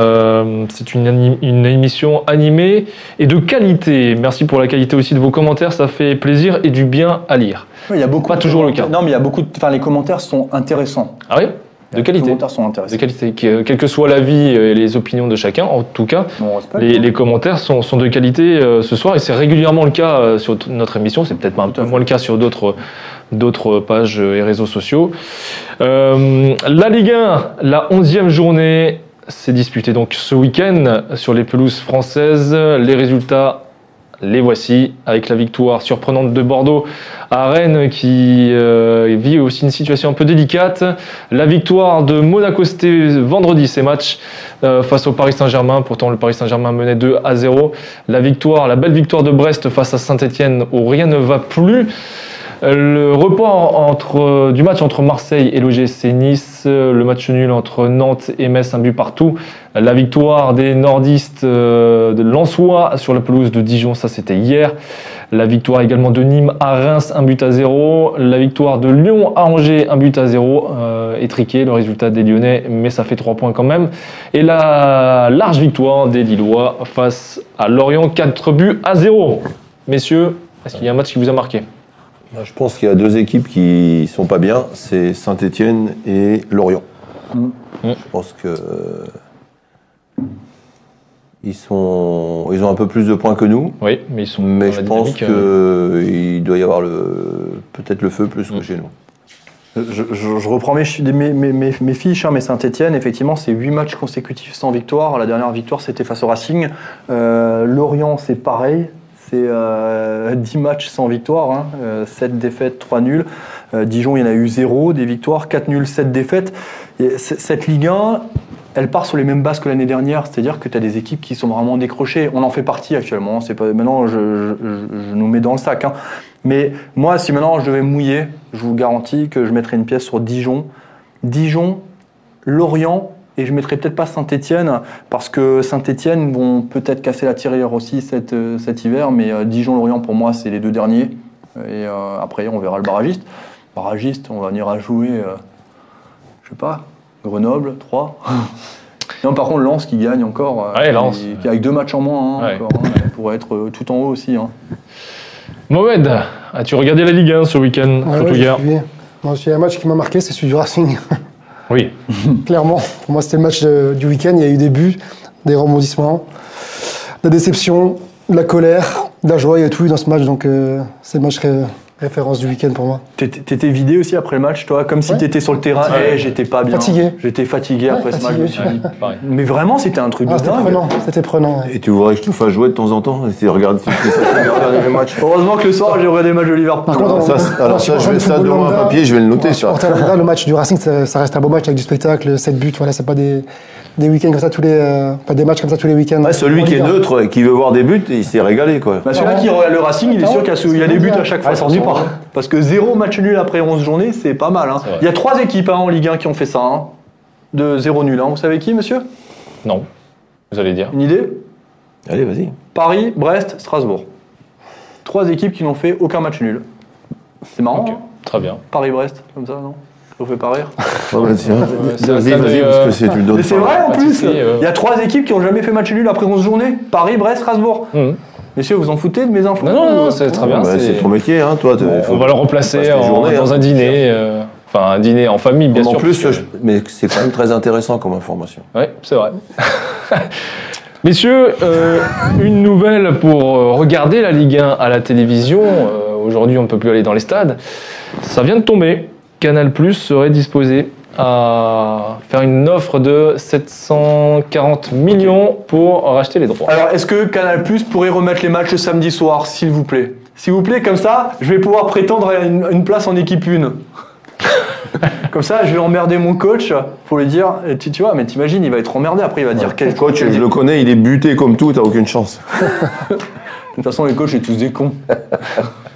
C'est 0.69 0.95
une, 0.95 1.39
une 1.41 1.65
émission 1.65 2.25
animée 2.27 2.85
et 3.19 3.27
de 3.27 3.39
qualité. 3.39 4.17
Merci 4.17 4.45
pour 4.45 4.61
la 4.61 4.67
qualité 4.67 4.95
aussi 4.95 5.15
de 5.15 5.19
vos 5.19 5.31
commentaires, 5.31 5.73
ça 5.73 5.89
fait 5.89 6.15
plaisir 6.15 6.61
et 6.63 6.71
du 6.71 6.85
bien 6.85 7.08
à 7.29 7.37
lire. 7.37 7.67
il 7.91 7.99
y 7.99 8.03
a 8.03 8.07
beaucoup 8.07 8.29
pas 8.29 8.37
toujours 8.37 8.65
le 8.65 8.73
cas. 8.73 8.87
Non, 8.87 9.01
mais 9.03 9.09
il 9.09 9.13
y 9.13 9.17
a 9.17 9.21
beaucoup. 9.21 9.43
Enfin, 9.57 9.71
les 9.71 9.81
commentaires 9.81 10.21
sont 10.21 10.49
intéressants. 10.53 11.17
Ah 11.29 11.37
oui? 11.39 11.47
De 11.93 12.03
qualité. 12.03 12.13
Les 12.13 12.23
commentaires 12.27 12.51
sont 12.51 12.67
intéressants. 12.67 12.95
De 12.95 13.01
qualité. 13.01 13.35
Euh, 13.45 13.63
quel 13.65 13.79
que 13.79 13.87
soit 13.87 14.09
l'avis 14.09 14.49
et 14.49 14.75
les 14.75 14.97
opinions 14.97 15.27
de 15.27 15.37
chacun, 15.37 15.65
en 15.65 15.83
tout 15.83 16.05
cas, 16.05 16.27
les, 16.79 17.13
commentaires 17.13 17.59
sont, 17.59 17.81
sont, 17.81 17.97
de 17.97 18.09
qualité 18.09 18.43
euh, 18.43 18.83
ce 18.83 18.95
soir 18.95 19.17
et 19.17 19.19
c'est 19.19 19.33
régulièrement 19.33 19.85
le 19.85 19.91
cas 19.91 20.19
euh, 20.19 20.39
sur 20.39 20.59
notre 20.69 20.99
émission. 20.99 21.25
C'est 21.25 21.35
peut-être 21.35 21.59
un 21.59 21.71
peu 21.71 21.83
moins 21.85 21.99
le 21.99 22.05
cas 22.05 22.19
sur 22.19 22.37
d'autres 22.37 22.75
d'autres 23.33 23.81
pages 23.81 24.21
et 24.21 24.43
réseaux 24.43 24.67
sociaux. 24.67 25.13
la 25.81 26.89
Ligue 26.91 27.11
1, 27.11 27.51
la 27.63 27.89
11e 27.91 28.29
journée, 28.29 29.01
s'est 29.29 29.53
disputée 29.53 29.93
donc 29.93 30.15
ce 30.15 30.35
week-end 30.35 31.03
sur 31.15 31.35
les 31.35 31.45
pelouses 31.45 31.79
françaises. 31.79 32.55
Les 32.55 32.95
résultats 32.95 33.68
les 34.21 34.41
voici 34.41 34.95
avec 35.07 35.29
la 35.29 35.37
victoire 35.37 35.83
surprenante 35.83 36.33
de 36.33 36.43
Bordeaux 36.43 36.85
à 37.31 37.51
Rennes 37.51 37.89
qui 37.89 38.49
euh, 38.51 39.17
vit 39.19 39.39
aussi 39.39 39.65
une 39.65 39.71
situation 39.71 40.11
un 40.11 40.13
peu 40.13 40.25
délicate. 40.25 40.85
La 41.31 41.47
victoire 41.47 42.03
de 42.03 42.21
Monaco 42.21 42.63
vendredi, 43.23 43.69
ces 43.69 43.83
matchs 43.83 44.19
euh, 44.65 44.83
face 44.83 45.07
au 45.07 45.13
Paris 45.13 45.33
Saint-Germain. 45.33 45.83
Pourtant, 45.83 46.11
le 46.11 46.17
Paris 46.17 46.35
Saint-Germain 46.35 46.73
menait 46.73 46.97
2 46.97 47.19
à 47.23 47.37
0. 47.37 47.73
La 48.09 48.21
victoire, 48.21 48.67
la 48.67 48.77
belle 48.77 48.93
victoire 48.93 49.23
de 49.23 49.31
Brest 49.31 49.69
face 49.69 49.95
à 49.95 49.99
Saint-Etienne 49.99 50.65
où 50.73 50.89
rien 50.89 51.07
ne 51.07 51.17
va 51.17 51.39
plus. 51.39 51.87
Le 52.61 53.13
report 53.13 54.53
du 54.53 54.63
match 54.65 54.83
entre 54.83 55.03
Marseille 55.03 55.49
et 55.53 55.61
l'OGC 55.61 56.13
Nice, 56.13 56.63
le 56.67 57.05
match 57.05 57.31
nul 57.31 57.53
entre 57.53 57.87
Nantes 57.87 58.33
et 58.39 58.49
Metz, 58.49 58.75
un 58.75 58.81
but 58.81 58.93
partout, 58.93 59.37
la 59.77 59.93
victoire 59.93 60.55
des 60.55 60.75
nordistes 60.75 61.45
euh, 61.45 62.15
de 62.15 62.23
Lensois 62.23 62.97
sur 62.97 63.15
la 63.15 63.21
pelouse 63.21 63.53
de 63.53 63.61
Dijon, 63.61 63.95
ça 63.95 64.09
c'était 64.09 64.37
hier. 64.37 64.73
La 65.31 65.47
victoire 65.47 65.83
également 65.83 66.11
de 66.11 66.23
Nîmes 66.23 66.55
à 66.59 66.81
Reims, 66.81 67.13
un 67.15 67.23
but 67.23 67.43
à 67.43 67.51
zéro. 67.51 68.15
La 68.19 68.39
victoire 68.39 68.79
de 68.79 68.89
Lyon 68.89 69.35
à 69.37 69.45
Angers, 69.45 69.89
un 69.89 69.97
but 69.97 70.17
à 70.17 70.27
zéro. 70.27 70.69
Euh, 70.71 71.17
étriqué 71.21 71.65
le 71.65 71.73
résultat 71.73 72.11
des 72.11 72.23
Lyonnais, 72.23 72.65
mais 72.69 72.91
ça 72.91 73.05
fait 73.05 73.17
trois 73.17 73.35
points 73.35 73.53
quand 73.53 73.63
même. 73.63 73.91
Et 74.33 74.43
la 74.43 75.29
large 75.31 75.59
victoire 75.59 76.09
des 76.09 76.25
Lillois 76.25 76.79
face 76.85 77.41
à 77.59 77.69
Lorient, 77.69 78.09
4 78.09 78.53
buts 78.53 78.81
à 78.85 78.95
zéro. 78.95 79.43
Messieurs, 79.87 80.37
est-ce 80.65 80.77
qu'il 80.77 80.87
y 80.87 80.89
a 80.89 80.93
un 80.93 80.97
match 80.97 81.13
qui 81.13 81.19
vous 81.19 81.29
a 81.29 81.33
marqué? 81.33 81.63
Je 82.43 82.53
pense 82.53 82.77
qu'il 82.77 82.89
y 82.89 82.91
a 82.91 82.95
deux 82.95 83.17
équipes 83.17 83.49
qui 83.49 84.09
sont 84.13 84.27
pas 84.27 84.39
bien, 84.39 84.67
c'est 84.75 85.15
Saint-Étienne 85.15 85.95
et 86.07 86.43
Lorient. 86.51 86.83
Mm. 87.35 87.49
Je 87.85 88.11
pense 88.11 88.33
que 88.33 88.55
ils 91.45 91.55
sont, 91.55 92.49
ils 92.53 92.65
ont 92.65 92.69
un 92.69 92.75
peu 92.75 92.89
plus 92.89 93.07
de 93.07 93.15
points 93.15 93.35
que 93.35 93.45
nous. 93.45 93.73
Oui, 93.81 94.01
mais 94.11 94.25
ils 94.25 94.27
sont. 94.27 94.43
Mais 94.43 94.73
je 94.73 94.81
pense 94.81 95.15
qu'il 95.15 95.27
euh, 95.31 96.41
doit 96.41 96.59
y 96.59 96.63
avoir 96.63 96.81
le, 96.81 97.61
peut-être 97.73 98.03
le 98.03 98.11
feu 98.11 98.27
plus 98.27 98.51
que 98.51 98.57
mm. 98.57 98.63
chez 98.63 98.77
nous. 98.77 98.89
Je, 99.77 100.49
reprends 100.49 100.75
mes, 100.75 100.83
mes, 101.33 101.53
mes, 101.53 101.95
fiches, 101.95 102.25
hein, 102.25 102.31
mais 102.33 102.41
Saint-Etienne, 102.41 102.97
effectivement, 102.97 103.37
c'est 103.37 103.53
8 103.53 103.71
matchs 103.71 103.95
consécutifs 103.95 104.55
sans 104.55 104.73
victoire. 104.73 105.19
La 105.19 105.27
dernière 105.27 105.53
victoire, 105.53 105.81
c'était 105.81 106.03
face 106.03 106.25
au 106.25 106.27
Racing. 106.27 106.69
Euh, 107.11 107.65
Lorient, 107.65 108.17
c'est 108.19 108.35
pareil. 108.35 108.89
C'est 109.31 109.37
10 109.37 109.47
euh, 109.47 110.35
matchs 110.57 110.89
sans 110.89 111.07
victoire, 111.07 111.67
7 112.07 112.31
hein. 112.31 112.35
euh, 112.35 112.39
défaites, 112.39 112.79
3 112.79 113.01
nuls. 113.01 113.27
Euh, 113.75 113.85
Dijon, 113.85 114.17
il 114.17 114.21
y 114.21 114.23
en 114.23 114.27
a 114.27 114.33
eu 114.33 114.49
0, 114.49 114.95
des 114.95 115.05
victoires, 115.05 115.49
4 115.49 115.69
nuls, 115.69 115.87
7 115.87 116.13
défaites. 116.13 116.55
cette 117.19 117.67
Ligue 117.67 117.89
1, 117.89 118.23
elle 118.75 118.91
part 118.91 119.05
sur 119.05 119.17
les 119.17 119.25
mêmes 119.25 119.43
bases 119.43 119.61
que 119.61 119.69
l'année 119.69 119.87
dernière, 119.87 120.27
c'est-à-dire 120.27 120.59
que 120.59 120.69
tu 120.69 120.79
as 120.79 120.81
des 120.81 120.97
équipes 120.97 121.21
qui 121.21 121.35
sont 121.35 121.49
vraiment 121.49 121.77
décrochées. 121.77 122.31
On 122.33 122.43
en 122.43 122.51
fait 122.51 122.63
partie 122.63 122.97
actuellement, 122.97 123.41
c'est 123.41 123.55
pas 123.55 123.73
maintenant 123.73 124.07
je, 124.07 124.55
nous 125.15 125.27
mets 125.27 125.41
dans 125.41 125.53
le 125.53 125.59
sac. 125.59 125.85
Hein. 125.85 125.93
Mais 126.45 126.73
moi, 126.97 127.19
si 127.19 127.33
maintenant 127.33 127.61
je 127.61 127.67
devais 127.67 127.83
mouiller, 127.83 128.27
je 128.55 128.61
vous 128.61 128.75
garantis 128.75 129.29
que 129.29 129.45
je 129.45 129.53
mettrais 129.53 129.77
une 129.77 129.85
pièce 129.85 130.05
sur 130.05 130.21
Dijon. 130.21 130.67
Dijon, 131.23 131.81
Lorient 132.45 133.11
et 133.39 133.47
je 133.47 133.53
mettrai 133.53 133.77
peut-être 133.77 133.95
pas 133.95 134.05
Saint-Etienne, 134.05 134.81
parce 135.11 135.29
que 135.29 135.63
Saint-Etienne 135.63 136.33
vont 136.33 136.63
peut-être 136.63 137.01
casser 137.01 137.25
la 137.25 137.35
tirelire 137.35 137.73
aussi 137.73 138.03
cet, 138.03 138.33
euh, 138.33 138.59
cet 138.59 138.85
hiver, 138.85 139.13
mais 139.13 139.31
euh, 139.31 139.45
Dijon-Lorient, 139.45 140.01
pour 140.01 140.15
moi, 140.15 140.33
c'est 140.33 140.51
les 140.51 140.59
deux 140.59 140.73
derniers. 140.73 141.11
Et 141.57 141.87
euh, 141.87 142.19
après, 142.21 142.49
on 142.49 142.59
verra 142.59 142.77
le 142.79 142.83
barragiste. 142.83 143.23
Barragiste, 143.77 144.27
on 144.31 144.41
va 144.41 144.49
venir 144.49 144.69
à 144.69 144.81
jouer, 144.81 145.23
je 146.43 146.49
sais 146.49 146.57
pas, 146.57 146.83
Grenoble, 147.25 147.77
3. 147.79 148.19
non, 149.25 149.35
par 149.35 149.47
contre, 149.47 149.61
Lens 149.61 149.87
qui 149.87 149.99
gagne 149.99 150.25
encore. 150.25 150.73
Ouais, 150.77 150.91
Lens. 150.91 151.21
Qui, 151.41 151.47
avec 151.47 151.61
deux 151.61 151.71
matchs 151.71 151.95
en 151.95 152.01
moins, 152.01 152.43
hein, 152.43 152.55
encore, 152.57 152.71
hein, 152.85 153.09
pour 153.15 153.33
être 153.33 153.71
tout 153.73 153.93
en 153.93 153.97
haut 153.97 154.09
aussi. 154.09 154.35
Hein. 154.35 154.51
Mohamed, 155.71 156.11
as-tu 156.53 156.75
regardé 156.75 157.05
la 157.05 157.13
Ligue 157.13 157.31
1 157.31 157.45
ce 157.45 157.57
week-end 157.59 158.03
ouais, 158.05 158.33
hier 158.37 158.59
Moi 159.23 159.35
aussi, 159.35 159.49
un 159.53 159.59
match 159.59 159.79
qui 159.79 159.87
m'a 159.87 159.95
marqué, 159.95 160.21
c'est 160.21 160.33
celui 160.33 160.49
du 160.49 160.57
Racing. 160.57 160.99
Oui. 161.71 161.91
Clairement, 162.47 162.81
pour 163.05 163.13
moi, 163.13 163.23
c'était 163.23 163.37
le 163.37 163.43
match 163.43 163.65
du 163.65 164.07
week-end. 164.07 164.33
Il 164.37 164.43
y 164.43 164.45
a 164.45 164.49
eu 164.49 164.57
des 164.57 164.71
buts, 164.71 164.99
des 165.45 165.55
rebondissements, 165.55 166.25
la 167.23 167.31
déception, 167.31 167.97
de 168.29 168.37
la 168.37 168.45
colère, 168.45 169.11
de 169.25 169.29
la 169.29 169.39
joie. 169.39 169.59
Il 169.59 169.63
y 169.63 169.65
a 169.65 169.71
tout 169.71 169.85
eu 169.85 169.89
dans 169.89 169.97
ce 169.97 170.09
match. 170.09 170.23
Donc, 170.23 170.45
euh, 170.45 170.83
c'est 171.03 171.19
le 171.19 171.25
match 171.25 171.41
référence 172.01 172.39
du 172.39 172.47
week-end 172.47 172.71
pour 172.71 172.87
moi. 172.87 173.01
T'étais 173.17 173.69
vidé 173.71 173.99
aussi 173.99 174.15
après 174.17 174.37
le 174.37 174.43
match, 174.43 174.67
toi 174.67 174.85
Comme 174.85 175.03
si 175.03 175.13
Ouais. 175.13 175.19
t'étais 175.19 175.41
sur 175.41 175.53
le 175.53 175.61
terrain. 175.61 175.83
Ouais. 175.83 176.11
Eh, 176.15 176.19
j'étais 176.19 176.45
pas 176.45 176.63
bien. 176.63 176.77
Fatigué. 176.77 177.11
J'étais 177.19 177.45
fatigué 177.45 177.89
après 177.89 178.13
ce 178.13 178.23
match. 178.23 178.35
fatigué. 178.37 178.37
je 178.39 178.43
me 178.63 178.67
suis 178.69 178.79
dit. 178.79 178.81
Pareil. 179.01 179.19
Mais 179.25 179.43
vraiment, 179.45 179.79
c'était 179.79 179.99
un 180.01 180.09
truc 180.11 180.29
Ah, 180.31 180.35
de 180.35 180.39
c'était 180.39 180.51
dingue. 180.53 180.63
prenant, 180.63 180.89
c'était 181.05 181.23
prenant. 181.23 181.59
ouais. 181.61 181.75
Et 181.75 181.81
tu 181.81 181.91
voudrais 181.91 182.15
que 182.15 182.21
je 182.21 182.27
te 182.27 182.31
fasse 182.33 182.51
jouer 182.51 182.69
de 182.69 182.75
temps 182.75 182.93
en 182.93 183.01
temps 183.03 183.23
Et 183.43 183.49
regardes 183.49 183.81
les 184.85 184.93
matchs. 184.93 185.17
Heureusement 185.21 185.57
que 185.57 185.67
le 185.67 185.73
soir, 185.73 185.97
j'ai 186.01 186.07
regardé 186.07 186.29
le 186.29 186.35
match 186.35 186.47
de 186.47 186.55
Liverpool. 186.55 186.85
Par 186.85 186.97
contre, 186.97 187.23
Ça, 187.23 187.35
on- 187.59 187.65
alors 187.65 187.81
ça, 187.81 187.99
je 187.99 188.11
vais 188.11 188.21
ça 188.21 188.39
devant 188.39 188.67
un 188.67 188.71
papier, 188.71 189.05
je 189.05 189.15
vais 189.15 189.21
le 189.21 189.27
noter. 189.27 189.49
lambda, 189.63 190.17
le 190.17 190.25
match 190.25 190.45
du 190.47 190.55
Racing, 190.55 190.79
ça, 190.79 191.07
ça 191.07 191.19
reste 191.21 191.37
un 191.37 191.41
beau 191.41 191.49
match 191.49 191.65
avec 191.67 191.77
du 191.77 191.83
spectacle, 191.83 192.39
7 192.39 192.59
buts. 192.59 192.73
Voilà, 192.79 192.93
c'est 192.93 193.05
pas 193.07 193.15
des, 193.15 193.43
des 193.99 194.09
week-ends 194.09 194.31
comme 194.31 194.41
ça 194.41 194.51
tous 194.51 194.63
les, 194.63 194.71
euh, 194.73 195.15
pas 195.27 195.35
des 195.35 195.45
matchs 195.45 195.61
comme 195.61 195.71
ça 195.71 195.77
tous 195.77 195.87
les 195.87 195.95
week-ends. 195.95 196.23
Ouais, 196.23 196.33
celui 196.33 196.65
qui 196.65 196.75
est 196.75 196.81
neutre 196.83 197.23
et 197.23 197.29
qui 197.29 197.43
veut 197.43 197.51
voir 197.51 197.73
des 197.73 197.83
buts, 197.83 198.03
il 198.09 198.25
s'est 198.25 198.41
régalé. 198.41 198.81
quoi. 198.81 199.01
Bah, 199.05 199.13
celui-là 199.13 199.35
qui 199.35 199.49
regarde 199.49 199.73
le 199.73 199.81
Racing, 199.81 200.13
il 200.13 200.23
est 200.23 200.27
sûr 200.27 200.43
qu'il 200.43 200.77
y 200.79 200.83
a, 200.83 200.87
des 200.89 200.99
buts 200.99 201.11
à 201.11 201.25
chaque 201.25 201.43
fois. 201.43 201.53
Pas. 201.53 202.05
Parce 202.33 202.49
que 202.49 202.61
zéro 202.61 202.95
match 202.95 203.19
nul 203.19 203.37
après 203.37 203.61
11 203.61 203.83
journées, 203.83 204.13
c'est 204.13 204.35
pas 204.35 204.51
mal. 204.51 204.71
hein. 204.71 204.81
Il 205.01 205.05
y 205.05 205.09
a 205.09 205.13
trois 205.13 205.41
équipes 205.43 205.69
hein, 205.69 205.77
en 205.77 205.89
Ligue 205.89 206.09
1 206.09 206.17
qui 206.19 206.27
ont 206.27 206.35
fait 206.35 206.47
ça. 206.47 206.61
hein, 206.61 206.87
de 207.55 207.79
zéro 207.79 208.05
nul. 208.05 208.21
hein. 208.21 208.27
Vous 208.29 208.37
savez 208.37 208.59
qui, 208.59 208.75
monsieur? 208.75 209.01
Non. 209.65 209.83
Vous 210.53 210.59
allez 210.59 210.73
dire. 210.75 210.91
Une 210.93 211.01
idée? 211.01 211.29
Allez, 212.09 212.25
vas-y. 212.25 212.51
Paris, 212.75 213.13
Brest, 213.17 213.57
Strasbourg. 213.59 214.05
Trois 215.05 215.29
équipes 215.31 215.53
qui 215.53 215.65
n'ont 215.65 215.75
fait 215.75 215.97
aucun 216.01 216.21
match 216.21 216.41
nul. 216.41 216.63
C'est 217.45 217.63
marrant. 217.63 217.81
Ok. 217.83 217.91
hein 217.91 217.99
Très 218.25 218.41
bien. 218.41 218.59
Paris-Brest, 218.71 219.23
comme 219.35 219.47
ça, 219.47 219.55
non? 219.55 219.73
Ça 219.73 219.77
vous 220.19 220.27
fait 220.27 220.37
pas 220.37 220.51
rire 220.51 220.67
Ouais, 221.13 221.21
bah, 221.29 221.29
tiens, 221.37 221.57
c'est 221.97 222.11
Vas-y, 222.11 222.31
vas-y, 222.33 222.55
mais, 222.55 222.61
parce 222.63 222.77
euh, 222.77 222.85
que 222.87 222.91
c'est 222.91 223.09
tu 223.09 223.17
le 223.19 223.23
donnes 223.23 223.37
Mais 223.37 223.43
c'est 223.43 223.55
vrai 223.57 223.77
en 223.87 223.91
plus 223.93 224.25
euh. 224.25 224.57
Il 224.61 224.65
y 224.65 224.67
a 224.67 224.73
trois 224.73 225.03
équipes 225.03 225.25
qui 225.25 225.33
n'ont 225.33 225.41
jamais 225.41 225.63
fait 225.63 225.71
match 225.73 225.93
nul 225.93 226.09
après 226.09 226.27
11 226.27 226.43
journées. 226.43 226.75
Paris, 226.91 227.17
Brest, 227.17 227.43
Strasbourg. 227.43 227.87
Mhm. 227.95 228.17
Messieurs, 228.57 228.77
vous 228.77 228.91
en 228.91 228.97
foutez 228.97 229.25
de 229.25 229.31
mes 229.31 229.47
infos 229.47 229.65
Non, 229.65 229.73
non, 229.73 229.95
non, 230.07 230.11
c'est 230.11 230.31
très 230.33 230.47
bien. 230.47 230.61
Bah, 230.63 230.71
c'est 230.79 230.95
ton 230.95 231.09
métier, 231.09 231.41
hein, 231.41 231.57
toi. 231.61 231.77
On 232.11 232.17
va 232.17 232.27
le 232.27 232.33
remplacer 232.33 232.93
en- 232.93 233.03
journées, 233.03 233.37
dans 233.37 233.53
hein. 233.53 233.55
un 233.55 233.59
dîner. 233.59 234.11
euh, 234.11 234.43
Enfin, 234.71 234.91
un 234.97 234.99
dîner 234.99 235.29
en 235.29 235.39
famille, 235.39 235.69
bien 235.69 235.83
en 235.87 235.91
sûr. 235.91 235.99
plus, 235.99 236.21
je- 236.21 236.41
que- 236.41 236.45
mais 236.63 236.83
c'est 236.89 237.09
quand 237.09 237.23
même 237.23 237.31
très 237.31 237.53
intéressant 237.53 237.97
comme 237.99 238.13
information. 238.13 238.61
Ouais, 238.75 238.91
c'est 239.03 239.15
vrai. 239.15 239.31
Messieurs, 241.05 241.55
euh, 241.63 242.01
une 242.43 242.63
nouvelle 242.63 243.15
pour 243.21 243.57
euh, 243.57 243.73
regarder 243.73 244.21
la 244.21 244.31
Ligue 244.33 244.59
1 244.59 244.69
à 244.79 244.89
la 244.89 245.01
télévision. 245.01 245.63
Euh, 245.63 246.05
Aujourd'hui, 246.27 246.59
on 246.59 246.63
ne 246.63 246.67
peut 246.67 246.77
plus 246.77 246.91
aller 246.91 247.03
dans 247.03 247.15
les 247.15 247.21
stades. 247.21 247.57
Ça 248.21 248.43
vient 248.43 248.57
de 248.57 248.61
tomber. 248.63 249.09
Canal 249.41 249.73
Plus 249.73 249.95
serait 249.95 250.31
disposé 250.31 250.91
à 251.17 252.19
faire 252.29 252.43
une 252.43 252.69
offre 252.69 252.99
de 252.99 253.35
740 253.37 254.93
millions 254.93 255.57
pour 255.67 256.05
racheter 256.05 256.39
les 256.39 256.47
droits. 256.47 256.71
Alors, 256.71 256.91
est-ce 256.93 257.07
que 257.07 257.25
Canal 257.25 257.63
Plus 257.63 257.83
pourrait 257.83 258.09
remettre 258.09 258.43
les 258.43 258.49
matchs 258.49 258.73
le 258.73 258.79
samedi 258.79 259.11
soir, 259.11 259.47
s'il 259.47 259.71
vous 259.71 259.85
plaît? 259.85 260.15
S'il 260.35 260.53
vous 260.53 260.63
plaît, 260.63 260.83
comme 260.83 260.97
ça, 260.97 261.33
je 261.41 261.53
vais 261.53 261.59
pouvoir 261.59 261.87
prétendre 261.87 262.29
à 262.29 262.45
une, 262.45 262.67
une 262.71 262.85
place 262.85 263.07
en 263.07 263.17
équipe 263.17 263.45
1. 263.47 263.73
comme 265.33 265.43
ça, 265.43 265.65
je 265.65 265.73
vais 265.73 265.79
emmerder 265.79 266.19
mon 266.19 266.35
coach 266.35 266.73
pour 267.07 267.19
lui 267.19 267.27
dire, 267.27 267.55
eh, 267.67 267.77
tu, 267.77 267.91
tu 267.91 268.03
vois, 268.03 268.15
mais 268.15 268.25
t'imagines, 268.27 268.63
il 268.63 268.71
va 268.71 268.79
être 268.79 268.97
emmerdé 268.97 269.23
après, 269.23 269.43
il 269.43 269.47
va 269.47 269.55
dire 269.55 269.75
quel 269.75 269.89
Le 269.89 269.95
coach, 269.95 270.19
je 270.19 270.39
le 270.39 270.49
connais, 270.49 270.83
il 270.83 270.89
est 270.89 270.95
buté 270.95 271.35
comme 271.37 271.57
tout, 271.57 271.73
t'as 271.73 271.81
aucune 271.81 272.07
chance. 272.07 272.41
De 273.11 273.17
toute 273.75 273.85
façon, 273.85 274.05
les 274.05 274.15
coachs, 274.15 274.31
c'est 274.31 274.41
tous 274.41 274.57
des 274.57 274.73
cons. 274.73 274.93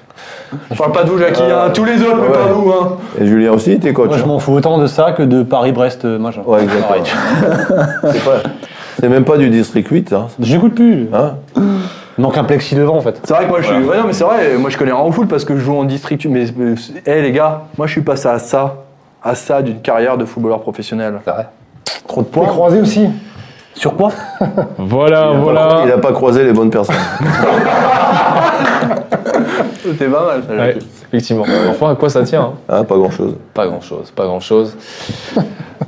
Je 0.71 0.77
parle 0.77 0.93
pas 0.93 1.05
de 1.05 1.11
vous, 1.11 1.19
Jackie, 1.19 1.43
hein, 1.43 1.71
tous 1.73 1.85
les 1.85 2.01
autres, 2.03 2.17
mais 2.21 2.29
Ouais. 2.29 2.33
pas 2.47 2.53
vous. 2.53 2.71
Hein. 2.71 2.97
Et 3.21 3.27
Julien 3.27 3.53
aussi, 3.53 3.79
t'es 3.79 3.93
coach. 3.93 4.09
Moi, 4.09 4.19
je 4.19 4.23
hein 4.25 4.27
m'en 4.27 4.39
fous 4.39 4.53
autant 4.53 4.79
de 4.79 4.87
ça 4.87 5.13
que 5.13 5.23
de 5.23 5.43
Paris-Brest, 5.43 6.05
euh, 6.05 6.19
machin. 6.19 6.43
Ouais, 6.47 6.63
exactement. 6.63 7.05
C'est 8.13 8.25
pas- 8.25 8.49
C'est 9.01 9.09
même 9.09 9.25
pas 9.25 9.39
du 9.39 9.49
district 9.49 9.89
8, 9.89 10.11
ça. 10.11 10.29
Je 10.39 10.55
n'écoute 10.55 10.75
plus. 10.75 11.09
Hein 11.15 11.35
Il 12.19 12.23
manque 12.23 12.37
un 12.37 12.45
plexi 12.45 12.75
devant, 12.75 12.97
en 12.97 13.01
fait. 13.01 13.19
C'est 13.25 13.33
vrai 13.35 13.45
que 13.45 13.51
moi, 13.51 13.61
je 13.63 13.67
suis. 13.67 13.75
Ouais, 13.85 13.97
non, 13.97 14.05
mais 14.07 14.13
c'est 14.13 14.25
vrai, 14.25 14.57
moi, 14.59 14.69
je 14.69 14.77
connais 14.77 14.93
rien 14.93 15.03
au 15.03 15.11
foot 15.13 15.29
parce 15.29 15.45
que 15.47 15.57
je 15.57 15.61
joue 15.61 15.75
en 15.77 15.85
district. 15.85 16.27
Mais, 16.27 16.45
mais 16.57 16.75
hé, 17.07 17.23
les 17.23 17.33
gars, 17.33 17.63
moi, 17.79 17.87
je 17.87 17.93
suis 17.93 18.03
passé 18.03 18.29
à 18.29 18.39
ça, 18.39 18.75
à 19.25 19.35
ça 19.35 19.63
d'une 19.63 19.81
carrière 19.81 20.19
de 20.19 20.25
footballeur 20.27 20.61
professionnel. 20.61 21.15
Trop 22.07 22.21
de 22.21 22.27
points. 22.27 22.47
croisés 22.47 22.81
aussi. 22.81 23.09
Sur 23.75 23.97
quoi? 23.97 24.11
Voilà, 24.77 25.31
Il 25.33 25.37
a 25.37 25.41
voilà. 25.41 25.99
pas 26.03 26.13
croisé 26.13 26.45
les 26.45 26.53
bonnes 26.53 26.69
personnes. 26.69 26.95
C'était 29.83 30.07
pas 30.07 30.27
mal, 30.27 30.43
ça, 30.47 30.55
Ouais, 30.55 30.77
effectivement. 31.09 31.45
Enfin, 31.71 31.91
à 31.91 31.95
quoi 31.95 32.09
ça 32.09 32.23
tient 32.23 32.43
hein 32.43 32.53
Hein, 32.69 32.85
pas 32.85 32.97
grand 32.97 33.11
chose. 33.11 33.37
Pas 33.55 33.67
grand 33.67 33.81
chose, 33.81 34.11
pas 34.11 34.25
grand 34.25 34.41
chose. 34.41 34.77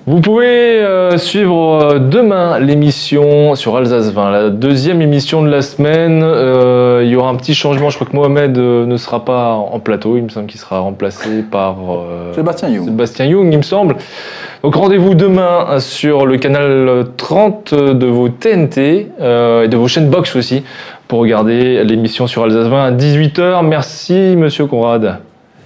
Vous 0.07 0.21
pouvez 0.21 0.83
euh, 0.83 1.17
suivre 1.17 1.79
euh, 1.83 1.99
demain 1.99 2.59
l'émission 2.59 3.55
sur 3.55 3.75
Alsace 3.77 4.13
20, 4.13 4.31
la 4.31 4.51
deuxième 4.51 5.01
émission 5.01 5.43
de 5.43 5.49
la 5.49 5.63
semaine. 5.63 6.23
Euh, 6.23 7.01
il 7.05 7.09
y 7.09 7.17
aura 7.17 7.31
un 7.31 7.37
petit 7.37 7.55
changement. 7.55 7.89
Je 7.89 7.97
crois 7.97 8.07
que 8.07 8.15
Mohamed 8.15 8.59
euh, 8.59 8.85
ne 8.85 8.97
sera 8.99 9.25
pas 9.25 9.53
en 9.55 9.79
plateau. 9.79 10.19
Il 10.19 10.25
me 10.25 10.29
semble 10.29 10.47
qu'il 10.47 10.61
sera 10.61 10.81
remplacé 10.81 11.43
par 11.43 11.77
euh, 11.89 12.35
Sébastien 12.35 12.69
You. 12.69 12.85
Sébastien 12.85 13.25
Young, 13.27 13.51
il 13.51 13.57
me 13.57 13.63
semble. 13.63 13.97
Donc 14.63 14.75
rendez-vous 14.75 15.15
demain 15.15 15.79
sur 15.79 16.27
le 16.27 16.37
canal 16.37 17.05
30 17.17 17.75
de 17.75 18.07
vos 18.07 18.29
TNT 18.29 19.09
euh, 19.21 19.65
et 19.65 19.69
de 19.69 19.77
vos 19.77 19.89
chaînes 19.89 20.11
box 20.11 20.37
aussi 20.37 20.65
pour 21.15 21.21
regarder 21.21 21.85
l'émission 21.85 22.27
sur 22.27 22.43
Alsace 22.43 22.67
20 22.67 22.87
à 22.87 22.91
18h. 22.91 23.65
Merci, 23.65 24.35
monsieur 24.37 24.67
Conrad. 24.67 25.19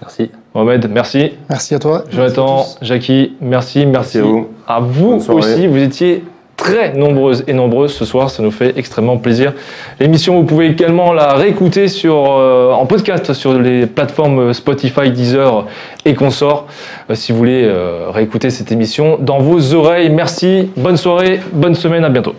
Merci. 0.02 0.30
Mohamed, 0.54 0.90
merci. 0.90 1.32
Merci 1.48 1.74
à 1.74 1.78
toi. 1.78 2.04
Jonathan, 2.10 2.56
Merci 2.56 2.76
à. 2.82 2.84
Jackie, 2.84 3.32
merci, 3.40 3.86
merci, 3.86 4.18
Merci 4.18 4.18
à 4.18 4.20
vous. 4.20 4.48
à 4.66 4.80
vous 4.80 5.32
aussi. 5.32 5.66
Vous 5.66 5.78
étiez 5.78 6.22
très 6.54 6.92
nombreuses 6.92 7.44
et 7.46 7.54
nombreuses 7.54 7.94
ce 7.94 8.04
soir, 8.04 8.28
ça 8.28 8.42
nous 8.42 8.50
fait 8.50 8.74
extrêmement 8.76 9.16
plaisir. 9.16 9.54
L'émission, 9.98 10.38
vous 10.38 10.44
pouvez 10.44 10.66
également 10.66 11.14
la 11.14 11.32
réécouter 11.32 11.88
sur, 11.88 12.26
euh, 12.28 12.70
en 12.72 12.84
podcast 12.84 13.32
sur 13.32 13.58
les 13.58 13.86
plateformes 13.86 14.52
Spotify, 14.52 15.10
Deezer 15.10 15.64
et 16.04 16.12
consorts. 16.12 16.66
Euh, 17.08 17.14
si 17.14 17.32
vous 17.32 17.38
voulez 17.38 17.64
euh, 17.64 18.10
réécouter 18.10 18.50
cette 18.50 18.70
émission 18.70 19.16
dans 19.18 19.38
vos 19.38 19.72
oreilles. 19.72 20.10
Merci, 20.10 20.68
bonne 20.76 20.98
soirée, 20.98 21.40
bonne 21.54 21.74
semaine, 21.74 22.04
à 22.04 22.10
bientôt. 22.10 22.34